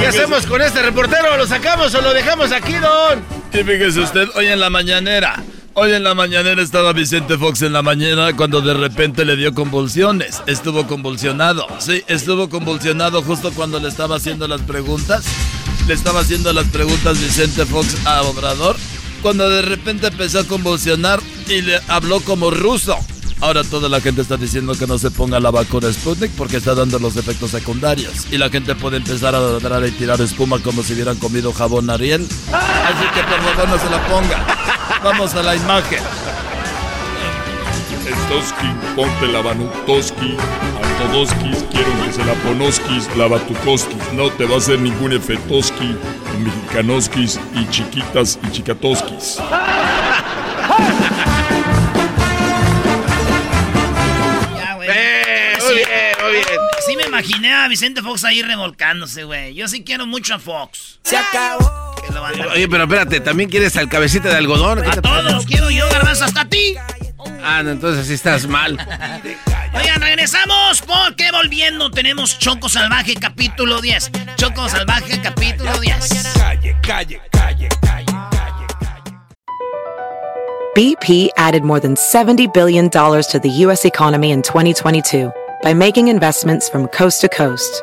¿Qué 0.00 0.06
hacemos 0.06 0.46
con 0.46 0.62
este 0.62 0.82
reportero? 0.82 1.36
¿Lo 1.36 1.46
sacamos 1.46 1.94
o 1.94 2.00
lo 2.00 2.12
dejamos 2.14 2.52
aquí, 2.52 2.74
don? 2.74 3.37
Y 3.52 3.64
fíjese 3.64 4.00
usted, 4.00 4.28
hoy 4.36 4.46
en 4.46 4.60
la 4.60 4.70
mañanera. 4.70 5.42
Hoy 5.74 5.92
en 5.92 6.02
la 6.02 6.14
mañanera 6.14 6.60
estaba 6.60 6.92
Vicente 6.92 7.38
Fox 7.38 7.62
en 7.62 7.72
la 7.72 7.82
mañana 7.82 8.34
cuando 8.36 8.60
de 8.60 8.74
repente 8.74 9.24
le 9.24 9.36
dio 9.36 9.54
convulsiones. 9.54 10.42
Estuvo 10.46 10.86
convulsionado. 10.86 11.66
Sí, 11.78 12.02
estuvo 12.08 12.48
convulsionado 12.48 13.22
justo 13.22 13.52
cuando 13.52 13.78
le 13.78 13.88
estaba 13.88 14.16
haciendo 14.16 14.48
las 14.48 14.60
preguntas. 14.62 15.24
Le 15.86 15.94
estaba 15.94 16.20
haciendo 16.20 16.52
las 16.52 16.66
preguntas 16.66 17.18
Vicente 17.18 17.64
Fox 17.64 17.96
a 18.06 18.22
Obrador. 18.22 18.76
Cuando 19.22 19.48
de 19.48 19.62
repente 19.62 20.08
empezó 20.08 20.40
a 20.40 20.44
convulsionar 20.44 21.20
y 21.48 21.62
le 21.62 21.80
habló 21.88 22.20
como 22.20 22.50
ruso. 22.50 22.98
Ahora 23.40 23.62
toda 23.62 23.88
la 23.88 24.00
gente 24.00 24.20
está 24.20 24.36
diciendo 24.36 24.74
que 24.74 24.86
no 24.86 24.98
se 24.98 25.12
ponga 25.12 25.38
la 25.38 25.52
vacuna 25.52 25.92
Sputnik 25.92 26.32
porque 26.32 26.56
está 26.56 26.74
dando 26.74 26.98
los 26.98 27.16
efectos 27.16 27.52
secundarios. 27.52 28.26
Y 28.32 28.38
la 28.38 28.50
gente 28.50 28.74
puede 28.74 28.96
empezar 28.96 29.34
a 29.34 29.40
ladrar 29.40 29.86
y 29.86 29.92
tirar 29.92 30.20
espuma 30.20 30.58
como 30.58 30.82
si 30.82 30.94
hubieran 30.94 31.16
comido 31.18 31.52
jabón 31.52 31.88
Ariel. 31.88 32.26
Así 32.88 33.06
que 33.14 33.22
por 33.22 33.38
favor 33.42 33.68
no 33.68 33.78
se 33.78 33.90
la 33.90 34.00
ponga. 34.06 34.38
Vamos 35.02 35.34
a 35.34 35.42
la 35.42 35.54
imagen. 35.56 36.02
Stoski, 38.28 38.66
ponte 38.96 39.26
la 39.26 39.42
Banutoski, 39.42 40.36
Antodoskis, 40.82 41.64
quiero 41.70 41.90
que 42.02 42.12
se 42.12 42.24
la 42.24 42.32
ponoskis, 42.34 43.08
la 43.16 43.26
Batukoskis, 43.26 44.12
no 44.14 44.30
te 44.30 44.46
va 44.46 44.54
a 44.54 44.58
hacer 44.58 44.78
ningún 44.78 45.12
efetoski, 45.12 45.94
mexicanoskis 46.38 47.38
y 47.54 47.68
chiquitas 47.68 48.38
y 48.42 48.50
chicatoskis. 48.50 49.38
Ya, 54.56 54.74
güey. 54.74 54.88
Eh, 54.90 55.58
muy 55.62 55.74
bien, 55.74 56.16
muy 56.22 56.32
bien. 56.32 56.46
Sí 56.86 56.96
me 56.96 57.04
imaginé 57.04 57.54
a 57.54 57.68
Vicente 57.68 58.00
Fox 58.02 58.24
ahí 58.24 58.42
revolcándose, 58.42 59.24
güey. 59.24 59.54
Yo 59.54 59.68
sí 59.68 59.84
quiero 59.84 60.06
mucho 60.06 60.34
a 60.34 60.38
Fox. 60.38 60.98
Se 61.02 61.16
acabó. 61.16 61.87
Dar. 62.20 62.48
Oye, 62.48 62.68
pero 62.68 62.84
espérate, 62.84 63.20
¿también 63.20 63.50
quieres 63.50 63.76
al 63.76 63.88
cabecita 63.88 64.28
de 64.28 64.36
algodón? 64.36 64.84
A 64.86 65.00
todos, 65.00 65.46
quiero 65.46 65.70
yo, 65.70 65.88
garbanzo, 65.90 66.24
hasta 66.24 66.42
a 66.42 66.48
ti. 66.48 66.74
Ah, 67.42 67.62
no, 67.62 67.70
entonces 67.70 68.06
sí 68.06 68.14
estás 68.14 68.46
mal. 68.46 68.78
Oigan, 69.74 70.00
regresamos 70.00 70.82
porque 70.82 71.30
volviendo 71.30 71.90
tenemos 71.90 72.38
Choco 72.38 72.68
Salvaje 72.68 73.14
capítulo 73.14 73.80
10. 73.80 74.10
Choco 74.36 74.68
Salvaje 74.68 75.20
capítulo 75.20 75.78
10. 75.78 76.34
Calle, 76.38 76.76
calle, 76.82 77.20
calle, 77.30 77.68
calle. 77.80 78.18
BP 80.74 81.30
added 81.36 81.64
more 81.64 81.80
than 81.80 81.96
$70 81.96 82.54
billion 82.54 82.88
to 82.88 83.40
the 83.42 83.50
U.S. 83.66 83.84
economy 83.84 84.30
in 84.30 84.42
2022 84.42 85.32
by 85.62 85.74
making 85.74 86.06
investments 86.06 86.68
from 86.68 86.86
coast 86.88 87.20
to 87.22 87.28
coast. 87.28 87.82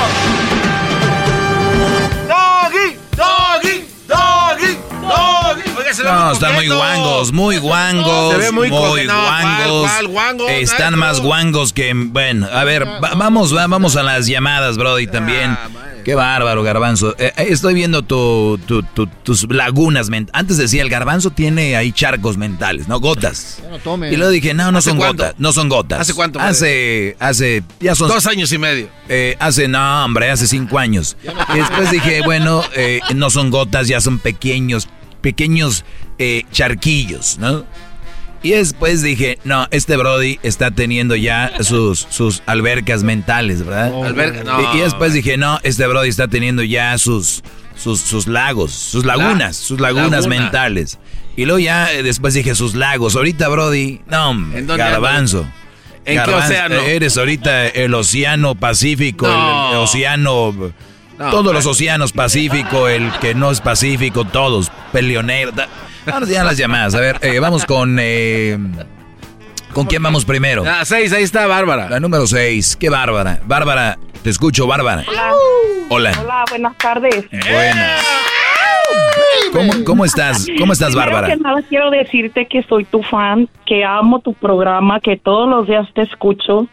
se 5.93 6.03
ve 6.03 6.09
No, 6.11 6.23
muy 6.25 6.33
están 6.33 6.55
muy 6.55 6.67
guangos, 6.67 7.31
muy 7.31 7.57
guangos. 7.59 8.31
Se 8.33 8.37
ve 8.39 8.51
muy. 8.51 8.69
No, 8.69 8.77
guangos. 8.77 9.05
¿cuál, 9.07 9.89
cuál 9.91 10.07
guango, 10.07 10.49
Están 10.49 10.97
más 10.97 11.19
guangos 11.21 11.73
que. 11.73 11.91
Bueno, 11.95 12.47
a 12.51 12.63
ver, 12.63 12.85
va- 12.87 13.13
vamos, 13.15 13.55
va- 13.55 13.67
vamos 13.67 13.95
a 13.95 14.03
las 14.03 14.27
llamadas, 14.27 14.77
Brody, 14.77 15.07
también. 15.07 15.57
Qué 16.03 16.15
bárbaro, 16.15 16.63
Garbanzo. 16.63 17.13
Eh, 17.19 17.31
eh, 17.37 17.45
estoy 17.49 17.75
viendo 17.75 18.01
tu, 18.01 18.59
tu- 18.65 18.81
tu- 18.81 19.05
tus 19.05 19.47
lagunas 19.53 20.09
mentales. 20.09 20.39
Antes 20.39 20.57
decía, 20.57 20.81
el 20.81 20.89
Garbanzo 20.89 21.29
tiene 21.29 21.75
ahí 21.75 21.91
charcos 21.91 22.37
mentales, 22.37 22.87
¿no? 22.87 22.99
Gotas. 22.99 23.59
no 23.69 23.77
tome. 23.77 24.11
Y 24.11 24.15
luego 24.17 24.31
dije, 24.31 24.55
no, 24.55 24.71
no 24.71 24.79
¿Hace 24.79 24.89
son 24.89 24.97
cuánto? 24.97 25.21
gotas. 25.25 25.39
No 25.39 25.53
son 25.53 25.69
gotas. 25.69 25.99
¿Hace 25.99 26.15
cuánto, 26.15 26.39
madre? 26.39 26.49
Hace, 26.51 27.17
hace, 27.19 27.63
ya 27.79 27.93
son... 27.93 28.07
Dos 28.07 28.25
años 28.25 28.51
y 28.51 28.57
medio. 28.57 28.87
Eh, 29.09 29.35
hace, 29.39 29.67
no, 29.67 30.03
hombre, 30.03 30.31
hace 30.31 30.47
cinco 30.47 30.79
años. 30.79 31.17
Y 31.53 31.57
después 31.59 31.91
dije, 31.91 32.21
bueno, 32.25 32.63
eh, 32.75 32.99
no 33.13 33.29
son 33.29 33.51
gotas, 33.51 33.87
ya 33.87 34.01
son 34.01 34.17
pequeños, 34.17 34.87
pequeños 35.21 35.85
eh, 36.19 36.43
charquillos, 36.51 37.37
¿no? 37.39 37.65
Y 38.43 38.51
después 38.51 39.03
dije, 39.03 39.37
no, 39.43 39.67
este 39.69 39.95
Brody 39.97 40.39
está 40.41 40.71
teniendo 40.71 41.15
ya 41.15 41.53
sus, 41.61 42.07
sus 42.09 42.41
albercas 42.47 43.03
mentales, 43.03 43.63
¿verdad? 43.63 43.93
Alberca, 44.03 44.43
no. 44.43 44.73
Y, 44.73 44.77
y 44.77 44.81
después 44.81 45.13
dije, 45.13 45.37
no, 45.37 45.59
este 45.61 45.85
Brody 45.85 46.09
está 46.09 46.27
teniendo 46.27 46.63
ya 46.63 46.97
sus, 46.97 47.43
sus, 47.75 48.01
sus 48.01 48.25
lagos, 48.25 48.71
sus 48.71 49.05
lagunas, 49.05 49.55
sus 49.57 49.79
lagunas 49.79 50.23
laguna. 50.25 50.41
mentales. 50.41 50.97
Y 51.37 51.45
luego 51.45 51.59
ya 51.59 51.93
eh, 51.93 52.01
después 52.01 52.33
dije 52.33 52.55
sus 52.55 52.73
lagos. 52.73 53.15
Ahorita, 53.15 53.47
Brody, 53.47 54.01
no, 54.07 54.31
¿En 54.31 54.65
dónde 54.65 54.77
garbanzo. 54.77 55.45
¿En 56.03 56.23
qué 56.23 56.31
océano? 56.31 56.75
Eres 56.81 57.15
ahorita 57.17 57.67
el 57.67 57.93
océano 57.93 58.55
Pacífico, 58.55 59.27
No. 59.27 59.71
el 59.71 59.77
océano... 59.77 60.73
No, 61.19 61.29
todos 61.29 61.45
los 61.45 61.53
bueno. 61.63 61.69
océanos 61.71 62.13
Pacífico, 62.13 62.87
el 62.87 63.11
que 63.19 63.35
no 63.35 63.51
es 63.51 63.61
Pacífico, 63.61 64.25
todos, 64.25 64.71
peleonero. 64.91 65.51
da- 65.51 65.67
Ahora 66.11 66.25
ya 66.25 66.43
las 66.43 66.57
llamadas. 66.57 66.95
A 66.95 66.99
ver, 66.99 67.17
eh, 67.21 67.39
vamos 67.39 67.65
con... 67.65 67.97
eh, 68.01 68.57
¿Con 69.73 69.85
quién 69.85 70.01
vamos 70.03 70.25
primero? 70.25 70.63
Ah, 70.67 70.83
seis, 70.83 71.13
ahí 71.13 71.23
está 71.23 71.47
Bárbara. 71.47 71.87
La 71.89 71.99
número 71.99 72.25
seis. 72.27 72.75
Qué 72.75 72.89
bárbara. 72.89 73.39
Bárbara, 73.45 73.97
te 74.23 74.29
escucho, 74.29 74.67
Bárbara. 74.67 75.05
Hola. 75.07 75.31
Hola. 75.89 76.11
Hola, 76.21 76.43
buenas 76.49 76.77
tardes. 76.77 77.25
Buenas. 77.31 78.01
¿Cómo, 79.53 79.71
cómo 79.85 80.05
estás? 80.05 80.47
¿Cómo 80.57 80.73
estás, 80.73 80.89
Primero 80.89 81.11
Bárbara? 81.11 81.33
que 81.35 81.41
nada 81.41 81.61
quiero 81.69 81.89
decirte 81.91 82.47
que 82.47 82.63
soy 82.63 82.83
tu 82.85 83.01
fan, 83.03 83.47
que 83.65 83.83
amo 83.85 84.19
tu 84.19 84.33
programa, 84.33 84.99
que 84.99 85.17
todos 85.17 85.47
los 85.49 85.67
días 85.67 85.87
te 85.93 86.01
escucho. 86.01 86.67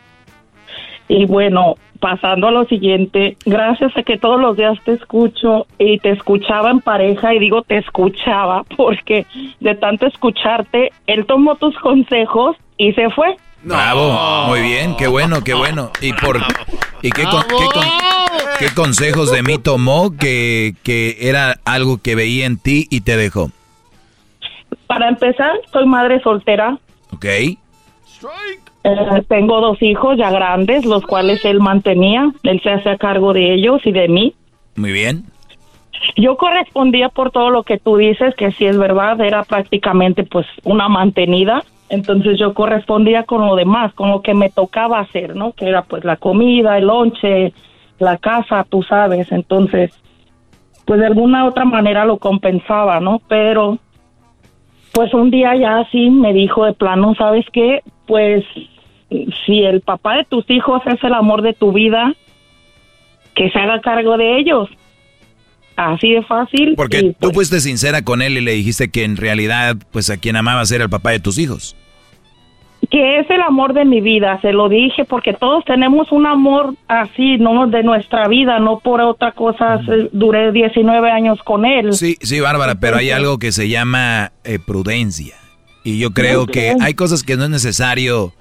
Y 1.09 1.25
bueno, 1.27 1.77
pasando 2.01 2.49
a 2.49 2.51
lo 2.51 2.65
siguiente, 2.67 3.37
gracias 3.47 3.97
a 3.97 4.03
que 4.03 4.19
todos 4.19 4.41
los 4.41 4.57
días 4.57 4.79
te 4.85 4.93
escucho 4.93 5.67
y 5.79 5.99
te 5.99 6.11
escuchaba 6.11 6.71
en 6.71 6.81
pareja 6.81 7.35
y 7.35 7.39
digo 7.39 7.63
te 7.63 7.79
escuchaba 7.79 8.63
porque 8.77 9.27
de 9.61 9.75
tanto 9.75 10.07
escucharte, 10.07 10.91
él 11.07 11.25
tomó 11.27 11.57
tus 11.57 11.77
consejos 11.79 12.57
y 12.77 12.93
se 12.93 13.11
fue. 13.11 13.37
Bravo, 13.63 14.47
muy 14.49 14.61
bien, 14.63 14.95
qué 14.97 15.09
bueno, 15.09 15.43
qué 15.43 15.55
bueno. 15.55 15.91
¿Y 16.01 16.13
por 16.13 16.39
y 17.03 17.11
qué, 17.11 17.25
con- 17.25 17.43
qué 17.43 17.67
con- 17.75 18.59
qué 18.61 18.75
consejos 18.75 19.33
de 19.33 19.43
mí 19.43 19.59
tomó 19.59 20.17
que, 20.17 20.75
que 20.85 21.17
era 21.23 21.57
algo 21.65 21.99
que 21.99 22.15
veía 22.15 22.47
en 22.47 22.59
ti 22.59 22.87
y 22.91 23.01
te 23.01 23.17
dejó? 23.17 23.51
Para 24.87 25.09
empezar, 25.09 25.53
soy 25.73 25.87
madre 25.87 26.21
soltera. 26.23 26.79
¿Ok? 27.13 27.25
Eh, 28.85 29.23
tengo 29.29 29.61
dos 29.61 29.83
hijos 29.83 30.17
ya 30.17 30.31
grandes, 30.31 30.85
los 30.85 31.05
cuales 31.05 31.45
él 31.45 31.61
mantenía. 31.61 32.31
Él 32.43 32.61
se 32.63 32.71
hacía 32.71 32.97
cargo 32.97 33.33
de 33.33 33.55
ellos 33.55 33.81
y 33.85 33.93
de 33.93 34.09
mí. 34.09 34.35
Muy 34.77 34.93
bien. 34.93 35.25
Yo 36.17 36.37
correspondía 36.37 37.09
por 37.09 37.31
todo 37.31 37.51
lo 37.51 37.65
que 37.65 37.79
tú 37.79 37.97
dices, 37.97 38.35
que 38.37 38.53
sí 38.53 38.67
es 38.67 38.79
verdad, 38.79 39.21
era 39.21 39.43
prácticamente 39.43 40.25
pues 40.25 40.47
una 40.65 40.89
mantenida. 40.89 41.63
Entonces 41.89 42.39
yo 42.39 42.55
correspondía 42.55 43.25
con 43.25 43.47
lo 43.47 43.57
demás, 43.57 43.93
con 43.95 44.11
lo 44.11 44.23
que 44.23 44.35
me 44.35 44.51
tocaba 44.51 45.01
hacer, 45.01 45.35
¿no? 45.35 45.53
Que 45.53 45.69
era 45.69 45.83
pues 45.83 46.05
la 46.05 46.17
comida, 46.17 46.79
el 46.79 46.87
lonche, 46.87 47.53
la 47.99 48.19
casa, 48.19 48.65
tú 48.69 48.83
sabes. 48.83 49.33
Entonces, 49.33 49.91
pues 50.85 51.01
de 51.01 51.07
alguna 51.07 51.47
otra 51.47 51.65
manera 51.65 52.05
lo 52.05 52.19
compensaba, 52.19 53.01
¿no? 53.01 53.21
Pero 53.27 53.79
pues 54.93 55.13
un 55.15 55.31
día 55.31 55.55
ya 55.57 55.79
así 55.79 56.11
me 56.11 56.33
dijo 56.33 56.65
de 56.65 56.75
plano, 56.75 57.15
¿sabes 57.15 57.47
qué? 57.53 57.83
Pues 58.09 58.45
si 59.47 59.61
el 59.63 59.81
papá 59.83 60.17
de 60.17 60.25
tus 60.25 60.45
hijos 60.51 60.83
es 60.87 61.03
el 61.05 61.15
amor 61.15 61.43
de 61.43 61.53
tu 61.53 61.73
vida, 61.73 62.15
que 63.37 63.49
se 63.51 63.59
haga 63.61 63.81
cargo 63.81 64.17
de 64.17 64.39
ellos. 64.41 64.69
Así 65.77 66.11
de 66.11 66.23
fácil. 66.23 66.75
Porque 66.77 66.99
y, 66.99 67.13
tú 67.13 67.31
fuiste 67.31 67.61
sincera 67.61 68.03
con 68.03 68.21
él 68.21 68.37
y 68.37 68.41
le 68.41 68.51
dijiste 68.53 68.91
que 68.91 69.05
en 69.05 69.17
realidad, 69.17 69.77
pues 69.93 70.11
a 70.11 70.17
quien 70.17 70.35
amabas 70.35 70.73
era 70.73 70.83
el 70.83 70.91
papá 70.91 71.11
de 71.13 71.21
tus 71.21 71.39
hijos. 71.39 71.77
que 72.91 73.19
es 73.21 73.29
el 73.31 73.43
amor 73.43 73.75
de 73.75 73.85
mi 73.85 74.01
vida, 74.01 74.41
se 74.41 74.53
lo 74.53 74.69
dije, 74.69 75.05
porque 75.05 75.35
todos 75.35 75.65
tenemos 75.67 76.11
un 76.11 76.27
amor 76.27 76.75
así, 76.89 77.37
¿no? 77.37 77.67
De 77.67 77.83
nuestra 77.83 78.27
vida, 78.29 78.59
no 78.61 78.79
por 78.81 79.01
otra 79.03 79.33
cosa. 79.33 79.81
se- 79.85 80.09
Duré 80.13 80.51
19 80.53 81.11
años 81.11 81.39
con 81.45 81.65
él. 81.67 81.93
Sí, 81.93 82.17
sí, 82.23 82.41
Bárbara, 82.41 82.77
pero 82.81 82.97
hay 82.97 83.11
algo 83.11 83.39
que 83.39 83.53
se 83.53 83.69
llama 83.69 84.33
eh, 84.45 84.59
prudencia. 84.59 85.37
Y 85.85 85.99
yo 85.99 86.11
creo 86.11 86.47
que 86.47 86.75
hay 86.81 86.95
cosas 86.95 87.23
que 87.23 87.37
no 87.37 87.45
es 87.45 87.51
necesario 87.51 88.33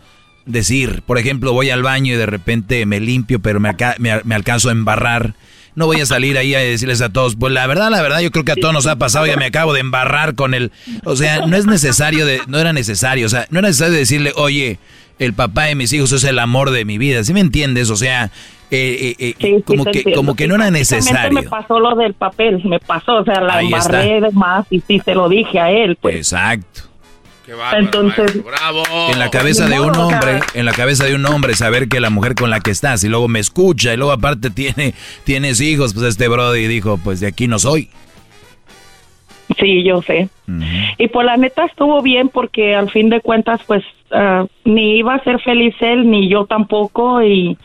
decir. 0.46 1.04
Por 1.06 1.18
ejemplo, 1.18 1.54
voy 1.54 1.70
al 1.70 1.84
baño 1.84 2.14
y 2.14 2.18
de 2.18 2.26
repente 2.26 2.86
me 2.86 3.00
limpio, 3.00 3.40
pero 3.40 3.60
me, 3.60 3.76
me, 4.00 4.22
me 4.24 4.36
alcanzo 4.36 4.70
a 4.70 4.72
embarrar. 4.72 5.34
No 5.76 5.86
voy 5.86 6.02
a 6.02 6.08
salir 6.08 6.40
ahí 6.40 6.56
a 6.56 6.60
decirles 6.60 7.02
a 7.02 7.10
todos, 7.10 7.36
pues 7.36 7.54
la 7.54 7.68
verdad, 7.68 7.92
la 7.92 8.02
verdad, 8.02 8.20
yo 8.22 8.32
creo 8.32 8.44
que 8.44 8.54
a 8.54 8.56
todos 8.56 8.74
nos 8.74 8.88
ha 8.88 8.96
pasado, 8.96 9.28
ya 9.28 9.38
me 9.38 9.46
acabo 9.46 9.74
de 9.74 9.80
embarrar 9.80 10.34
con 10.34 10.56
el... 10.56 10.72
O 11.04 11.16
sea, 11.16 11.46
no 11.46 11.56
es 11.56 11.68
necesario, 11.68 12.26
de, 12.26 12.42
no 12.48 12.58
era 12.58 12.74
necesario, 12.74 13.28
o 13.28 13.30
sea, 13.30 13.46
no 13.52 13.60
era 13.60 13.68
necesario 13.68 13.94
decirle, 13.94 14.34
oye, 14.38 14.80
el 15.20 15.34
papá 15.34 15.66
de 15.66 15.76
mis 15.76 15.94
hijos 15.94 16.12
es 16.14 16.24
el 16.24 16.40
amor 16.40 16.72
de 16.72 16.84
mi 16.84 16.98
vida, 16.98 17.24
¿sí 17.24 17.32
me 17.32 17.42
entiendes? 17.42 17.92
O 17.92 17.96
sea, 17.96 18.32
eh, 18.72 19.16
eh, 19.20 19.36
eh, 19.40 19.62
como, 19.64 19.84
que, 19.86 20.00
entiendo. 20.00 20.20
como 20.20 20.36
que 20.36 20.48
no 20.48 20.56
era 20.56 20.72
necesario. 20.72 21.32
Me 21.32 21.48
pasó 21.48 21.80
lo 21.80 21.96
del 21.96 22.16
papel, 22.16 22.60
me 22.66 22.80
pasó, 22.80 23.18
o 23.18 23.24
sea, 23.24 23.40
la 23.40 23.58
Ahí 23.58 23.68
está. 23.72 24.02
embarré 24.02 24.22
de 24.22 24.32
más 24.32 24.66
y 24.72 24.82
sí 24.82 25.00
se 25.06 25.14
lo 25.14 25.30
dije 25.30 25.60
a 25.60 25.70
él, 25.70 25.96
pues. 26.02 26.16
Exacto. 26.16 26.87
Entonces, 27.78 28.44
Bravo. 28.44 28.84
En 29.12 29.20
la 29.20 29.30
cabeza 29.30 29.68
de 29.68 29.80
un 29.80 29.96
hombre, 29.96 30.40
en 30.54 30.66
la 30.66 30.74
cabeza 30.74 31.06
de 31.06 31.16
un 31.16 31.26
hombre, 31.26 31.54
saber 31.56 31.88
que 31.88 32.00
la 32.00 32.10
mujer 32.10 32.36
con 32.36 32.50
la 32.50 32.60
que 32.60 32.72
estás 32.72 33.04
y 33.04 33.10
luego 33.10 33.28
me 33.28 33.40
escucha 33.40 33.94
y 33.94 33.98
luego 33.98 34.12
aparte 34.12 34.50
tiene, 34.50 34.94
tienes 35.24 35.62
hijos, 35.62 35.94
pues 35.94 36.06
este 36.08 36.28
Brody 36.28 36.68
dijo, 36.68 37.00
pues 37.04 37.20
de 37.20 37.28
aquí 37.28 37.48
no 37.48 37.60
soy. 37.60 37.90
Sí, 39.58 39.84
yo 39.84 40.02
sé. 40.02 40.28
Y 40.98 41.08
pues 41.08 41.26
la 41.26 41.38
neta 41.38 41.66
estuvo 41.66 42.02
bien 42.02 42.28
porque 42.30 42.76
al 42.76 42.90
fin 42.92 43.10
de 43.10 43.22
cuentas 43.22 43.62
pues 43.66 43.84
ah, 44.12 44.46
ni 44.66 44.98
iba 44.98 45.16
a 45.16 45.24
ser 45.24 45.40
feliz 45.40 45.74
él 45.80 46.10
ni 46.10 46.30
yo 46.30 46.46
tampoco 46.46 47.24
y, 47.24 47.58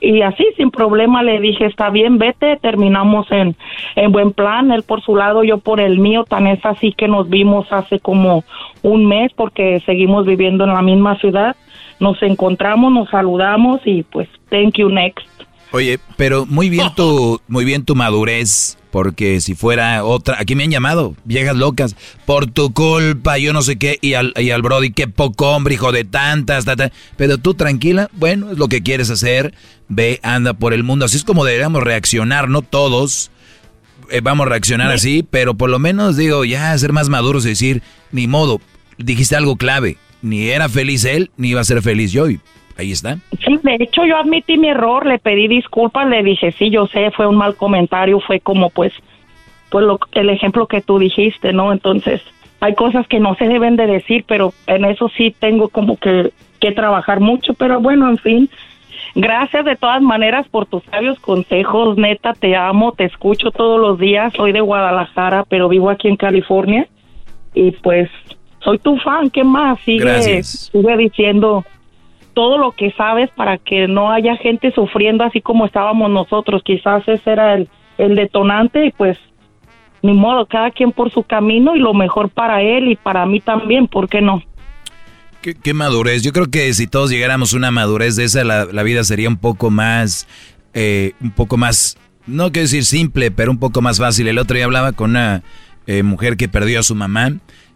y 0.00 0.22
así 0.22 0.46
sin 0.56 0.70
problema 0.70 1.22
le 1.22 1.40
dije 1.40 1.66
está 1.66 1.90
bien 1.90 2.18
vete 2.18 2.56
terminamos 2.56 3.30
en, 3.30 3.56
en 3.96 4.12
buen 4.12 4.32
plan 4.32 4.70
él 4.70 4.82
por 4.82 5.02
su 5.02 5.14
lado 5.14 5.44
yo 5.44 5.58
por 5.58 5.80
el 5.80 5.98
mío 5.98 6.24
tan 6.24 6.46
es 6.46 6.64
así 6.64 6.92
que 6.92 7.08
nos 7.08 7.28
vimos 7.28 7.66
hace 7.70 8.00
como 8.00 8.44
un 8.82 9.06
mes 9.06 9.32
porque 9.34 9.80
seguimos 9.86 10.26
viviendo 10.26 10.64
en 10.64 10.74
la 10.74 10.82
misma 10.82 11.16
ciudad 11.16 11.56
nos 11.98 12.22
encontramos 12.22 12.92
nos 12.92 13.10
saludamos 13.10 13.80
y 13.84 14.02
pues 14.04 14.28
thank 14.48 14.78
you 14.78 14.88
next 14.88 15.49
Oye, 15.72 16.00
pero 16.16 16.46
muy 16.46 16.68
bien 16.68 16.94
tu, 16.96 17.40
muy 17.48 17.64
bien 17.64 17.84
tu 17.84 17.94
madurez, 17.94 18.76
porque 18.90 19.40
si 19.40 19.54
fuera 19.54 20.04
otra, 20.04 20.36
aquí 20.40 20.56
me 20.56 20.64
han 20.64 20.70
llamado, 20.70 21.14
viejas 21.24 21.56
locas, 21.56 21.94
por 22.26 22.46
tu 22.46 22.72
culpa, 22.72 23.38
yo 23.38 23.52
no 23.52 23.62
sé 23.62 23.76
qué, 23.76 23.98
y 24.00 24.14
al, 24.14 24.34
y 24.36 24.50
al 24.50 24.62
Brody, 24.62 24.90
qué 24.90 25.06
poco 25.06 25.50
hombre, 25.50 25.74
hijo 25.74 25.92
de 25.92 26.04
tantas, 26.04 26.64
ta, 26.64 26.90
pero 27.16 27.38
tú 27.38 27.54
tranquila, 27.54 28.10
bueno, 28.14 28.50
es 28.50 28.58
lo 28.58 28.68
que 28.68 28.82
quieres 28.82 29.10
hacer, 29.10 29.54
ve, 29.88 30.18
anda 30.22 30.54
por 30.54 30.72
el 30.72 30.82
mundo, 30.82 31.04
así 31.04 31.16
es 31.16 31.24
como 31.24 31.44
deberíamos 31.44 31.82
reaccionar, 31.84 32.48
no 32.48 32.62
todos 32.62 33.30
eh, 34.10 34.20
vamos 34.22 34.46
a 34.46 34.50
reaccionar 34.50 34.90
así, 34.90 35.24
pero 35.28 35.54
por 35.54 35.70
lo 35.70 35.78
menos 35.78 36.16
digo, 36.16 36.44
ya 36.44 36.76
ser 36.78 36.92
más 36.92 37.08
maduros 37.08 37.46
y 37.46 37.50
decir, 37.50 37.82
ni 38.10 38.26
modo, 38.26 38.60
dijiste 38.98 39.36
algo 39.36 39.56
clave, 39.56 39.98
ni 40.20 40.48
era 40.48 40.68
feliz 40.68 41.04
él, 41.04 41.30
ni 41.36 41.50
iba 41.50 41.60
a 41.60 41.64
ser 41.64 41.80
feliz 41.80 42.10
yo, 42.10 42.28
y 42.28 42.40
ahí 42.80 42.92
está. 42.92 43.16
Sí, 43.44 43.58
de 43.62 43.76
hecho 43.80 44.04
yo 44.04 44.16
admití 44.16 44.58
mi 44.58 44.68
error, 44.68 45.06
le 45.06 45.18
pedí 45.18 45.48
disculpas, 45.48 46.08
le 46.08 46.22
dije, 46.22 46.52
sí, 46.52 46.70
yo 46.70 46.86
sé, 46.86 47.10
fue 47.10 47.26
un 47.26 47.36
mal 47.36 47.54
comentario, 47.56 48.20
fue 48.20 48.40
como 48.40 48.70
pues, 48.70 48.92
pues 49.70 49.84
lo, 49.84 49.98
el 50.12 50.30
ejemplo 50.30 50.66
que 50.66 50.80
tú 50.80 50.98
dijiste, 50.98 51.52
¿no? 51.52 51.72
Entonces, 51.72 52.20
hay 52.60 52.74
cosas 52.74 53.06
que 53.06 53.20
no 53.20 53.34
se 53.36 53.48
deben 53.48 53.76
de 53.76 53.86
decir, 53.86 54.24
pero 54.26 54.52
en 54.66 54.84
eso 54.84 55.08
sí 55.16 55.34
tengo 55.38 55.68
como 55.68 55.96
que, 55.96 56.32
que 56.60 56.72
trabajar 56.72 57.20
mucho, 57.20 57.54
pero 57.54 57.80
bueno, 57.80 58.08
en 58.08 58.18
fin. 58.18 58.50
Gracias 59.14 59.64
de 59.64 59.74
todas 59.74 60.02
maneras 60.02 60.46
por 60.48 60.66
tus 60.66 60.84
sabios 60.84 61.18
consejos, 61.18 61.96
neta, 61.96 62.32
te 62.32 62.54
amo, 62.54 62.92
te 62.92 63.04
escucho 63.04 63.50
todos 63.50 63.80
los 63.80 63.98
días, 63.98 64.32
soy 64.34 64.52
de 64.52 64.60
Guadalajara, 64.60 65.44
pero 65.48 65.68
vivo 65.68 65.90
aquí 65.90 66.06
en 66.06 66.16
California 66.16 66.86
y 67.54 67.72
pues 67.72 68.08
soy 68.60 68.78
tu 68.78 68.96
fan, 68.98 69.30
¿qué 69.30 69.42
más? 69.42 69.80
Sigue, 69.80 70.04
Gracias. 70.04 70.70
sigue 70.72 70.96
diciendo 70.96 71.64
todo 72.32 72.58
lo 72.58 72.72
que 72.72 72.92
sabes 72.92 73.30
para 73.30 73.58
que 73.58 73.88
no 73.88 74.10
haya 74.10 74.36
gente 74.36 74.72
sufriendo 74.72 75.24
así 75.24 75.40
como 75.40 75.66
estábamos 75.66 76.10
nosotros. 76.10 76.62
Quizás 76.64 77.06
ese 77.06 77.30
era 77.30 77.54
el, 77.54 77.68
el 77.98 78.16
detonante 78.16 78.86
y 78.86 78.92
pues 78.92 79.18
ni 80.02 80.14
modo, 80.14 80.46
cada 80.46 80.70
quien 80.70 80.92
por 80.92 81.10
su 81.12 81.22
camino 81.22 81.76
y 81.76 81.78
lo 81.78 81.92
mejor 81.92 82.30
para 82.30 82.62
él 82.62 82.88
y 82.88 82.96
para 82.96 83.26
mí 83.26 83.40
también, 83.40 83.86
¿por 83.86 84.08
qué 84.08 84.20
no? 84.22 84.42
¿Qué, 85.42 85.54
qué 85.54 85.74
madurez. 85.74 86.22
Yo 86.22 86.32
creo 86.32 86.50
que 86.50 86.72
si 86.74 86.86
todos 86.86 87.10
llegáramos 87.10 87.52
a 87.52 87.56
una 87.56 87.70
madurez 87.70 88.16
de 88.16 88.24
esa, 88.24 88.44
la, 88.44 88.66
la 88.66 88.82
vida 88.82 89.04
sería 89.04 89.28
un 89.28 89.36
poco 89.36 89.70
más, 89.70 90.26
eh, 90.74 91.12
un 91.20 91.30
poco 91.30 91.56
más, 91.56 91.98
no 92.26 92.52
quiero 92.52 92.64
decir 92.64 92.84
simple, 92.84 93.30
pero 93.30 93.50
un 93.50 93.58
poco 93.58 93.80
más 93.80 93.98
fácil. 93.98 94.28
El 94.28 94.38
otro 94.38 94.56
día 94.56 94.64
hablaba 94.64 94.92
con 94.92 95.10
una 95.10 95.42
eh, 95.86 96.02
mujer 96.02 96.36
que 96.36 96.48
perdió 96.48 96.80
a 96.80 96.82
su 96.82 96.94
mamá. 96.94 97.32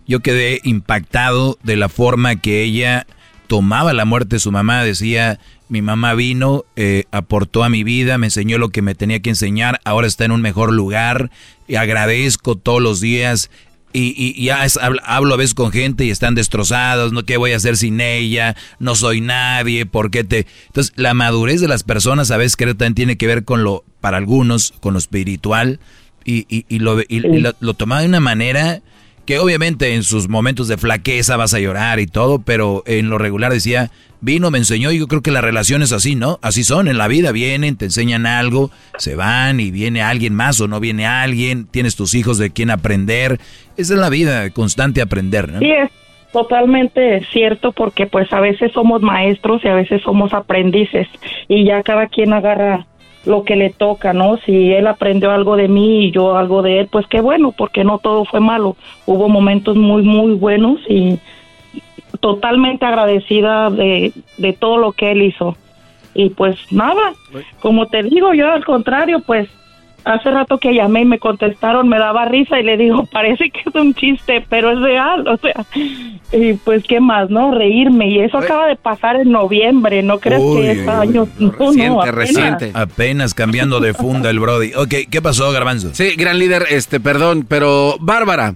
Yo 0.07 0.21
quedé 0.21 0.61
impactado 0.65 1.59
de 1.63 1.77
la 1.77 1.89
forma 1.89 2.37
que 2.37 2.63
ella 2.63 3.07
tomaba 3.47 3.93
la 3.93 4.05
muerte 4.05 4.37
de 4.37 4.41
su 4.41 4.53
mamá. 4.53 4.83
Decía, 4.85 5.39
mi 5.69 5.83
mamá 5.83 6.15
vino, 6.15 6.65
eh, 6.77 7.05
aportó 7.11 7.65
a 7.65 7.69
mi 7.69 7.85
vida, 7.85 8.19
me 8.19 8.27
enseñó 8.27 8.59
lo 8.59 8.69
que 8.71 8.83
me 8.83 8.95
tenía 8.95 9.21
que 9.21 9.31
enseñar, 9.31 9.81
ahora 9.85 10.07
está 10.07 10.25
en 10.25 10.33
un 10.33 10.43
mejor 10.43 10.73
lugar, 10.73 11.31
y 11.69 11.77
agradezco 11.77 12.57
todos 12.57 12.83
los 12.83 13.01
días. 13.01 13.51
Y, 13.97 14.13
y, 14.17 14.45
ya 14.45 14.65
es- 14.65 14.77
hablo, 14.77 15.01
hablo 15.05 15.35
a 15.35 15.37
veces 15.37 15.55
con 15.55 15.71
gente 15.71 16.05
y 16.05 16.11
están 16.11 16.35
destrozados, 16.35 17.13
¿no? 17.13 17.23
¿Qué 17.25 17.37
voy 17.37 17.53
a 17.53 17.57
hacer 17.57 17.77
sin 17.77 18.01
ella? 18.01 18.57
No 18.81 18.97
soy 18.97 19.21
nadie, 19.21 19.87
¿por 19.87 20.11
qué 20.11 20.25
te...? 20.25 20.47
Entonces, 20.67 20.93
la 20.97 21.15
madurez 21.15 21.61
de 21.61 21.69
las 21.69 21.85
personas 21.85 22.33
a 22.33 22.37
veces 22.37 22.57
creo 22.57 22.75
que 22.75 22.79
también 22.79 22.95
tiene 22.97 23.17
que 23.17 23.29
ver 23.29 23.45
con 23.45 23.63
lo, 23.63 23.85
para 24.01 24.17
algunos, 24.17 24.75
con 24.81 24.95
lo 24.95 24.99
espiritual, 24.99 25.79
y, 26.25 26.45
y, 26.49 26.67
y 26.69 26.81
lo, 26.81 27.01
y- 27.03 27.07
y 27.09 27.39
lo, 27.39 27.55
lo 27.61 27.75
tomaba 27.75 28.01
de 28.01 28.09
una 28.09 28.19
manera 28.19 28.83
que 29.27 29.39
obviamente 29.39 29.95
en 29.95 30.03
sus 30.03 30.29
momentos 30.29 30.69
de 30.69 30.77
flaqueza 30.77 31.37
vas 31.37 31.55
a 31.55 31.61
llorar 31.61 32.01
y 32.01 32.07
todo, 32.07 32.41
pero 32.41 32.83
en 32.87 33.09
lo 33.09 33.19
regular 33.19 33.53
decía, 33.53 33.91
vino, 34.21 34.51
me 34.51 34.59
enseñó, 34.59 34.91
y 34.91 34.99
yo 34.99 35.07
creo 35.07 35.23
que 35.23 35.31
las 35.31 35.45
relaciones 35.45 35.93
así, 35.93 36.15
¿no? 36.15 36.39
Así 36.43 36.65
son 36.65 36.89
en 36.89 36.99
la 36.99 37.09
vida, 37.09 37.33
vienen, 37.33 37.77
te 37.77 37.87
enseñan 37.87 38.27
algo, 38.27 38.71
se 38.99 39.17
van 39.17 39.61
y 39.61 39.71
viene 39.71 40.03
alguien 40.03 40.35
más 40.35 40.61
o 40.61 40.69
no 40.69 40.81
viene 40.81 41.07
alguien, 41.07 41.67
tienes 41.67 41.97
tus 41.97 42.15
hijos 42.15 42.39
de 42.39 42.51
quien 42.51 42.71
aprender, 42.71 43.39
esa 43.77 43.95
es 43.95 44.01
la 44.01 44.11
vida, 44.11 44.51
constante 44.51 45.03
aprender, 45.03 45.51
¿no? 45.51 45.59
Sí, 45.59 45.71
es 45.71 45.91
totalmente 46.33 47.25
cierto 47.33 47.73
porque 47.73 48.07
pues 48.07 48.33
a 48.33 48.41
veces 48.41 48.73
somos 48.73 49.03
maestros 49.03 49.65
y 49.65 49.69
a 49.69 49.75
veces 49.75 50.03
somos 50.03 50.33
aprendices 50.33 51.07
y 51.49 51.65
ya 51.65 51.83
cada 51.83 52.09
quien 52.09 52.33
agarra 52.33 52.87
lo 53.27 53.45
que 53.45 53.57
le 53.57 53.71
toca, 53.71 54.13
¿no? 54.13 54.37
Si 54.39 54.73
él 54.73 54.87
aprendió 54.87 55.31
algo 55.31 55.57
de 55.57 55.69
mí 55.69 56.07
y 56.07 56.11
yo 56.11 56.37
algo 56.37 56.63
de 56.63 56.81
él, 56.81 56.89
pues 56.91 57.07
qué 57.07 57.21
bueno, 57.21 57.53
porque 57.53 57.85
no 57.85 57.99
todo 57.99 58.25
fue 58.25 58.41
malo. 58.41 58.77
Hubo 59.07 59.29
momentos 59.29 59.77
muy, 59.77 60.03
muy 60.03 60.35
buenos 60.35 60.81
y 60.89 61.19
totalmente 62.21 62.85
agradecida 62.87 63.71
de, 63.71 64.13
de 64.39 64.53
todo 64.53 64.79
lo 64.79 64.93
que 64.93 65.13
él 65.13 65.23
hizo. 65.23 65.57
Y 66.15 66.31
pues 66.31 66.57
nada, 66.71 67.13
como 67.61 67.87
te 67.87 68.03
digo, 68.03 68.35
yo 68.35 68.51
al 68.51 68.65
contrario, 68.65 69.21
pues 69.21 69.49
hace 70.05 70.31
rato 70.31 70.59
que 70.59 70.75
llamé 70.75 71.03
y 71.03 71.05
me 71.05 71.19
contestaron, 71.19 71.89
me 71.89 71.99
daba 71.99 72.27
risa 72.27 72.61
y 72.61 72.63
le 72.63 72.77
digo, 72.77 73.07
parece 73.13 73.51
que 73.51 73.61
es 73.67 73.75
un 73.75 73.95
chiste, 73.95 74.45
pero 74.49 74.71
es 74.73 74.79
real, 74.81 75.27
o 75.27 75.37
sea, 75.39 75.65
y 76.33 76.55
pues 76.55 76.85
qué 76.89 77.01
más, 77.01 77.31
¿no? 77.31 77.53
Reírme, 77.53 78.09
y 78.09 78.21
eso 78.21 78.39
acaba 78.39 78.67
de 78.67 78.77
pasar 78.77 79.17
en 79.17 79.31
noviembre, 79.33 80.03
no 80.03 80.19
creas 80.21 80.41
Uy, 80.43 80.61
que 80.63 80.71
es 80.73 80.79
uy, 80.81 80.89
año, 80.89 81.29
no, 81.39 81.73
no, 81.73 82.03
apenas. 82.03 82.63
Apenas 82.75 83.35
cambiando 83.35 83.81
de 83.81 83.95
funda 83.95 84.31
el 84.31 84.39
Brody. 84.41 84.73
Ok, 84.75 84.95
¿qué 85.11 85.23
pasó, 85.23 85.51
Garbanzo? 85.53 85.95
Sí, 85.95 86.15
gran 86.17 86.39
líder, 86.39 86.67
este, 86.71 87.01
perdón, 87.01 87.47
pero 87.49 87.97
Bárbara, 88.01 88.55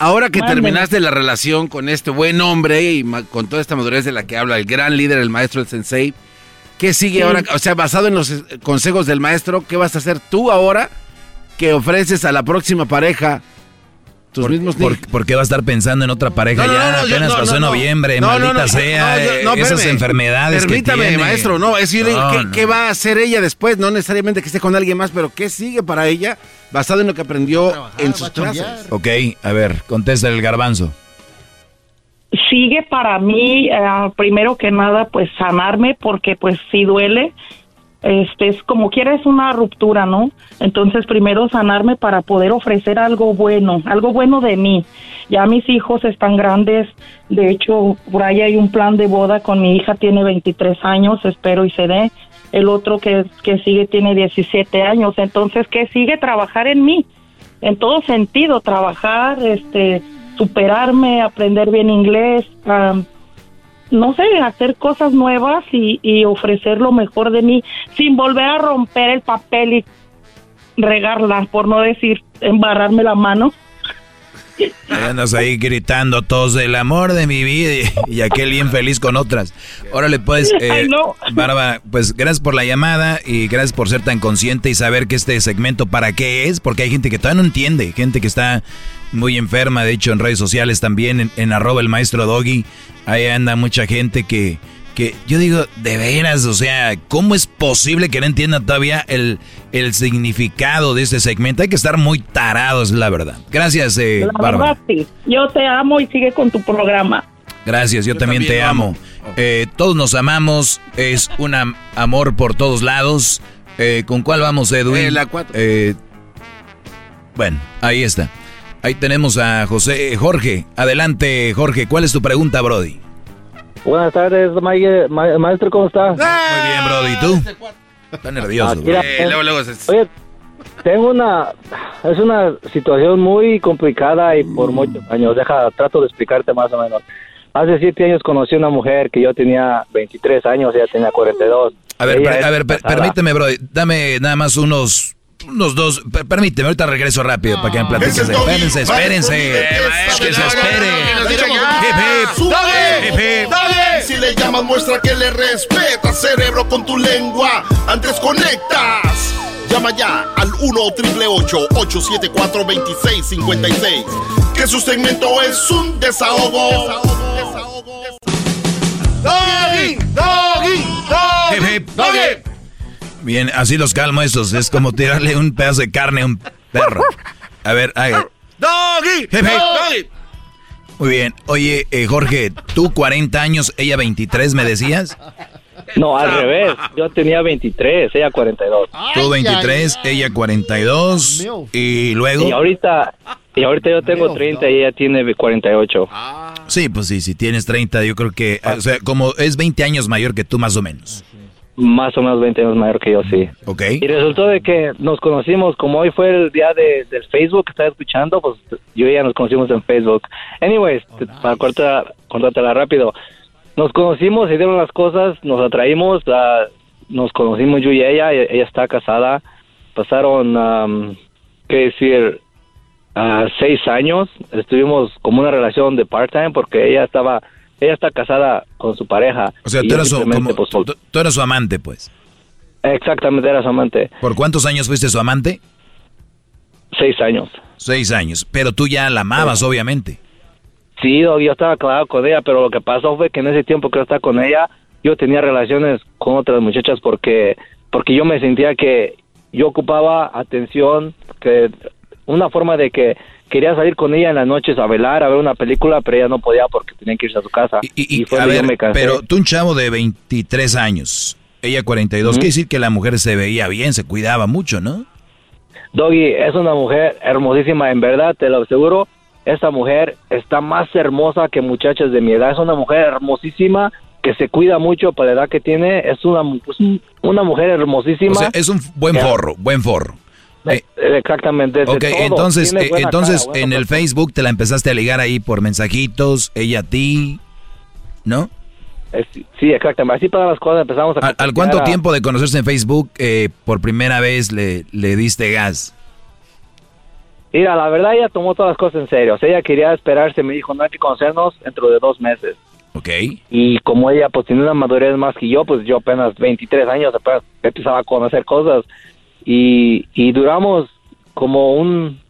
ahora 0.00 0.30
que 0.30 0.40
terminaste 0.42 0.98
la 1.00 1.10
relación 1.10 1.68
con 1.68 1.88
este 1.88 2.10
buen 2.10 2.40
hombre 2.40 2.92
y 2.92 3.04
ma- 3.04 3.22
con 3.22 3.46
toda 3.48 3.62
esta 3.62 3.76
madurez 3.76 4.04
de 4.04 4.12
la 4.12 4.24
que 4.26 4.36
habla 4.36 4.58
el 4.58 4.64
gran 4.64 4.96
líder, 4.96 5.18
el 5.18 5.30
maestro, 5.30 5.60
el 5.60 5.66
sensei, 5.68 6.12
¿qué 6.80 6.92
sigue 6.94 7.18
Sí. 7.18 7.22
ahora? 7.22 7.44
O 7.54 7.58
sea, 7.60 7.74
basado 7.74 8.08
en 8.08 8.14
los 8.16 8.30
eh, 8.30 8.42
consejos 8.62 9.06
del 9.06 9.20
maestro, 9.20 9.64
¿qué 9.68 9.76
vas 9.76 9.94
a 9.94 9.98
hacer 9.98 10.18
tú 10.18 10.50
ahora 10.50 10.90
que 11.58 11.72
ofreces 11.74 12.24
a 12.24 12.32
la 12.32 12.42
próxima 12.42 12.86
pareja 12.86 13.42
tus 14.32 14.48
mismos 14.48 14.76
¿Por, 14.76 14.96
por 15.08 15.26
qué 15.26 15.34
va 15.34 15.40
a 15.40 15.42
estar 15.42 15.64
pensando 15.64 16.04
en 16.04 16.10
otra 16.12 16.30
pareja 16.30 16.64
No, 16.64 16.72
no, 16.72 16.78
ya? 16.78 16.92
no, 16.92 16.98
yo- 17.06 17.14
Apenas 17.16 17.28
no, 17.30 17.34
pasó 17.36 17.50
no, 17.50 17.56
en 17.56 17.60
no. 17.62 17.66
noviembre, 17.66 18.20
No, 18.20 18.26
no, 18.38 18.46
maldita 18.54 18.62
no, 18.62 18.68
sea. 18.68 19.16
no, 19.16 19.20
yo- 19.24 19.30
no, 19.44 19.54
esas 19.54 19.70
espérame. 19.72 19.90
enfermedades 19.90 20.62
Permítame, 20.66 21.02
que 21.02 21.08
tiene. 21.08 21.22
maestro, 21.24 21.58
no, 21.58 21.76
es 21.76 21.90
decir, 21.90 22.06
No, 22.06 22.30
¿qué, 22.30 22.44
no. 22.44 22.50
qué 22.52 22.64
va 22.64 22.86
a 22.86 22.90
hacer 22.90 23.18
ella 23.18 23.40
después? 23.40 23.76
No 23.78 23.90
necesariamente 23.90 24.40
que 24.40 24.46
esté 24.46 24.60
con 24.60 24.76
alguien 24.76 24.96
más, 24.96 25.10
pero 25.10 25.32
¿qué 25.34 25.50
sigue 25.50 25.82
para 25.82 26.06
ella 26.06 26.38
basado 26.70 27.00
en 27.00 27.08
lo 27.08 27.14
que 27.14 27.22
aprendió 27.22 27.90
en 27.98 28.14
sus 28.14 28.30
clases? 28.30 28.64
Ok, 28.90 29.08
a 29.42 29.50
ver, 29.52 29.82
contesta 29.88 30.28
el 30.28 30.40
Garbanzo. 30.40 30.94
Sigue 32.48 32.82
para 32.82 33.18
mí 33.18 33.68
eh, 33.68 34.10
primero 34.16 34.56
que 34.56 34.70
nada 34.70 35.08
pues 35.08 35.30
sanarme 35.38 35.96
porque 35.98 36.36
pues 36.36 36.58
sí 36.70 36.84
duele. 36.84 37.32
Este 38.02 38.48
es 38.48 38.62
como 38.62 38.88
quiera 38.88 39.14
es 39.14 39.26
una 39.26 39.52
ruptura 39.52 40.06
no 40.06 40.30
entonces 40.58 41.04
primero 41.04 41.50
sanarme 41.50 41.96
para 41.96 42.22
poder 42.22 42.50
ofrecer 42.50 42.98
algo 42.98 43.34
bueno 43.34 43.82
algo 43.84 44.12
bueno 44.12 44.40
de 44.40 44.56
mí. 44.56 44.84
Ya 45.28 45.46
mis 45.46 45.68
hijos 45.68 46.04
están 46.04 46.36
grandes. 46.36 46.88
De 47.28 47.50
hecho 47.50 47.96
por 48.10 48.22
ahí 48.22 48.40
hay 48.40 48.56
un 48.56 48.70
plan 48.70 48.96
de 48.96 49.06
boda 49.06 49.40
con 49.40 49.60
mi 49.60 49.76
hija 49.76 49.94
tiene 49.96 50.24
23 50.24 50.78
años 50.82 51.24
espero 51.24 51.64
y 51.64 51.70
se 51.70 51.86
dé. 51.86 52.10
El 52.52 52.68
otro 52.68 52.98
que, 52.98 53.26
que 53.44 53.58
sigue 53.58 53.86
tiene 53.86 54.14
17 54.14 54.82
años. 54.82 55.14
Entonces 55.18 55.68
que 55.68 55.86
sigue 55.88 56.16
trabajar 56.16 56.66
en 56.68 56.84
mí 56.84 57.06
en 57.60 57.76
todo 57.76 58.00
sentido, 58.02 58.60
trabajar, 58.60 59.38
este, 59.42 60.02
superarme, 60.40 61.20
aprender 61.20 61.70
bien 61.70 61.90
inglés, 61.90 62.46
am, 62.64 63.04
no 63.90 64.14
sé, 64.14 64.22
hacer 64.42 64.74
cosas 64.76 65.12
nuevas 65.12 65.64
y, 65.70 66.00
y 66.02 66.24
ofrecer 66.24 66.78
lo 66.78 66.92
mejor 66.92 67.30
de 67.30 67.42
mí 67.42 67.62
sin 67.94 68.16
volver 68.16 68.44
a 68.44 68.58
romper 68.58 69.10
el 69.10 69.20
papel 69.20 69.72
y 69.74 69.84
regarla, 70.78 71.46
por 71.50 71.68
no 71.68 71.80
decir 71.80 72.22
embarrarme 72.40 73.02
la 73.02 73.14
mano. 73.14 73.52
Andas 74.90 75.34
ahí 75.34 75.56
gritando 75.56 76.22
todos 76.22 76.56
el 76.56 76.74
amor 76.74 77.12
de 77.12 77.26
mi 77.26 77.44
vida 77.44 77.90
y, 78.06 78.20
aquel 78.22 78.50
bien 78.50 78.70
feliz 78.70 78.98
con 78.98 79.16
otras. 79.16 79.54
Órale, 79.92 80.18
pues, 80.18 80.52
eh, 80.60 80.70
Ay, 80.70 80.88
no. 80.88 81.16
Barba, 81.32 81.80
pues 81.90 82.14
gracias 82.14 82.40
por 82.40 82.54
la 82.54 82.64
llamada 82.64 83.20
y 83.24 83.48
gracias 83.48 83.72
por 83.72 83.88
ser 83.88 84.02
tan 84.02 84.20
consciente 84.20 84.70
y 84.70 84.74
saber 84.74 85.06
que 85.06 85.16
este 85.16 85.40
segmento 85.40 85.86
para 85.86 86.12
qué 86.12 86.48
es, 86.48 86.60
porque 86.60 86.82
hay 86.82 86.90
gente 86.90 87.10
que 87.10 87.18
todavía 87.18 87.42
no 87.42 87.46
entiende, 87.46 87.92
gente 87.92 88.20
que 88.20 88.26
está 88.26 88.62
muy 89.12 89.36
enferma, 89.38 89.84
de 89.84 89.92
hecho 89.92 90.12
en 90.12 90.18
redes 90.18 90.38
sociales 90.38 90.80
también, 90.80 91.20
en, 91.20 91.30
en 91.36 91.52
arroba 91.52 91.80
el 91.80 91.88
maestro 91.88 92.26
Doggy, 92.26 92.64
ahí 93.06 93.26
anda 93.26 93.56
mucha 93.56 93.86
gente 93.86 94.22
que, 94.24 94.58
que 94.94 95.14
yo 95.26 95.38
digo, 95.38 95.66
de 95.76 95.96
veras, 95.96 96.44
o 96.44 96.54
sea, 96.54 96.96
¿cómo 97.08 97.34
es 97.34 97.46
posible 97.46 98.08
que 98.08 98.20
no 98.20 98.26
entiendan 98.26 98.66
todavía 98.66 99.04
el, 99.08 99.38
el 99.72 99.94
significado 99.94 100.94
de 100.94 101.02
este 101.02 101.20
segmento? 101.20 101.62
Hay 101.62 101.68
que 101.68 101.76
estar 101.76 101.96
muy 101.96 102.18
tarados, 102.20 102.90
la 102.92 103.08
verdad. 103.10 103.38
Gracias, 103.50 103.96
eh, 103.98 104.22
La 104.26 104.32
Bárbara. 104.32 104.74
verdad, 104.74 104.78
sí. 104.88 105.06
Yo 105.26 105.48
te 105.48 105.66
amo 105.66 106.00
y 106.00 106.06
sigue 106.06 106.32
con 106.32 106.50
tu 106.50 106.60
programa. 106.62 107.24
Gracias, 107.66 108.06
yo, 108.06 108.16
también, 108.16 108.42
también 108.42 108.58
te 108.60 108.62
amo. 108.62 108.84
amo. 109.24 109.34
Eh, 109.36 109.66
todos 109.76 109.94
nos 109.94 110.14
amamos, 110.14 110.80
es 110.96 111.30
un 111.38 111.54
am- 111.54 111.74
amor 111.94 112.34
por 112.34 112.54
todos 112.54 112.80
lados. 112.82 113.42
Eh, 113.78 114.02
¿Con 114.06 114.22
cuál 114.22 114.40
vamos, 114.40 114.72
Edwin? 114.72 114.96
Eh, 115.06 115.10
la 115.10 115.26
cuatro. 115.26 115.52
Eh, 115.58 115.94
bueno, 117.36 117.58
ahí 117.80 118.02
está. 118.02 118.28
Ahí 118.82 118.94
tenemos 118.94 119.36
a 119.38 119.66
José 119.66 120.16
Jorge. 120.16 120.64
Adelante, 120.76 121.52
Jorge. 121.54 121.86
¿Cuál 121.86 122.04
es 122.04 122.12
tu 122.12 122.22
pregunta, 122.22 122.62
Brody? 122.62 122.98
Buenas 123.84 124.12
tardes, 124.12 124.50
ma- 124.60 124.72
ma- 125.08 125.38
maestro, 125.38 125.70
¿cómo 125.70 125.86
está? 125.86 126.08
Muy 126.08 126.16
bien, 126.16 126.84
Brody. 126.86 127.12
¿Y 127.12 127.16
tú? 127.20 127.50
Está 128.12 128.30
nervioso. 128.30 128.72
Ah, 128.72 128.82
mira. 128.82 129.00
Eh, 129.00 129.24
luego, 129.26 129.42
luego 129.42 129.64
se- 129.64 129.90
Oye, 129.92 130.08
tengo 130.82 131.10
una, 131.10 131.48
es 132.04 132.18
una 132.18 132.54
situación 132.72 133.20
muy 133.20 133.60
complicada 133.60 134.36
y 134.36 134.44
por 134.44 134.72
muchos 134.72 135.02
años. 135.10 135.36
Deja, 135.36 135.70
trato 135.72 136.00
de 136.00 136.06
explicarte 136.06 136.52
más 136.52 136.72
o 136.72 136.82
menos. 136.82 137.02
Hace 137.52 137.78
siete 137.78 138.04
años 138.04 138.22
conocí 138.22 138.54
a 138.54 138.58
una 138.58 138.68
mujer 138.70 139.10
que 139.10 139.22
yo 139.22 139.34
tenía 139.34 139.84
23 139.92 140.44
años, 140.46 140.74
ella 140.74 140.86
tenía 140.90 141.10
42. 141.10 141.72
A 141.98 142.06
ver, 142.06 142.26
a 142.44 142.50
ver, 142.50 142.64
per- 142.66 142.80
permíteme, 142.82 143.32
Brody. 143.32 143.56
Dame 143.72 144.18
nada 144.20 144.36
más 144.36 144.56
unos, 144.56 145.16
unos 145.46 145.74
dos. 145.74 146.02
per- 146.12 146.26
permíteme, 146.26 146.68
ahorita 146.68 146.86
regreso 146.86 147.22
rápido 147.22 147.60
para 147.60 147.72
que 147.72 147.78
me 147.82 147.88
platiques. 147.88 148.18
Ese 148.18 148.22
es 148.32 148.38
Doggy. 148.38 148.50
Espérense, 148.52 148.82
espérense. 148.82 149.60
Eh, 149.60 149.68
que 150.18 150.32
se 150.34 150.46
espere. 150.46 150.90
¡Dale! 153.50 154.02
Si 154.06 154.16
le 154.16 154.34
llamas, 154.34 154.62
muestra 154.64 155.00
que 155.00 155.14
le 155.14 155.30
respetas, 155.30 156.20
cerebro, 156.20 156.68
con 156.68 156.84
tu 156.84 156.96
lengua. 156.96 157.64
Antes 157.86 158.18
conectas. 158.20 159.34
Llama 159.70 159.90
ya 159.96 160.26
al 160.36 160.52
1 160.54 160.80
874 160.82 162.64
2656 162.64 164.04
Que 164.52 164.66
su 164.66 164.80
segmento 164.80 165.40
es 165.42 165.70
un 165.70 166.00
desahogo. 166.00 167.00
Doggy, 169.22 169.94
doggy, 170.14 170.74
Hip, 170.74 170.86
doggy, 171.08 171.74
hip. 171.74 171.90
doggy. 171.94 172.49
Bien, 173.22 173.50
así 173.54 173.76
los 173.76 173.94
calmo 173.94 174.22
estos. 174.22 174.52
Es 174.52 174.70
como 174.70 174.92
tirarle 174.92 175.36
un 175.36 175.54
pedazo 175.54 175.80
de 175.80 175.90
carne 175.90 176.22
a 176.22 176.26
un 176.26 176.40
perro. 176.72 177.02
A 177.64 177.72
ver, 177.72 177.92
ay, 177.94 178.12
Doggy, 178.58 179.26
doggy. 179.30 180.08
muy 180.98 181.08
bien. 181.08 181.34
Oye, 181.46 181.86
eh, 181.90 182.06
Jorge, 182.06 182.52
tú 182.74 182.92
40 182.92 183.40
años, 183.40 183.72
ella 183.78 183.96
23, 183.96 184.54
¿me 184.54 184.64
decías? 184.64 185.16
No, 185.96 186.18
al 186.18 186.30
revés. 186.32 186.74
Yo 186.96 187.08
tenía 187.10 187.42
23, 187.42 188.14
ella 188.14 188.30
42. 188.30 188.90
Tú 189.14 189.30
23, 189.30 189.98
ella 190.04 190.30
42. 190.32 191.46
Y 191.72 192.14
luego. 192.14 192.48
Y 192.48 192.52
ahorita, 192.52 193.14
y 193.54 193.64
ahorita 193.64 193.90
yo 193.90 194.02
tengo 194.02 194.32
30 194.32 194.70
y 194.70 194.74
ella 194.80 194.92
tiene 194.92 195.34
48. 195.34 196.08
Sí, 196.66 196.88
pues 196.88 197.08
sí, 197.08 197.20
si 197.20 197.34
tienes 197.34 197.66
30, 197.66 198.04
yo 198.04 198.14
creo 198.14 198.30
que. 198.30 198.60
O 198.76 198.80
sea, 198.80 198.98
como 199.02 199.34
es 199.36 199.56
20 199.56 199.82
años 199.82 200.08
mayor 200.08 200.34
que 200.34 200.44
tú, 200.44 200.58
más 200.58 200.76
o 200.76 200.82
menos. 200.82 201.24
Más 201.80 202.16
o 202.18 202.22
menos 202.22 202.40
20 202.40 202.60
años 202.60 202.76
mayor 202.76 202.98
que 203.00 203.12
yo, 203.12 203.22
sí. 203.24 203.48
¿Ok? 203.66 203.82
Y 204.02 204.06
resultó 204.06 204.46
de 204.46 204.60
que 204.60 204.92
nos 204.98 205.18
conocimos, 205.20 205.74
como 205.76 205.98
hoy 206.00 206.10
fue 206.10 206.28
el 206.28 206.50
día 206.50 206.74
de, 206.74 207.04
del 207.10 207.24
Facebook 207.24 207.64
que 207.66 207.70
estaba 207.70 207.88
escuchando, 207.88 208.40
pues 208.40 208.56
yo 208.94 209.06
y 209.06 209.10
ella 209.10 209.22
nos 209.22 209.32
conocimos 209.34 209.70
en 209.70 209.82
Facebook. 209.82 210.22
Anyways, 210.60 211.06
te- 211.18 211.26
para 211.40 211.56
cortar, 211.56 212.14
cortártela 212.28 212.74
rápido, 212.74 213.14
nos 213.76 213.92
conocimos, 213.92 214.48
se 214.48 214.58
dieron 214.58 214.76
las 214.76 214.92
cosas, 214.92 215.42
nos 215.42 215.60
atraímos, 215.60 216.22
ah, 216.28 216.64
nos 217.08 217.32
conocimos 217.32 217.80
yo 217.80 217.90
y 217.92 218.02
ella, 218.02 218.32
e- 218.34 218.48
ella 218.54 218.64
está 218.64 218.86
casada, 218.86 219.42
pasaron, 219.94 220.56
am, 220.56 221.16
qué 221.68 221.76
decir, 221.86 222.40
ah, 223.14 223.46
seis 223.58 223.80
años, 223.88 224.28
estuvimos 224.52 225.12
como 225.22 225.40
una 225.40 225.50
relación 225.50 225.96
de 225.96 226.04
part-time 226.04 226.50
porque 226.50 226.90
ella 226.90 227.04
estaba, 227.04 227.40
ella 227.80 227.94
está 227.94 228.10
casada 228.10 228.64
con 228.76 228.96
su 228.96 229.06
pareja. 229.06 229.52
O 229.64 229.68
sea, 229.68 229.82
tú 229.82 229.94
eras, 229.94 230.08
su, 230.08 230.16
simplemente, 230.16 230.54
como- 230.54 230.68
pues, 230.68 230.86
tú, 230.86 230.96
tú 231.10 231.18
eras 231.18 231.34
su 231.34 231.40
amante, 231.40 231.78
pues. 231.78 232.10
Exactamente, 232.82 233.48
era 233.48 233.62
su 233.62 233.68
amante. 233.68 234.10
¿Por 234.20 234.34
cuántos 234.34 234.64
años 234.66 234.86
fuiste 234.86 235.08
su 235.08 235.18
amante? 235.18 235.60
Seis 236.98 237.20
años. 237.20 237.48
Seis 237.76 238.12
años. 238.12 238.46
Pero 238.50 238.72
tú 238.72 238.88
ya 238.88 239.08
la 239.10 239.22
amabas, 239.22 239.62
obviamente. 239.62 240.18
Sí, 241.00 241.20
yo 241.20 241.38
estaba 241.38 241.76
claro 241.76 242.06
con 242.06 242.26
ella, 242.26 242.42
pero 242.42 242.60
lo 242.62 242.70
que 242.70 242.80
pasó 242.80 243.16
fue 243.16 243.30
que 243.30 243.40
en 243.40 243.48
ese 243.48 243.64
tiempo 243.64 243.88
que 243.90 243.98
yo 243.98 244.02
estaba 244.02 244.20
con 244.20 244.42
ella, 244.42 244.68
yo 245.02 245.16
tenía 245.16 245.40
relaciones 245.40 246.02
con 246.18 246.36
otras 246.36 246.60
muchachas 246.60 247.00
porque 247.00 247.56
porque 247.90 248.14
yo 248.14 248.24
me 248.24 248.38
sentía 248.38 248.74
que 248.74 249.14
yo 249.52 249.66
ocupaba 249.68 250.30
atención, 250.32 251.14
que 251.40 251.70
una 252.26 252.50
forma 252.50 252.76
de 252.76 252.90
que 252.90 253.16
quería 253.50 253.74
salir 253.74 253.96
con 253.96 254.14
ella 254.14 254.30
en 254.30 254.36
las 254.36 254.46
noches 254.46 254.78
a 254.78 254.86
velar, 254.86 255.22
a 255.22 255.28
ver 255.28 255.36
una 255.38 255.54
película, 255.54 256.00
pero 256.00 256.16
ella 256.16 256.28
no 256.28 256.38
podía 256.38 256.66
porque 256.68 256.94
tenía 256.94 257.16
que 257.16 257.26
irse 257.26 257.38
a 257.38 257.42
su 257.42 257.50
casa. 257.50 257.80
Y, 257.94 258.24
fue 258.24 258.38
A 258.40 258.46
yo 258.46 258.48
ver, 258.52 258.64
me 258.64 258.76
pero 258.94 259.20
tú 259.20 259.36
un 259.36 259.44
chavo 259.44 259.74
de 259.74 259.90
23 259.90 260.76
años, 260.76 261.36
ella 261.60 261.82
42, 261.82 262.30
Ujú. 262.30 262.38
quiere 262.38 262.46
decir 262.48 262.68
que 262.68 262.78
la 262.78 262.88
mujer 262.90 263.18
se 263.18 263.36
veía 263.36 263.68
bien, 263.68 263.92
se 263.92 264.04
cuidaba 264.04 264.46
mucho, 264.46 264.80
¿no? 264.80 265.04
Doggy 265.92 266.26
es 266.32 266.54
una 266.54 266.74
mujer 266.74 267.16
hermosísima, 267.22 267.90
en 267.90 268.00
verdad, 268.00 268.34
te 268.38 268.48
lo 268.48 268.62
aseguro. 268.62 269.08
Esta 269.44 269.70
mujer 269.70 270.16
está 270.28 270.60
más 270.60 270.88
hermosa 270.94 271.48
que 271.48 271.60
muchachas 271.60 272.12
de 272.12 272.20
mi 272.20 272.32
edad. 272.32 272.52
Es 272.52 272.58
una 272.58 272.74
mujer 272.74 273.00
hermosísima 273.00 273.90
que 274.22 274.34
se 274.34 274.48
cuida 274.48 274.78
mucho 274.78 275.12
para 275.12 275.34
la 275.34 275.40
edad 275.42 275.48
que 275.48 275.60
tiene. 275.60 276.00
Es 276.08 276.24
una, 276.24 276.42
pues, 276.64 276.78
un- 276.78 277.00
una 277.22 277.42
mujer 277.42 277.70
hermosísima. 277.70 278.32
O 278.32 278.34
sea, 278.34 278.50
es 278.52 278.68
un 278.68 278.78
buen 278.94 279.16
forro, 279.16 279.54
buen 279.58 279.82
forro. 279.82 280.14
Eh, 280.66 280.82
Exactamente. 280.96 281.82
Ok, 281.82 281.98
todo. 282.00 282.10
entonces, 282.18 282.74
eh, 282.74 282.90
entonces 282.98 283.46
cara, 283.46 283.60
en 283.60 283.72
el. 283.72 283.86
Facebook 283.86 284.32
te 284.32 284.42
la 284.42 284.50
empezaste 284.50 284.90
a 284.90 284.94
ligar 284.94 285.18
ahí 285.20 285.40
por 285.40 285.60
mensajitos, 285.62 286.52
ella 286.54 286.80
a 286.80 286.82
ti, 286.82 287.40
¿no? 288.24 288.50
Eh, 289.12 289.24
sí, 289.58 289.72
exactamente. 289.72 290.16
Así 290.18 290.28
para 290.28 290.46
las 290.46 290.58
cosas 290.60 290.82
empezamos 290.82 291.16
a... 291.16 291.20
¿Al, 291.28 291.34
al 291.38 291.52
cuánto 291.54 291.78
a- 291.80 291.84
tiempo 291.84 292.12
de 292.12 292.22
conocerse 292.22 292.58
en 292.58 292.64
Facebook 292.64 293.10
eh, 293.18 293.48
por 293.64 293.80
primera 293.80 294.20
vez 294.20 294.52
le, 294.52 294.84
le 294.92 295.16
diste 295.16 295.50
gas? 295.52 295.94
Mira, 297.52 297.74
la 297.74 297.88
verdad 297.88 298.14
ella 298.14 298.28
tomó 298.28 298.54
todas 298.54 298.70
las 298.70 298.76
cosas 298.78 299.00
en 299.02 299.08
serio. 299.08 299.34
O 299.34 299.38
sea, 299.38 299.48
ella 299.48 299.62
quería 299.62 299.92
esperarse. 299.92 300.42
Me 300.42 300.54
dijo, 300.54 300.72
no 300.74 300.84
hay 300.84 300.90
que 300.90 300.98
conocernos 300.98 301.58
dentro 301.64 301.90
de 301.90 301.98
dos 301.98 302.20
meses. 302.20 302.56
Ok. 302.94 303.08
Y 303.50 303.78
como 303.80 304.10
ella 304.10 304.28
pues 304.28 304.46
tiene 304.46 304.62
una 304.62 304.74
madurez 304.74 305.16
más 305.16 305.34
que 305.36 305.48
yo, 305.48 305.64
pues 305.64 305.84
yo 305.84 305.96
apenas 305.96 306.34
23 306.36 306.88
años 306.88 307.12
apenas 307.14 307.42
empezaba 307.62 307.98
a 308.00 308.04
conocer 308.04 308.44
cosas. 308.44 308.84
Y, 309.44 310.06
y 310.14 310.32
duramos 310.32 310.88
como 311.34 311.74
un... 311.74 312.20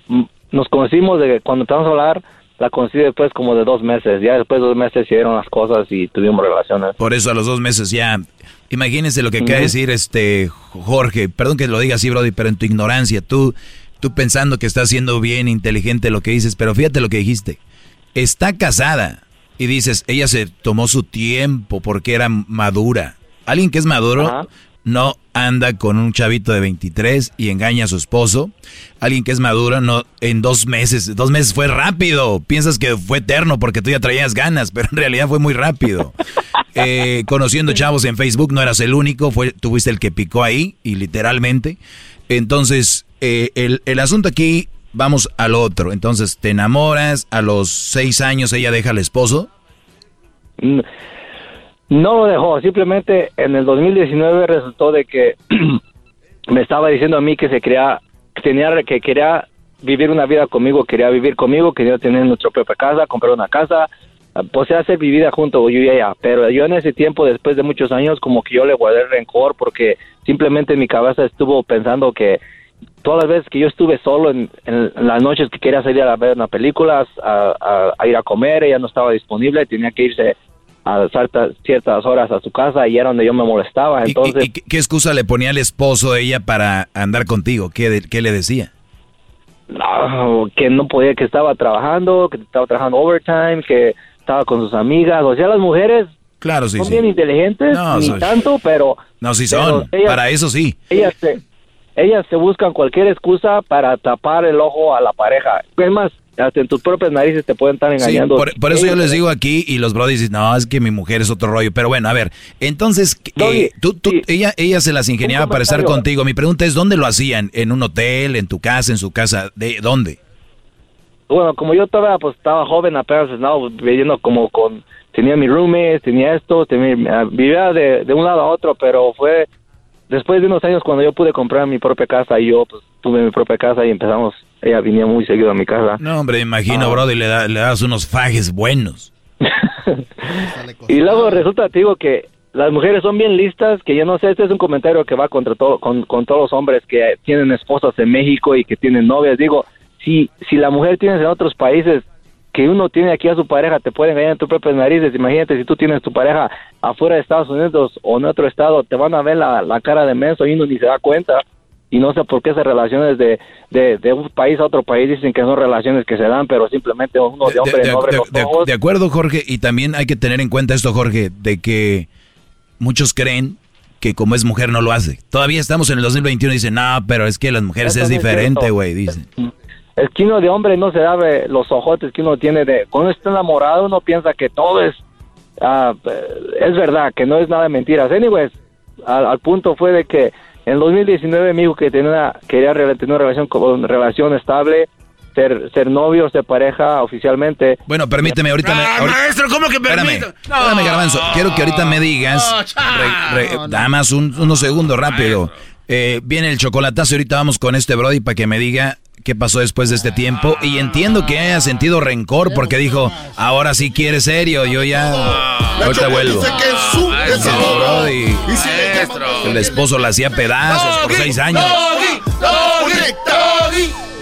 Nos 0.52 0.68
conocimos 0.68 1.20
de 1.20 1.40
cuando 1.40 1.62
empezamos 1.62 1.86
a 1.86 1.90
hablar, 1.90 2.22
la 2.58 2.70
conocí 2.70 2.98
después 2.98 3.32
como 3.32 3.54
de 3.54 3.64
dos 3.64 3.82
meses. 3.82 4.20
Ya 4.22 4.34
después 4.36 4.60
de 4.60 4.66
dos 4.66 4.76
meses 4.76 5.08
se 5.08 5.14
dieron 5.14 5.34
las 5.34 5.48
cosas 5.48 5.86
y 5.90 6.08
tuvimos 6.08 6.44
relaciones. 6.44 6.94
Por 6.96 7.14
eso 7.14 7.30
a 7.30 7.34
los 7.34 7.46
dos 7.46 7.60
meses 7.60 7.90
ya. 7.90 8.18
Imagínense 8.68 9.22
lo 9.22 9.30
que 9.30 9.38
acaba 9.38 9.56
de 9.56 9.62
decir 9.62 9.90
este 9.90 10.48
Jorge. 10.48 11.28
Perdón 11.28 11.56
que 11.56 11.66
lo 11.68 11.78
diga 11.80 11.94
así, 11.94 12.10
Brody, 12.10 12.32
pero 12.32 12.48
en 12.48 12.56
tu 12.56 12.66
ignorancia, 12.66 13.22
tú, 13.22 13.54
tú 13.98 14.14
pensando 14.14 14.58
que 14.58 14.66
estás 14.66 14.90
siendo 14.90 15.20
bien 15.20 15.48
inteligente 15.48 16.10
lo 16.10 16.20
que 16.20 16.32
dices, 16.32 16.54
pero 16.54 16.74
fíjate 16.74 17.00
lo 17.00 17.08
que 17.08 17.16
dijiste. 17.16 17.58
Está 18.14 18.56
casada 18.56 19.22
y 19.56 19.66
dices, 19.66 20.04
ella 20.06 20.28
se 20.28 20.46
tomó 20.46 20.86
su 20.86 21.02
tiempo 21.02 21.80
porque 21.80 22.14
era 22.14 22.28
madura. 22.28 23.16
Alguien 23.46 23.70
que 23.70 23.78
es 23.78 23.86
maduro 23.86 24.48
no 24.84 25.16
anda 25.32 25.76
con 25.76 25.96
un 25.96 26.12
chavito 26.12 26.52
de 26.52 26.60
23 26.60 27.32
y 27.36 27.50
engaña 27.50 27.84
a 27.84 27.88
su 27.88 27.96
esposo. 27.96 28.50
Alguien 28.98 29.24
que 29.24 29.32
es 29.32 29.40
maduro 29.40 29.80
no 29.80 30.04
en 30.20 30.42
dos 30.42 30.66
meses, 30.66 31.14
dos 31.16 31.30
meses 31.30 31.54
fue 31.54 31.68
rápido. 31.68 32.40
Piensas 32.40 32.78
que 32.78 32.96
fue 32.96 33.18
eterno 33.18 33.58
porque 33.58 33.82
tú 33.82 33.90
ya 33.90 34.00
traías 34.00 34.34
ganas, 34.34 34.70
pero 34.74 34.88
en 34.90 34.96
realidad 34.96 35.28
fue 35.28 35.38
muy 35.38 35.54
rápido. 35.54 36.12
Eh, 36.76 37.24
conociendo 37.26 37.72
chavos 37.72 38.04
en 38.04 38.16
Facebook 38.16 38.52
no 38.52 38.62
eras 38.62 38.78
el 38.78 38.94
único, 38.94 39.32
fue 39.32 39.50
tuviste 39.50 39.90
el 39.90 39.98
que 39.98 40.12
picó 40.12 40.44
ahí 40.44 40.76
y 40.84 40.94
literalmente. 40.94 41.78
Entonces 42.28 43.06
eh, 43.20 43.50
el, 43.56 43.82
el 43.86 43.98
asunto 43.98 44.28
aquí 44.28 44.68
vamos 44.92 45.28
al 45.36 45.56
otro. 45.56 45.92
Entonces 45.92 46.38
te 46.38 46.50
enamoras 46.50 47.26
a 47.30 47.42
los 47.42 47.70
seis 47.70 48.20
años 48.20 48.52
ella 48.52 48.70
deja 48.70 48.90
al 48.90 48.98
esposo. 48.98 49.50
Mm, 50.62 50.80
No 51.90 52.18
lo 52.18 52.26
dejó, 52.26 52.60
simplemente 52.60 53.30
en 53.36 53.56
el 53.56 53.64
2019 53.64 54.46
resultó 54.46 54.92
de 54.92 55.04
que 55.04 55.34
me 56.48 56.62
estaba 56.62 56.88
diciendo 56.88 57.16
a 57.16 57.20
mí 57.20 57.36
que 57.36 57.48
se 57.48 57.60
quería, 57.60 58.00
que 58.34 58.42
tenía, 58.42 58.70
que 58.84 59.00
quería 59.00 59.44
vivir 59.82 60.10
una 60.10 60.26
vida 60.26 60.46
conmigo, 60.46 60.84
quería 60.84 61.10
vivir 61.10 61.34
conmigo, 61.36 61.72
quería 61.72 61.98
tener 61.98 62.24
nuestra 62.26 62.50
propia 62.50 62.74
casa, 62.76 63.06
comprar 63.08 63.32
una 63.32 63.48
casa, 63.48 63.88
ah, 64.34 64.42
pues 64.52 64.68
sea, 64.68 64.78
hacer 64.80 64.98
mi 65.00 65.10
vida 65.10 65.30
junto 65.32 65.68
yo 65.68 65.80
y 65.80 65.88
ella. 65.90 66.12
Pero 66.20 66.48
yo 66.50 66.64
en 66.64 66.74
ese 66.74 66.92
tiempo, 66.92 67.24
después 67.26 67.56
de 67.56 67.62
muchos 67.64 67.90
años, 67.90 68.20
como 68.20 68.42
que 68.42 68.54
yo 68.54 68.64
le 68.64 68.74
guardé 68.74 69.06
rencor 69.06 69.56
porque 69.58 69.96
simplemente 70.24 70.76
mi 70.76 70.86
cabeza 70.86 71.24
estuvo 71.24 71.62
pensando 71.64 72.12
que 72.12 72.38
todas 73.02 73.24
las 73.24 73.28
veces 73.36 73.48
que 73.50 73.58
yo 73.58 73.66
estuve 73.66 73.98
solo 73.98 74.30
en, 74.30 74.48
en 74.64 74.92
las 74.94 75.20
noches 75.22 75.50
que 75.50 75.58
quería 75.58 75.82
salir 75.82 76.02
a 76.02 76.14
ver 76.16 76.36
una 76.36 76.46
película, 76.46 77.04
a- 77.22 77.92
a 77.98 78.06
ir 78.06 78.16
a 78.16 78.22
comer, 78.22 78.62
ella 78.62 78.78
no 78.78 78.86
estaba 78.86 79.10
disponible, 79.10 79.66
tenía 79.66 79.90
que 79.90 80.04
irse 80.04 80.36
a 80.84 81.08
ciertas, 81.08 81.52
ciertas 81.64 82.04
horas 82.06 82.30
a 82.30 82.40
su 82.40 82.50
casa 82.50 82.88
y 82.88 82.96
era 82.98 83.08
donde 83.10 83.24
yo 83.26 83.32
me 83.34 83.44
molestaba. 83.44 84.04
Entonces, 84.04 84.44
¿Y, 84.44 84.50
qué, 84.50 84.62
qué 84.68 84.76
excusa 84.78 85.12
le 85.14 85.24
ponía 85.24 85.50
al 85.50 85.58
esposo 85.58 86.12
de 86.12 86.22
ella 86.22 86.40
para 86.40 86.88
andar 86.94 87.26
contigo? 87.26 87.70
¿Qué, 87.70 87.90
de- 87.90 88.02
qué 88.02 88.22
le 88.22 88.32
decía? 88.32 88.72
no, 89.68 90.48
que 90.56 90.68
no 90.70 90.88
podía, 90.88 91.14
que 91.14 91.24
estaba 91.24 91.54
trabajando, 91.54 92.28
que 92.28 92.38
estaba 92.38 92.66
trabajando 92.66 92.98
overtime, 92.98 93.62
que 93.66 93.94
estaba 94.18 94.44
con 94.44 94.60
sus 94.60 94.74
amigas. 94.74 95.22
O 95.22 95.34
sea, 95.36 95.48
las 95.48 95.58
mujeres 95.58 96.06
Claro, 96.40 96.68
sí, 96.68 96.78
son 96.78 96.86
sí. 96.86 96.92
bien 96.92 97.04
inteligentes, 97.04 97.76
No, 97.76 97.98
ni 97.98 98.06
soy- 98.06 98.18
tanto, 98.18 98.58
pero 98.62 98.96
No, 99.20 99.34
sí 99.34 99.46
son. 99.46 99.86
ellas- 99.92 100.06
Para 100.08 100.28
eso 100.30 100.48
sí. 100.48 100.76
ellas 100.88 101.14
se, 101.20 101.40
ellas 101.96 102.26
se 102.30 102.36
buscan 102.36 102.72
cualquier 102.72 103.06
excusa 103.08 103.60
para 103.62 103.96
tapar 103.96 104.44
el 104.44 104.58
ojo 104.60 104.94
a 104.96 105.00
la 105.00 105.12
pareja. 105.12 105.62
Es 105.76 105.90
más, 105.90 106.10
hasta 106.40 106.60
en 106.60 106.68
tus 106.68 106.80
propias 106.82 107.12
narices 107.12 107.44
te 107.44 107.54
pueden 107.54 107.74
estar 107.76 107.90
Sí, 107.90 108.02
engañando. 108.02 108.36
por, 108.36 108.52
por 108.58 108.72
eso 108.72 108.86
yo 108.86 108.96
les 108.96 109.10
digo 109.12 109.28
aquí 109.28 109.64
y 109.68 109.78
los 109.78 109.92
brodis 109.94 110.20
dicen, 110.20 110.32
no, 110.32 110.56
es 110.56 110.66
que 110.66 110.80
mi 110.80 110.90
mujer 110.90 111.20
es 111.20 111.30
otro 111.30 111.50
rollo. 111.52 111.70
Pero 111.72 111.88
bueno, 111.88 112.08
a 112.08 112.12
ver, 112.12 112.32
entonces, 112.60 113.20
eh, 113.36 113.70
tú, 113.80 113.94
tú- 113.94 114.12
ella, 114.26 114.52
ella 114.56 114.80
se 114.80 114.92
las 114.92 115.08
ingeniaba 115.08 115.46
para 115.46 115.62
estar 115.62 115.84
contigo. 115.84 116.24
Mi 116.24 116.34
pregunta 116.34 116.64
es, 116.64 116.74
¿dónde 116.74 116.96
lo 116.96 117.06
hacían? 117.06 117.50
¿En 117.52 117.72
un 117.72 117.82
hotel? 117.82 118.36
¿En 118.36 118.46
tu 118.46 118.60
casa? 118.60 118.92
¿En 118.92 118.98
su 118.98 119.10
casa? 119.10 119.50
¿De 119.54 119.78
dónde? 119.82 120.18
Bueno, 121.28 121.54
como 121.54 121.74
yo 121.74 121.86
todavía 121.86 122.18
pues 122.18 122.36
estaba 122.36 122.66
joven, 122.66 122.96
apenas 122.96 123.30
estaba 123.30 123.56
viviendo 123.68 124.18
como 124.18 124.48
con 124.48 124.82
tenía 125.12 125.36
mi 125.36 125.46
roommates, 125.46 126.02
tenía 126.02 126.34
esto, 126.34 126.66
tenía, 126.66 127.24
vivía 127.24 127.72
de, 127.72 128.04
de 128.04 128.14
un 128.14 128.24
lado 128.24 128.40
a 128.40 128.46
otro, 128.48 128.74
pero 128.74 129.12
fue 129.14 129.46
después 130.08 130.40
de 130.40 130.46
unos 130.48 130.62
años 130.64 130.82
cuando 130.84 131.04
yo 131.04 131.12
pude 131.12 131.32
comprar 131.32 131.66
mi 131.68 131.78
propia 131.78 132.06
casa 132.06 132.40
y 132.40 132.46
yo 132.50 132.64
pues 132.66 132.82
tuve 133.00 133.22
mi 133.22 133.30
propia 133.30 133.56
casa 133.58 133.84
y 133.84 133.90
empezamos, 133.90 134.34
ella 134.62 134.80
venía 134.80 135.06
muy 135.06 135.24
seguido 135.26 135.50
a 135.50 135.54
mi 135.54 135.66
casa. 135.66 135.96
No, 136.00 136.20
hombre, 136.20 136.40
imagino, 136.40 136.86
Ah. 136.86 136.90
brody, 136.90 137.14
le, 137.14 137.26
da- 137.26 137.48
le 137.48 137.60
das 137.60 137.82
unos 137.82 138.06
fajes 138.06 138.52
buenos. 138.54 139.12
Y 140.88 141.00
luego 141.00 141.30
resulta, 141.30 141.68
te 141.68 141.80
digo, 141.80 141.96
que 141.96 142.28
las 142.52 142.70
mujeres 142.72 143.02
son 143.02 143.16
bien 143.18 143.36
listas, 143.36 143.82
que 143.84 143.94
yo 143.96 144.04
no 144.04 144.18
sé, 144.18 144.30
este 144.30 144.44
es 144.44 144.50
un 144.50 144.58
comentario 144.58 145.04
que 145.04 145.14
va 145.14 145.28
contra 145.28 145.54
todo, 145.54 145.78
con, 145.78 146.02
con 146.02 146.26
todos 146.26 146.42
los 146.42 146.52
hombres 146.52 146.82
que 146.86 147.14
tienen 147.24 147.50
esposas 147.52 147.98
en 147.98 148.10
México 148.10 148.54
y 148.54 148.64
que 148.64 148.76
tienen 148.76 149.06
novias. 149.06 149.38
Digo, 149.38 149.64
si, 150.04 150.30
si 150.48 150.56
la 150.56 150.70
mujer 150.70 150.98
tienes 150.98 151.20
en 151.20 151.26
otros 151.26 151.54
países, 151.54 152.02
que 152.52 152.68
uno 152.68 152.88
tiene 152.88 153.12
aquí 153.12 153.28
a 153.28 153.36
su 153.36 153.46
pareja, 153.46 153.78
te 153.78 153.92
puede 153.92 154.10
engañar 154.10 154.32
en 154.32 154.38
tus 154.38 154.48
propias 154.48 154.74
narices. 154.74 155.14
Imagínate 155.14 155.56
si 155.56 155.64
tú 155.64 155.76
tienes 155.76 156.02
tu 156.02 156.12
pareja 156.12 156.50
afuera 156.82 157.14
de 157.14 157.20
Estados 157.22 157.48
Unidos 157.48 157.98
o 158.02 158.18
en 158.18 158.24
otro 158.24 158.48
estado, 158.48 158.82
te 158.82 158.96
van 158.96 159.14
a 159.14 159.22
ver 159.22 159.36
la, 159.36 159.62
la 159.62 159.80
cara 159.80 160.04
de 160.04 160.14
menso 160.14 160.44
y 160.46 160.54
uno 160.54 160.66
ni 160.66 160.76
se 160.78 160.86
da 160.86 160.98
cuenta. 160.98 161.40
Y 161.90 161.98
no 161.98 162.12
sé 162.14 162.22
por 162.24 162.40
qué 162.40 162.50
esas 162.50 162.64
relaciones 162.64 163.18
de, 163.18 163.40
de, 163.70 163.98
de 163.98 164.12
un 164.12 164.28
país 164.30 164.60
a 164.60 164.66
otro 164.66 164.82
país 164.84 165.08
dicen 165.10 165.32
que 165.32 165.40
son 165.40 165.56
relaciones 165.58 166.06
que 166.06 166.16
se 166.16 166.22
dan, 166.22 166.46
pero 166.46 166.68
simplemente 166.68 167.18
uno 167.18 167.50
de 167.50 167.58
hombre 167.58 167.82
de, 167.82 167.90
no 167.92 167.98
abre 167.98 168.16
de- 168.16 168.64
de- 168.66 168.72
acuerdo, 168.72 169.10
Jorge, 169.10 169.42
y 169.44 169.58
también 169.58 169.94
hay 169.96 170.06
que 170.06 170.14
tener 170.16 170.40
en 170.40 170.48
cuenta 170.48 170.74
esto, 170.74 170.92
Jorge, 170.92 171.30
de 171.42 171.58
que 171.60 172.06
muchos 172.78 173.12
creen 173.12 173.56
que 173.98 174.14
como 174.14 174.34
es 174.34 174.44
mujer 174.44 174.68
no 174.70 174.80
lo 174.80 174.92
hace. 174.92 175.18
Todavía 175.30 175.60
estamos 175.60 175.90
en 175.90 175.98
el 175.98 176.04
2021 176.04 176.52
y 176.52 176.56
dicen, 176.56 176.74
no, 176.74 176.98
pero 177.08 177.26
es 177.26 177.38
que 177.38 177.50
las 177.52 177.62
mujeres 177.62 177.96
Eso 177.96 178.04
es 178.04 178.08
diferente, 178.08 178.70
güey, 178.70 178.94
dicen. 178.94 179.26
Es 179.96 180.08
que 180.14 180.24
uno 180.24 180.40
de 180.40 180.48
hombre 180.48 180.76
no 180.78 180.92
se 180.92 181.00
da 181.00 181.16
los 181.48 181.70
ojotes 181.72 182.12
que 182.12 182.22
uno 182.22 182.36
tiene 182.38 182.64
de... 182.64 182.86
Cuando 182.88 183.10
está 183.10 183.28
enamorado 183.30 183.84
uno 183.86 184.00
piensa 184.00 184.32
que 184.32 184.48
todo 184.48 184.80
es... 184.82 184.94
eh, 185.60 185.92
es 186.60 186.74
verdad, 186.76 187.12
que 187.14 187.26
no 187.26 187.36
es 187.38 187.48
nada 187.48 187.64
de 187.64 187.68
mentiras. 187.68 188.10
Anyways, 188.10 188.52
al, 189.04 189.26
al 189.26 189.38
punto 189.40 189.76
fue 189.76 189.92
de 189.92 190.04
que 190.04 190.32
en 190.72 190.78
2019 190.78 191.52
mi 191.54 191.62
hijo 191.62 191.74
que 191.74 191.90
tenía, 191.90 192.32
quería 192.48 192.72
re- 192.72 192.94
tener 192.96 193.14
una 193.16 193.18
relación, 193.24 193.46
con- 193.46 193.82
relación 193.86 194.34
estable, 194.34 194.88
ser, 195.34 195.70
ser 195.72 195.88
novio, 195.90 196.28
ser 196.30 196.44
pareja 196.44 197.02
oficialmente. 197.02 197.78
Bueno, 197.86 198.08
permíteme, 198.08 198.50
ahorita 198.50 198.74
me... 198.74 198.82
Ah, 198.82 198.96
ahorita- 199.00 199.18
maestro, 199.18 199.46
¿cómo 199.48 199.68
que 199.68 199.76
Espérame, 199.76 200.06
permite? 200.06 200.26
espérame, 200.42 200.84
Garbanzo. 200.84 201.20
Quiero 201.34 201.54
que 201.54 201.62
ahorita 201.62 201.84
me 201.86 202.00
digas. 202.00 202.74
re- 203.34 203.48
re- 203.48 203.68
Nada 203.68 203.88
más 203.88 204.12
un- 204.12 204.34
unos 204.38 204.58
segundos 204.58 204.98
rápido. 204.98 205.50
Eh, 205.92 206.20
viene 206.22 206.50
el 206.50 206.56
chocolatazo. 206.58 207.14
y 207.14 207.16
Ahorita 207.16 207.36
vamos 207.36 207.58
con 207.58 207.74
este 207.74 207.96
Brody 207.96 208.20
para 208.20 208.36
que 208.36 208.46
me 208.46 208.58
diga 208.60 208.98
qué 209.24 209.34
pasó 209.34 209.58
después 209.58 209.90
de 209.90 209.96
este 209.96 210.12
tiempo. 210.12 210.56
Y 210.62 210.78
entiendo 210.78 211.26
que 211.26 211.38
haya 211.38 211.60
sentido 211.60 212.00
rencor 212.00 212.54
porque 212.54 212.76
dijo, 212.76 213.12
ahora 213.36 213.74
sí 213.74 213.90
quiere 213.90 214.20
serio. 214.20 214.64
Yo 214.66 214.84
ya. 214.84 215.10
Ahorita 215.82 216.02
Choco 216.02 216.10
vuelvo. 216.12 216.40
dice 216.40 216.52
que 216.58 217.32
es 217.32 217.38
desahogo. 217.38 218.06
Si 218.06 218.68
le 218.68 218.94
llama- 218.94 219.50
El 219.50 219.56
esposo 219.56 219.98
la 219.98 220.08
hacía 220.08 220.30
pedazos 220.30 220.96
por 220.98 221.12
seis 221.14 221.38
años. 221.38 221.64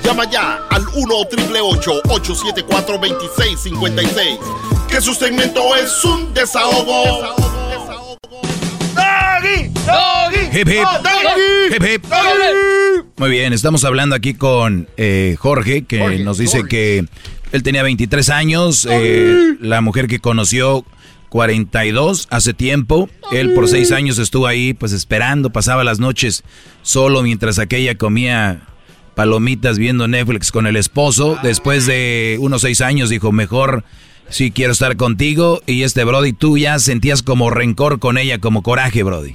Llama 0.03 0.25
ya 0.31 0.61
al 0.71 0.87
1 0.95 1.15
874 1.17 2.99
2656 2.99 4.39
Que 4.89 5.01
su 5.03 5.13
segmento 5.13 5.77
es 5.77 6.03
un 6.05 6.33
desahogo. 6.33 7.05
Doggy, 7.21 7.68
doggy, 9.89 10.59
Hip, 10.59 10.69
hip. 10.69 10.85
doggy, 11.03 11.75
Hip, 11.75 11.85
hip. 11.85 12.05
Muy 13.17 13.31
bien, 13.31 13.53
estamos 13.53 13.85
hablando 13.85 14.15
aquí 14.15 14.35
con 14.35 14.89
eh, 14.97 15.37
Jorge, 15.39 15.83
que 15.85 16.19
nos 16.21 16.39
dice 16.39 16.65
que 16.69 17.05
él 17.53 17.63
tenía 17.63 17.83
23 17.83 18.29
años, 18.31 18.87
eh, 18.91 19.57
la 19.61 19.81
mujer 19.81 20.07
que 20.07 20.21
conoció 20.21 20.85
42 21.31 22.29
hace 22.31 22.55
tiempo, 22.55 23.09
él 23.33 23.55
por 23.55 23.69
6 23.69 23.93
años 23.93 24.19
estuvo 24.19 24.47
ahí 24.47 24.73
pues 24.75 24.93
esperando, 24.93 25.51
pasaba 25.51 25.85
las 25.85 25.99
noches 25.99 26.45
solo 26.83 27.23
mientras 27.23 27.59
aquella 27.59 27.97
comía 27.97 28.63
palomitas 29.15 29.79
viendo 29.79 30.07
Netflix 30.07 30.53
con 30.53 30.67
el 30.67 30.77
esposo, 30.77 31.39
después 31.43 31.87
de 31.87 32.37
unos 32.41 32.63
6 32.63 32.81
años 32.83 33.11
dijo, 33.11 33.33
mejor 33.33 33.85
si 34.29 34.51
quiero 34.51 34.73
estar 34.73 34.97
contigo 34.97 35.61
y 35.67 35.83
este 35.83 36.05
Brody, 36.05 36.33
tú 36.35 36.57
ya 36.59 36.79
sentías 36.79 37.23
como 37.23 37.51
rencor 37.51 37.99
con 37.99 38.17
ella, 38.19 38.39
como 38.39 38.63
coraje 38.63 39.03
Brody. 39.03 39.35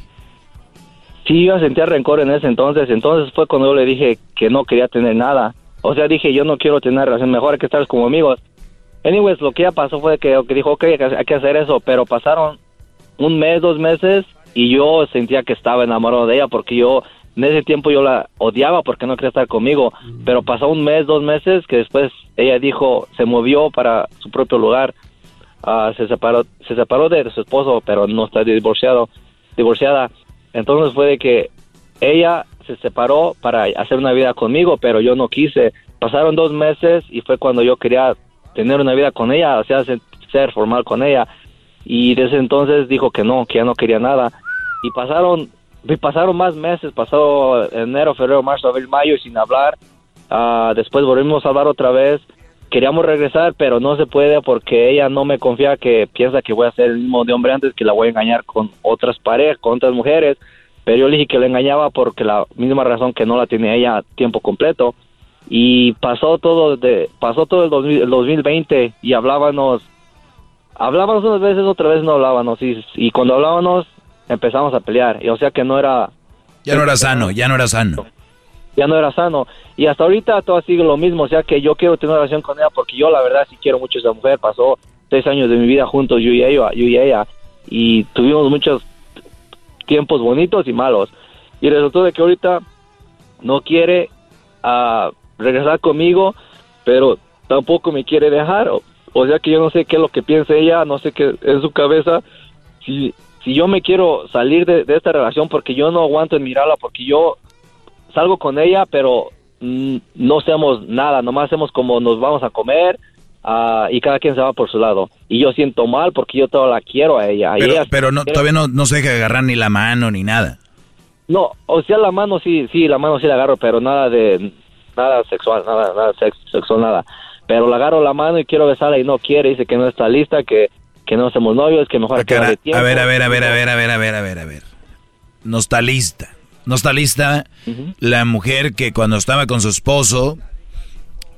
Sí, 1.27 1.45
yo 1.45 1.57
sentía 1.59 1.85
rencor 1.85 2.19
en 2.19 2.31
ese 2.31 2.47
entonces. 2.47 2.89
Entonces 2.89 3.33
fue 3.33 3.47
cuando 3.47 3.67
yo 3.67 3.75
le 3.75 3.85
dije 3.85 4.17
que 4.35 4.49
no 4.49 4.65
quería 4.65 4.87
tener 4.87 5.15
nada. 5.15 5.55
O 5.81 5.93
sea, 5.95 6.07
dije, 6.07 6.33
yo 6.33 6.43
no 6.43 6.57
quiero 6.57 6.79
tener 6.81 7.05
relación, 7.05 7.31
mejor 7.31 7.53
hay 7.53 7.59
que 7.59 7.65
estar 7.65 7.85
como 7.87 8.05
amigos. 8.07 8.39
Anyways, 9.03 9.41
lo 9.41 9.51
que 9.51 9.63
ya 9.63 9.71
pasó 9.71 9.99
fue 9.99 10.17
que, 10.17 10.39
que 10.47 10.53
dijo, 10.53 10.71
ok, 10.71 10.83
hay 10.85 11.25
que- 11.25 11.35
hacer 11.35 11.57
eso, 11.57 11.79
pero 11.81 12.05
pasaron 12.05 12.57
un 13.17 13.37
mes, 13.37 13.61
dos 13.61 13.77
meses, 13.77 14.25
y 14.53 14.69
yo 14.69 15.05
sentía 15.11 15.43
que 15.43 15.51
estaba 15.53 15.83
enamorado 15.83 16.25
de 16.25 16.35
ella, 16.35 16.47
porque 16.47 16.77
yo, 16.77 17.03
en 17.35 17.43
ese 17.43 17.63
tiempo 17.63 17.91
yo 17.91 18.01
la 18.01 18.29
odiaba 18.37 18.81
porque 18.81 19.05
no 19.05 19.17
quería 19.17 19.29
estar 19.29 19.47
conmigo, 19.47 19.91
pero 20.23 20.41
pasó 20.41 20.69
un 20.69 20.85
mes, 20.85 21.05
dos 21.05 21.21
meses, 21.21 21.67
que 21.67 21.77
después 21.77 22.13
ella 22.37 22.59
dijo, 22.59 23.07
se 23.17 23.25
movió 23.25 23.69
para 23.69 24.07
su 24.19 24.29
propio 24.29 24.57
lugar, 24.57 24.93
Ah, 25.65 25.93
se 25.95 26.09
separó, 26.09 26.43
se 26.67 26.75
separó 26.75 27.07
de 27.07 27.29
su 27.31 27.39
esposo, 27.39 27.81
pero 27.85 28.05
no 28.05 28.25
está 28.25 28.43
divorciado, 28.43 29.07
divorciada, 29.55 30.09
entonces 30.53 30.93
fue 30.93 31.07
de 31.07 31.17
que 31.17 31.49
ella 32.01 32.45
se 32.65 32.75
separó 32.77 33.35
para 33.41 33.63
hacer 33.75 33.97
una 33.97 34.13
vida 34.13 34.33
conmigo, 34.33 34.77
pero 34.77 35.01
yo 35.01 35.15
no 35.15 35.27
quise. 35.27 35.73
Pasaron 35.99 36.35
dos 36.35 36.51
meses 36.51 37.03
y 37.09 37.21
fue 37.21 37.37
cuando 37.37 37.61
yo 37.61 37.75
quería 37.77 38.15
tener 38.55 38.79
una 38.79 38.93
vida 38.93 39.11
con 39.11 39.31
ella, 39.31 39.59
o 39.59 39.63
sea, 39.63 39.83
se- 39.83 39.99
ser 40.31 40.51
formal 40.51 40.83
con 40.83 41.03
ella. 41.03 41.27
Y 41.85 42.15
desde 42.15 42.37
entonces 42.37 42.87
dijo 42.87 43.11
que 43.11 43.23
no, 43.23 43.45
que 43.45 43.57
ya 43.59 43.65
no 43.65 43.73
quería 43.75 43.99
nada. 43.99 44.31
Y 44.83 44.91
pasaron, 44.91 45.49
y 45.83 45.95
pasaron 45.97 46.35
más 46.37 46.55
meses, 46.55 46.91
pasó 46.93 47.71
enero, 47.73 48.15
febrero, 48.15 48.41
marzo, 48.43 48.67
abril, 48.69 48.87
mayo 48.87 49.17
sin 49.17 49.37
hablar. 49.37 49.77
Ah, 50.29 50.73
después 50.75 51.03
volvimos 51.05 51.45
a 51.45 51.49
hablar 51.49 51.67
otra 51.67 51.91
vez. 51.91 52.21
Queríamos 52.73 53.05
regresar, 53.05 53.53
pero 53.53 53.79
no 53.79 53.95
se 53.97 54.07
puede 54.07 54.41
porque 54.41 54.89
ella 54.89 55.07
no 55.07 55.25
me 55.25 55.37
confía 55.37 55.77
que 55.77 56.09
piensa 56.11 56.41
que 56.41 56.53
voy 56.53 56.65
a 56.65 56.71
ser 56.71 56.89
el 56.89 56.97
mismo 56.97 57.23
de 57.23 57.31
hombre 57.31 57.53
antes, 57.53 57.75
que 57.75 57.85
la 57.85 57.93
voy 57.93 58.07
a 58.07 58.09
engañar 58.09 58.43
con 58.45 58.71
otras 58.81 59.19
parejas, 59.19 59.59
con 59.59 59.73
otras 59.73 59.93
mujeres. 59.93 60.39
Pero 60.83 60.97
yo 60.97 61.07
le 61.07 61.17
dije 61.17 61.27
que 61.27 61.37
la 61.37 61.45
engañaba 61.45 61.91
porque 61.91 62.23
la 62.23 62.47
misma 62.55 62.83
razón 62.83 63.13
que 63.13 63.27
no 63.27 63.37
la 63.37 63.45
tenía 63.45 63.75
ella 63.75 64.01
tiempo 64.15 64.39
completo. 64.39 64.95
Y 65.47 65.93
pasó 65.93 66.39
todo 66.39 66.75
de, 66.75 67.11
pasó 67.19 67.45
todo 67.45 67.65
el, 67.65 67.69
2000 67.69 68.01
el 68.01 68.09
2020 68.09 68.93
y 69.03 69.13
hablábamos, 69.13 69.83
hablábamos 70.73 71.23
unas 71.23 71.41
veces, 71.41 71.61
otra 71.65 71.89
vez 71.89 72.03
no 72.03 72.13
hablábamos. 72.13 72.59
Y, 72.59 72.83
y 72.95 73.11
cuando 73.11 73.35
hablábamos 73.35 73.85
empezamos 74.27 74.73
a 74.73 74.79
pelear. 74.79 75.23
Y 75.23 75.29
o 75.29 75.37
sea 75.37 75.51
que 75.51 75.63
no 75.63 75.77
era, 75.77 76.09
Ya 76.63 76.73
no 76.73 76.81
era 76.81 76.97
sano, 76.97 77.29
ya 77.29 77.47
no 77.47 77.53
era 77.53 77.67
sano. 77.67 78.07
Ya 78.75 78.87
no 78.87 78.97
era 78.97 79.11
sano. 79.11 79.47
Y 79.77 79.85
hasta 79.87 80.03
ahorita 80.03 80.41
todo 80.41 80.61
sigue 80.61 80.83
lo 80.83 80.97
mismo, 80.97 81.23
o 81.23 81.27
sea 81.27 81.43
que 81.43 81.61
yo 81.61 81.75
quiero 81.75 81.97
tener 81.97 82.11
una 82.11 82.19
relación 82.19 82.41
con 82.41 82.57
ella 82.57 82.69
porque 82.73 82.97
yo 82.97 83.09
la 83.09 83.21
verdad 83.21 83.47
sí 83.49 83.57
quiero 83.61 83.79
mucho 83.79 83.99
a 83.99 84.01
esa 84.01 84.13
mujer. 84.13 84.39
Pasó 84.39 84.77
seis 85.09 85.25
años 85.27 85.49
de 85.49 85.57
mi 85.57 85.67
vida 85.67 85.85
juntos, 85.85 86.21
yo 86.21 86.31
y 86.31 86.43
ella, 86.43 86.71
yo 86.73 86.85
y 86.85 86.97
ella, 86.97 87.27
y 87.67 88.03
tuvimos 88.05 88.49
muchos 88.49 88.83
tiempos 89.85 90.21
bonitos 90.21 90.67
y 90.67 90.73
malos. 90.73 91.09
Y 91.61 91.69
resultó 91.69 92.03
de 92.03 92.11
que 92.11 92.21
ahorita 92.21 92.59
no 93.41 93.61
quiere 93.61 94.09
ah, 94.63 95.11
regresar 95.37 95.79
conmigo, 95.79 96.35
pero 96.83 97.17
tampoco 97.47 97.91
me 97.91 98.03
quiere 98.03 98.29
dejar. 98.29 98.69
O, 98.69 98.81
o 99.13 99.27
sea 99.27 99.39
que 99.39 99.51
yo 99.51 99.59
no 99.59 99.69
sé 99.69 99.85
qué 99.85 99.97
es 99.97 100.01
lo 100.01 100.09
que 100.09 100.23
piensa 100.23 100.55
ella, 100.55 100.85
no 100.85 100.97
sé 100.97 101.11
qué 101.11 101.35
en 101.41 101.61
su 101.61 101.71
cabeza. 101.71 102.21
Si, 102.83 103.13
si 103.43 103.53
yo 103.53 103.67
me 103.67 103.81
quiero 103.81 104.27
salir 104.29 104.65
de, 104.65 104.83
de 104.83 104.95
esta 104.95 105.11
relación 105.11 105.47
porque 105.47 105.75
yo 105.75 105.91
no 105.91 106.01
aguanto 106.01 106.35
en 106.35 106.43
mirarla, 106.43 106.75
porque 106.77 107.05
yo 107.05 107.37
salgo 108.13 108.37
con 108.37 108.59
ella, 108.59 108.85
pero 108.89 109.27
mm, 109.59 109.97
no 110.15 110.39
hacemos 110.39 110.87
nada, 110.87 111.21
nomás 111.21 111.45
hacemos 111.45 111.71
como 111.71 111.99
nos 111.99 112.19
vamos 112.19 112.43
a 112.43 112.49
comer 112.49 112.99
ah, 113.43 113.87
y 113.91 113.99
cada 114.01 114.19
quien 114.19 114.35
se 114.35 114.41
va 114.41 114.53
por 114.53 114.69
su 114.69 114.79
lado. 114.79 115.09
Y 115.29 115.39
yo 115.41 115.51
siento 115.53 115.87
mal 115.87 116.11
porque 116.13 116.37
yo 116.39 116.47
todavía 116.47 116.75
la 116.75 116.81
quiero 116.81 117.17
a 117.17 117.27
ella. 117.29 117.53
Pero, 117.59 117.73
ella- 117.73 117.85
pero 117.89 118.11
no, 118.11 118.23
todavía 118.25 118.51
no, 118.53 118.67
no 118.67 118.85
se 118.85 118.97
deja 119.01 119.15
agarrar 119.15 119.43
ni 119.43 119.55
la 119.55 119.69
mano 119.69 120.11
ni 120.11 120.23
nada. 120.23 120.59
No, 121.27 121.51
o 121.67 121.81
sea, 121.83 121.97
la 121.97 122.11
mano 122.11 122.39
sí, 122.39 122.67
sí, 122.71 122.87
la 122.87 122.97
mano 122.97 123.19
sí 123.19 123.27
la 123.27 123.35
agarro, 123.35 123.55
pero 123.57 123.79
nada 123.79 124.09
de, 124.09 124.51
nada 124.97 125.23
sexual, 125.29 125.63
nada, 125.65 125.93
nada 125.95 126.11
sex- 126.19 126.37
sexual, 126.51 126.81
nada. 126.81 127.05
Pero 127.47 127.67
la 127.69 127.77
agarro 127.77 128.01
la 128.03 128.13
mano 128.13 128.39
y 128.39 128.45
quiero 128.45 128.67
besarla 128.67 128.97
y 128.97 129.03
no 129.03 129.17
quiere, 129.17 129.49
dice 129.49 129.65
que 129.65 129.77
no 129.77 129.87
está 129.87 130.07
lista, 130.09 130.43
que, 130.43 130.69
que 131.05 131.15
no 131.17 131.29
somos 131.31 131.55
novios, 131.55 131.87
que 131.87 131.97
mejor 131.99 132.25
que 132.25 132.35
de 132.51 132.57
tiempo. 132.57 132.77
A 132.79 132.81
ver, 132.83 132.99
a 132.99 133.05
ver, 133.05 133.21
a 133.23 133.27
ver, 133.29 133.43
a 133.43 133.51
ver, 133.51 133.69
a 133.69 133.75
ver, 133.75 133.89
a 133.89 133.97
ver, 133.97 134.15
a 134.15 134.21
ver, 134.21 134.39
a 134.39 134.45
ver. 134.45 134.63
No 135.45 135.57
está 135.57 135.81
lista. 135.81 136.29
No 136.65 136.75
está 136.75 136.93
lista. 136.93 137.45
La 137.99 138.25
mujer 138.25 138.73
que 138.73 138.93
cuando 138.93 139.17
estaba 139.17 139.47
con 139.47 139.61
su 139.61 139.69
esposo, 139.69 140.37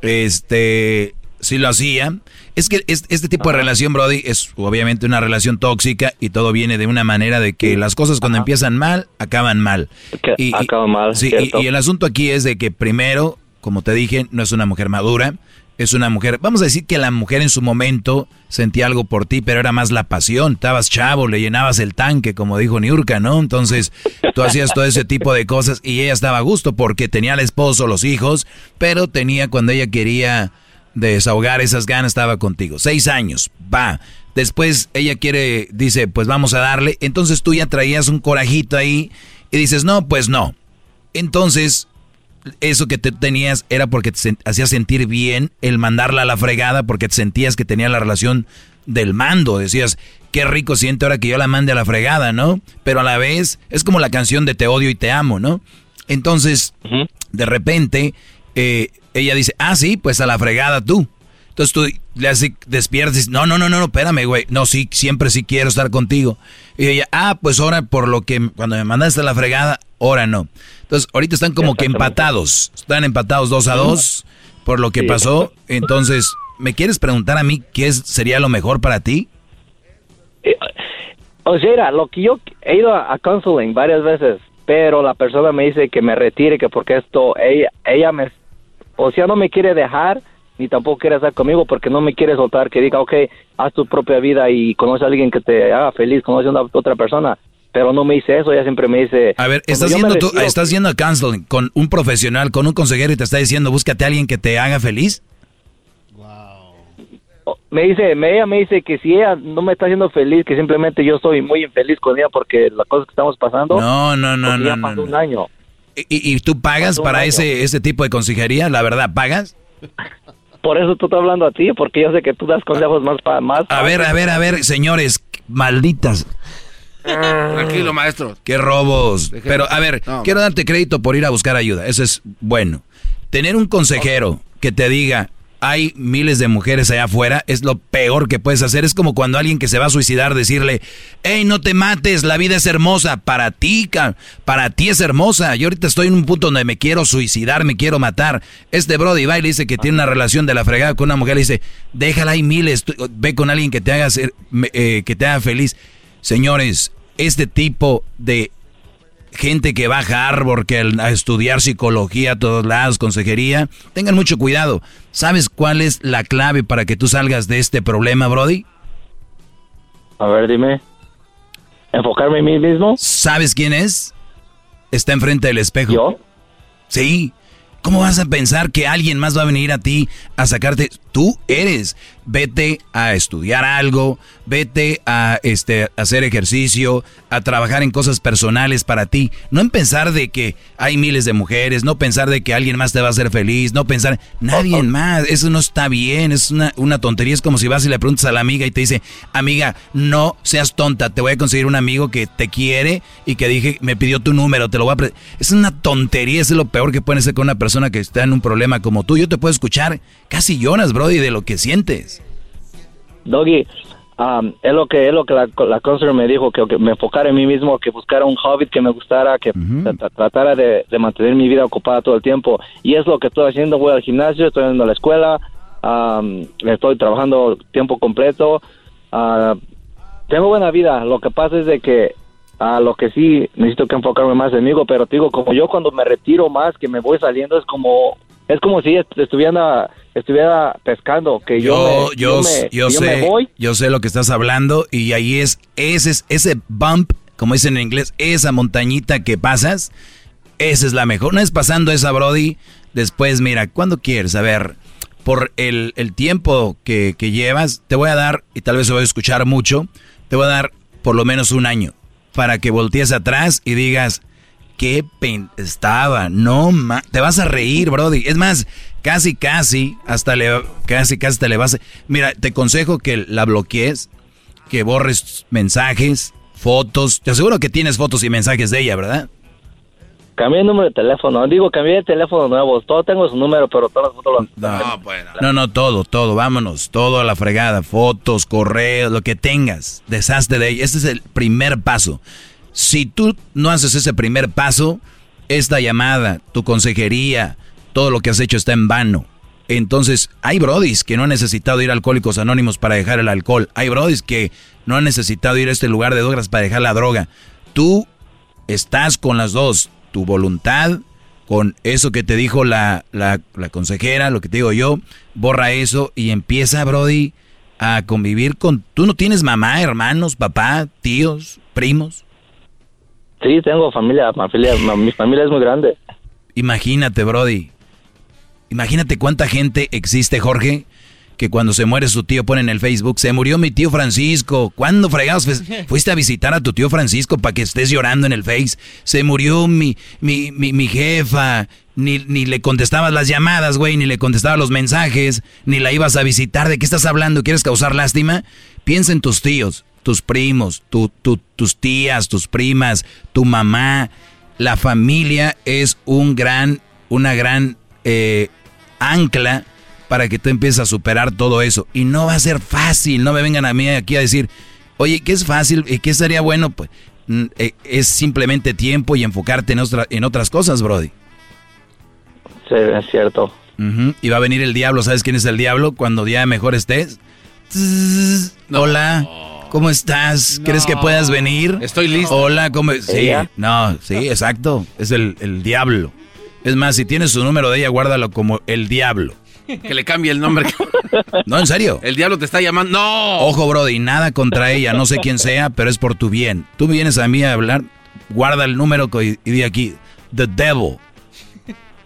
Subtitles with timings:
[0.01, 2.15] este, sí lo hacía.
[2.55, 6.51] Es que es- este tipo de relación, Brody, es obviamente una relación tóxica y todo
[6.51, 9.89] viene de una manera de que las cosas cuando empiezan mal, acaban mal.
[10.21, 13.81] Que Y- acaban mal, sí, y- y el asunto aquí es de que primero, como
[13.81, 15.35] te dije, no es una mujer madura,
[15.77, 19.25] es una mujer, vamos a decir que la mujer en su momento sentía algo por
[19.25, 23.19] ti, pero era más la pasión, estabas chavo, le llenabas el tanque, como dijo Niurka,
[23.19, 23.39] ¿no?
[23.39, 23.91] Entonces
[24.33, 27.39] tú hacías todo ese tipo de cosas y ella estaba a gusto porque tenía al
[27.39, 28.47] esposo, los hijos,
[28.77, 30.51] pero tenía cuando ella quería
[30.93, 32.79] desahogar esas ganas, estaba contigo.
[32.79, 33.99] Seis años, va.
[34.33, 36.97] Después ella quiere, dice, pues vamos a darle.
[37.01, 39.11] Entonces tú ya traías un corajito ahí
[39.51, 40.55] y dices, no, pues no.
[41.13, 41.87] Entonces,
[42.61, 46.83] eso que te tenías era porque te hacía sentir bien el mandarla a la fregada
[46.83, 48.45] porque te sentías que tenía la relación
[48.85, 49.57] del mando.
[49.57, 49.97] Decías,
[50.31, 52.59] qué rico siente ahora que yo la mande a la fregada, ¿no?
[52.83, 55.61] Pero a la vez es como la canción de Te odio y te amo, ¿no?
[56.07, 56.73] Entonces,
[57.31, 58.13] de repente,
[58.53, 61.07] eh, ella dice, ah, sí, pues a la fregada tú.
[61.49, 64.45] Entonces tú le haces, despiertas y dices, no, no, no, no, no, espérame, güey.
[64.49, 66.37] No, sí, siempre sí quiero estar contigo.
[66.77, 70.27] Y ella, ah, pues ahora por lo que cuando me mandaste a la fregada, ahora
[70.27, 70.49] no.
[70.85, 72.71] Entonces, ahorita están como que empatados.
[72.75, 74.23] Están empatados dos a dos
[74.63, 75.51] por lo que Sí, pasó.
[75.67, 79.27] Entonces, ¿me quieres preguntar a mí qué es- sería lo mejor para ti?
[81.43, 85.13] O sea, era, lo que yo he ido a, a counseling varias veces, pero la
[85.13, 88.31] persona me dice que me retire, que porque esto, ella, ella me,
[88.95, 90.21] o sea, no me quiere dejar,
[90.57, 93.13] ni tampoco quiere estar conmigo porque no me quiere soltar, que diga, ok,
[93.57, 96.61] haz tu propia vida y conoce a alguien que te haga feliz, conoce a una
[96.71, 97.37] otra persona,
[97.75, 99.35] pero no me dice eso, ella siempre me dice...
[99.35, 102.71] A ver, cuando estás yendo, tú, estás yendo a counseling con un profesional, con un
[102.71, 105.21] consejero y te está diciendo, búscate a alguien que te haga feliz.
[107.69, 110.55] me dice, me- ella me dice que si ella no me está haciendo feliz, que
[110.55, 113.77] simplemente yo estoy muy infeliz con ella porque las cosas que estamos pasando...
[113.77, 115.03] No, no, no, no, ya no, pasó no.
[115.03, 115.47] un año.
[115.97, 118.69] ¿Y, y tú pagas para ese, ese tipo de consejería?
[118.69, 119.57] ¿La verdad, pagas?
[120.61, 123.21] Por eso tú estás hablando a ti, porque yo sé que tú das consejos más
[123.21, 123.65] para más.
[123.67, 126.25] A ver, a ver, a ver, señores, malditas.
[127.05, 128.37] Tranquilo, maestro.
[128.43, 129.31] Qué robos.
[129.43, 130.23] Pero, a ver, No.
[130.23, 131.85] quiero darte crédito por ir a buscar ayuda.
[131.87, 132.81] Eso es bueno.
[133.29, 135.29] Tener un consejero que te diga,
[135.61, 138.85] hay miles de mujeres allá afuera, es lo peor que puedes hacer.
[138.85, 140.81] Es como cuando alguien que se va a suicidar decirle,
[141.23, 143.17] hey, no te mates, la vida es hermosa.
[143.17, 143.89] Para ti,
[144.43, 145.55] para ti es hermosa.
[145.55, 148.41] Yo ahorita estoy en un punto donde me quiero suicidar, me quiero matar.
[148.71, 151.15] Este Brody va y le dice que tiene una relación de la fregada con una
[151.15, 151.61] mujer, le dice,
[151.93, 155.25] déjala, hay miles, tú- ve con alguien que te haga, ser- me- eh, que te
[155.25, 155.75] haga feliz.
[156.21, 158.51] Señores, este tipo de
[159.31, 164.37] gente que va a Harvard, que a estudiar psicología a todos lados, consejería, tengan mucho
[164.37, 164.81] cuidado.
[165.11, 168.65] ¿Sabes cuál es la clave para que tú salgas de este problema, Brody?
[170.19, 170.81] A ver, dime.
[171.91, 172.95] ¿Enfocarme en mí mismo?
[172.97, 174.13] ¿Sabes quién es?
[174.91, 175.91] Está enfrente del espejo.
[175.91, 176.19] ¿Yo?
[176.87, 177.33] Sí.
[177.81, 180.89] ¿Cómo vas a pensar que alguien más va a venir a ti a sacarte?
[181.15, 181.95] Tú eres.
[182.25, 189.05] Vete a estudiar algo, vete a este, hacer ejercicio, a trabajar en cosas personales para
[189.05, 189.31] ti.
[189.49, 192.91] No en pensar de que hay miles de mujeres, no pensar de que alguien más
[192.91, 195.23] te va a hacer feliz, no pensar nadie más.
[195.29, 197.33] Eso no está bien, es una, una tontería.
[197.33, 199.01] Es como si vas y le preguntas a la amiga y te dice,
[199.31, 203.47] amiga, no seas tonta, te voy a conseguir un amigo que te quiere y que
[203.47, 204.97] dije, me pidió tu número, te lo voy a...
[204.97, 205.13] pre-".
[205.39, 208.33] Es una tontería, es lo peor que puede ser con una persona que está en
[208.33, 209.17] un problema como tú.
[209.17, 212.21] Yo te puedo escuchar, casi lloras, Brody, de lo que sientes.
[213.25, 213.65] Doggy,
[214.17, 216.91] um, es lo que es lo que la, la counselor me dijo, que, que me
[216.91, 219.51] enfocara en mí mismo, que buscara un hobby que me gustara, que
[219.97, 222.59] tra- tratara de, de mantener mi vida ocupada todo el tiempo.
[222.83, 225.39] Y es lo que estoy haciendo, voy al gimnasio, estoy yendo a la escuela,
[225.83, 228.61] um, estoy trabajando tiempo completo.
[229.11, 229.55] ah,
[230.27, 232.15] tengo buena vida, lo que pasa es de que
[232.57, 235.67] a lo que sí necesito que enfocarme más en mí, pero te digo, como yo
[235.67, 238.17] cuando me retiro más, que me voy saliendo, es como
[238.47, 242.99] es como si est- estuviera estuviera pescando, que yo Yo, yo, me, me- yo yo
[242.99, 246.57] sé, me voy yo sé lo que estás hablando y ahí es ese, es- ese
[246.67, 249.91] bump, como dicen en inglés, esa montañita que pasas,
[250.57, 251.33] esa es la mejor.
[251.33, 252.57] Una vez pasando esa, Brody,
[252.93, 254.35] después, mira, cuando quieres?
[254.35, 254.75] A ver,
[255.25, 258.93] por el, el tiempo que, que llevas, te voy a dar, y tal vez se
[258.93, 259.87] va a escuchar mucho,
[260.29, 260.71] te voy a dar
[261.01, 261.93] por lo menos un año
[262.33, 264.21] para que voltees atrás y digas,
[264.77, 268.23] qué pen estaba, no ma te vas a reír, Brody.
[268.25, 268.67] Es más,
[269.05, 271.77] casi, casi, hasta le, casi, casi te le vas a...
[272.07, 274.09] Mira, te aconsejo que la bloquees,
[274.67, 277.21] que borres mensajes, fotos.
[277.21, 279.29] Te aseguro que tienes fotos y mensajes de ella, ¿verdad?
[280.33, 281.47] Cambié el número de teléfono.
[281.47, 282.81] Digo, cambié el teléfono nuevo.
[282.81, 284.79] Todo tengo su número, pero todas las fotos No,
[285.39, 286.33] no, no, todo, todo.
[286.33, 286.89] Vámonos.
[286.89, 287.83] Todo a la fregada.
[287.83, 290.01] Fotos, correos, lo que tengas.
[290.07, 290.83] Deshazte de ella.
[290.83, 292.21] Ese es el primer paso.
[292.71, 294.99] Si tú no haces ese primer paso,
[295.47, 297.55] esta llamada, tu consejería,
[297.95, 299.23] todo lo que has hecho está en vano.
[299.69, 303.69] Entonces, hay brodis que no han necesitado ir a Alcohólicos Anónimos para dejar el alcohol.
[303.73, 304.51] Hay brodis que
[304.85, 307.29] no han necesitado ir a este lugar de drogas para dejar la droga.
[307.71, 308.05] Tú
[308.67, 310.99] estás con las dos tu voluntad,
[311.47, 313.39] con eso que te dijo la, la,
[313.71, 314.97] consejera, lo que te digo yo,
[315.33, 317.31] borra eso y empieza, Brody,
[317.79, 318.83] a convivir con...
[318.93, 322.25] ¿Tú no tienes mamá, hermanos, papá, tíos, primos?
[323.41, 325.97] Sí, tengo familia, familia mi familia es muy grande.
[326.55, 327.71] Imagínate, Brody.
[328.69, 330.85] Imagínate cuánta gente existe, Jorge,
[331.37, 334.71] que cuando se muere su tío pone en el Facebook, se murió mi tío Francisco.
[334.75, 335.47] ¿Cuándo fregados
[335.87, 338.77] fuiste a visitar a tu tío Francisco para que estés llorando en el Face?
[339.03, 341.67] Se murió mi, mi, mi, jefa.
[341.95, 346.17] Ni, ni le contestabas las llamadas, güey, ni le contestabas los mensajes, ni la ibas
[346.17, 346.67] a visitar.
[346.67, 347.43] ¿De qué estás hablando?
[347.43, 348.43] ¿Quieres causar lástima?
[348.83, 351.09] Piensa en tus tíos, tus primos, tu,
[351.55, 354.09] tus tías, tus primas, tu mamá.
[354.57, 358.47] La familia es un gran, una gran eh,
[358.99, 359.65] ancla
[360.07, 361.87] para que tú empieces a superar todo eso.
[361.93, 364.49] Y no va a ser fácil, no me vengan a mí aquí a decir,
[364.97, 366.69] oye, ¿qué es fácil y qué sería bueno?
[366.69, 366.89] Pues
[367.57, 369.79] eh, es simplemente tiempo y enfocarte en,
[370.09, 371.11] en otras cosas, Brody.
[372.69, 373.53] Sí, es cierto.
[374.21, 375.91] Y va a venir el diablo, ¿sabes quién es el diablo?
[375.91, 377.19] Cuando ya mejor estés.
[378.71, 379.27] Hola,
[379.69, 380.61] ¿cómo estás?
[380.63, 381.79] ¿Crees que puedas venir?
[381.81, 382.35] Estoy listo.
[382.35, 382.93] Hola, ¿cómo?
[382.93, 384.85] Sí, no, sí, exacto.
[384.97, 386.11] Es el, el diablo.
[386.65, 389.35] Es más, si tienes su número de ella, guárdalo como el diablo.
[389.67, 390.65] Que le cambie el nombre.
[391.45, 391.99] No, en serio.
[392.03, 392.91] El diablo te está llamando.
[392.91, 393.39] ¡No!
[393.39, 396.65] Ojo, Brody, nada contra ella, no sé quién sea, pero es por tu bien.
[396.75, 397.83] Tú vienes a mí a hablar,
[398.29, 399.95] guarda el número y, di aquí,
[400.35, 400.97] The Devil.